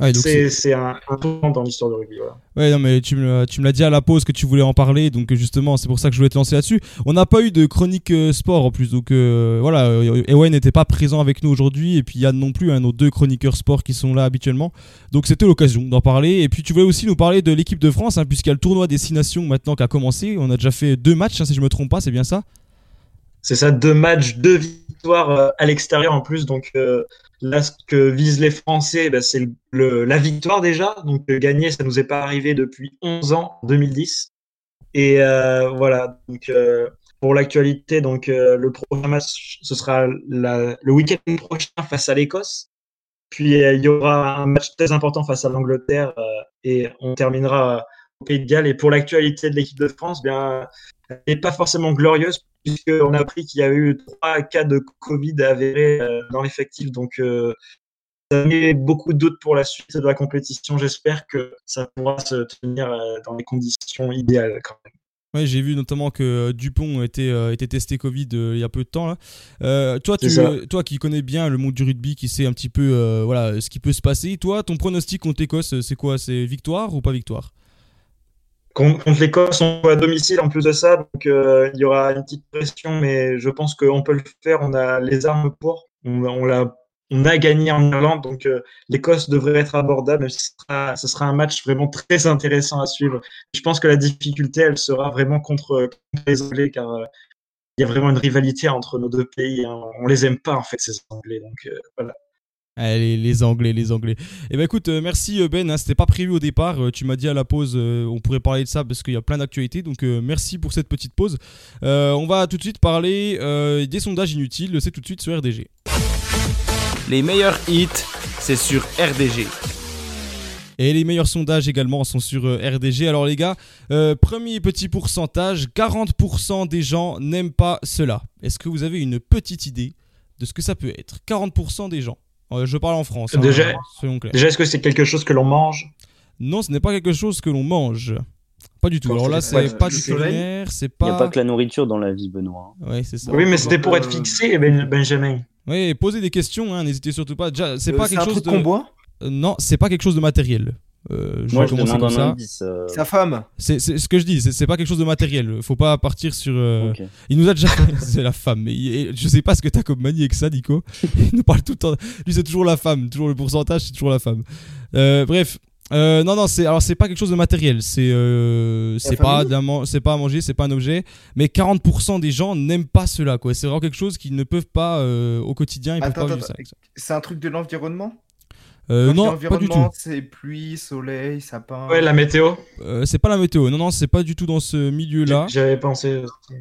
Ouais, 0.00 0.12
donc 0.12 0.22
c'est, 0.22 0.48
c'est- 0.48 0.60
c'est 0.60 0.72
un, 0.74 0.94
un 1.08 1.16
tournant 1.16 1.50
dans 1.50 1.64
l'histoire 1.64 1.90
du 1.90 1.96
rugby. 1.96 2.16
Voilà. 2.18 2.36
Ouais, 2.56 2.70
non, 2.70 2.78
mais 2.78 3.00
tu 3.00 3.16
me, 3.16 3.24
l'as- 3.40 3.46
tu 3.46 3.60
me 3.60 3.64
l'as 3.64 3.72
dit 3.72 3.82
à 3.82 3.90
la 3.90 4.00
pause 4.00 4.22
que 4.22 4.30
tu 4.30 4.46
voulais 4.46 4.62
en 4.62 4.72
parler, 4.72 5.10
donc 5.10 5.32
euh, 5.32 5.34
justement, 5.34 5.76
c'est 5.76 5.88
pour 5.88 5.98
ça 5.98 6.08
que 6.08 6.14
je 6.14 6.20
voulais 6.20 6.28
te 6.28 6.36
lancer 6.38 6.54
là-dessus. 6.54 6.80
On 7.04 7.12
n'a 7.14 7.26
pas 7.26 7.42
eu 7.42 7.50
de 7.50 7.66
chronique 7.66 8.12
euh, 8.12 8.32
sport 8.32 8.64
en 8.64 8.70
plus, 8.70 8.90
donc 8.92 9.10
euh, 9.10 9.58
voilà, 9.60 9.86
euh, 9.86 10.22
Ewen 10.28 10.52
n'était 10.52 10.70
pas 10.70 10.84
présent 10.84 11.20
avec 11.20 11.42
nous 11.42 11.50
aujourd'hui, 11.50 11.96
et 11.96 12.04
puis 12.04 12.20
Yann 12.20 12.36
non 12.38 12.52
plus, 12.52 12.70
hein, 12.70 12.78
nos 12.78 12.92
deux 12.92 13.10
chroniqueurs 13.10 13.56
sport 13.56 13.82
qui 13.82 13.92
sont 13.92 14.14
là 14.14 14.24
habituellement. 14.24 14.72
Donc 15.10 15.26
c'était 15.26 15.46
l'occasion 15.46 15.82
d'en 15.82 16.00
parler. 16.00 16.42
Et 16.42 16.48
puis 16.48 16.62
tu 16.62 16.72
voulais 16.72 16.84
aussi 16.84 17.04
nous 17.06 17.16
parler 17.16 17.42
de 17.42 17.52
l'équipe 17.52 17.80
de 17.80 17.90
France, 17.90 18.18
hein, 18.18 18.24
puisqu'il 18.24 18.50
y 18.50 18.52
a 18.52 18.54
le 18.54 18.60
tournoi 18.60 18.86
des 18.86 18.98
Six 18.98 19.14
Nations 19.14 19.44
maintenant 19.46 19.74
qui 19.74 19.82
a 19.82 19.88
commencé. 19.88 20.36
On 20.38 20.48
a 20.52 20.56
déjà 20.56 20.70
fait 20.70 20.96
deux 20.96 21.16
matchs, 21.16 21.40
hein, 21.40 21.44
si 21.44 21.54
je 21.54 21.60
me 21.60 21.68
trompe 21.68 21.90
pas, 21.90 22.00
c'est 22.00 22.12
bien 22.12 22.22
ça? 22.24 22.44
C'est 23.42 23.56
ça, 23.56 23.70
deux 23.70 23.94
matchs, 23.94 24.36
deux 24.36 24.56
victoires 24.56 25.30
euh, 25.30 25.50
à 25.58 25.66
l'extérieur 25.66 26.12
en 26.12 26.20
plus. 26.20 26.46
Donc 26.46 26.70
euh, 26.74 27.04
là, 27.40 27.62
ce 27.62 27.72
que 27.86 28.08
visent 28.10 28.40
les 28.40 28.50
Français, 28.50 29.10
bah, 29.10 29.20
c'est 29.20 29.48
la 29.72 30.18
victoire 30.18 30.60
déjà. 30.60 30.96
Donc 31.04 31.24
euh, 31.30 31.38
gagner, 31.38 31.70
ça 31.70 31.84
nous 31.84 31.98
est 31.98 32.04
pas 32.04 32.22
arrivé 32.22 32.54
depuis 32.54 32.96
11 33.02 33.32
ans, 33.32 33.58
en 33.62 33.66
2010. 33.66 34.32
Et 34.94 35.18
voilà, 35.18 36.18
donc 36.28 36.50
pour 37.20 37.34
l'actualité, 37.34 38.00
donc 38.00 38.26
le 38.26 38.70
prochain 38.70 39.06
match, 39.06 39.58
ce 39.62 39.74
sera 39.74 40.06
le 40.06 40.92
week-end 40.92 41.36
prochain 41.36 41.68
face 41.88 42.08
à 42.08 42.14
l'Écosse. 42.14 42.70
Puis 43.30 43.52
il 43.52 43.80
y 43.84 43.88
aura 43.88 44.38
un 44.38 44.46
match 44.46 44.74
très 44.76 44.90
important 44.90 45.22
face 45.24 45.44
à 45.44 45.50
l'Angleterre 45.50 46.14
et 46.64 46.88
on 47.00 47.14
terminera 47.14 47.86
au 48.20 48.24
Pays 48.24 48.40
de 48.40 48.46
Galles. 48.46 48.66
Et 48.66 48.74
pour 48.74 48.90
l'actualité 48.90 49.50
de 49.50 49.56
l'équipe 49.56 49.78
de 49.78 49.88
France, 49.88 50.22
bien, 50.22 50.66
elle 51.10 51.20
n'est 51.28 51.36
pas 51.36 51.52
forcément 51.52 51.92
glorieuse 51.92 52.40
puisqu'on 52.64 53.14
a 53.14 53.18
appris 53.18 53.44
qu'il 53.44 53.60
y 53.60 53.64
a 53.64 53.72
eu 53.72 53.96
trois 53.96 54.42
cas 54.42 54.64
de 54.64 54.80
Covid 54.98 55.42
avérés 55.42 56.00
euh, 56.00 56.22
dans 56.30 56.42
l'effectif. 56.42 56.90
Donc 56.90 57.18
euh, 57.18 57.54
ça 58.30 58.44
met 58.44 58.74
beaucoup 58.74 59.12
de 59.12 59.18
doutes 59.18 59.40
pour 59.40 59.54
la 59.54 59.64
suite 59.64 59.96
de 59.96 60.06
la 60.06 60.14
compétition. 60.14 60.78
J'espère 60.78 61.26
que 61.26 61.54
ça 61.64 61.88
pourra 61.94 62.18
se 62.18 62.44
tenir 62.60 62.92
euh, 62.92 63.16
dans 63.24 63.34
les 63.34 63.44
conditions 63.44 64.12
idéales 64.12 64.60
quand 64.62 64.76
même. 64.84 64.94
Ouais, 65.34 65.46
j'ai 65.46 65.60
vu 65.60 65.76
notamment 65.76 66.10
que 66.10 66.52
Dupont 66.52 67.02
était, 67.02 67.28
euh, 67.28 67.52
était 67.52 67.66
testé 67.66 67.98
Covid 67.98 68.28
euh, 68.32 68.52
il 68.54 68.60
y 68.60 68.64
a 68.64 68.70
peu 68.70 68.82
de 68.82 68.88
temps. 68.88 69.06
Là. 69.06 69.18
Euh, 69.62 69.98
toi, 69.98 70.16
tu, 70.16 70.28
toi 70.70 70.82
qui 70.82 70.96
connais 70.96 71.20
bien 71.20 71.50
le 71.50 71.58
monde 71.58 71.74
du 71.74 71.82
rugby, 71.82 72.16
qui 72.16 72.28
sait 72.28 72.46
un 72.46 72.52
petit 72.54 72.70
peu 72.70 73.22
voilà, 73.24 73.60
ce 73.60 73.68
qui 73.68 73.78
peut 73.78 73.92
se 73.92 74.00
passer, 74.00 74.38
toi, 74.38 74.62
ton 74.62 74.78
pronostic 74.78 75.20
contre 75.20 75.42
l'Écosse, 75.42 75.80
c'est 75.80 75.96
quoi? 75.96 76.16
C'est 76.16 76.46
victoire 76.46 76.94
ou 76.94 77.02
pas 77.02 77.12
victoire? 77.12 77.52
Contre, 78.78 79.10
l'Écosse, 79.10 79.60
on 79.60 79.82
joue 79.82 79.88
à 79.88 79.96
domicile 79.96 80.38
en 80.40 80.48
plus 80.48 80.62
de 80.62 80.70
ça, 80.70 80.98
donc 80.98 81.26
euh, 81.26 81.68
il 81.74 81.80
y 81.80 81.84
aura 81.84 82.12
une 82.12 82.22
petite 82.22 82.44
pression, 82.48 83.00
mais 83.00 83.36
je 83.36 83.50
pense 83.50 83.74
qu'on 83.74 84.04
peut 84.04 84.12
le 84.12 84.22
faire. 84.44 84.60
On 84.62 84.72
a 84.72 85.00
les 85.00 85.26
armes 85.26 85.52
pour. 85.58 85.88
On, 86.04 86.48
a 87.24 87.38
gagné 87.38 87.72
en 87.72 87.90
Irlande, 87.90 88.22
donc 88.22 88.46
euh, 88.46 88.60
l'Écosse 88.88 89.30
devrait 89.30 89.58
être 89.58 89.74
abordable. 89.74 90.30
Ce 90.30 90.52
sera, 91.08 91.24
un 91.24 91.32
match 91.32 91.64
vraiment 91.64 91.88
très 91.88 92.28
intéressant 92.28 92.80
à 92.80 92.86
suivre. 92.86 93.20
Je 93.52 93.60
pense 93.62 93.80
que 93.80 93.88
la 93.88 93.96
difficulté, 93.96 94.60
elle 94.60 94.78
sera 94.78 95.10
vraiment 95.10 95.40
contre, 95.40 95.88
contre 96.12 96.24
les 96.28 96.40
Anglais, 96.40 96.70
car 96.70 96.88
euh, 96.88 97.04
il 97.78 97.82
y 97.82 97.84
a 97.84 97.88
vraiment 97.88 98.10
une 98.10 98.18
rivalité 98.18 98.68
entre 98.68 99.00
nos 99.00 99.08
deux 99.08 99.24
pays. 99.24 99.64
hein. 99.64 99.80
On 100.00 100.06
les 100.06 100.24
aime 100.24 100.38
pas 100.38 100.54
en 100.54 100.62
fait 100.62 100.78
ces 100.78 100.92
Anglais, 101.10 101.40
donc 101.40 101.66
euh, 101.66 101.76
voilà. 101.96 102.14
Allez, 102.80 103.16
les 103.16 103.42
Anglais, 103.42 103.72
les 103.72 103.90
Anglais. 103.90 104.14
Eh 104.52 104.56
ben 104.56 104.62
écoute, 104.62 104.86
euh, 104.88 105.00
merci 105.00 105.42
euh, 105.42 105.48
Ben, 105.48 105.68
hein, 105.68 105.76
c'était 105.76 105.96
pas 105.96 106.06
prévu 106.06 106.30
au 106.30 106.38
départ. 106.38 106.80
euh, 106.80 106.92
tu 106.92 107.04
m'as 107.04 107.16
dit 107.16 107.28
à 107.28 107.34
la 107.34 107.44
pause, 107.44 107.72
euh, 107.74 108.06
on 108.06 108.20
pourrait 108.20 108.38
parler 108.38 108.62
de 108.62 108.68
ça 108.68 108.84
parce 108.84 109.02
qu'il 109.02 109.14
y 109.14 109.16
a 109.16 109.20
plein 109.22 109.38
d'actualités. 109.38 109.82
Donc 109.82 110.02
merci 110.02 110.58
pour 110.58 110.72
cette 110.72 110.88
petite 110.88 111.12
pause. 111.12 111.38
On 111.82 112.26
va 112.28 112.46
tout 112.46 112.56
de 112.56 112.62
suite 112.62 112.78
parler 112.78 113.36
des 113.90 114.00
sondages 114.00 114.32
inutiles. 114.32 114.78
C'est 114.80 114.92
tout 114.92 115.00
de 115.00 115.06
suite 115.06 115.20
sur 115.20 115.36
RDG. 115.36 115.66
Les 117.10 117.22
meilleurs 117.22 117.58
hits, 117.68 117.88
c'est 118.38 118.54
sur 118.56 118.82
RDG. 118.98 119.46
Et 120.78 120.92
les 120.92 121.02
meilleurs 121.02 121.26
sondages 121.26 121.66
également 121.66 122.04
sont 122.04 122.20
sur 122.20 122.44
RDG. 122.44 123.08
Alors 123.08 123.26
les 123.26 123.34
gars, 123.34 123.56
euh, 123.90 124.14
premier 124.14 124.60
petit 124.60 124.88
pourcentage, 124.88 125.66
40% 125.74 126.68
des 126.68 126.82
gens 126.82 127.18
n'aiment 127.18 127.50
pas 127.52 127.80
cela. 127.82 128.22
Est-ce 128.40 128.60
que 128.60 128.68
vous 128.68 128.84
avez 128.84 129.00
une 129.00 129.18
petite 129.18 129.66
idée 129.66 129.94
de 130.38 130.46
ce 130.46 130.52
que 130.52 130.62
ça 130.62 130.76
peut 130.76 130.92
être? 130.96 131.18
40% 131.26 131.88
des 131.88 132.00
gens. 132.02 132.18
Euh, 132.52 132.66
je 132.66 132.78
parle 132.78 132.94
en 132.94 133.04
France. 133.04 133.34
hein, 133.34 133.40
Déjà, 133.40 133.74
soyons 133.98 134.18
clairs. 134.18 134.32
déjà 134.32 134.48
est-ce 134.48 134.58
que 134.58 134.64
c'est 134.64 134.80
quelque 134.80 135.04
chose 135.04 135.24
que 135.24 135.32
l'on 135.32 135.44
mange? 135.44 135.90
Non, 136.40 136.62
ce 136.62 136.70
n'est 136.72 136.80
pas 136.80 136.92
quelque 136.92 137.12
chose 137.12 137.40
que 137.40 137.50
l'on 137.50 137.62
mange. 137.64 138.14
Pas 138.80 138.90
du 138.90 139.00
tout. 139.00 139.08
Quand 139.08 139.14
Alors 139.16 139.28
là, 139.28 139.40
c'est 139.40 139.76
pas 139.76 139.88
du 139.88 140.00
culinaire, 140.00 140.70
c'est 140.70 140.86
Il 140.86 140.90
pas. 140.90 141.06
n'y 141.06 141.12
a 141.12 141.18
pas 141.18 141.28
que 141.28 141.38
la 141.38 141.44
nourriture 141.44 141.86
dans 141.86 141.98
la 141.98 142.12
vie, 142.12 142.28
Benoît. 142.28 142.74
Ouais, 142.80 143.02
c'est 143.02 143.18
ça. 143.18 143.32
Oui, 143.32 143.44
mais 143.44 143.56
c'était 143.56 143.78
pour 143.78 143.96
être 143.96 144.08
fixé, 144.10 144.56
Ben- 144.58 144.84
Benjamin. 144.88 145.40
Oui, 145.66 145.92
posez 145.94 146.20
des 146.20 146.30
questions, 146.30 146.72
hein, 146.74 146.84
n'hésitez 146.84 147.12
surtout 147.12 147.34
pas. 147.36 147.50
Déjà, 147.50 147.76
c'est 147.78 147.92
Euh, 147.92 147.96
pas 147.96 148.06
c'est 148.06 148.14
quelque 148.14 148.22
un 148.22 148.24
chose 148.26 148.34
truc 148.42 148.44
de. 148.46 148.50
qu'on 148.50 148.60
boit? 148.62 148.88
Euh, 149.22 149.30
Non, 149.30 149.56
c'est 149.58 149.76
pas 149.76 149.88
quelque 149.88 150.02
chose 150.02 150.14
de 150.14 150.20
matériel. 150.20 150.74
Euh, 151.10 151.44
je 151.48 151.54
Moi, 151.54 151.64
vais 151.64 151.70
je 151.70 151.74
commencer 151.74 151.92
demande 151.94 152.00
comme 152.00 152.10
ça. 152.10 152.28
indice. 152.30 152.62
euh, 152.62 152.86
Sa 152.88 153.04
femme. 153.04 153.42
C'est 153.56 153.78
c'est 153.78 153.96
ce 153.98 154.08
que 154.08 154.18
je 154.18 154.24
dis, 154.24 154.42
c'est 154.42 154.52
c'est 154.52 154.66
pas 154.66 154.76
quelque 154.76 154.86
chose 154.88 154.98
de 154.98 155.04
matériel. 155.04 155.58
Faut 155.62 155.76
pas 155.76 155.96
partir 155.98 156.34
sur. 156.34 156.52
euh. 156.54 156.92
Il 157.28 157.38
nous 157.38 157.48
a 157.48 157.54
déjà. 157.54 157.68
c'est 158.00 158.22
la 158.22 158.32
femme. 158.32 158.62
Mais 158.62 158.74
il- 158.74 158.94
et 158.94 159.10
je 159.16 159.28
sais 159.28 159.42
pas 159.42 159.54
ce 159.54 159.62
que 159.62 159.68
t'as 159.68 159.82
comme 159.82 160.00
manie 160.00 160.20
avec 160.20 160.34
ça, 160.34 160.50
Nico. 160.50 160.82
Il 161.32 161.36
nous 161.36 161.42
parle 161.44 161.62
tout 161.62 161.72
le 161.72 161.78
temps. 161.78 161.94
Lui, 162.26 162.34
c'est 162.34 162.42
toujours 162.42 162.64
la 162.64 162.76
femme. 162.76 163.08
Toujours 163.08 163.28
le 163.28 163.34
pourcentage, 163.34 163.82
c'est 163.82 163.92
toujours 163.92 164.10
la 164.10 164.18
femme. 164.18 164.42
Euh, 164.94 165.24
bref. 165.26 165.58
Euh, 165.90 166.22
non, 166.22 166.36
non, 166.36 166.46
c'est 166.48 166.66
alors 166.66 166.82
c'est 166.82 166.94
pas 166.94 167.08
quelque 167.08 167.16
chose 167.16 167.30
de 167.30 167.34
matériel. 167.34 167.80
C'est 167.82 168.12
euh, 168.12 168.98
c'est 168.98 169.16
pas 169.16 169.42
c'est 169.86 170.00
pas 170.02 170.12
à 170.12 170.16
manger, 170.18 170.42
c'est 170.42 170.52
pas 170.52 170.64
un 170.64 170.70
objet. 170.70 171.02
Mais 171.34 171.46
40% 171.46 172.20
des 172.20 172.30
gens 172.30 172.54
n'aiment 172.54 172.84
pas 172.86 173.06
cela. 173.06 173.38
Quoi. 173.38 173.54
C'est 173.54 173.66
vraiment 173.66 173.80
quelque 173.80 173.96
chose 173.96 174.18
qu'ils 174.18 174.34
ne 174.36 174.42
peuvent 174.42 174.66
pas 174.70 174.98
euh, 174.98 175.40
au 175.40 175.54
quotidien. 175.54 175.96
Ils 175.96 176.00
peuvent 176.00 176.10
Attends, 176.10 176.26
pas 176.26 176.34
attends, 176.34 176.34
vivre 176.34 176.46
ça. 176.46 176.54
c'est 176.94 177.14
un 177.14 177.20
truc 177.20 177.38
de 177.38 177.48
l'environnement? 177.48 178.12
Euh, 178.90 179.12
non, 179.12 179.30
pas 179.32 179.36
du 179.36 179.46
tout. 179.46 179.52
environnement, 179.54 179.90
C'est 179.92 180.22
pluie, 180.22 180.78
soleil, 180.78 181.40
sapin. 181.40 181.86
Ouais, 181.88 182.00
la 182.00 182.12
météo. 182.12 182.54
Euh, 182.80 183.04
c'est 183.04 183.18
pas 183.18 183.28
la 183.28 183.36
météo. 183.36 183.68
Non, 183.70 183.76
non, 183.78 183.90
c'est 183.90 184.06
pas 184.06 184.22
du 184.22 184.34
tout 184.34 184.46
dans 184.46 184.60
ce 184.60 184.90
milieu-là. 184.90 185.46
J'avais 185.48 185.76
pensé. 185.78 186.16
aussi. 186.18 186.54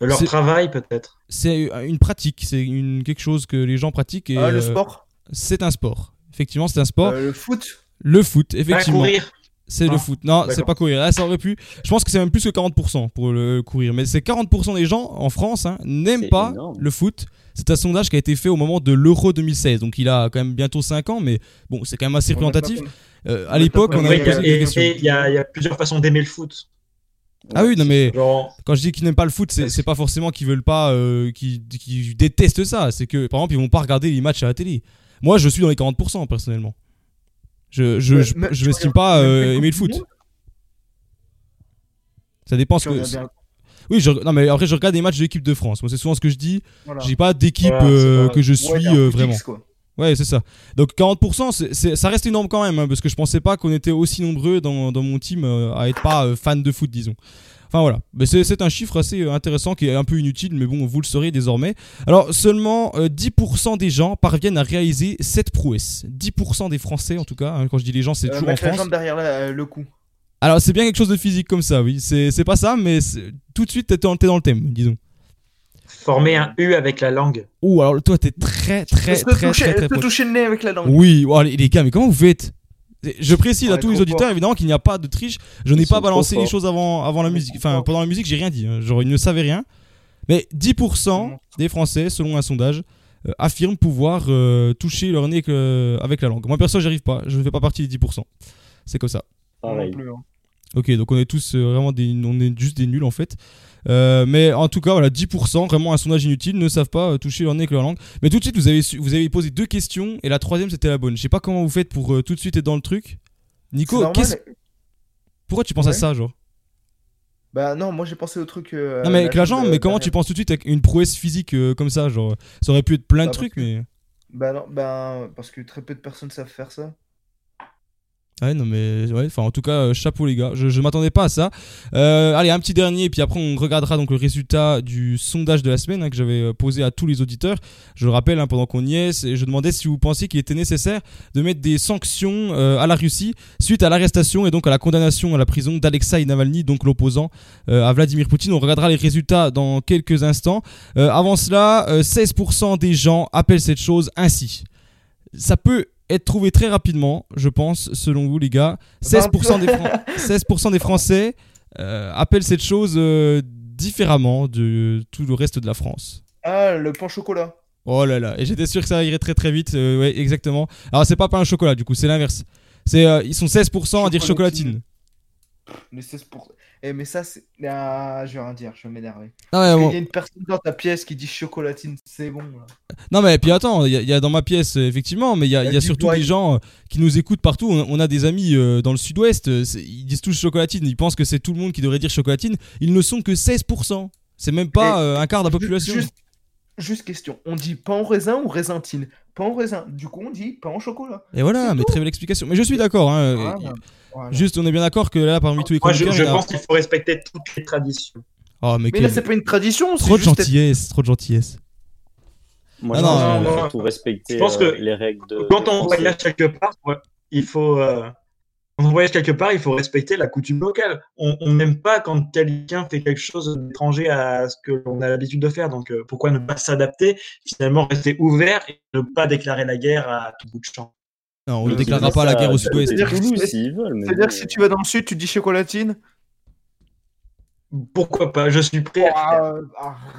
Leur 0.00 0.18
C'est- 0.18 0.24
travail, 0.24 0.70
peut-être. 0.70 1.18
C'est 1.28 1.70
une 1.86 1.98
pratique, 1.98 2.42
c'est 2.44 2.62
une, 2.62 3.02
quelque 3.04 3.20
chose 3.20 3.46
que 3.46 3.56
les 3.56 3.76
gens 3.78 3.92
pratiquent. 3.92 4.30
Et, 4.30 4.36
Ah, 4.38 4.50
le 4.50 4.58
euh, 4.58 4.60
sport? 4.60 5.06
C'est 5.32 5.62
un 5.62 5.70
sport. 5.70 6.12
Effectivement, 6.32 6.66
c'est 6.68 6.80
un 6.80 6.84
sport. 6.84 7.12
Euh, 7.12 7.26
Le 7.26 7.32
foot? 7.32 7.84
Le 8.02 8.22
foot, 8.22 8.54
effectivement. 8.54 8.98
courir. 8.98 9.30
C'est 9.68 9.86
le 9.86 9.94
Ah, 9.94 9.98
foot. 9.98 10.18
Non, 10.24 10.44
c'est 10.50 10.64
pas 10.66 10.74
courir. 10.74 10.98
Là, 10.98 11.12
ça 11.12 11.24
aurait 11.24 11.38
pu. 11.38 11.56
Je 11.84 11.88
pense 11.88 12.04
que 12.04 12.10
c'est 12.10 12.18
même 12.18 12.30
plus 12.30 12.44
que 12.44 12.50
40% 12.50 13.08
pour 13.10 13.32
le 13.32 13.62
courir. 13.62 13.94
Mais 13.94 14.04
c'est 14.04 14.20
40% 14.20 14.74
des 14.74 14.84
gens 14.86 15.10
en 15.16 15.30
France 15.30 15.64
hein, 15.66 15.78
n'aiment 15.84 16.28
pas 16.28 16.50
énorme. 16.52 16.76
le 16.78 16.90
foot. 16.90 17.24
C'est 17.54 17.70
un 17.70 17.76
sondage 17.76 18.10
qui 18.10 18.16
a 18.16 18.18
été 18.18 18.34
fait 18.36 18.48
au 18.48 18.56
moment 18.56 18.80
de 18.80 18.92
l'Euro 18.92 19.32
2016. 19.32 19.80
Donc 19.80 19.98
il 19.98 20.08
a 20.08 20.28
quand 20.30 20.40
même 20.40 20.54
bientôt 20.54 20.82
5 20.82 21.08
ans, 21.10 21.20
mais 21.20 21.38
bon, 21.70 21.84
c'est 21.84 21.96
quand 21.96 22.06
même 22.06 22.16
assez 22.16 22.32
représentatif. 22.34 22.80
Euh, 23.28 23.46
à 23.48 23.58
l'époque, 23.58 23.92
on 23.94 24.04
avait 24.04 24.18
il 24.18 24.26
y 24.26 24.30
a- 24.30 24.36
posé 24.36 24.42
des 24.48 24.54
et- 24.54 24.58
questions. 24.58 24.82
et 24.82 24.94
il 24.98 25.04
y, 25.04 25.08
a 25.10 25.28
il 25.30 25.34
y 25.34 25.38
a 25.38 25.44
plusieurs 25.44 25.76
façons 25.76 26.00
d'aimer 26.00 26.20
le 26.20 26.26
foot. 26.26 26.68
Ah 27.54 27.64
oui, 27.64 27.74
non 27.76 27.84
mais 27.84 28.12
Genre, 28.14 28.56
quand 28.64 28.74
je 28.74 28.82
dis 28.82 28.92
qu'ils 28.92 29.04
n'aiment 29.04 29.14
pas 29.16 29.24
le 29.24 29.30
foot, 29.30 29.50
c'est 29.52 29.82
pas 29.82 29.94
forcément 29.94 30.30
qu'ils 30.30 30.46
veulent 30.46 30.62
pas, 30.62 30.92
euh, 30.92 31.30
qu'ils 31.32 31.66
qu'ils 31.66 32.16
détestent 32.16 32.64
ça. 32.64 32.90
C'est 32.92 33.06
que 33.06 33.26
par 33.26 33.40
exemple, 33.40 33.54
ils 33.54 33.58
vont 33.58 33.68
pas 33.68 33.80
regarder 33.80 34.10
les 34.10 34.20
matchs 34.20 34.42
à 34.42 34.46
la 34.46 34.54
télé. 34.54 34.82
Moi, 35.22 35.38
je 35.38 35.48
suis 35.48 35.62
dans 35.62 35.68
les 35.68 35.74
40% 35.76 36.26
personnellement. 36.26 36.74
Je 37.72 37.98
je 37.98 38.14
Ouais, 38.14 38.22
je, 38.22 38.34
je 38.52 38.66
m'estime 38.66 38.92
pas 38.92 39.18
euh, 39.18 39.54
aimer 39.56 39.70
le 39.70 39.76
foot. 39.76 39.90
Ça 42.46 42.56
dépend 42.56 42.78
ce 42.78 42.88
que. 42.88 43.02
Oui, 43.90 44.00
je, 44.00 44.10
non 44.10 44.32
mais 44.32 44.48
après 44.48 44.66
je 44.66 44.74
regarde 44.74 44.94
des 44.94 45.02
matchs 45.02 45.16
de 45.16 45.22
l'équipe 45.22 45.42
de 45.42 45.54
France. 45.54 45.82
Moi, 45.82 45.90
c'est 45.90 45.96
souvent 45.96 46.14
ce 46.14 46.20
que 46.20 46.28
je 46.28 46.36
dis. 46.36 46.62
Voilà. 46.86 47.02
J'ai 47.02 47.16
pas 47.16 47.34
d'équipe 47.34 47.68
Voilà, 47.68 47.84
euh, 47.86 48.28
que 48.28 48.40
je 48.40 48.52
suis 48.52 48.86
euh, 48.88 49.08
vraiment. 49.10 49.32
X. 49.32 49.44
Ouais, 49.98 50.14
c'est 50.16 50.24
ça. 50.24 50.40
Donc 50.76 50.94
40%, 50.96 51.52
c'est- 51.52 51.74
c'est- 51.74 51.96
ça 51.96 52.08
reste 52.08 52.24
énorme 52.26 52.48
quand 52.48 52.62
même, 52.62 52.78
hein, 52.78 52.88
parce 52.88 53.00
que 53.02 53.08
je 53.10 53.14
pensais 53.14 53.40
pas 53.40 53.56
qu'on 53.58 53.70
était 53.72 53.90
aussi 53.90 54.22
nombreux 54.22 54.60
dans, 54.60 54.90
dans 54.92 55.02
mon 55.02 55.18
team 55.18 55.44
euh, 55.44 55.74
à 55.74 55.88
être 55.88 56.00
pas 56.00 56.34
fan 56.36 56.62
de 56.62 56.72
foot, 56.72 56.90
disons. 56.90 57.14
Enfin 57.72 57.80
voilà, 57.80 58.00
mais 58.12 58.26
c'est 58.26 58.44
c'est 58.44 58.60
un 58.60 58.68
chiffre 58.68 58.98
assez 58.98 59.22
euh, 59.22 59.32
intéressant 59.32 59.74
qui 59.74 59.86
est 59.88 59.94
un 59.94 60.04
peu 60.04 60.18
inutile, 60.18 60.54
mais 60.54 60.66
bon, 60.66 60.84
vous 60.84 61.00
le 61.00 61.06
saurez 61.06 61.30
désormais. 61.30 61.74
Alors 62.06 62.34
seulement 62.34 62.92
euh, 62.96 63.08
10% 63.08 63.78
des 63.78 63.88
gens 63.88 64.14
parviennent 64.14 64.58
à 64.58 64.62
réaliser 64.62 65.16
cette 65.20 65.50
prouesse. 65.50 66.04
10% 66.06 66.68
des 66.68 66.76
Français, 66.76 67.16
en 67.16 67.24
tout 67.24 67.34
cas, 67.34 67.54
hein, 67.54 67.68
quand 67.68 67.78
je 67.78 67.84
dis 67.84 67.92
les 67.92 68.02
gens, 68.02 68.12
c'est 68.12 68.26
Euh, 68.28 68.32
toujours 68.34 68.48
en 68.48 68.50
mettre 68.50 68.62
la 68.64 68.68
France. 68.72 68.80
jambe 68.82 68.90
derrière 68.90 69.16
la- 69.16 69.22
euh, 69.22 69.52
le 69.54 69.64
cou. 69.64 69.86
Alors 70.42 70.60
c'est 70.60 70.74
bien 70.74 70.84
quelque 70.84 70.96
chose 70.98 71.08
de 71.08 71.16
physique 71.16 71.48
comme 71.48 71.62
ça, 71.62 71.82
oui. 71.82 71.98
C'est 71.98 72.30
c'est 72.30 72.44
pas 72.44 72.56
ça, 72.56 72.76
mais 72.76 73.00
c'est- 73.00 73.32
tout 73.54 73.64
de 73.64 73.70
suite 73.70 73.86
t'es 73.86 73.96
dans, 73.96 74.16
t'es 74.16 74.26
dans 74.26 74.36
le 74.36 74.42
thème, 74.42 74.60
disons. 74.72 74.96
former 75.86 76.36
un 76.36 76.52
U 76.58 76.74
avec 76.74 77.00
la 77.00 77.10
langue. 77.10 77.46
Ouh, 77.62 77.80
alors 77.80 78.02
toi 78.02 78.18
t'es 78.18 78.32
très 78.32 78.84
très 78.84 79.14
Se 79.16 79.24
très 79.24 79.46
toucher, 79.48 79.74
très 79.74 79.88
très 79.88 79.98
toucher 80.00 80.24
le 80.24 80.30
nez 80.32 80.44
avec 80.44 80.62
la 80.62 80.72
langue. 80.72 80.88
Oui, 80.90 81.24
oh, 81.28 81.40
les, 81.42 81.56
les 81.56 81.68
gars, 81.68 81.82
mais 81.84 81.90
comment 81.90 82.06
vous 82.08 82.12
faites? 82.12 82.52
Je 83.18 83.34
précise 83.34 83.70
à 83.70 83.78
tous 83.78 83.90
les 83.90 84.00
auditeurs 84.02 84.20
fort. 84.20 84.30
évidemment 84.30 84.54
qu'il 84.54 84.66
n'y 84.66 84.72
a 84.72 84.78
pas 84.78 84.96
de 84.98 85.06
triche. 85.08 85.38
Je 85.64 85.74
n'ai 85.74 85.86
pas 85.86 86.00
balancé 86.00 86.36
les 86.36 86.46
choses 86.50 86.66
avant, 86.66 87.04
avant 87.04 87.22
la 87.22 87.30
musique. 87.30 87.54
Enfin, 87.56 87.82
pendant 87.82 88.00
la 88.00 88.06
musique, 88.06 88.26
j'ai 88.26 88.36
rien 88.36 88.50
dit. 88.50 88.66
hein. 88.66 88.80
Genre, 88.80 89.02
ils 89.02 89.08
ne 89.08 89.16
savaient 89.16 89.42
rien. 89.42 89.64
Mais 90.28 90.46
10% 90.54 91.36
des 91.58 91.68
Français, 91.68 92.10
selon 92.10 92.36
un 92.36 92.42
sondage, 92.42 92.82
euh, 93.26 93.32
affirment 93.38 93.76
pouvoir 93.76 94.26
euh, 94.28 94.72
toucher 94.74 95.10
leur 95.10 95.26
nez 95.28 95.42
que- 95.42 95.98
avec 96.00 96.22
la 96.22 96.28
langue. 96.28 96.46
Moi, 96.46 96.56
perso, 96.58 96.78
j'y 96.80 96.86
arrive 96.86 97.02
pas. 97.02 97.22
Je 97.26 97.38
ne 97.38 97.42
fais 97.42 97.50
pas 97.50 97.60
partie 97.60 97.82
des 97.82 97.88
10%. 97.98 98.24
C'est 98.86 98.98
comme 98.98 99.08
ça. 99.08 99.24
Pareil. 99.60 99.92
hein. 99.98 100.22
Ok, 100.74 100.90
donc 100.92 101.10
on 101.12 101.18
est 101.18 101.26
tous 101.26 101.54
euh, 101.54 101.72
vraiment 101.72 101.92
des, 101.92 102.14
on 102.24 102.38
est 102.40 102.58
juste 102.58 102.76
des 102.76 102.86
nuls 102.86 103.04
en 103.04 103.10
fait. 103.10 103.36
Euh, 103.88 104.24
mais 104.26 104.52
en 104.52 104.68
tout 104.68 104.80
cas, 104.80 104.92
voilà, 104.92 105.10
10%, 105.10 105.66
vraiment 105.66 105.92
un 105.92 105.96
sondage 105.96 106.24
inutile, 106.24 106.56
ne 106.56 106.68
savent 106.68 106.88
pas 106.88 107.12
euh, 107.12 107.18
toucher 107.18 107.44
leur 107.44 107.54
nez 107.54 107.60
avec 107.62 107.70
leur 107.72 107.82
langue. 107.82 107.98
Mais 108.22 108.30
tout 108.30 108.38
de 108.38 108.44
suite, 108.44 108.56
vous 108.56 108.68
avez, 108.68 108.82
su- 108.82 108.98
vous 108.98 109.14
avez 109.14 109.28
posé 109.28 109.50
deux 109.50 109.66
questions 109.66 110.18
et 110.22 110.28
la 110.28 110.38
troisième 110.38 110.70
c'était 110.70 110.88
la 110.88 110.98
bonne. 110.98 111.16
Je 111.16 111.22
sais 111.22 111.28
pas 111.28 111.40
comment 111.40 111.62
vous 111.62 111.68
faites 111.68 111.88
pour 111.88 112.14
euh, 112.14 112.22
tout 112.22 112.34
de 112.34 112.40
suite 112.40 112.56
être 112.56 112.64
dans 112.64 112.76
le 112.76 112.80
truc. 112.82 113.18
Nico, 113.72 114.06
qu'est-ce- 114.12 114.36
mais- 114.46 114.54
pourquoi 115.48 115.64
tu 115.64 115.74
penses 115.74 115.86
à 115.88 115.92
ça, 115.92 116.14
genre? 116.14 116.32
Bah 117.52 117.74
non, 117.74 117.92
moi 117.92 118.06
j'ai 118.06 118.16
pensé 118.16 118.40
au 118.40 118.44
truc. 118.46 118.72
euh, 118.72 119.02
Non, 119.02 119.10
mais 119.10 119.18
avec 119.18 119.34
la 119.34 119.44
jambe, 119.44 119.68
mais 119.68 119.78
comment 119.78 119.96
derrière. 119.96 120.04
tu 120.04 120.10
penses 120.10 120.26
tout 120.26 120.32
de 120.32 120.38
suite 120.38 120.50
avec 120.50 120.64
une 120.64 120.80
prouesse 120.80 121.14
physique 121.16 121.54
comme 121.76 121.90
ça, 121.90 122.08
genre 122.08 122.34
Ça 122.62 122.72
aurait 122.72 122.82
pu 122.82 122.94
être 122.94 123.06
plein 123.06 123.24
de 123.24 123.28
Bah, 123.30 123.34
trucs, 123.34 123.54
que- 123.54 123.60
mais. 123.60 123.82
Bah 124.32 124.52
non, 124.54 124.64
bah 124.70 125.28
parce 125.36 125.50
que 125.50 125.60
très 125.60 125.82
peu 125.82 125.94
de 125.94 126.00
personnes 126.00 126.30
savent 126.30 126.48
faire 126.48 126.72
ça. 126.72 126.94
Non, 128.42 128.64
mais 128.64 129.10
ouais, 129.12 129.26
enfin, 129.26 129.42
en 129.42 129.50
tout 129.50 129.62
cas, 129.62 129.72
euh, 129.72 129.94
chapeau 129.94 130.26
les 130.26 130.36
gars. 130.36 130.52
Je, 130.54 130.68
je 130.68 130.80
m'attendais 130.80 131.10
pas 131.10 131.24
à 131.24 131.28
ça. 131.28 131.50
Euh, 131.94 132.34
allez, 132.34 132.50
un 132.50 132.58
petit 132.58 132.74
dernier, 132.74 133.08
puis 133.08 133.22
après, 133.22 133.38
on 133.38 133.56
regardera 133.56 133.96
donc 133.96 134.10
le 134.10 134.16
résultat 134.16 134.80
du 134.80 135.18
sondage 135.18 135.62
de 135.62 135.70
la 135.70 135.78
semaine 135.78 136.02
hein, 136.02 136.10
que 136.10 136.16
j'avais 136.16 136.42
euh, 136.42 136.52
posé 136.52 136.82
à 136.82 136.90
tous 136.90 137.06
les 137.06 137.20
auditeurs. 137.20 137.56
Je 137.94 138.06
le 138.06 138.12
rappelle, 138.12 138.38
hein, 138.40 138.46
pendant 138.46 138.66
qu'on 138.66 138.84
y 138.84 138.94
est, 138.94 139.36
je 139.36 139.44
demandais 139.44 139.72
si 139.72 139.88
vous 139.88 139.98
pensiez 139.98 140.28
qu'il 140.28 140.40
était 140.40 140.54
nécessaire 140.54 141.00
de 141.34 141.42
mettre 141.42 141.60
des 141.60 141.78
sanctions 141.78 142.52
à 142.52 142.86
la 142.86 142.94
Russie 142.94 143.34
suite 143.60 143.82
à 143.82 143.88
l'arrestation 143.88 144.46
et 144.46 144.50
donc 144.50 144.66
à 144.66 144.70
la 144.70 144.78
condamnation 144.78 145.34
à 145.34 145.38
la 145.38 145.46
prison 145.46 145.78
d'Alexei 145.78 146.24
Navalny, 146.24 146.64
donc 146.64 146.84
l'opposant 146.84 147.30
à 147.68 147.92
Vladimir 147.92 148.28
Poutine. 148.28 148.52
On 148.52 148.58
regardera 148.58 148.88
les 148.88 148.96
résultats 148.96 149.50
dans 149.50 149.80
quelques 149.80 150.22
instants. 150.22 150.62
Avant 150.96 151.36
cela, 151.36 151.88
euh, 151.88 152.02
16% 152.02 152.78
des 152.78 152.94
gens 152.94 153.28
appellent 153.32 153.60
cette 153.60 153.80
chose 153.80 154.10
ainsi. 154.16 154.64
Ça 155.34 155.56
peut 155.56 155.86
être 156.10 156.24
trouvé 156.24 156.50
très 156.50 156.68
rapidement, 156.68 157.26
je 157.36 157.48
pense, 157.48 157.92
selon 157.94 158.28
vous 158.28 158.38
les 158.38 158.50
gars. 158.50 158.78
16% 159.04 159.60
des, 159.60 159.66
Fran- 159.68 159.90
16% 160.16 160.72
des 160.72 160.78
Français 160.78 161.34
euh, 161.78 162.12
appellent 162.14 162.42
cette 162.42 162.62
chose 162.62 162.94
euh, 162.96 163.40
différemment 163.44 164.46
de 164.48 165.02
tout 165.10 165.24
le 165.24 165.34
reste 165.34 165.58
de 165.58 165.66
la 165.66 165.74
France. 165.74 166.22
Ah, 166.42 166.74
le 166.76 166.92
pain 166.92 167.06
au 167.06 167.08
chocolat. 167.08 167.54
Oh 167.84 168.04
là 168.04 168.20
là, 168.20 168.34
et 168.38 168.44
j'étais 168.46 168.66
sûr 168.66 168.82
que 168.82 168.86
ça 168.88 169.02
irait 169.02 169.18
très 169.18 169.34
très 169.34 169.50
vite. 169.50 169.74
euh, 169.74 169.98
ouais, 170.00 170.16
exactement. 170.18 170.68
Alors 170.92 171.04
c'est 171.04 171.16
pas 171.16 171.28
pain 171.28 171.40
au 171.40 171.44
chocolat, 171.44 171.74
du 171.74 171.84
coup, 171.84 171.94
c'est 171.94 172.06
l'inverse. 172.06 172.44
C'est 172.86 173.06
euh, 173.06 173.22
ils 173.24 173.34
sont 173.34 173.46
16% 173.46 174.06
à 174.06 174.10
dire 174.10 174.22
chocolatine. 174.22 174.80
Mais 175.90 176.02
c'est 176.02 176.24
pour. 176.28 176.52
Eh, 176.84 176.92
mais 176.92 177.04
ça, 177.04 177.22
c'est. 177.22 177.44
Ah, 177.64 178.24
je 178.26 178.32
vais 178.34 178.40
rien 178.40 178.54
dire, 178.54 178.72
je 178.74 178.88
vais 178.88 178.92
m'énerver. 178.92 179.30
Parce 179.52 179.74
qu'il 179.74 179.82
bon. 179.84 179.90
y 179.92 179.94
a 179.94 179.98
une 179.98 180.08
personne 180.08 180.42
dans 180.48 180.58
ta 180.58 180.72
pièce 180.72 181.04
qui 181.04 181.14
dit 181.14 181.28
chocolatine, 181.28 181.96
c'est 182.04 182.28
bon. 182.30 182.40
Là. 182.40 182.66
Non 183.12 183.22
mais 183.22 183.38
puis 183.38 183.52
attends, 183.52 183.84
il 183.86 183.92
y, 183.92 183.96
a- 183.96 184.00
il 184.00 184.08
y 184.08 184.12
a 184.12 184.18
dans 184.20 184.30
ma 184.30 184.42
pièce 184.42 184.76
euh, 184.76 184.88
effectivement, 184.88 185.36
mais 185.36 185.46
il 185.46 185.50
y 185.50 185.56
a, 185.56 185.62
Il 185.62 185.66
y 185.66 185.68
a 185.68 185.70
il 185.70 185.74
y 185.74 185.76
a 185.76 185.80
du 185.80 185.86
surtout 185.86 186.10
des 186.10 186.22
gens 186.22 186.54
euh, 186.54 186.58
qui 186.90 186.98
nous 186.98 187.18
écoutent 187.18 187.40
partout. 187.40 187.70
On, 187.70 187.86
on 187.88 188.00
a 188.00 188.08
des 188.08 188.24
amis 188.24 188.56
euh, 188.56 188.82
dans 188.82 188.90
le 188.90 188.96
sud-ouest, 188.96 189.46
ils 189.46 190.04
disent 190.06 190.20
tous 190.22 190.32
chocolatine, 190.36 190.84
ils 190.84 190.96
pensent 190.96 191.14
que 191.14 191.24
c'est 191.24 191.38
tout 191.38 191.52
le 191.52 191.60
monde 191.60 191.70
qui 191.72 191.82
devrait 191.82 192.00
dire 192.00 192.10
chocolatine. 192.10 192.56
Ils 192.80 192.92
ne 192.92 193.00
sont 193.02 193.22
que 193.22 193.32
16%. 193.32 194.08
C'est 194.36 194.50
même 194.52 194.70
pas 194.72 195.00
euh, 195.00 195.20
un 195.20 195.26
quart 195.28 195.44
de 195.44 195.48
la 195.48 195.52
population. 195.52 195.94
Juste, 195.94 196.14
juste 196.78 197.04
question, 197.04 197.38
on 197.46 197.54
dit 197.54 197.76
pain 197.76 197.94
au 198.00 198.04
raisin 198.04 198.42
ou 198.44 198.48
raisintine 198.48 199.06
Pain 199.36 199.54
raisin. 199.56 199.86
Du 199.88 200.08
coup, 200.08 200.22
on 200.26 200.30
dit 200.30 200.58
pain 200.60 200.70
au 200.70 200.80
chocolat. 200.80 201.22
Et 201.32 201.42
voilà, 201.42 201.74
mais 201.74 201.84
très 201.84 202.00
belle 202.00 202.08
explication. 202.08 202.46
Mais 202.46 202.56
je 202.56 202.62
suis 202.62 202.76
d'accord. 202.76 203.10
hein, 203.10 203.34
Voilà, 203.36 203.58
voilà. 204.14 204.30
Juste, 204.32 204.58
on 204.58 204.66
est 204.66 204.72
bien 204.72 204.80
d'accord 204.80 205.10
que 205.10 205.18
là, 205.18 205.40
parmi 205.40 205.62
tous 205.64 205.72
les 205.74 205.78
Moi, 205.82 205.92
je, 205.92 206.04
a- 206.22 206.32
pense 206.32 206.46
qu'il 206.46 206.58
faut 206.58 206.72
respecter 206.74 207.20
toutes 207.22 207.54
les 207.56 207.64
traditions. 207.64 208.22
Oh, 208.62 208.76
mais, 208.78 208.90
Mais 208.92 209.00
là, 209.00 209.08
c'est 209.08 209.22
pas 209.22 209.32
une 209.34 209.42
tradition, 209.44 209.96
c'est 209.96 210.04
Trop 210.04 210.16
de 210.16 210.22
être- 210.22 210.24
gentillesse, 210.36 210.88
trop 210.88 211.02
de 211.02 211.06
gentillesse. 211.06 211.56
Moi, 212.80 212.96
Ah 212.98 213.00
je 213.00 213.04
non, 213.04 213.44
faut 213.44 213.50
non. 213.50 213.58
surtout 213.58 213.78
respecter 213.78 214.34
Je 214.34 214.38
pense 214.38 214.56
euh, 214.60 214.72
que 214.72 214.76
les 214.80 214.94
règles 214.94 215.26
de. 215.28 215.46
Quand 215.50 215.68
on 215.68 215.84
voyage 215.86 216.16
quelque 216.16 216.46
part, 216.46 216.72
ouais, 216.84 216.96
il 217.30 217.44
faut. 217.44 217.78
euh, 217.78 218.08
quand 218.76 218.86
on 218.86 218.90
voyage 218.90 219.10
quelque 219.12 219.30
part, 219.32 219.52
il 219.52 219.58
faut 219.60 219.72
respecter 219.72 220.16
la 220.16 220.26
coutume 220.26 220.58
locale. 220.60 221.00
On 221.16 221.36
on 221.40 221.54
n'aime 221.54 221.80
pas 221.80 222.00
quand 222.00 222.30
quelqu'un 222.32 222.86
fait 222.90 223.00
quelque 223.02 223.20
chose 223.20 223.56
d'étranger 223.58 224.08
à 224.08 224.48
ce 224.48 224.56
que 224.64 224.82
l'on 224.84 225.00
a 225.00 225.08
l'habitude 225.08 225.40
de 225.40 225.48
faire. 225.48 225.68
Donc, 225.68 225.90
euh, 225.92 226.04
pourquoi 226.08 226.30
ne 226.32 226.38
pas 226.38 226.56
s'adapter 226.56 227.18
Finalement, 227.46 227.86
rester 227.88 228.16
ouvert 228.18 228.60
et 228.68 228.80
ne 228.94 229.02
pas 229.02 229.26
déclarer 229.28 229.64
la 229.64 229.76
guerre 229.76 230.08
à 230.08 230.32
tout 230.40 230.48
bout 230.52 230.58
de 230.58 230.64
champ? 230.64 230.92
Non, 231.48 231.56
on 231.58 231.64
ne 231.66 231.70
Mais 231.70 231.76
déclarera 231.76 232.08
ça, 232.08 232.14
pas 232.14 232.24
la 232.24 232.34
guerre 232.34 232.52
au 232.52 232.58
sud-ouest. 232.58 232.88
c'est 232.90 232.96
C'est-à-dire 232.96 234.26
que 234.28 234.32
si- 234.32 234.46
tu 234.46 234.60
vas 234.60 234.68
dans 234.68 234.78
le 234.78 234.84
sud, 234.84 235.04
tu 235.04 235.16
dis 235.16 235.26
chocolatine? 235.26 235.96
Pourquoi 237.94 238.32
pas 238.34 238.50
Je 238.50 238.60
suis 238.60 238.82
prêt 238.82 239.06
à 239.08 239.30
faire. 239.30 239.52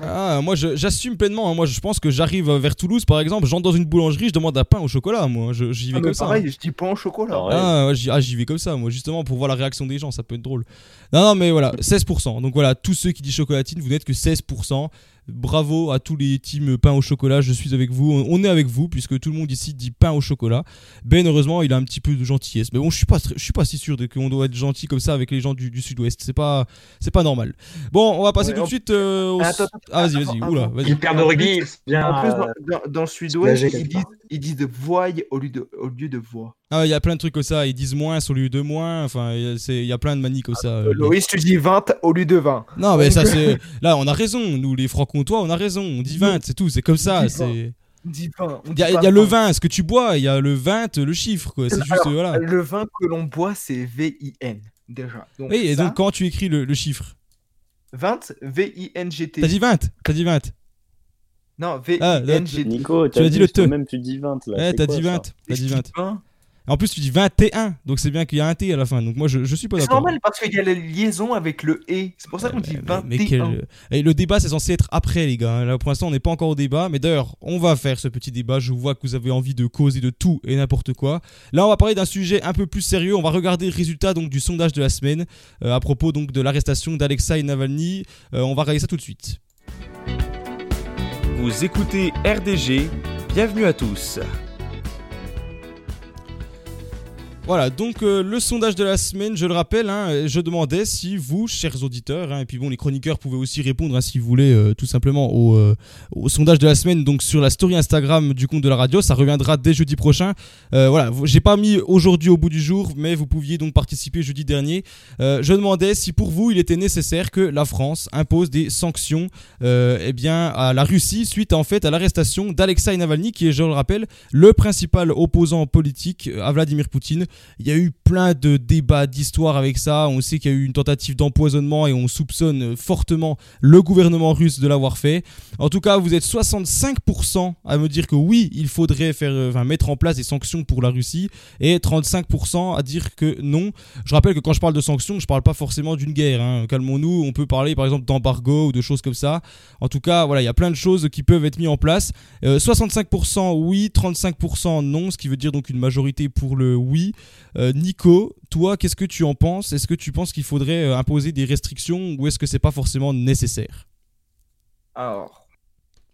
Ah, 0.02 0.41
moi, 0.41 0.56
j'assume 0.56 1.16
pleinement. 1.18 1.52
hein. 1.52 1.54
Moi, 1.54 1.68
je 1.68 1.80
pense 1.80 2.00
que 2.00 2.10
j'arrive 2.10 2.50
vers 2.52 2.76
Toulouse, 2.76 3.06
par 3.06 3.20
exemple, 3.20 3.45
j'entre 3.45 3.62
dans 3.62 3.72
une 3.72 3.86
boulangerie, 3.86 4.30
je 4.30 4.34
demande 4.34 4.58
un 4.58 4.64
pain 4.64 4.80
au 4.80 4.88
chocolat. 4.88 5.28
Moi, 5.28 5.54
Je- 5.54 5.72
j'y 5.72 5.91
vais 5.91 5.98
Ah, 5.98 6.00
mais 6.00 6.04
comme 6.06 6.14
ça. 6.16 6.24
hein. 6.26 6.28
pareil, 6.30 6.50
je 6.52 6.58
dis 6.58 6.72
pain 6.72 6.90
au 6.91 6.95
chocolat. 6.95 7.40
Ah, 7.52 7.88
ouais, 7.88 7.95
j'y 7.95 8.10
ah, 8.10 8.20
j'y 8.20 8.36
vais 8.36 8.45
comme 8.45 8.58
ça, 8.58 8.76
moi, 8.76 8.90
justement, 8.90 9.24
pour 9.24 9.38
voir 9.38 9.48
la 9.50 9.56
réaction 9.56 9.86
des 9.86 10.00
gens, 10.00 10.10
ça 10.10 10.24
peut 10.24 10.34
être 10.36 10.41
drôle. 10.41 10.66
Non, 11.14 11.22
non, 11.22 11.36
mais 11.36 11.52
voilà, 11.52 11.74
16%. 11.80 12.41
Donc 12.41 12.54
voilà, 12.56 12.74
tous 12.74 12.95
ceux 12.95 13.12
qui 13.12 13.22
disent 13.22 13.36
chocolatine, 13.36 13.80
vous 13.80 13.90
n'êtes 13.90 14.04
que 14.04 14.14
16%. 14.14 14.90
Bravo 15.28 15.91
à 15.91 16.00
tous 16.00 16.18
les 16.18 16.38
teams 16.40 16.78
pain 16.78 16.91
au 16.91 17.02
chocolat, 17.02 17.40
je 17.41 17.54
suis 17.54 17.74
avec 17.74 17.91
vous. 17.91 18.12
On 18.12 18.26
on 18.30 18.44
est 18.44 18.48
avec 18.50 18.68
vous 18.68 18.90
puisque 18.90 19.20
tout 19.20 19.32
le 19.32 19.38
monde 19.38 19.50
ici 19.52 19.74
dit 19.74 19.91
pain 19.91 20.12
au 20.12 20.20
chocolat. 20.22 20.64
Ben 21.06 21.26
heureusement, 21.26 21.62
il 21.62 21.72
a 21.72 21.78
un 21.78 21.84
petit 21.84 22.02
peu 22.02 22.14
de 22.16 22.24
gentillesse. 22.24 22.74
Mais 22.74 22.80
bon, 22.80 22.90
je 22.90 22.98
suis 22.98 23.06
pas 23.06 23.20
je 23.36 23.41
suis 23.41 23.54
pas 23.54 23.64
si 23.64 23.78
sûr 23.78 23.95
de 23.95 24.06
qu'on 24.06 24.30
doit 24.30 24.45
être 24.48 24.54
gentil 24.54 24.86
comme 24.88 25.00
ça 25.00 25.14
avec 25.14 25.32
les 25.32 25.40
gens 25.40 25.54
du, 25.54 25.72
du 25.72 25.82
sud-ouest. 25.82 26.20
C'est 26.24 26.34
pas 26.34 26.66
c'est 27.00 27.12
pas 27.12 27.24
normal. 27.24 27.54
Bon, 27.91 28.20
on 28.20 28.24
va 28.24 28.34
passer 28.34 28.50
Ouais, 28.52 28.56
tout 28.58 28.64
de 28.64 28.68
suite 28.68 28.90
euh, 28.90 29.32
au 29.32 29.41
Attends, 29.41 29.64
attends, 29.66 29.80
Ah, 29.91 30.08
vas-y, 30.08 30.22
attends, 30.24 30.32
vas-y. 30.34 30.38
attends. 30.41 30.50
Oula, 30.52 30.68
vas-y. 30.68 30.88
Il 30.90 30.98
perd 30.98 31.18
de 31.18 31.22
rugby, 31.24 31.60
bien. 31.88 32.06
En 32.10 32.22
plus, 32.22 32.30
euh, 32.32 32.34
dans, 32.68 32.78
dans- 32.80 32.91
dans 32.91 33.02
le 33.02 33.08
sud-ouest, 33.08 33.64
ils 33.74 33.88
disent, 33.88 34.04
ils 34.30 34.40
disent 34.40 34.56
de 34.58 34.66
voix 34.72 35.08
au 35.32 35.40
lieu 35.40 35.50
de, 35.50 35.70
au 35.80 35.88
lieu 35.88 36.10
de 36.10 36.18
voix. 36.18 36.56
Ah, 36.76 36.88
il 36.88 36.90
y 36.90 36.94
a 36.95 37.00
plein 37.00 37.14
de 37.14 37.20
trucs 37.20 37.36
comme 37.36 37.44
ça. 37.44 37.68
Ils 37.68 37.74
disent 37.76 37.94
moins 37.94 38.18
au 38.28 38.34
lieu 38.34 38.50
de 38.50 38.60
moins. 38.60 39.04
Enfin, 39.04 39.34
il 39.34 39.41
y 39.41 39.48
a- 39.52 39.58
c'est- 39.60 39.78
il 39.78 39.86
y 39.86 39.91
a 39.94 39.98
plein 40.00 40.16
de 40.16 40.22
manies 40.22 40.41
comme 40.41 40.56
ça. 40.56 40.70
euh, 40.70 40.94
Loïs, 40.95 41.28
tu 41.28 41.38
dis 41.38 41.56
20 41.56 41.94
au 42.02 42.14
lieu 42.14 42.26
de 42.26 42.36
20. 42.38 42.66
Non, 42.78 42.98
mais 42.98 43.12
ça 43.12 43.26
c'est. 43.26 43.60
Là, 43.84 43.95
on 43.95 44.08
a 44.08 44.14
raison. 44.14 44.40
Nous, 44.58 44.76
les 44.76 44.88
francs-comtois, 45.14 45.41
on 45.41 45.49
a 45.49 45.56
raison. 45.56 45.81
On 45.84 46.02
dit 46.02 46.18
20, 46.18 46.44
c'est 46.44 46.53
tout. 46.53 46.69
C'est 46.69 46.81
comme 46.81 46.98
ça. 46.98 47.23
dit 47.26 47.30
C'est. 47.30 47.73
On 48.06 48.10
dit 48.10 48.30
20. 48.38 48.45
on 48.65 48.72
Il 48.73 48.80
y 48.80 48.84
a, 48.84 48.88
dit 48.88 48.94
y 49.03 49.07
a 49.07 49.11
le 49.11 49.22
20. 49.22 49.48
20, 49.48 49.53
ce 49.53 49.60
que 49.60 49.68
tu 49.68 49.84
bois. 49.84 50.18
Il 50.18 50.23
y 50.23 50.27
a 50.27 50.40
le 50.40 50.53
20, 50.53 50.98
le 50.98 51.14
chiffre. 51.14 51.53
quoi. 51.53 51.69
C'est 51.69 51.77
juste. 51.77 51.91
Alors, 51.91 52.11
Voilà. 52.11 52.38
Le 52.38 52.61
vin 52.61 52.85
que 52.99 53.06
l'on 53.07 53.23
boit, 53.23 53.56
c'est 53.56 53.85
V-I-N, 53.85 54.60
déjà. 54.90 55.27
Donc, 55.40 55.52
Oui, 55.52 55.57
et 55.57 55.76
ça, 55.76 55.85
donc 55.85 55.95
quand 55.95 56.11
tu 56.11 56.26
écris 56.26 56.49
le, 56.49 56.65
le 56.65 56.73
chiffre 56.73 57.15
20, 57.94 58.34
V-I-N-G-T. 58.41 59.40
T'as 59.41 59.48
dit 59.48 59.60
20 59.60 59.90
T'as 60.03 60.14
dit 60.14 60.23
20 60.23 60.52
Non, 61.60 61.81
Ah, 62.02 62.19
V-I-N-G-T. 62.19 62.65
Nico, 62.65 63.07
Tu 63.07 63.19
as 63.19 63.30
dit 63.30 63.40
le 63.40 63.48
te. 63.48 63.61
Même 63.61 63.85
tu 63.85 63.99
dis 63.99 64.18
20 64.18 64.48
là. 64.48 64.57
Ouais, 64.57 64.69
c'est 64.72 64.76
t'as 64.76 64.85
dit 64.88 65.03
ça 65.03 65.11
20. 65.11 65.19
T'as 65.48 65.53
dit 65.56 65.61
dis 65.61 65.68
20. 65.69 65.81
20. 65.95 66.22
En 66.65 66.77
plus, 66.77 66.90
tu 66.91 67.02
dis 67.02 67.10
21. 67.10 67.76
Donc 67.85 67.99
c'est 67.99 68.10
bien 68.10 68.23
qu'il 68.26 68.38
y 68.38 68.41
a 68.41 68.48
un 68.48 68.56
T 68.56 68.72
à 68.73 68.77
la 68.77 68.85
fin. 68.85 69.02
Donc 69.02 69.18
moi, 69.18 69.27
je, 69.27 69.44
je 69.44 69.53
suis 69.56 69.68
pas 69.68 69.77
C'est 69.77 69.84
d'accord. 69.84 69.98
normal 70.02 70.19
parce 70.23 70.40
qu'il 70.40 70.53
y 70.53 70.60
a 70.60 70.64
la 70.64 70.73
liaison 70.73 71.34
avec 71.34 71.61
le 71.64 71.81
E. 71.90 72.11
C'est 72.18 72.30
pour 72.30 72.40
ça 72.40 72.49
qu'on 72.49 72.61
dit 72.61 72.77
21. 72.81 73.03
Mais 73.06 73.26
quel- 73.26 73.68
Et 73.91 74.02
le 74.02 74.14
débat, 74.14 74.40
c'est 74.40 74.48
censé 74.48 74.72
être 74.72 74.88
après, 74.91 75.26
les 75.26 75.35
gars. 75.35 75.65
Là, 75.65 75.77
pour 75.77 75.90
l'instant, 75.91 76.07
on 76.07 76.11
n'est 76.11 76.22
pas 76.22 76.31
encore 76.31 76.48
au 76.49 76.56
débat. 76.56 76.88
Mais 76.90 76.99
d'ailleurs, 76.99 77.35
on 77.41 77.60
va 77.60 77.76
faire 77.76 77.99
ce 77.99 78.07
petit 78.07 78.31
débat. 78.31 78.60
Je 78.60 78.72
vois 78.72 78.95
que 78.95 79.02
vous 79.03 79.14
avez 79.15 79.30
envie 79.30 79.53
de 79.53 79.65
causer 79.68 79.99
de 79.99 80.10
tout 80.10 80.40
et 80.48 80.56
n'importe 80.56 80.94
quoi. 80.94 81.19
Là, 81.52 81.65
on 81.65 81.69
va 81.69 81.76
parler 81.76 81.95
d'un 81.95 82.06
sujet 82.06 82.41
un 82.44 82.53
peu 82.53 82.65
plus 82.65 82.81
sérieux. 82.81 83.15
On 83.15 83.22
va 83.22 83.30
regarder 83.31 83.65
le 83.69 83.76
résultat 83.76 84.14
donc, 84.14 84.30
du 84.30 84.40
sondage 84.40 84.72
de 84.72 84.81
la 84.81 84.90
semaine 84.90 85.26
euh, 85.65 85.73
à 85.76 85.81
propos 85.81 86.14
donc, 86.14 86.31
de 86.31 86.40
l'arrestation 86.40 86.95
d'Alexei 86.95 87.44
Navalny. 87.44 88.06
Euh, 88.34 88.40
on 88.41 88.56
va 88.56 88.61
regarder 88.61 88.80
ça 88.80 88.88
tout 88.88 88.95
de 88.98 89.02
suite. 89.02 89.41
Vous 91.38 91.65
écoutez 91.65 92.14
RDG, 92.26 92.90
bienvenue 93.34 93.65
à 93.65 93.73
tous. 93.73 94.19
Voilà, 97.45 97.70
donc 97.70 98.03
euh, 98.03 98.24
le 98.24 98.40
sondage 98.40 98.74
de 98.76 98.86
la 98.86 98.95
semaine, 98.95 99.36
je 99.36 99.45
le 99.45 99.53
rappelle, 99.53 99.90
hein, 99.90 100.28
je 100.28 100.40
demandais 100.40 100.86
si 100.86 101.18
vous, 101.18 101.45
chers 101.45 101.84
auditeurs, 101.84 102.32
hein, 102.32 102.40
et 102.40 102.45
puis 102.45 102.57
bon, 102.57 102.70
les 102.70 102.78
chroniqueurs 102.78 103.20
pouvaient 103.20 103.36
aussi 103.36 103.61
répondre 103.61 103.98
hein, 103.98 104.02
si 104.02 104.18
vous 104.18 104.26
voulez, 104.26 104.53
euh, 104.53 104.74
tout 104.74 104.86
simplement 104.86 105.30
au, 105.30 105.57
euh, 105.57 105.76
au 106.14 106.30
sondage 106.30 106.57
de 106.57 106.65
la 106.65 106.74
semaine, 106.74 107.03
donc 107.03 107.22
sur 107.22 107.41
la 107.41 107.49
story 107.49 107.76
Instagram 107.76 108.34
du 108.34 108.48
compte 108.48 108.61
de 108.61 108.70
la 108.70 108.78
radio, 108.78 109.02
ça 109.02 109.14
reviendra 109.14 109.57
dès 109.57 109.74
jeudi 109.74 109.98
prochain. 109.98 110.36
Euh, 110.74 110.88
voilà, 110.88 111.11
j'ai 111.26 111.41
pas 111.41 111.57
mis 111.57 111.80
aujourd'hui 111.80 112.30
au 112.30 112.38
bout 112.38 112.48
du 112.48 112.61
jour, 112.61 112.94
mais 112.95 113.14
vous 113.14 113.28
pouviez 113.28 113.57
donc 113.57 113.74
participer 113.74 114.24
jeudi 114.24 114.45
dernier. 114.45 114.86
Euh, 115.20 115.44
je 115.44 115.53
demandais 115.53 115.95
si 115.95 116.14
pour 116.14 116.32
vous 116.32 116.49
il 116.49 116.57
était 116.57 116.78
nécessaire 116.78 117.30
que 117.30 117.41
la 117.41 117.65
France 117.65 118.07
impose 118.14 118.52
des 118.52 118.70
sanctions, 118.70 119.28
euh, 119.61 119.99
eh 120.02 120.14
bien, 120.14 120.48
à 120.48 120.72
la 120.72 120.86
Russie 120.86 121.26
suite 121.26 121.52
en 121.52 121.65
fait 121.65 121.84
à 121.84 121.91
l'arrestation 121.91 122.53
d'Alexei 122.53 122.95
Navalny, 122.95 123.34
qui 123.34 123.49
est, 123.49 123.52
je 123.52 123.64
le 123.64 123.74
rappelle, 123.74 124.06
le 124.32 124.53
principal 124.53 125.11
opposant 125.11 125.68
politique 125.68 126.30
à 126.41 126.49
Vladimir 126.53 126.88
Poutine. 126.88 127.26
Il 127.60 127.68
y 127.68 127.72
a 127.72 127.76
eu 127.76 127.91
plein 127.91 128.34
de 128.34 128.57
débats 128.57 129.07
d'histoire 129.07 129.57
avec 129.57 129.77
ça. 129.77 130.07
On 130.10 130.22
sait 130.22 130.39
qu'il 130.39 130.51
y 130.51 130.53
a 130.53 130.57
eu 130.57 130.65
une 130.65 130.73
tentative 130.73 131.15
d'empoisonnement 131.15 131.88
et 131.88 131.93
on 131.93 132.07
soupçonne 132.07 132.76
fortement 132.76 133.38
le 133.61 133.81
gouvernement 133.81 134.34
russe 134.34 134.60
de 134.60 134.68
l'avoir 134.68 134.97
fait. 134.97 135.23
En 135.60 135.69
tout 135.69 135.80
cas, 135.80 135.97
vous 135.97 136.14
êtes 136.14 136.23
65% 136.23 137.53
à 137.65 137.77
me 137.77 137.88
dire 137.88 138.07
que 138.07 138.15
oui, 138.15 138.49
il 138.53 138.68
faudrait 138.68 139.14
faire, 139.14 139.31
euh, 139.31 139.64
mettre 139.64 139.89
en 139.89 139.95
place 139.95 140.15
des 140.15 140.23
sanctions 140.23 140.64
pour 140.64 140.81
la 140.81 140.89
Russie 140.89 141.30
et 141.60 141.77
35% 141.77 142.77
à 142.77 142.81
dire 142.81 143.15
que 143.15 143.39
non. 143.41 143.72
Je 144.05 144.14
rappelle 144.15 144.34
que 144.34 144.39
quand 144.39 144.53
je 144.53 144.60
parle 144.60 144.73
de 144.73 144.81
sanctions, 144.81 145.19
je 145.19 145.26
parle 145.27 145.41
pas 145.41 145.53
forcément 145.53 145.95
d'une 145.95 146.14
guerre. 146.14 146.41
hein. 146.41 146.65
Calmons-nous. 146.68 147.23
On 147.26 147.31
peut 147.31 147.45
parler 147.45 147.76
par 147.76 147.85
exemple 147.85 148.05
d'embargo 148.05 148.68
ou 148.68 148.72
de 148.72 148.81
choses 148.81 149.01
comme 149.01 149.14
ça. 149.14 149.41
En 149.81 149.88
tout 149.88 149.99
cas, 149.99 150.26
voilà, 150.26 150.41
il 150.41 150.45
y 150.45 150.49
a 150.49 150.53
plein 150.53 150.69
de 150.69 150.76
choses 150.76 151.07
qui 151.11 151.23
peuvent 151.23 151.45
être 151.45 151.57
mises 151.57 151.68
en 151.68 151.77
place. 151.77 152.11
Euh, 152.43 152.60
65% 152.60 153.53
oui, 153.55 153.89
35% 153.93 154.84
non, 154.84 155.11
ce 155.11 155.18
qui 155.18 155.27
veut 155.27 155.38
dire 155.38 155.51
donc 155.51 155.69
une 155.69 155.80
majorité 155.80 156.30
pour 156.30 156.55
le 156.55 156.76
oui. 156.76 157.14
Euh, 157.58 157.72
Nico, 157.74 158.36
toi, 158.50 158.78
qu'est-ce 158.78 158.95
que 158.95 159.06
tu 159.06 159.24
en 159.24 159.36
penses? 159.36 159.74
Est-ce 159.74 159.88
que 159.88 159.94
tu 159.94 160.12
penses 160.12 160.32
qu'il 160.32 160.44
faudrait 160.44 160.86
euh, 160.86 160.98
imposer 160.98 161.32
des 161.32 161.45
restrictions 161.45 162.16
ou 162.18 162.28
est-ce 162.28 162.40
que 162.40 162.45
c'est 162.45 162.60
pas 162.60 162.72
forcément 162.72 163.14
nécessaire? 163.14 163.88
Alors, 164.95 165.48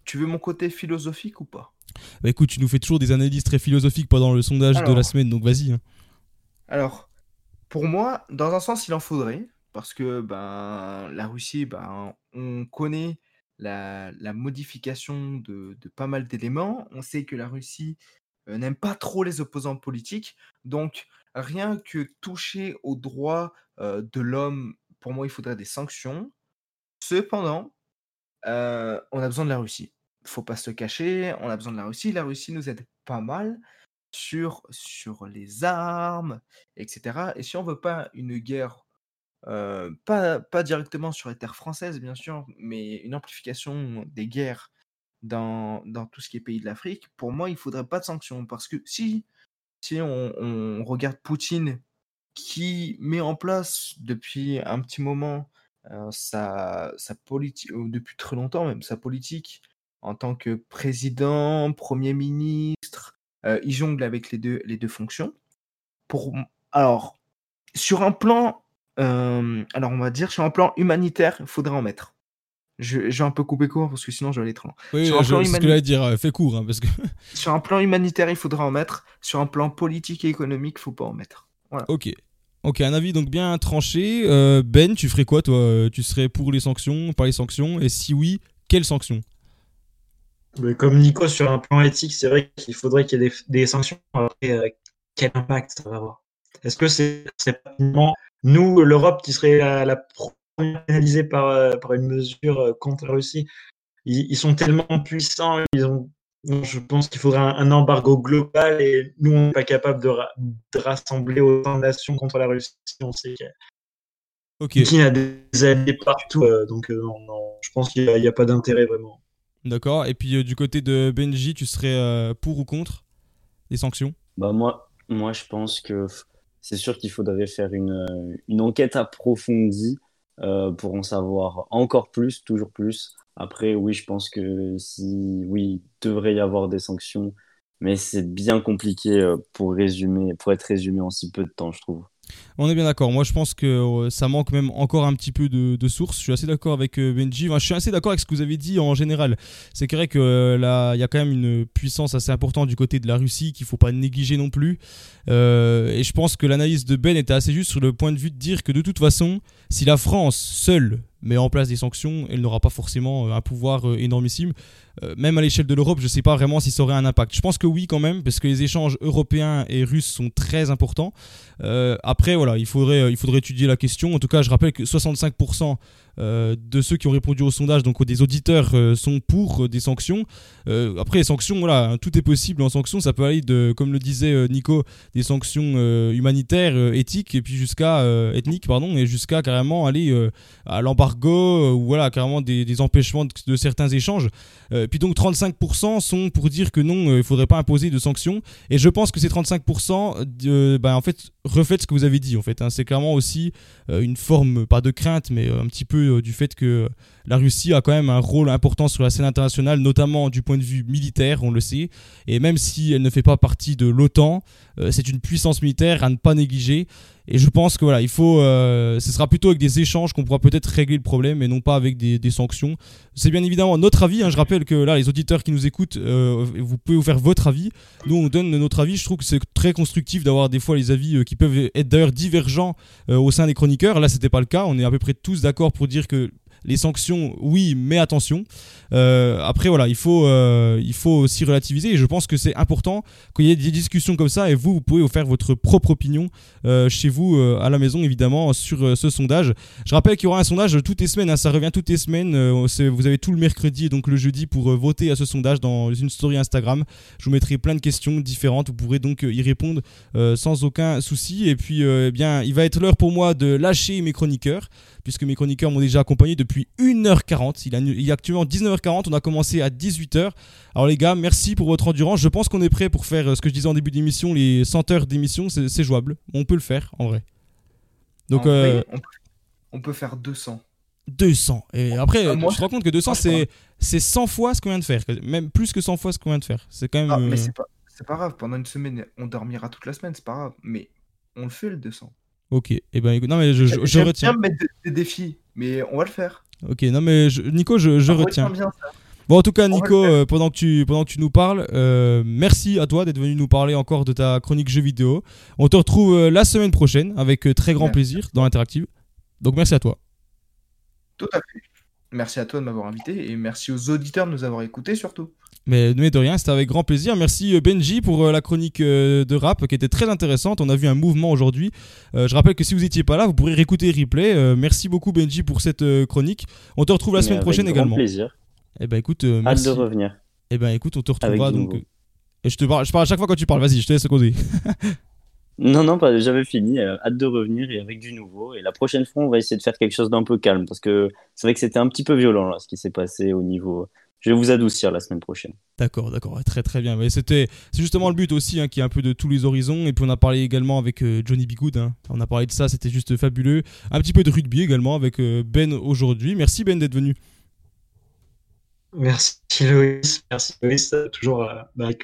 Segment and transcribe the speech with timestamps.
[0.06, 1.73] tu veux mon côté philosophique ou pas?
[2.22, 5.03] Bah écoute, tu nous fais toujours des analyses très philosophiques pendant le sondage de la
[5.03, 5.72] semaine, donc vas-y.
[5.72, 5.80] hein.
[6.68, 7.10] Alors,
[7.68, 12.65] pour moi, dans un sens, il en faudrait, parce que ben, la Russie, ben, on
[12.65, 13.19] connaît
[13.57, 16.88] la, la modification de, de pas mal d'éléments.
[16.91, 17.98] On sait que la Russie
[18.48, 20.36] n'aime pas trop les opposants politiques.
[20.66, 26.32] Donc, rien que toucher aux droits euh, de l'homme, pour moi, il faudrait des sanctions.
[27.02, 27.74] Cependant,
[28.45, 29.94] euh, on a besoin de la Russie.
[30.26, 32.11] Faut pas se cacher, on a besoin de la Russie.
[32.11, 33.60] La Russie nous aide pas mal
[34.11, 36.41] sur, sur les armes,
[36.78, 37.32] etc.
[37.36, 38.86] Et si on veut pas une guerre,
[39.48, 44.72] euh, pas, pas directement sur les terres françaises, bien sûr, mais une amplification des guerres
[45.23, 48.45] dans, tout ce qui est pays de l'Afrique, pour moi, il faudrait pas de sanctions.
[48.45, 49.25] Parce que si,
[49.81, 51.79] si on, regarde Poutine
[52.33, 55.49] qui met en place depuis un petit moment
[55.91, 59.61] euh, sa, sa politique, depuis très longtemps même, sa politique
[60.01, 65.33] en tant que président, premier ministre, euh, il jongle avec les deux, les deux fonctions.
[66.07, 66.33] Pour,
[66.71, 67.19] alors,
[67.75, 68.63] sur un plan,
[68.99, 72.15] euh, alors on va dire, sur un plan humanitaire, il faudrait en mettre.
[72.80, 74.76] Je, je vais un peu couper court parce que sinon je vais aller trop loin.
[74.93, 76.64] Oui, sur, un je, plan c'est ce que humani- j'allais dire, euh, fais court, hein,
[76.65, 76.88] parce que.
[77.34, 79.06] sur un plan humanitaire, il faudra en mettre.
[79.22, 81.47] Sur un plan politique et économique, il faut pas en mettre.
[81.69, 81.85] Voilà.
[81.89, 82.10] Ok.
[82.64, 84.23] Ok, un avis donc bien tranché.
[84.26, 85.56] Euh, ben, tu ferais quoi toi?
[85.56, 87.80] Euh, Tu serais pour les sanctions, pas les sanctions?
[87.80, 89.22] Et si oui, quelles sanctions?
[90.60, 93.35] Mais comme Nico, sur un plan éthique, c'est vrai qu'il faudrait qu'il y ait des,
[93.47, 93.97] des sanctions.
[94.14, 94.68] Après, euh,
[95.15, 96.23] quel impact ça va avoir?
[96.64, 99.95] Est-ce que c'est c'est pas finalement nous, l'Europe, qui serait la, la
[100.60, 103.48] pénalisée par, euh, par une mesure euh, contre la Russie
[104.06, 106.10] ils, ils sont tellement puissants, ils ont,
[106.44, 110.10] je pense qu'il faudrait un, un embargo global et nous, on n'est pas capable de,
[110.10, 112.72] ra- de rassembler autant de nations contre la Russie.
[113.02, 113.36] On sait
[114.60, 114.73] Ok.
[114.73, 118.18] Poutine a des alliés partout, euh, donc euh, non, non, je pense qu'il n'y a,
[118.18, 119.22] y pas d'intérêt vraiment.
[119.64, 120.06] D'accord.
[120.06, 123.06] Et puis euh, du côté de Benji, tu serais euh, pour ou contre
[123.69, 124.14] les sanctions?
[124.38, 126.07] Bah moi, moi je pense que
[126.61, 129.98] c'est sûr qu'il faudrait faire une, une enquête approfondie
[130.78, 133.16] pour en savoir encore plus, toujours plus.
[133.36, 137.34] Après, oui, je pense que si, oui, il devrait y avoir des sanctions,
[137.82, 141.72] mais c'est bien compliqué euh, pour résumer, pour être résumé en si peu de temps,
[141.72, 142.06] je trouve.
[142.57, 143.11] On est bien d'accord.
[143.11, 146.18] Moi, je pense que euh, ça manque même encore un petit peu de, sources.
[146.18, 147.47] Je suis assez d'accord avec euh, Benji.
[147.51, 149.38] Je suis assez d'accord avec ce que vous avez dit en général.
[149.73, 152.76] C'est vrai que euh, là, il y a quand même une puissance assez importante du
[152.76, 154.80] côté de la Russie qu'il faut pas négliger non plus.
[155.27, 158.31] Et je pense que l'analyse de Ben était assez juste sur le point de vue
[158.31, 162.27] de dire que de toute façon, si la France seule met en place des sanctions,
[162.29, 164.53] elle n'aura pas forcément euh, un pouvoir euh, énormissime.
[165.03, 167.05] Euh, même à l'échelle de l'Europe, je ne sais pas vraiment si ça aurait un
[167.05, 167.33] impact.
[167.33, 170.69] Je pense que oui quand même, parce que les échanges européens et russes sont très
[170.69, 171.13] importants.
[172.03, 174.13] Après, voilà, il faudrait, il faudrait étudier la question.
[174.15, 175.75] En tout cas, je rappelle que 65% euh,
[176.19, 179.79] de ceux qui ont répondu au sondage, donc des auditeurs, euh, sont pour euh, des
[179.79, 180.25] sanctions.
[180.67, 182.99] Euh, après, les sanctions, voilà, hein, tout est possible en sanctions.
[182.99, 184.83] Ça peut aller de, comme le disait euh, Nico,
[185.15, 189.87] des sanctions euh, humanitaires, euh, éthiques, et puis jusqu'à euh, ethniques, pardon, et jusqu'à carrément
[189.87, 190.31] aller euh,
[190.65, 194.27] à l'embargo euh, ou voilà, carrément des, des empêchements de certains échanges.
[194.71, 197.99] Euh, puis donc 35% sont pour dire que non, euh, il faudrait pas imposer de
[197.99, 198.41] sanctions.
[198.69, 202.19] Et je pense que ces 35%, de, bah, en fait, reflètent ce que vous avez
[202.19, 202.37] dit.
[202.37, 202.69] En fait, hein.
[202.69, 203.51] c'est clairement aussi
[203.89, 206.89] euh, une forme, pas de crainte, mais euh, un petit peu euh, du fait que
[207.25, 210.57] la Russie a quand même un rôle important sur la scène internationale, notamment du point
[210.57, 211.89] de vue militaire, on le sait.
[212.27, 214.43] Et même si elle ne fait pas partie de l'OTAN, euh,
[214.91, 216.88] c'est une puissance militaire à ne pas négliger.
[217.31, 220.23] Et je pense que voilà, il faut, euh, ce sera plutôt avec des échanges qu'on
[220.23, 222.76] pourra peut-être régler le problème et non pas avec des, des sanctions.
[223.14, 224.23] C'est bien évidemment notre avis.
[224.23, 224.31] hein.
[224.31, 227.45] Je rappelle que là, les auditeurs qui nous écoutent, euh, vous pouvez vous faire votre
[227.45, 227.69] avis.
[228.07, 228.97] Nous, on donne notre avis.
[228.97, 231.88] Je trouve que c'est très constructif d'avoir des fois les avis euh, qui peuvent être
[231.88, 232.76] d'ailleurs divergents
[233.11, 233.99] euh, au sein des chroniqueurs.
[233.99, 234.65] Là, c'était pas le cas.
[234.65, 236.31] On est à peu près tous d'accord pour dire que
[236.65, 238.44] les sanctions, oui, mais attention.
[238.94, 241.94] Euh, après, voilà, il faut, euh, il faut relativiser.
[241.94, 243.03] Et je pense que c'est important
[243.36, 244.49] qu'il y ait des discussions comme ça.
[244.49, 246.30] Et vous, vous pouvez vous faire votre propre opinion
[246.65, 249.53] euh, chez vous, euh, à la maison, évidemment, sur ce sondage.
[249.86, 251.30] Je rappelle qu'il y aura un sondage toutes les semaines.
[251.30, 252.36] hein, ça revient toutes les semaines.
[252.90, 255.94] Vous avez tout le mercredi et donc le jeudi pour voter à ce sondage dans
[255.94, 256.84] une story Instagram.
[257.19, 258.69] Je vous mettrai plein de questions différentes.
[258.69, 259.81] Vous pourrez donc y répondre
[260.36, 261.49] sans aucun souci.
[261.49, 264.69] Et puis, eh bien, il va être l'heure pour moi de lâcher mes chroniqueurs
[265.03, 266.48] puisque mes chroniqueurs m'ont déjà accompagné depuis
[266.80, 267.63] 1h40.
[267.65, 270.31] Il, a- il est actuellement 19h40, on a commencé à 18h.
[270.76, 272.19] Alors les gars, merci pour votre endurance.
[272.19, 274.34] Je pense qu'on est prêt pour faire euh, ce que je disais en début d'émission,
[274.34, 276.17] les 100 heures d'émission, c'est jouable.
[276.34, 277.23] On peut le faire, en vrai.
[278.30, 279.09] Donc, En vrai, euh, on, peut,
[279.73, 280.61] on peut faire 200.
[281.07, 281.65] 200.
[281.73, 283.31] Et après, Ah, moi, tu te rends compte que 200, franchement.
[283.39, 283.49] c'est
[283.80, 285.01] c'est 100 fois ce qu'on vient de faire.
[285.23, 286.65] Même plus que 100 fois ce qu'on vient de faire.
[286.69, 287.11] C'est quand même...
[287.11, 289.93] Ah, euh, mais c'est pas, c'est pas grave, pendant une semaine, on dormira toute la
[289.93, 290.53] semaine, c'est pas grave.
[290.63, 290.89] Mais
[291.35, 292.11] on le fait le 200.
[292.51, 294.30] Ok, et ben écoute, non mais je, je, je retiens.
[294.31, 296.43] bien me mettre des, des défis, mais on va le faire.
[296.67, 298.49] Ok, non mais je- Nico, je, je retiens.
[298.49, 298.71] bien.
[299.27, 301.67] Bon, en tout cas, On Nico, euh, pendant, que tu, pendant que tu nous parles,
[301.73, 305.23] euh, merci à toi d'être venu nous parler encore de ta chronique jeux vidéo.
[305.59, 307.93] On te retrouve euh, la semaine prochaine avec très grand Merci.
[307.93, 308.88] plaisir dans l'Interactive.
[309.39, 309.99] Donc merci à toi.
[311.17, 311.61] Tout à fait.
[312.11, 315.30] Merci à toi de m'avoir invité et merci aux auditeurs de nous avoir écoutés surtout.
[315.69, 317.15] Mais, mais de rien, c'était avec grand plaisir.
[317.15, 320.61] Merci euh, Benji pour euh, la chronique euh, de rap qui était très intéressante.
[320.61, 321.69] On a vu un mouvement aujourd'hui.
[322.15, 324.55] Je rappelle que si vous n'étiez pas là, vous pourrez réécouter replay.
[324.55, 326.45] Merci beaucoup Benji pour cette chronique.
[326.75, 327.95] On te retrouve la Mais semaine avec prochaine grand également.
[327.95, 328.35] plaisir.
[328.79, 329.65] Eh ben écoute, Hâte merci.
[329.65, 330.15] de revenir.
[330.49, 331.75] Eh ben écoute, on te retrouvera donc.
[332.43, 333.61] Et je te parle, je parle à chaque fois quand tu parles.
[333.61, 334.33] Vas-y, je te laisse causer.
[335.61, 336.80] Non, non, pas, j'avais fini.
[336.80, 338.53] euh, hâte de revenir et avec du nouveau.
[338.53, 340.80] Et la prochaine fois, on va essayer de faire quelque chose d'un peu calme parce
[340.80, 343.41] que c'est vrai que c'était un petit peu violent là, ce qui s'est passé au
[343.41, 343.88] niveau.
[344.22, 345.53] Je vais vous adoucir la semaine prochaine.
[345.77, 346.95] D'accord, d'accord, très très bien.
[346.95, 349.45] Mais c'était, c'est justement le but aussi, hein, qui est un peu de tous les
[349.45, 349.86] horizons.
[349.86, 351.77] Et puis on a parlé également avec euh, Johnny Bigood.
[351.77, 351.94] hein.
[352.10, 353.64] On a parlé de ça, c'était juste fabuleux.
[353.91, 356.36] Un petit peu de rugby également avec euh, Ben aujourd'hui.
[356.36, 357.15] Merci Ben d'être venu.
[358.94, 362.03] Merci Loïs, merci Loïs, toujours euh, bah, avec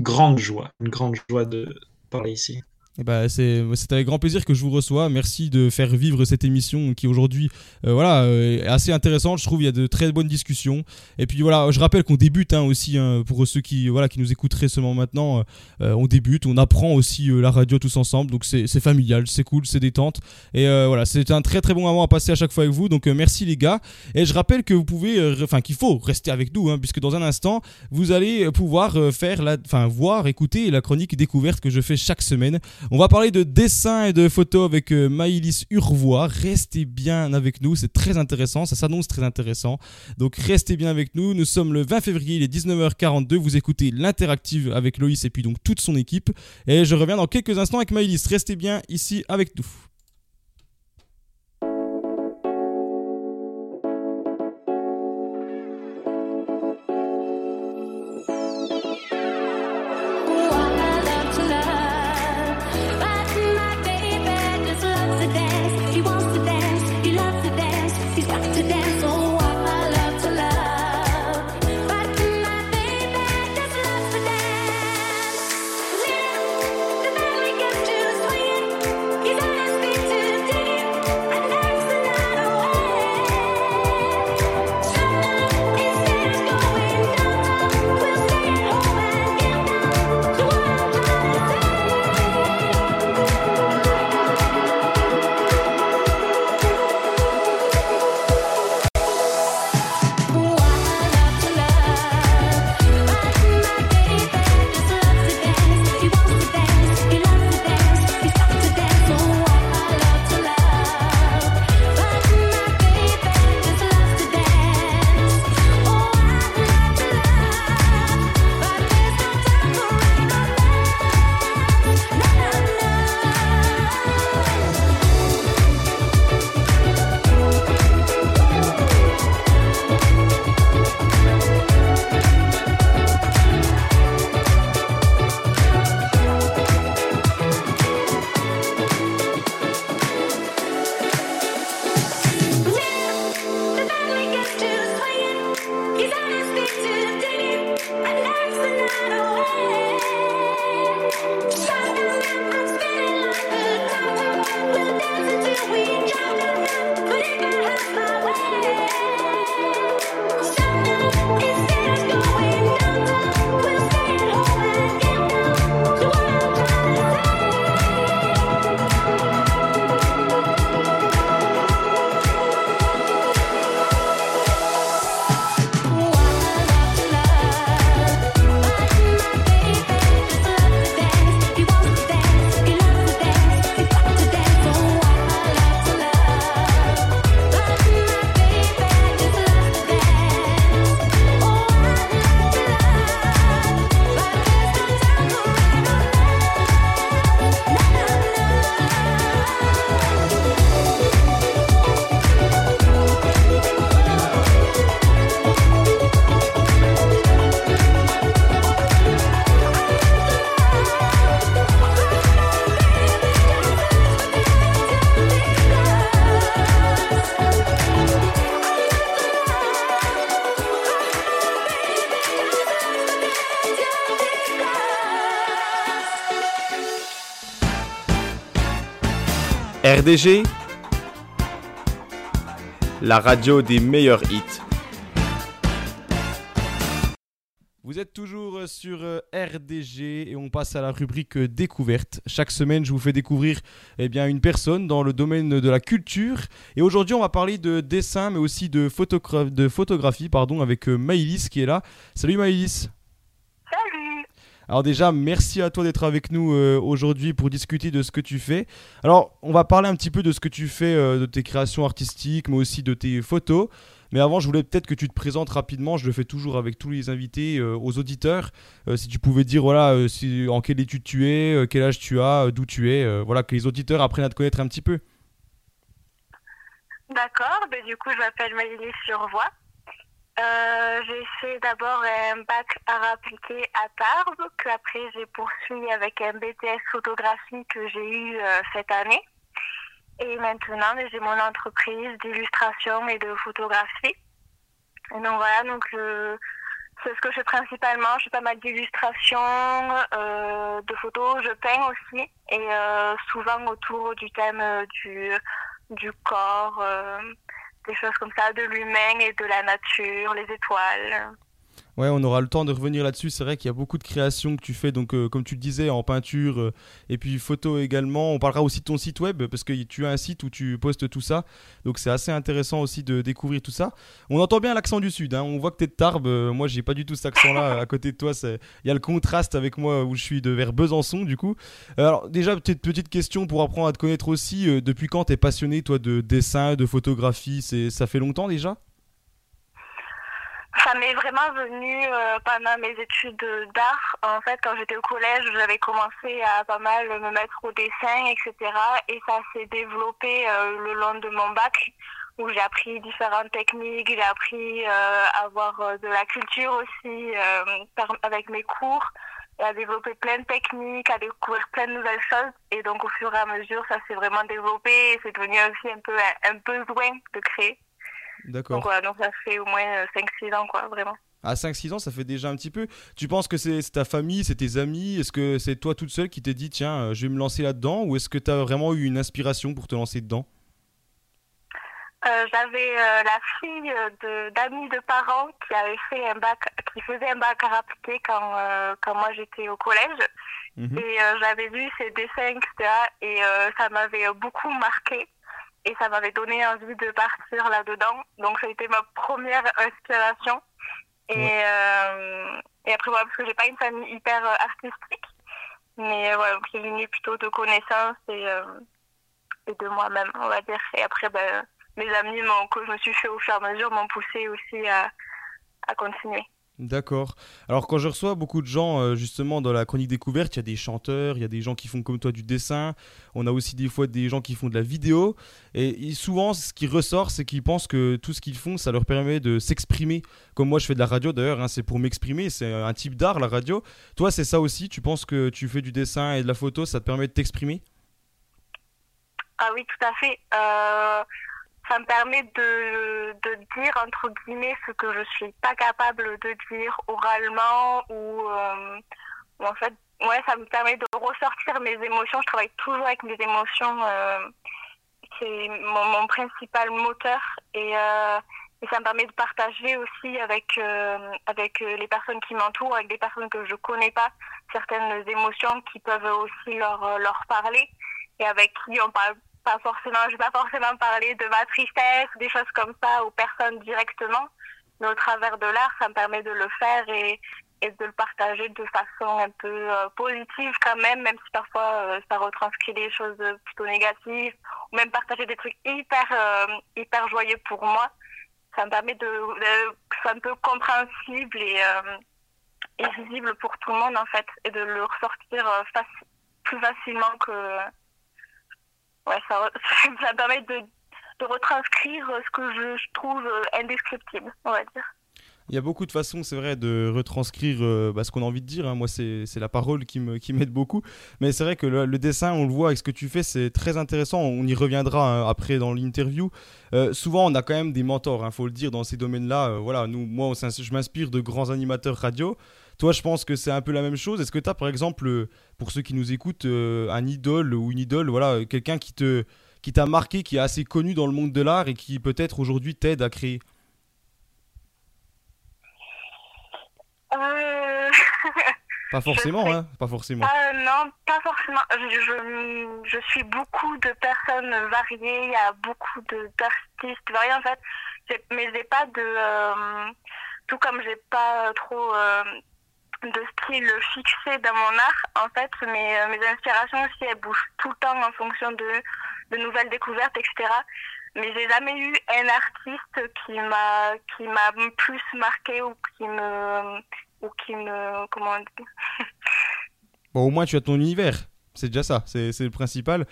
[0.00, 1.72] grande joie, une grande joie de
[2.10, 2.60] parler ici.
[2.96, 5.08] Eh ben, c'est avec grand plaisir que je vous reçois.
[5.08, 7.50] Merci de faire vivre cette émission qui aujourd'hui
[7.84, 9.40] euh, voilà, euh, est assez intéressante.
[9.40, 10.84] Je trouve il y a de très bonnes discussions.
[11.18, 14.20] Et puis voilà, je rappelle qu'on débute hein, aussi hein, pour ceux qui, voilà, qui
[14.20, 15.42] nous écouteraient seulement maintenant.
[15.80, 18.30] euh, on débute, on apprend aussi la radio tous ensemble.
[18.30, 20.20] Donc c'est familial, c'est cool, c'est détente.
[20.52, 22.88] Et voilà, c'est un très très bon moment à passer à chaque fois avec vous.
[22.88, 23.80] Donc merci les gars.
[24.14, 27.16] Et je rappelle que vous pouvez, enfin qu'il faut rester avec nous, hein, puisque dans
[27.16, 27.60] un instant,
[27.90, 32.60] vous allez pouvoir faire enfin voir, écouter la chronique découverte que je fais chaque semaine.
[32.90, 36.26] On va parler de dessin et de photos avec euh, Maïlis Urvois.
[36.26, 39.78] Restez bien avec nous, c'est très intéressant, ça s'annonce très intéressant.
[40.18, 41.32] Donc restez bien avec nous.
[41.32, 43.36] Nous sommes le 20 février, il est 19h42.
[43.36, 46.30] Vous écoutez l'interactive avec Loïs et puis donc toute son équipe.
[46.66, 48.22] Et je reviens dans quelques instants avec Maïlis.
[48.28, 49.66] Restez bien ici avec nous.
[230.04, 230.42] RDG,
[233.00, 234.60] la radio des meilleurs hits.
[237.82, 242.20] Vous êtes toujours sur euh, RDG et on passe à la rubrique euh, découverte.
[242.26, 243.60] Chaque semaine, je vous fais découvrir
[243.96, 246.38] eh bien, une personne dans le domaine de la culture.
[246.76, 248.90] Et aujourd'hui, on va parler de dessin, mais aussi de,
[249.48, 251.80] de photographie pardon, avec euh, Maïlis qui est là.
[252.14, 252.90] Salut Maïlis.
[254.68, 258.20] Alors déjà, merci à toi d'être avec nous euh, aujourd'hui pour discuter de ce que
[258.20, 258.66] tu fais.
[259.02, 261.42] Alors, on va parler un petit peu de ce que tu fais, euh, de tes
[261.42, 263.68] créations artistiques, mais aussi de tes photos.
[264.12, 265.96] Mais avant, je voulais peut-être que tu te présentes rapidement.
[265.96, 268.50] Je le fais toujours avec tous les invités, euh, aux auditeurs.
[268.96, 269.96] Si tu pouvais dire, voilà,
[270.48, 273.22] en quelle étude tu es, quel âge tu as, d'où tu es.
[273.22, 275.00] voilà, que les auditeurs apprennent à te connaître un petit peu.
[277.10, 279.50] D'accord, ben, du coup je m'appelle Maïlis Survoix.
[280.40, 286.20] Euh, j'ai fait d'abord un bac art appliqué à Tarbes, que après j'ai poursuivi avec
[286.20, 289.22] un BTS photographie que j'ai eu euh, cette année.
[290.20, 294.16] Et maintenant j'ai mon entreprise d'illustration et de photographie.
[295.14, 295.84] Et donc voilà, donc
[297.02, 298.18] c'est ce que je fais principalement.
[298.18, 299.38] Je fais pas mal d'illustrations,
[300.14, 305.32] euh, de photos, je peins aussi, et euh, souvent autour du thème euh, du
[305.90, 306.82] du corps,
[307.86, 311.36] des choses comme ça, de l'humain et de la nature, les étoiles.
[311.96, 313.30] Ouais, on aura le temps de revenir là-dessus.
[313.30, 315.54] C'est vrai qu'il y a beaucoup de créations que tu fais, donc euh, comme tu
[315.54, 316.72] le disais, en peinture euh,
[317.08, 318.32] et puis photo également.
[318.32, 320.76] On parlera aussi de ton site web parce que tu as un site où tu
[320.76, 321.44] postes tout ça.
[321.84, 323.92] Donc c'est assez intéressant aussi de découvrir tout ça.
[324.28, 325.34] On entend bien l'accent du sud.
[325.34, 325.42] hein.
[325.44, 326.26] On voit que tu es de Tarbes.
[326.26, 328.32] Euh, moi, j'ai pas du tout cet accent-là à côté de toi.
[328.42, 331.54] Il y a le contraste avec moi où je suis de vers Besançon du coup.
[331.96, 334.66] Alors déjà petite petite question pour apprendre à te connaître aussi.
[334.82, 337.62] Depuis quand t'es passionné toi de dessin, de photographie?
[337.62, 338.78] C'est ça fait longtemps déjà?
[340.84, 344.16] Ça m'est vraiment venu euh, pendant mes études d'art.
[344.22, 348.26] En fait, quand j'étais au collège, j'avais commencé à pas mal me mettre au dessin,
[348.26, 348.70] etc.
[349.08, 351.92] Et ça s'est développé euh, le long de mon bac,
[352.38, 357.34] où j'ai appris différentes techniques, j'ai appris euh, à avoir euh, de la culture aussi
[357.34, 357.84] euh,
[358.22, 359.06] avec mes cours,
[359.60, 362.52] et à développer plein de techniques, à découvrir plein de nouvelles choses.
[362.72, 365.94] Et donc, au fur et à mesure, ça s'est vraiment développé et c'est devenu aussi
[365.94, 367.78] un peu un, un besoin de créer.
[368.44, 368.76] D'accord.
[368.76, 371.16] Donc voilà, donc ça fait au moins euh, 5-6 ans, quoi, vraiment.
[371.42, 372.86] À 5-6 ans, ça fait déjà un petit peu.
[373.16, 375.20] Tu penses que c'est ta famille, c'est tes amis?
[375.20, 377.62] Est-ce que c'est toi toute seule qui t'es dit, tiens, euh, je vais me lancer
[377.62, 378.04] là-dedans?
[378.04, 380.46] Ou est-ce que tu as vraiment eu une inspiration pour te lancer dedans?
[382.26, 386.58] Euh, J'avais euh, la fille euh, de- d'amis de, parents qui avait fait un bac,
[386.94, 390.26] qui faisait un bac à appliqué quand, euh, quand moi j'étais au collège.
[390.76, 390.98] Mhm.
[390.98, 392.90] Et euh, j'avais vu ses dessins, etc.
[393.20, 395.28] Et euh, ça m'avait euh, beaucoup marqué.
[395.86, 398.22] Et ça m'avait donné envie de partir là-dedans.
[398.38, 400.60] Donc ça a été ma première inspiration.
[401.28, 405.24] Et, euh, et après, voilà, parce que j'ai pas une famille hyper euh, artistique.
[405.96, 408.64] Mais euh, voilà, donc c'est venu plutôt de connaissances et, euh,
[409.66, 410.80] et de moi-même, on va dire.
[410.96, 411.64] Et après, ben,
[411.96, 414.48] mes amis m'ont- que je me suis fait au fur et à mesure m'ont poussé
[414.48, 415.10] aussi à,
[415.86, 416.44] à continuer.
[416.80, 417.36] D'accord.
[417.68, 420.60] Alors quand je reçois beaucoup de gens euh, justement dans la chronique découverte, il y
[420.60, 422.94] a des chanteurs, il y a des gens qui font comme toi du dessin,
[423.36, 425.36] on a aussi des fois des gens qui font de la vidéo,
[425.74, 429.06] et, souvent ce qui ressort c'est qu'ils pensent que tout ce qu'ils font ça leur
[429.06, 430.22] permet de s'exprimer.
[430.54, 433.14] Comme moi je fais de la radio d'ailleurs, hein, c'est pour m'exprimer, c'est un type
[433.14, 433.84] d'art la radio.
[434.16, 436.86] Toi c'est ça aussi, tu penses que tu fais du dessin et de la photo,
[436.86, 437.82] ça te permet de t'exprimer?
[439.58, 440.40] Ah oui, tout à fait.
[440.52, 441.22] Euh,
[441.88, 446.56] ça me permet de, de dire, entre guillemets, ce que je suis pas capable de
[446.70, 449.00] dire oralement ou, euh,
[449.58, 449.92] en fait,
[450.22, 452.40] ouais, ça me permet de ressortir mes émotions.
[452.40, 454.02] Je travaille toujours avec mes émotions.
[454.02, 454.48] euh,
[455.38, 457.40] c'est mon, mon principal moteur
[457.74, 458.38] et, euh,
[458.82, 462.94] et ça me permet de partager aussi avec, euh, avec euh, les personnes qui m'entourent,
[462.94, 464.30] avec des personnes que je connais pas,
[464.72, 467.88] certaines émotions qui peuvent aussi leur, leur parler
[468.38, 472.28] et avec qui on parle pas forcément, je vais pas forcément parler de ma tristesse,
[472.38, 474.46] des choses comme ça aux personnes directement,
[475.00, 477.40] mais au travers de l'art, ça me permet de le faire et,
[477.82, 481.92] et de le partager de façon un peu euh, positive quand même, même si parfois
[481.94, 484.54] euh, ça retranscrit des choses plutôt négatives,
[484.92, 486.66] ou même partager des trucs hyper, euh,
[486.96, 488.08] hyper joyeux pour moi.
[488.76, 491.80] Ça me permet de, de que ce soit un peu compréhensible et,
[493.18, 495.64] visible pour tout le monde en fait, et de le ressortir
[496.64, 497.78] plus facilement que
[499.26, 499.70] ouais, ça,
[500.10, 500.82] me permet de,
[501.44, 505.04] retranscrire ce que je, trouve euh, indescriptible, on va dire.
[505.70, 508.44] Il y a beaucoup de façons, c'est vrai, de retranscrire euh, bah, ce qu'on a
[508.44, 508.86] envie de dire.
[508.86, 508.94] hein.
[508.94, 511.00] Moi, c'est la parole qui m'aide beaucoup.
[511.40, 513.70] Mais c'est vrai que le, dessin, on le voit avec ce que tu fais, c'est
[513.70, 514.40] très intéressant.
[514.40, 516.50] On y reviendra hein, après dans l'interview.
[516.92, 519.78] Euh, souvent, on a quand même des mentors, il faut le dire, dans ces domaines-là.
[519.78, 522.58] Voilà, moi, je m'inspire de grands animateurs radio.
[522.98, 524.40] Toi, je pense que c'est un peu la même chose.
[524.40, 525.48] Est-ce que tu as, par exemple, euh,
[525.78, 529.12] pour ceux qui nous écoutent, euh, un idole ou une idole, voilà, euh, quelqu'un qui
[529.12, 529.44] te
[529.82, 532.58] qui t'a marqué, qui est assez connu dans le monde de l'art et qui peut-être
[532.60, 533.58] aujourd'hui t'aide à créer?
[537.34, 538.10] Euh,
[539.10, 540.44] Pas forcément, hein Pas forcément.
[540.44, 541.80] Euh, non, pas forcément.
[541.92, 545.44] Je, je, je suis beaucoup de personnes variées.
[545.44, 546.20] Il y a beaucoup
[546.58, 547.78] d'artistes variés en fait.
[548.50, 549.20] Mais j'ai pas de.
[549.20, 550.10] euh,
[550.66, 552.12] tout comme j'ai pas trop
[553.26, 557.70] de style fixé dans mon art, en fait, mes, euh, mes inspirations aussi elles bougent
[557.78, 558.86] tout le temps en fonction de,
[559.50, 560.70] de nouvelles découvertes, etc.
[561.36, 567.00] Mais j'ai jamais eu un artiste qui m'a plus marqué ou qui me
[567.42, 568.52] ou qui me comment
[570.34, 571.34] on au moins tu as ton univers.
[571.74, 573.26] C'est déjà ça, c'est le principal.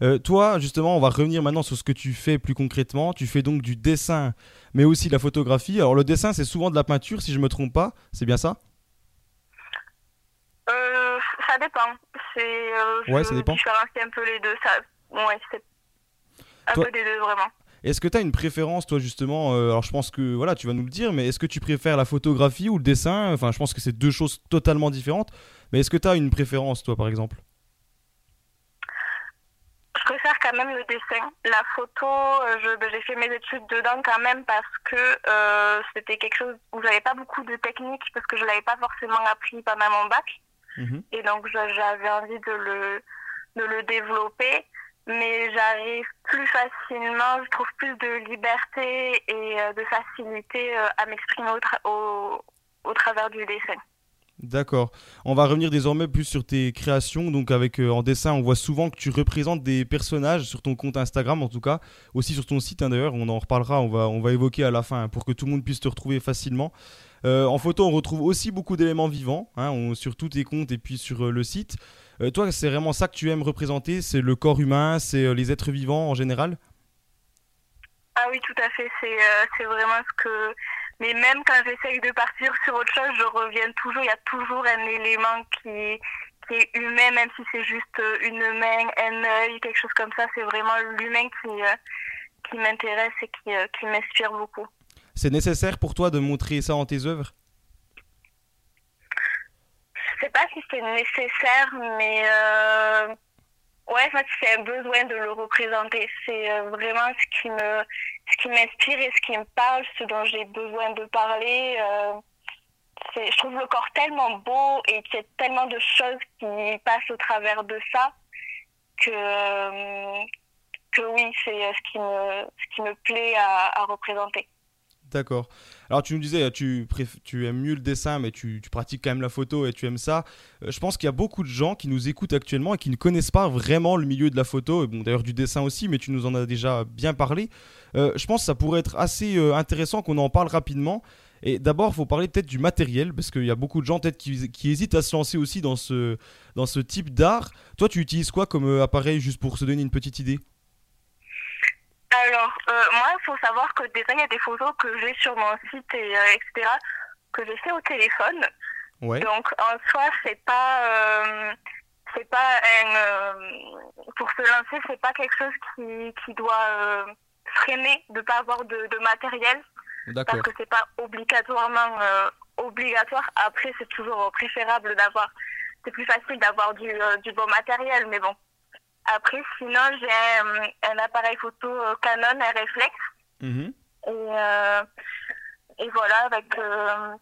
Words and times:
Euh, 0.00 0.18
toi, 0.18 0.60
justement, 0.60 0.96
on 0.96 1.00
va 1.00 1.08
revenir 1.08 1.42
maintenant 1.42 1.64
sur 1.64 1.76
ce 1.76 1.82
que 1.82 1.90
tu 1.90 2.12
fais 2.12 2.38
plus 2.38 2.54
concrètement. 2.54 3.12
Tu 3.12 3.26
fais 3.26 3.42
donc 3.42 3.62
du 3.62 3.74
dessin, 3.74 4.34
mais 4.72 4.84
aussi 4.84 5.08
de 5.08 5.12
la 5.12 5.18
photographie. 5.18 5.78
Alors 5.78 5.96
le 5.96 6.04
dessin, 6.04 6.32
c'est 6.32 6.44
souvent 6.44 6.70
de 6.70 6.76
la 6.76 6.84
peinture, 6.84 7.20
si 7.20 7.32
je 7.32 7.40
me 7.40 7.48
trompe 7.48 7.72
pas. 7.72 7.94
C'est 8.12 8.26
bien 8.26 8.36
ça? 8.36 8.56
Ça 11.58 11.66
dépend. 11.66 12.20
C'est. 12.34 12.72
Euh, 12.74 13.12
Ouais, 13.12 13.24
je 13.24 13.28
ça 13.28 13.34
dépend. 13.34 13.52
différencie 13.54 14.04
un 14.04 14.10
peu 14.10 14.24
les 14.24 14.38
deux. 14.40 14.54
Ça, 14.62 14.70
ouais, 15.10 15.38
c'est 15.50 15.62
un 16.68 16.72
Toi- 16.74 16.84
peu 16.84 16.92
des 16.92 17.04
deux 17.04 17.18
vraiment. 17.18 17.46
Est-ce 17.84 18.00
que 18.00 18.08
tu 18.08 18.18
as 18.18 18.20
une 18.20 18.32
préférence, 18.32 18.86
toi, 18.86 18.98
justement 18.98 19.54
euh, 19.54 19.70
Alors 19.70 19.82
je 19.84 19.90
pense 19.92 20.10
que 20.10 20.34
voilà, 20.34 20.54
tu 20.56 20.66
vas 20.66 20.72
nous 20.72 20.82
le 20.82 20.90
dire, 20.90 21.12
mais 21.12 21.28
est-ce 21.28 21.38
que 21.38 21.46
tu 21.46 21.60
préfères 21.60 21.96
la 21.96 22.04
photographie 22.04 22.68
ou 22.68 22.76
le 22.78 22.82
dessin? 22.82 23.32
Enfin, 23.32 23.52
je 23.52 23.58
pense 23.58 23.72
que 23.72 23.80
c'est 23.80 23.92
deux 23.96 24.10
choses 24.10 24.42
totalement 24.50 24.90
différentes. 24.90 25.30
Mais 25.72 25.80
est-ce 25.80 25.90
que 25.90 25.96
tu 25.96 26.08
as 26.08 26.14
une 26.16 26.28
préférence, 26.30 26.82
toi, 26.82 26.96
par 26.96 27.06
exemple? 27.08 27.36
Je 29.96 30.04
préfère 30.04 30.38
quand 30.40 30.56
même 30.56 30.70
le 30.74 30.84
dessin. 30.88 31.30
La 31.44 31.60
photo, 31.76 32.06
euh, 32.06 32.56
je- 32.62 32.76
ben, 32.76 32.88
j'ai 32.90 33.02
fait 33.02 33.16
mes 33.16 33.26
études 33.34 33.66
dedans 33.70 34.00
quand 34.04 34.18
même 34.20 34.44
parce 34.44 34.66
que 34.84 34.96
euh, 35.28 35.82
c'était 35.94 36.16
quelque 36.16 36.36
chose 36.36 36.56
où 36.72 36.82
j'avais 36.82 37.00
pas 37.00 37.14
beaucoup 37.14 37.42
de 37.44 37.56
technique 37.56 38.02
parce 38.14 38.26
que 38.26 38.36
je 38.36 38.44
l'avais 38.44 38.62
pas 38.62 38.76
forcément 38.78 39.18
appris 39.30 39.60
pendant 39.62 39.90
mon 39.90 40.06
bac. 40.08 40.40
Et 41.12 41.22
donc 41.22 41.46
j'avais 41.52 42.10
envie 42.10 42.38
de 42.46 42.52
le, 42.52 43.02
de 43.56 43.64
le 43.64 43.82
développer. 43.84 44.64
Mais 45.10 45.50
j'arrive 45.54 46.04
plus 46.24 46.46
facilement, 46.48 47.42
je 47.42 47.48
trouve 47.50 47.66
plus 47.78 47.96
de 47.96 48.28
liberté 48.30 49.22
et 49.26 49.58
euh, 49.58 49.72
de 49.72 49.82
facilité 49.84 50.76
euh, 50.76 50.86
à 50.98 51.06
m'exprimer 51.06 51.48
au, 51.48 51.58
tra- 51.58 51.80
au, 51.84 52.42
au 52.84 52.92
travers 52.92 53.30
du 53.30 53.38
dessin. 53.46 53.80
D'accord. 54.40 54.92
On 55.24 55.34
va 55.34 55.46
revenir 55.46 55.70
désormais 55.70 56.08
plus 56.08 56.24
sur 56.24 56.44
tes 56.44 56.72
créations. 56.72 57.30
Donc 57.30 57.50
avec 57.50 57.80
euh, 57.80 57.88
en 57.88 58.02
dessin, 58.02 58.34
on 58.34 58.42
voit 58.42 58.54
souvent 58.54 58.90
que 58.90 58.96
tu 58.96 59.08
représentes 59.08 59.62
des 59.62 59.86
personnages 59.86 60.42
sur 60.42 60.60
ton 60.60 60.76
compte 60.76 60.98
Instagram, 60.98 61.42
en 61.42 61.48
tout 61.48 61.62
cas, 61.62 61.80
aussi 62.12 62.34
sur 62.34 62.44
ton 62.44 62.60
site. 62.60 62.82
hein, 62.82 62.90
D'ailleurs, 62.90 63.14
on 63.14 63.30
en 63.30 63.38
reparlera. 63.38 63.80
On 63.80 63.88
va 63.88 64.08
on 64.08 64.20
va 64.20 64.32
évoquer 64.32 64.62
à 64.64 64.70
la 64.70 64.82
fin 64.82 65.04
hein, 65.04 65.08
pour 65.08 65.24
que 65.24 65.32
tout 65.32 65.46
le 65.46 65.52
monde 65.52 65.64
puisse 65.64 65.80
te 65.80 65.88
retrouver 65.88 66.20
facilement. 66.20 66.70
Euh, 67.24 67.46
en 67.46 67.58
photo, 67.58 67.86
on 67.86 67.90
retrouve 67.90 68.22
aussi 68.22 68.50
beaucoup 68.50 68.76
d'éléments 68.76 69.08
vivants 69.08 69.50
hein, 69.56 69.94
sur 69.94 70.16
tous 70.16 70.30
tes 70.30 70.44
comptes 70.44 70.70
et 70.72 70.78
puis 70.78 70.98
sur 70.98 71.26
euh, 71.26 71.30
le 71.30 71.42
site. 71.42 71.76
Euh, 72.20 72.30
toi, 72.30 72.50
c'est 72.52 72.68
vraiment 72.68 72.92
ça 72.92 73.08
que 73.08 73.16
tu 73.16 73.30
aimes 73.30 73.42
représenter 73.42 74.02
C'est 74.02 74.20
le 74.20 74.36
corps 74.36 74.60
humain, 74.60 74.98
c'est 74.98 75.34
les 75.34 75.52
êtres 75.52 75.70
vivants 75.70 76.10
en 76.10 76.14
général? 76.14 76.58
Ah 78.14 78.26
oui, 78.30 78.40
tout 78.40 78.54
à 78.62 78.68
fait. 78.70 78.90
C'est 79.00 79.64
vraiment 79.64 80.00
ce 80.08 80.24
que. 80.24 80.54
Mais 81.00 81.14
même 81.14 81.44
quand 81.46 81.62
j'essaye 81.64 82.00
de 82.00 82.10
partir 82.10 82.52
sur 82.64 82.74
autre 82.74 82.92
chose, 82.92 83.10
je 83.16 83.22
reviens 83.22 83.70
toujours. 83.80 84.02
Il 84.02 84.06
y 84.06 84.10
a 84.10 84.16
toujours 84.24 84.64
un 84.66 84.86
élément 84.88 85.44
qui, 85.62 85.68
est 85.68 86.70
humain, 86.74 87.10
même 87.12 87.28
si 87.36 87.42
c'est 87.52 87.62
juste 87.62 88.02
une 88.22 88.58
main, 88.58 88.90
un 88.96 89.24
œil, 89.24 89.60
quelque 89.60 89.78
chose 89.78 89.92
comme 89.94 90.10
ça. 90.16 90.26
C'est 90.34 90.42
vraiment 90.42 90.76
l'humain 90.98 91.28
qui, 91.40 92.56
m'intéresse 92.56 93.12
et 93.22 93.30
qui 93.44 93.86
m'inspire 93.86 94.32
beaucoup. 94.32 94.66
C'est 95.18 95.30
nécessaire 95.30 95.78
pour 95.78 95.94
toi 95.94 96.10
de 96.10 96.20
montrer 96.20 96.62
ça 96.62 96.76
en 96.76 96.86
tes 96.86 97.04
œuvres? 97.04 97.32
Je 99.92 100.20
sais 100.20 100.30
pas 100.30 100.46
si 100.54 100.62
c'est 100.70 100.80
nécessaire, 100.80 101.74
mais 101.98 102.22
euh, 102.24 103.08
ouais, 103.88 104.08
en 104.14 104.20
c'est 104.38 104.56
un 104.56 104.62
besoin 104.62 105.02
de 105.06 105.16
le 105.16 105.32
représenter. 105.32 106.08
C'est 106.24 106.52
euh, 106.52 106.70
vraiment 106.70 107.10
ce 107.18 107.40
qui 107.40 107.50
me, 107.50 107.82
ce 108.30 108.36
qui 108.42 108.48
m'inspire 108.48 109.00
et 109.00 109.10
ce 109.12 109.20
qui 109.26 109.36
me 109.36 109.42
parle, 109.56 109.84
ce 109.98 110.04
dont 110.04 110.24
j'ai 110.24 110.44
besoin 110.44 110.92
de 110.92 111.04
parler. 111.06 111.76
euh, 111.80 112.20
je 113.16 113.36
trouve 113.38 113.58
le 113.58 113.66
corps 113.66 113.88
tellement 113.94 114.38
beau 114.38 114.82
et 114.86 115.02
qu'il 115.02 115.18
y 115.18 115.22
a 115.22 115.26
tellement 115.36 115.66
de 115.66 115.80
choses 115.80 116.20
qui 116.38 116.78
passent 116.84 117.10
au 117.10 117.16
travers 117.16 117.64
de 117.64 117.80
ça 117.92 118.12
que, 118.98 119.10
que 120.92 121.02
oui, 121.02 121.32
c'est 121.44 121.72
ce 121.72 121.90
qui 121.90 121.98
me, 121.98 122.44
ce 122.44 122.76
qui 122.76 122.82
me 122.82 122.94
plaît 123.02 123.34
à 123.36 123.84
représenter. 123.88 124.46
D'accord. 125.10 125.48
Alors 125.88 126.02
tu 126.02 126.12
nous 126.14 126.20
disais, 126.20 126.50
tu, 126.50 126.86
aimes 127.32 127.60
mieux 127.60 127.74
le 127.74 127.80
dessin, 127.80 128.18
mais 128.18 128.30
tu, 128.30 128.60
pratiques 128.70 129.02
quand 129.02 129.10
même 129.10 129.22
la 129.22 129.30
photo 129.30 129.66
et 129.66 129.72
tu 129.72 129.86
aimes 129.86 129.96
ça. 129.96 130.24
Euh, 130.62 130.70
je 130.70 130.78
pense 130.80 130.98
qu'il 130.98 131.06
y 131.06 131.08
a 131.08 131.12
beaucoup 131.12 131.42
de 131.42 131.48
gens 131.48 131.74
qui 131.74 131.88
nous 131.88 132.08
écoutent 132.08 132.34
actuellement 132.34 132.74
et 132.74 132.78
qui 132.78 132.90
ne 132.90 132.96
connaissent 132.96 133.30
pas 133.30 133.48
vraiment 133.48 133.96
le 133.96 134.06
milieu 134.06 134.28
de 134.28 134.36
la 134.36 134.44
photo, 134.44 134.84
et 134.84 134.86
bon 134.86 135.02
d'ailleurs 135.02 135.22
du 135.22 135.32
dessin 135.32 135.62
aussi, 135.62 135.88
mais 135.88 135.98
tu 135.98 136.10
nous 136.10 136.26
en 136.26 136.34
as 136.34 136.44
déjà 136.44 136.84
bien 136.84 137.14
parlé. 137.14 137.48
Euh, 137.96 138.12
je 138.16 138.26
pense 138.26 138.42
que 138.42 138.46
ça 138.46 138.54
pourrait 138.54 138.80
être 138.80 138.96
assez 138.96 139.36
euh, 139.36 139.54
intéressant 139.54 140.02
qu'on 140.02 140.18
en 140.18 140.28
parle 140.28 140.48
rapidement. 140.48 141.02
Et 141.42 141.60
d'abord, 141.60 141.90
il 141.92 141.94
faut 141.94 142.04
parler 142.04 142.26
peut-être 142.26 142.48
du 142.48 142.58
matériel, 142.58 143.14
parce 143.14 143.30
qu'il 143.30 143.44
y 143.44 143.50
a 143.50 143.54
beaucoup 143.54 143.80
de 143.80 143.86
gens 143.86 144.00
peut-être 144.00 144.18
qui, 144.18 144.50
qui 144.50 144.70
hésitent 144.70 144.94
à 144.94 145.02
se 145.02 145.14
lancer 145.16 145.38
aussi 145.38 145.60
dans 145.60 145.76
ce, 145.76 146.18
dans 146.56 146.66
ce 146.66 146.80
type 146.80 147.14
d'art. 147.14 147.50
Toi, 147.76 147.88
tu 147.88 148.00
utilises 148.00 148.32
quoi 148.32 148.44
comme 148.44 148.80
appareil, 148.80 149.20
juste 149.20 149.38
pour 149.38 149.56
se 149.56 149.64
donner 149.64 149.82
une 149.82 149.90
petite 149.90 150.18
idée? 150.18 150.40
Alors, 152.10 152.52
euh, 152.70 152.84
moi, 152.92 153.06
il 153.18 153.24
faut 153.24 153.36
savoir 153.44 153.72
que 153.74 153.84
déjà, 153.88 154.12
il 154.14 154.20
y 154.20 154.22
a 154.22 154.28
des 154.28 154.38
photos 154.38 154.72
que 154.78 154.98
j'ai 154.98 155.14
sur 155.14 155.36
mon 155.36 155.56
site, 155.70 155.94
et, 155.94 156.16
euh, 156.16 156.34
etc., 156.34 156.68
que 157.32 157.44
j'ai 157.44 157.56
fait 157.58 157.72
au 157.72 157.80
téléphone. 157.82 158.46
Ouais. 159.02 159.20
Donc, 159.20 159.48
en 159.58 159.76
soi, 159.90 160.04
c'est 160.24 160.42
pas, 160.44 160.80
euh, 160.84 161.52
c'est 162.14 162.28
pas 162.30 162.60
un, 162.84 163.34
pour 164.16 164.28
se 164.30 164.42
lancer, 164.42 164.82
c'est 164.86 165.00
pas 165.00 165.12
quelque 165.12 165.36
chose 165.36 165.52
qui, 165.74 166.14
qui 166.24 166.34
doit 166.34 167.06
freiner 167.54 168.04
de 168.08 168.20
pas 168.22 168.38
avoir 168.38 168.64
de, 168.64 168.86
de 168.86 168.98
matériel. 168.98 169.62
D'accord. 170.08 170.40
Parce 170.42 170.42
que 170.42 170.50
c'est 170.56 170.68
pas 170.68 170.88
obligatoirement 170.96 171.98
obligatoire. 172.56 173.30
Après, 173.46 173.72
c'est 173.78 173.88
toujours 173.90 174.32
préférable 174.32 174.96
d'avoir, 174.96 175.30
c'est 175.84 175.90
plus 175.90 176.06
facile 176.06 176.38
d'avoir 176.40 176.72
du, 176.74 176.90
du 177.22 177.32
bon 177.32 177.46
matériel, 177.46 178.06
mais 178.08 178.18
bon. 178.18 178.34
Après, 179.14 179.42
sinon, 179.58 179.80
j'ai 180.00 180.10
un, 180.10 180.92
un 180.92 180.98
appareil 180.98 181.36
photo 181.36 181.68
euh, 181.68 181.94
Canon, 182.02 182.40
un 182.40 182.50
réflexe. 182.60 183.04
Mhm. 183.40 183.72
Et, 184.06 184.10
euh, 184.10 184.82
et 185.78 185.88
voilà, 185.90 186.16
avec. 186.26 186.58
euh, 186.58 187.14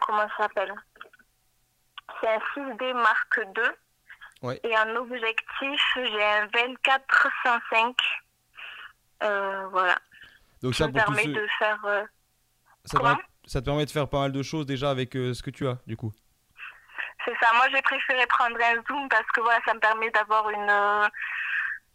comment 0.00 0.26
ça 0.28 0.44
s'appelle? 0.44 0.72
C'est 2.20 2.28
un 2.28 2.38
6D 2.54 2.92
Mark 2.94 3.38
II. 3.38 3.62
Ouais. 4.42 4.60
Et 4.64 4.76
en 4.78 4.96
objectif, 4.96 5.82
j'ai 5.96 6.24
un 6.24 6.46
24-105. 6.46 7.94
Euh, 9.22 9.66
voilà. 9.68 9.96
Donc 10.62 10.74
ça 10.74 10.84
ça, 10.84 10.90
pour 10.90 10.94
permet 11.02 11.22
ceux- 11.24 11.32
de 11.34 11.46
faire. 11.58 11.78
Ça 12.84 12.98
te, 12.98 13.02
permet, 13.02 13.22
ça 13.46 13.60
te 13.60 13.64
permet 13.64 13.84
de 13.86 13.90
faire 13.90 14.08
pas 14.08 14.20
mal 14.20 14.32
de 14.32 14.42
choses 14.42 14.66
déjà 14.66 14.90
avec 14.90 15.12
ce 15.14 15.42
que 15.42 15.50
tu 15.50 15.66
as, 15.66 15.78
du 15.86 15.96
coup. 15.96 16.12
C'est 17.24 17.36
ça. 17.40 17.52
Moi, 17.54 17.66
j'ai 17.72 17.82
préféré 17.82 18.26
prendre 18.26 18.56
un 18.62 18.82
zoom 18.88 19.08
parce 19.08 19.26
que 19.34 19.40
voilà, 19.40 19.58
ça 19.66 19.74
me 19.74 19.80
permet 19.80 20.10
d'avoir 20.10 20.48
une 20.50 20.70
euh, 20.70 21.08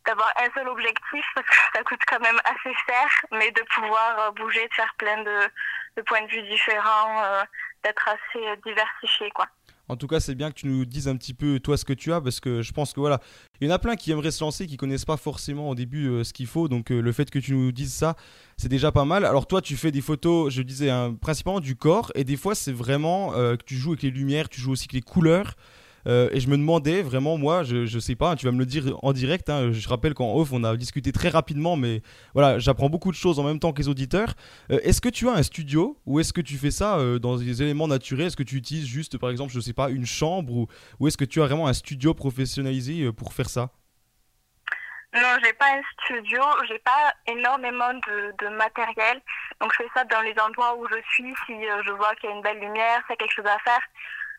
d'avoir 0.06 0.34
un 0.38 0.50
seul 0.54 0.68
objectif 0.68 1.26
parce 1.36 1.48
que 1.48 1.56
ça 1.76 1.84
coûte 1.84 2.02
quand 2.08 2.20
même 2.20 2.40
assez 2.46 2.74
cher, 2.88 3.08
mais 3.32 3.52
de 3.52 3.62
pouvoir 3.74 4.20
euh, 4.20 4.32
bouger, 4.32 4.68
de 4.68 4.74
faire 4.74 4.94
plein 4.98 5.22
de, 5.24 5.50
de 5.98 6.02
points 6.02 6.22
de 6.24 6.28
vue 6.28 6.42
différents, 6.44 7.24
euh, 7.24 7.44
d'être 7.84 8.08
assez 8.08 8.48
euh, 8.48 8.56
diversifié, 8.66 9.30
quoi. 9.32 9.48
En 9.88 9.98
tout 9.98 10.08
cas, 10.08 10.20
c'est 10.20 10.36
bien 10.36 10.52
que 10.52 10.56
tu 10.56 10.68
nous 10.68 10.86
dises 10.86 11.08
un 11.08 11.18
petit 11.18 11.34
peu 11.34 11.60
toi 11.60 11.78
ce 11.78 11.86
que 11.86 11.94
tu 11.94 12.14
as 12.14 12.22
parce 12.22 12.40
que 12.40 12.62
je 12.62 12.72
pense 12.72 12.94
que 12.94 13.00
voilà, 13.00 13.20
il 13.60 13.68
y 13.68 13.72
en 13.72 13.74
a 13.74 13.80
plein 13.80 13.96
qui 13.96 14.12
aimeraient 14.12 14.32
se 14.32 14.44
lancer, 14.44 14.66
qui 14.68 14.78
connaissent 14.78 15.06
pas 15.06 15.18
forcément 15.18 15.70
au 15.70 15.76
début 15.76 16.08
euh, 16.08 16.24
ce 16.24 16.34
qu'il 16.34 16.48
faut. 16.48 16.68
Donc 16.68 16.92
euh, 16.92 17.02
le 17.02 17.12
fait 17.12 17.30
que 17.30 17.40
tu 17.40 17.54
nous 17.54 17.72
dises 17.72 17.94
ça, 17.94 18.16
c'est 18.58 18.70
déjà 18.70 18.92
pas 18.92 19.06
mal. 19.06 19.26
Alors 19.26 19.48
toi, 19.48 19.62
tu 19.62 19.76
fais 19.76 19.92
des 19.92 20.02
photos, 20.02 20.54
je 20.54 20.62
disais 20.62 20.90
hein, 20.90 21.16
principalement 21.20 21.60
du 21.60 21.76
corps 21.76 22.12
et 22.16 22.24
des 22.24 22.38
fois 22.38 22.56
c'est 22.56 22.72
vraiment 22.72 23.34
euh, 23.36 23.56
que 23.56 23.64
tu 23.64 23.76
joues 23.76 23.92
avec 23.92 24.04
les 24.04 24.12
lumières, 24.12 24.50
tu 24.50 24.62
joues 24.62 24.72
aussi 24.72 24.84
avec 24.84 24.94
les 24.94 25.02
couleurs. 25.02 25.56
Euh, 26.08 26.30
et 26.32 26.40
je 26.40 26.50
me 26.50 26.58
demandais 26.58 27.02
vraiment, 27.02 27.38
moi, 27.38 27.64
je, 27.64 27.86
je 27.86 28.00
sais 28.00 28.16
pas, 28.16 28.36
tu 28.36 28.46
vas 28.46 28.52
me 28.52 28.60
le 28.60 28.66
dire 28.66 28.98
en 29.04 29.14
direct. 29.14 29.50
hein, 29.50 29.72
je 29.72 29.88
rappelle 29.88 30.14
qu'en 30.14 30.34
off, 30.36 30.52
on 30.52 30.64
a 30.64 30.76
discuté 30.76 31.12
très 31.12 31.30
rapidement, 31.30 31.76
mais 31.76 32.02
voilà, 32.34 32.60
j'apprends 32.60 32.90
beaucoup 32.90 33.12
de 33.12 33.16
choses 33.16 33.40
en 33.40 33.44
même 33.44 33.60
temps 33.60 33.74
que 33.74 33.82
les 33.82 33.88
auditeurs. 33.88 34.34
Euh, 34.72 34.80
est-ce 34.84 35.02
que 35.02 35.10
tu 35.10 35.30
as 35.30 35.34
un 35.34 35.44
studio 35.44 35.98
ou 36.06 36.20
est-ce 36.20 36.34
que 36.34 36.42
tu 36.42 36.58
fais 36.58 36.72
ça 36.72 36.98
euh, 36.98 37.20
dans 37.20 37.38
des 37.38 37.62
éléments 37.62 37.88
naturels? 37.88 38.28
Est-ce 38.28 38.38
que 38.38 38.44
tu 38.44 38.56
utilises 38.56 38.88
juste, 38.88 39.18
par 39.18 39.30
exemple, 39.30 39.52
je 39.52 39.60
sais 39.60 39.74
pas, 39.74 39.90
une 39.90 40.06
chambre 40.06 40.68
ou, 41.00 41.08
est-ce 41.08 41.18
que 41.18 41.26
tu 41.26 41.42
as 41.42 41.46
vraiment 41.46 41.68
un 41.68 41.74
studio 41.74 42.14
professionnalisé 42.14 43.12
pour 43.12 43.34
faire 43.34 43.50
ça? 43.50 43.70
Non, 45.14 45.38
j'ai 45.44 45.52
pas 45.54 45.66
un 45.66 45.82
studio, 45.94 46.42
j'ai 46.70 46.80
pas 46.80 47.14
énormément 47.28 47.94
de, 47.94 48.48
matériel. 48.50 49.22
Donc 49.60 49.74
je 49.74 49.84
fais 49.84 49.90
ça 49.94 50.06
dans 50.06 50.22
les 50.22 50.34
endroits 50.40 50.78
où 50.78 50.88
je 50.88 50.96
suis, 51.14 51.36
si 51.46 51.54
je 51.86 51.92
vois 51.92 52.16
qu'il 52.16 52.30
y 52.30 52.34
a 52.34 52.36
une 52.36 52.42
belle 52.42 52.60
lumière, 52.60 53.02
s'il 53.02 53.10
y 53.10 53.14
a 53.14 53.16
quelque 53.18 53.34
chose 53.34 53.46
à 53.46 53.60
faire. 53.60 53.82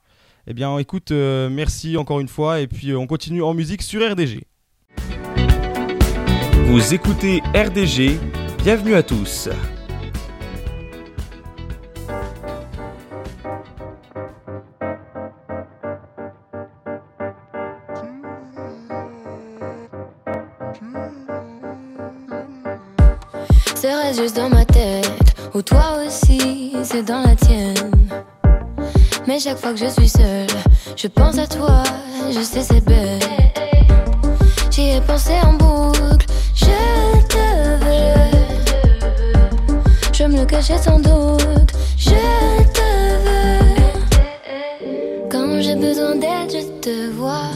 Eh 0.47 0.55
bien 0.55 0.77
écoute, 0.79 1.11
euh, 1.11 1.49
merci 1.51 1.97
encore 1.97 2.21
une 2.21 2.29
fois 2.29 2.61
et 2.61 2.67
puis 2.67 2.91
euh, 2.91 2.99
on 2.99 3.07
continue 3.07 3.43
en 3.43 3.55
musique 3.55 3.83
sur 3.83 4.01
RDG. 4.01 4.47
Vous 6.67 6.95
écoutez 6.95 7.43
RDG, 7.55 8.19
bienvenue 8.63 8.95
à 8.95 9.03
tous. 9.03 9.49
Dans 24.29 24.51
ma 24.51 24.67
tête, 24.67 25.35
ou 25.55 25.63
toi 25.63 25.97
aussi, 26.07 26.75
c'est 26.83 27.03
dans 27.03 27.23
la 27.23 27.35
tienne. 27.35 27.91
Mais 29.27 29.41
chaque 29.41 29.57
fois 29.57 29.73
que 29.73 29.79
je 29.79 29.87
suis 29.87 30.11
seule, 30.11 30.47
je 30.95 31.07
pense 31.09 31.39
à 31.39 31.47
toi, 31.47 31.83
je 32.31 32.41
sais 32.41 32.63
c'est 32.63 32.85
bête. 32.85 33.27
J'y 34.71 34.91
ai 34.91 35.01
pensé 35.01 35.33
en 35.43 35.55
boucle, 35.55 36.27
je 36.55 36.67
te 37.29 37.39
veux. 37.83 38.31
Je 40.13 40.25
me 40.25 40.41
le 40.41 40.45
cachais 40.45 40.77
sans 40.77 40.99
doute, 40.99 41.73
je 41.97 42.11
te 42.75 42.91
veux. 43.25 43.79
Quand 45.31 45.63
j'ai 45.63 45.77
besoin 45.77 46.17
d'aide, 46.17 46.51
je 46.53 46.81
te 46.81 47.11
vois. 47.13 47.53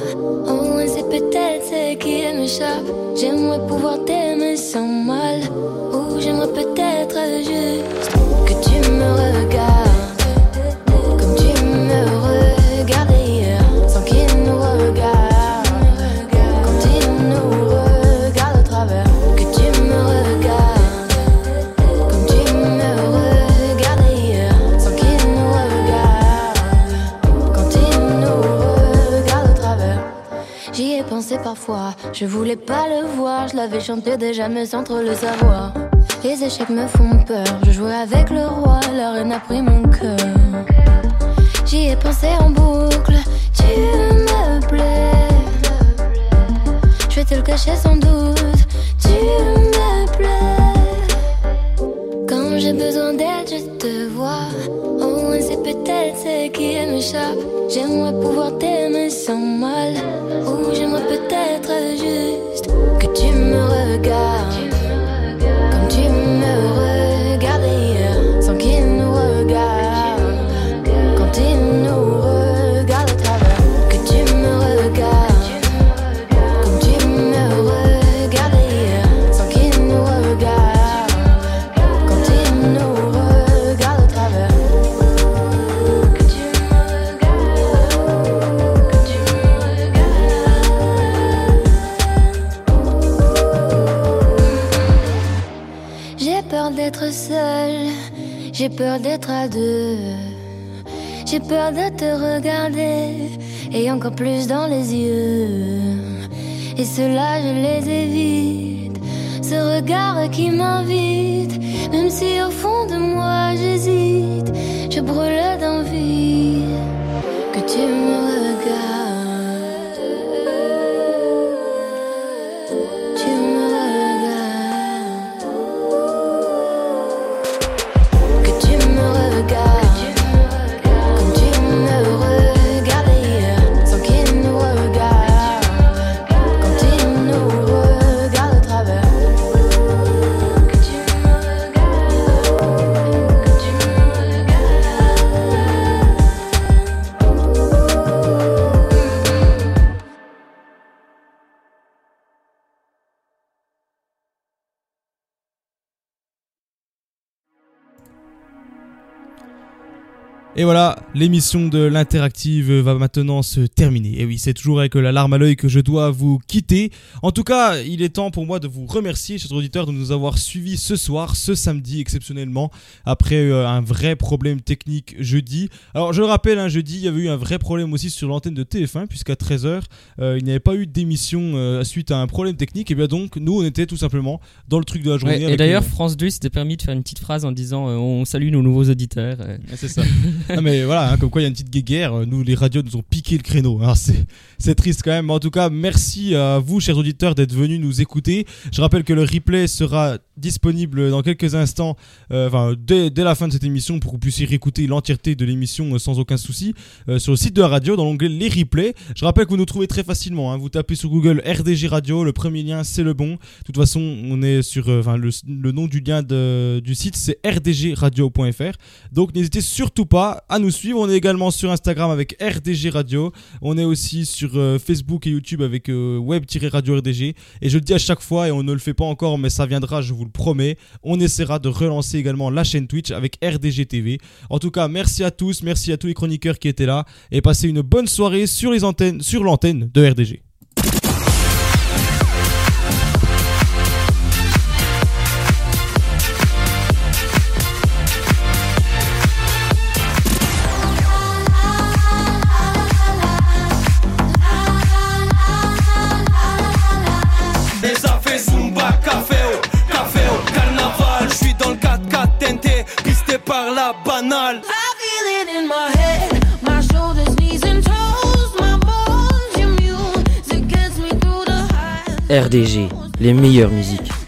J'aimerais 2.47 3.67
pouvoir 3.67 4.05
t'aimer 4.05 4.57
sans 4.59 4.87
mal. 4.87 5.41
Ou 5.95 6.21
j'aimerais 6.21 6.49
peut-être 6.49 7.19
juste 7.39 8.13
que 8.47 8.53
tu 8.63 8.91
me 8.91 9.45
regardes. 9.47 9.94
Je 32.13 32.27
voulais 32.27 32.57
pas 32.57 32.87
le 32.89 33.07
voir, 33.17 33.49
je 33.49 33.57
l'avais 33.57 33.81
chanté 33.81 34.17
déjà 34.17 34.49
mais 34.49 34.67
sans 34.67 34.83
trop 34.83 34.99
le 34.99 35.15
savoir. 35.15 35.73
Les 36.23 36.43
échecs 36.45 36.69
me 36.69 36.87
font 36.87 37.19
peur, 37.27 37.45
je 37.67 37.73
jouais 37.73 37.95
avec 37.95 38.31
le 38.31 38.47
roi, 38.47 38.81
la 38.95 39.13
reine 39.13 39.33
a 39.33 39.41
pris 39.41 39.63
mon 39.63 39.83
cœur. 39.83 40.17
J'y 41.65 41.89
ai 41.89 41.97
pensé 41.97 42.29
en 42.41 42.51
boucle, 42.51 43.19
tu 43.57 43.65
me 43.65 44.61
plais. 44.69 45.13
Je 47.09 47.17
vais 47.17 47.25
te 47.25 47.35
le 47.35 47.43
cacher 47.43 47.77
sans 47.77 47.97
doute, 47.97 48.45
tu 49.03 49.09
me 49.09 50.07
plais. 50.17 50.65
Quand 52.29 52.59
j'ai 52.59 52.73
besoin 52.73 53.15
d'aide, 53.15 53.49
je 53.49 53.65
te 53.79 54.09
vois. 54.09 54.49
Moins 54.99 55.41
c'est 55.41 55.63
peut-être 55.63 56.17
ce 56.19 56.49
qui 56.51 56.77
m'échappe. 56.91 57.39
J'aimerais 57.69 58.13
pouvoir 58.21 58.59
t'aimer 58.59 59.09
sans 59.11 59.39
mal. 59.39 59.95
Me 63.35 63.63
regardes. 63.63 64.71
Comme 65.71 65.89
tu 65.89 66.09
me 66.09 66.53
regardais 66.79 66.94
j'ai 98.65 98.71
peur 98.71 98.99
d'être 98.99 99.31
à 99.31 99.47
deux. 99.47 99.99
J'ai 101.27 101.39
peur 101.39 101.71
de 101.71 101.87
te 102.01 102.09
regarder 102.27 103.29
et 103.71 103.91
encore 103.91 104.15
plus 104.15 104.47
dans 104.47 104.67
les 104.67 104.95
yeux. 104.95 105.99
Et 106.79 106.87
cela, 106.87 107.43
je 107.43 107.53
les 107.67 107.83
évite. 108.03 108.97
Ce 109.43 109.57
regard 109.77 110.31
qui 110.31 110.49
m'invite, 110.49 111.61
même 111.93 112.09
si 112.09 112.41
au 112.43 112.51
fond 112.51 112.87
de 112.87 112.97
moi 112.97 113.55
j'hésite, 113.55 114.51
je 114.91 115.01
brûle 115.01 115.59
d'envie 115.61 116.65
que 117.53 117.61
tu 117.71 117.81
me 117.81 118.24
Et 160.65 160.67
voilà, 160.67 160.97
l'émission 161.15 161.69
de 161.69 161.79
l'interactive 161.79 162.73
va 162.73 162.95
maintenant 162.95 163.43
se 163.43 163.61
terminer. 163.61 164.23
Et 164.23 164.25
oui, 164.25 164.39
c'est 164.39 164.55
toujours 164.55 164.79
avec 164.81 164.95
la 164.95 165.13
larme 165.13 165.35
à 165.35 165.37
l'œil 165.37 165.57
que 165.57 165.69
je 165.69 165.79
dois 165.79 166.11
vous 166.11 166.39
quitter. 166.47 166.91
En 167.21 167.33
tout 167.33 167.45
cas, 167.45 167.83
il 167.83 168.01
est 168.01 168.09
temps 168.09 168.31
pour 168.31 168.47
moi 168.47 168.61
de 168.61 168.67
vous 168.67 168.87
remercier, 168.87 169.37
chers 169.37 169.53
auditeurs, 169.53 169.85
de 169.85 169.93
nous 169.93 170.11
avoir 170.11 170.39
suivis 170.39 170.79
ce 170.79 170.97
soir, 170.97 171.37
ce 171.37 171.55
samedi 171.55 172.01
exceptionnellement, 172.01 172.71
après 173.05 173.43
euh, 173.43 173.69
un 173.69 173.83
vrai 173.83 174.17
problème 174.17 174.63
technique 174.63 175.15
jeudi. 175.19 175.69
Alors, 175.93 176.15
je 176.15 176.23
le 176.23 176.27
rappelle, 176.29 176.59
un 176.59 176.69
jeudi, 176.69 176.97
il 176.97 177.03
y 177.03 177.09
avait 177.09 177.21
eu 177.21 177.29
un 177.29 177.37
vrai 177.37 177.59
problème 177.59 177.93
aussi 177.93 178.09
sur 178.09 178.29
l'antenne 178.29 178.55
de 178.55 178.65
TF1, 178.65 179.07
puisqu'à 179.07 179.35
13h, 179.35 179.83
euh, 180.21 180.39
il 180.39 180.45
n'y 180.45 180.51
avait 180.51 180.61
pas 180.61 180.77
eu 180.77 180.87
d'émission 180.87 181.43
euh, 181.57 181.85
suite 181.85 182.11
à 182.11 182.23
un 182.23 182.27
problème 182.27 182.57
technique. 182.57 182.91
Et 182.91 182.95
bien 182.95 183.07
donc, 183.07 183.37
nous, 183.37 183.61
on 183.61 183.65
était 183.65 183.85
tout 183.85 183.99
simplement 183.99 184.41
dans 184.69 184.79
le 184.79 184.87
truc 184.87 185.03
de 185.03 185.11
la 185.11 185.19
journée. 185.19 185.45
Ouais, 185.45 185.53
et 185.53 185.57
d'ailleurs, 185.59 185.85
France 185.85 186.17
2 186.17 186.31
s'était 186.31 186.49
permis 186.49 186.79
de 186.79 186.83
faire 186.83 186.95
une 186.95 187.03
petite 187.03 187.19
phrase 187.19 187.45
en 187.45 187.53
disant 187.53 187.87
euh, 187.87 187.97
On 187.97 188.25
salue 188.25 188.49
nos 188.49 188.63
nouveaux 188.63 188.89
auditeurs. 188.89 189.37
Ouais, 189.41 189.59
c'est 189.77 189.89
ça. 189.89 190.03
Mais 190.63 190.85
voilà, 190.85 191.13
hein, 191.13 191.17
comme 191.17 191.31
quoi 191.31 191.41
il 191.41 191.45
y 191.45 191.47
a 191.47 191.49
une 191.49 191.55
petite 191.55 191.71
guéguerre. 191.71 192.27
Nous, 192.27 192.43
les 192.43 192.55
radios 192.55 192.83
nous 192.83 192.97
ont 192.97 193.03
piqué 193.03 193.37
le 193.37 193.43
créneau. 193.43 193.81
Alors, 193.83 193.97
c'est, 193.97 194.75
triste 194.75 195.03
quand 195.05 195.11
même. 195.11 195.31
En 195.31 195.39
tout 195.39 195.51
cas, 195.51 195.71
merci 195.71 196.35
à 196.35 196.59
vous, 196.59 196.81
chers 196.81 196.97
auditeurs, 196.97 197.35
d'être 197.35 197.53
venus 197.53 197.81
nous 197.81 198.01
écouter. 198.01 198.47
Je 198.73 198.81
rappelle 198.81 199.05
que 199.05 199.13
le 199.13 199.23
replay 199.23 199.67
sera 199.67 200.19
disponible 200.37 201.11
dans 201.11 201.23
quelques 201.23 201.55
instants, 201.55 201.97
euh, 202.33 202.49
enfin 202.49 202.75
dès, 202.79 203.11
la 203.17 203.35
fin 203.35 203.49
de 203.49 203.53
cette 203.53 203.65
émission 203.65 204.01
pour 204.01 204.13
que 204.13 204.17
vous 204.17 204.21
puissiez 204.21 204.47
réécouter 204.47 204.87
l'entièreté 204.87 205.35
de 205.35 205.45
l'émission 205.45 205.95
euh, 205.95 205.99
sans 205.99 206.19
aucun 206.19 206.37
souci 206.37 206.75
euh, 207.09 207.19
sur 207.19 207.33
le 207.33 207.37
site 207.37 207.55
de 207.55 207.63
la 207.63 207.69
radio 207.69 207.97
dans 207.97 208.05
l'onglet 208.05 208.29
les 208.29 208.49
replays. 208.49 208.95
Je 209.17 209.25
rappelle 209.25 209.45
que 209.47 209.51
vous 209.51 209.57
nous 209.57 209.65
trouvez 209.65 209.87
très 209.87 210.05
facilement. 210.05 210.53
hein. 210.53 210.59
Vous 210.59 210.69
tapez 210.69 210.95
sur 210.95 211.09
Google 211.09 211.43
RDG 211.47 211.89
Radio, 211.89 212.25
le 212.25 212.33
premier 212.33 212.63
lien 212.63 212.85
c'est 212.85 213.03
le 213.03 213.15
bon. 213.15 213.33
De 213.33 213.65
toute 213.65 213.77
façon, 213.77 214.01
on 214.01 214.43
est 214.43 214.63
sur, 214.63 214.89
enfin 214.89 215.17
le, 215.17 215.73
nom 215.73 215.87
du 215.87 216.01
lien 216.01 216.23
du 216.23 216.95
site 216.95 217.17
c'est 217.17 217.39
rdgradio.fr. 217.45 218.77
Donc 219.13 219.35
n'hésitez 219.35 219.61
surtout 219.61 220.07
pas 220.07 220.45
à 220.49 220.59
nous 220.59 220.71
suivre. 220.71 221.01
On 221.01 221.09
est 221.09 221.17
également 221.17 221.51
sur 221.51 221.71
Instagram 221.71 222.11
avec 222.11 222.37
RDG 222.41 222.91
Radio. 222.91 223.33
On 223.63 223.79
est 223.79 223.85
aussi 223.85 224.27
sur 224.27 224.51
Facebook 224.85 225.27
et 225.27 225.31
YouTube 225.31 225.63
avec 225.63 225.89
euh, 225.89 226.19
web-radio 226.19 226.97
RDG. 226.97 227.35
Et 227.63 227.69
je 227.69 227.77
le 227.77 227.81
dis 227.81 227.95
à 227.95 227.99
chaque 227.99 228.21
fois 228.21 228.49
et 228.49 228.53
on 228.53 228.63
ne 228.63 228.73
le 228.73 228.79
fait 228.79 228.95
pas 228.95 229.05
encore, 229.05 229.39
mais 229.39 229.51
ça 229.51 229.67
viendra, 229.67 230.03
je 230.03 230.13
vous 230.13 230.24
le 230.25 230.31
promets. 230.31 230.77
On 231.03 231.21
essaiera 231.21 231.59
de 231.59 231.69
relancer 231.69 232.19
également 232.19 232.51
la 232.51 232.65
chaîne 232.65 232.87
Twitch 232.87 233.11
avec 233.11 233.39
RDG 233.45 233.87
TV. 233.87 234.19
En 234.51 234.59
tout 234.59 234.71
cas, 234.71 234.89
merci 234.89 235.25
à 235.25 235.31
tous, 235.31 235.63
merci 235.63 235.93
à 235.93 235.97
tous 235.97 236.07
les 236.07 236.15
chroniqueurs 236.15 236.59
qui 236.59 236.69
étaient 236.69 236.87
là 236.87 237.05
et 237.31 237.41
passez 237.41 237.69
une 237.69 237.83
bonne 237.83 238.07
soirée 238.07 238.47
sur 238.47 238.73
les 238.73 238.85
antennes, 238.85 239.21
sur 239.21 239.45
l'antenne 239.45 239.91
de 239.93 240.11
RDG. 240.11 240.43
Par 264.03 264.23
la 264.23 264.23
banale. 264.23 264.63
I 264.65 264.95
feel 265.01 265.27
it 265.41 265.49
in 265.59 265.69
my 265.69 265.91
head, 265.91 266.63
my 266.63 266.81
shoulders, 266.81 267.37
knees 267.39 267.63
and 267.65 267.83
toes, 267.85 268.55
my 268.59 268.79
bones, 268.79 269.57
your 269.59 269.69
music 269.69 270.67
gets 270.69 270.99
me 270.99 271.11
through 271.11 271.45
the 271.45 271.69
high. 271.73 272.45
RDG, 272.47 272.89
les 273.21 273.33
meilleures 273.33 273.71
musiques. 273.71 274.24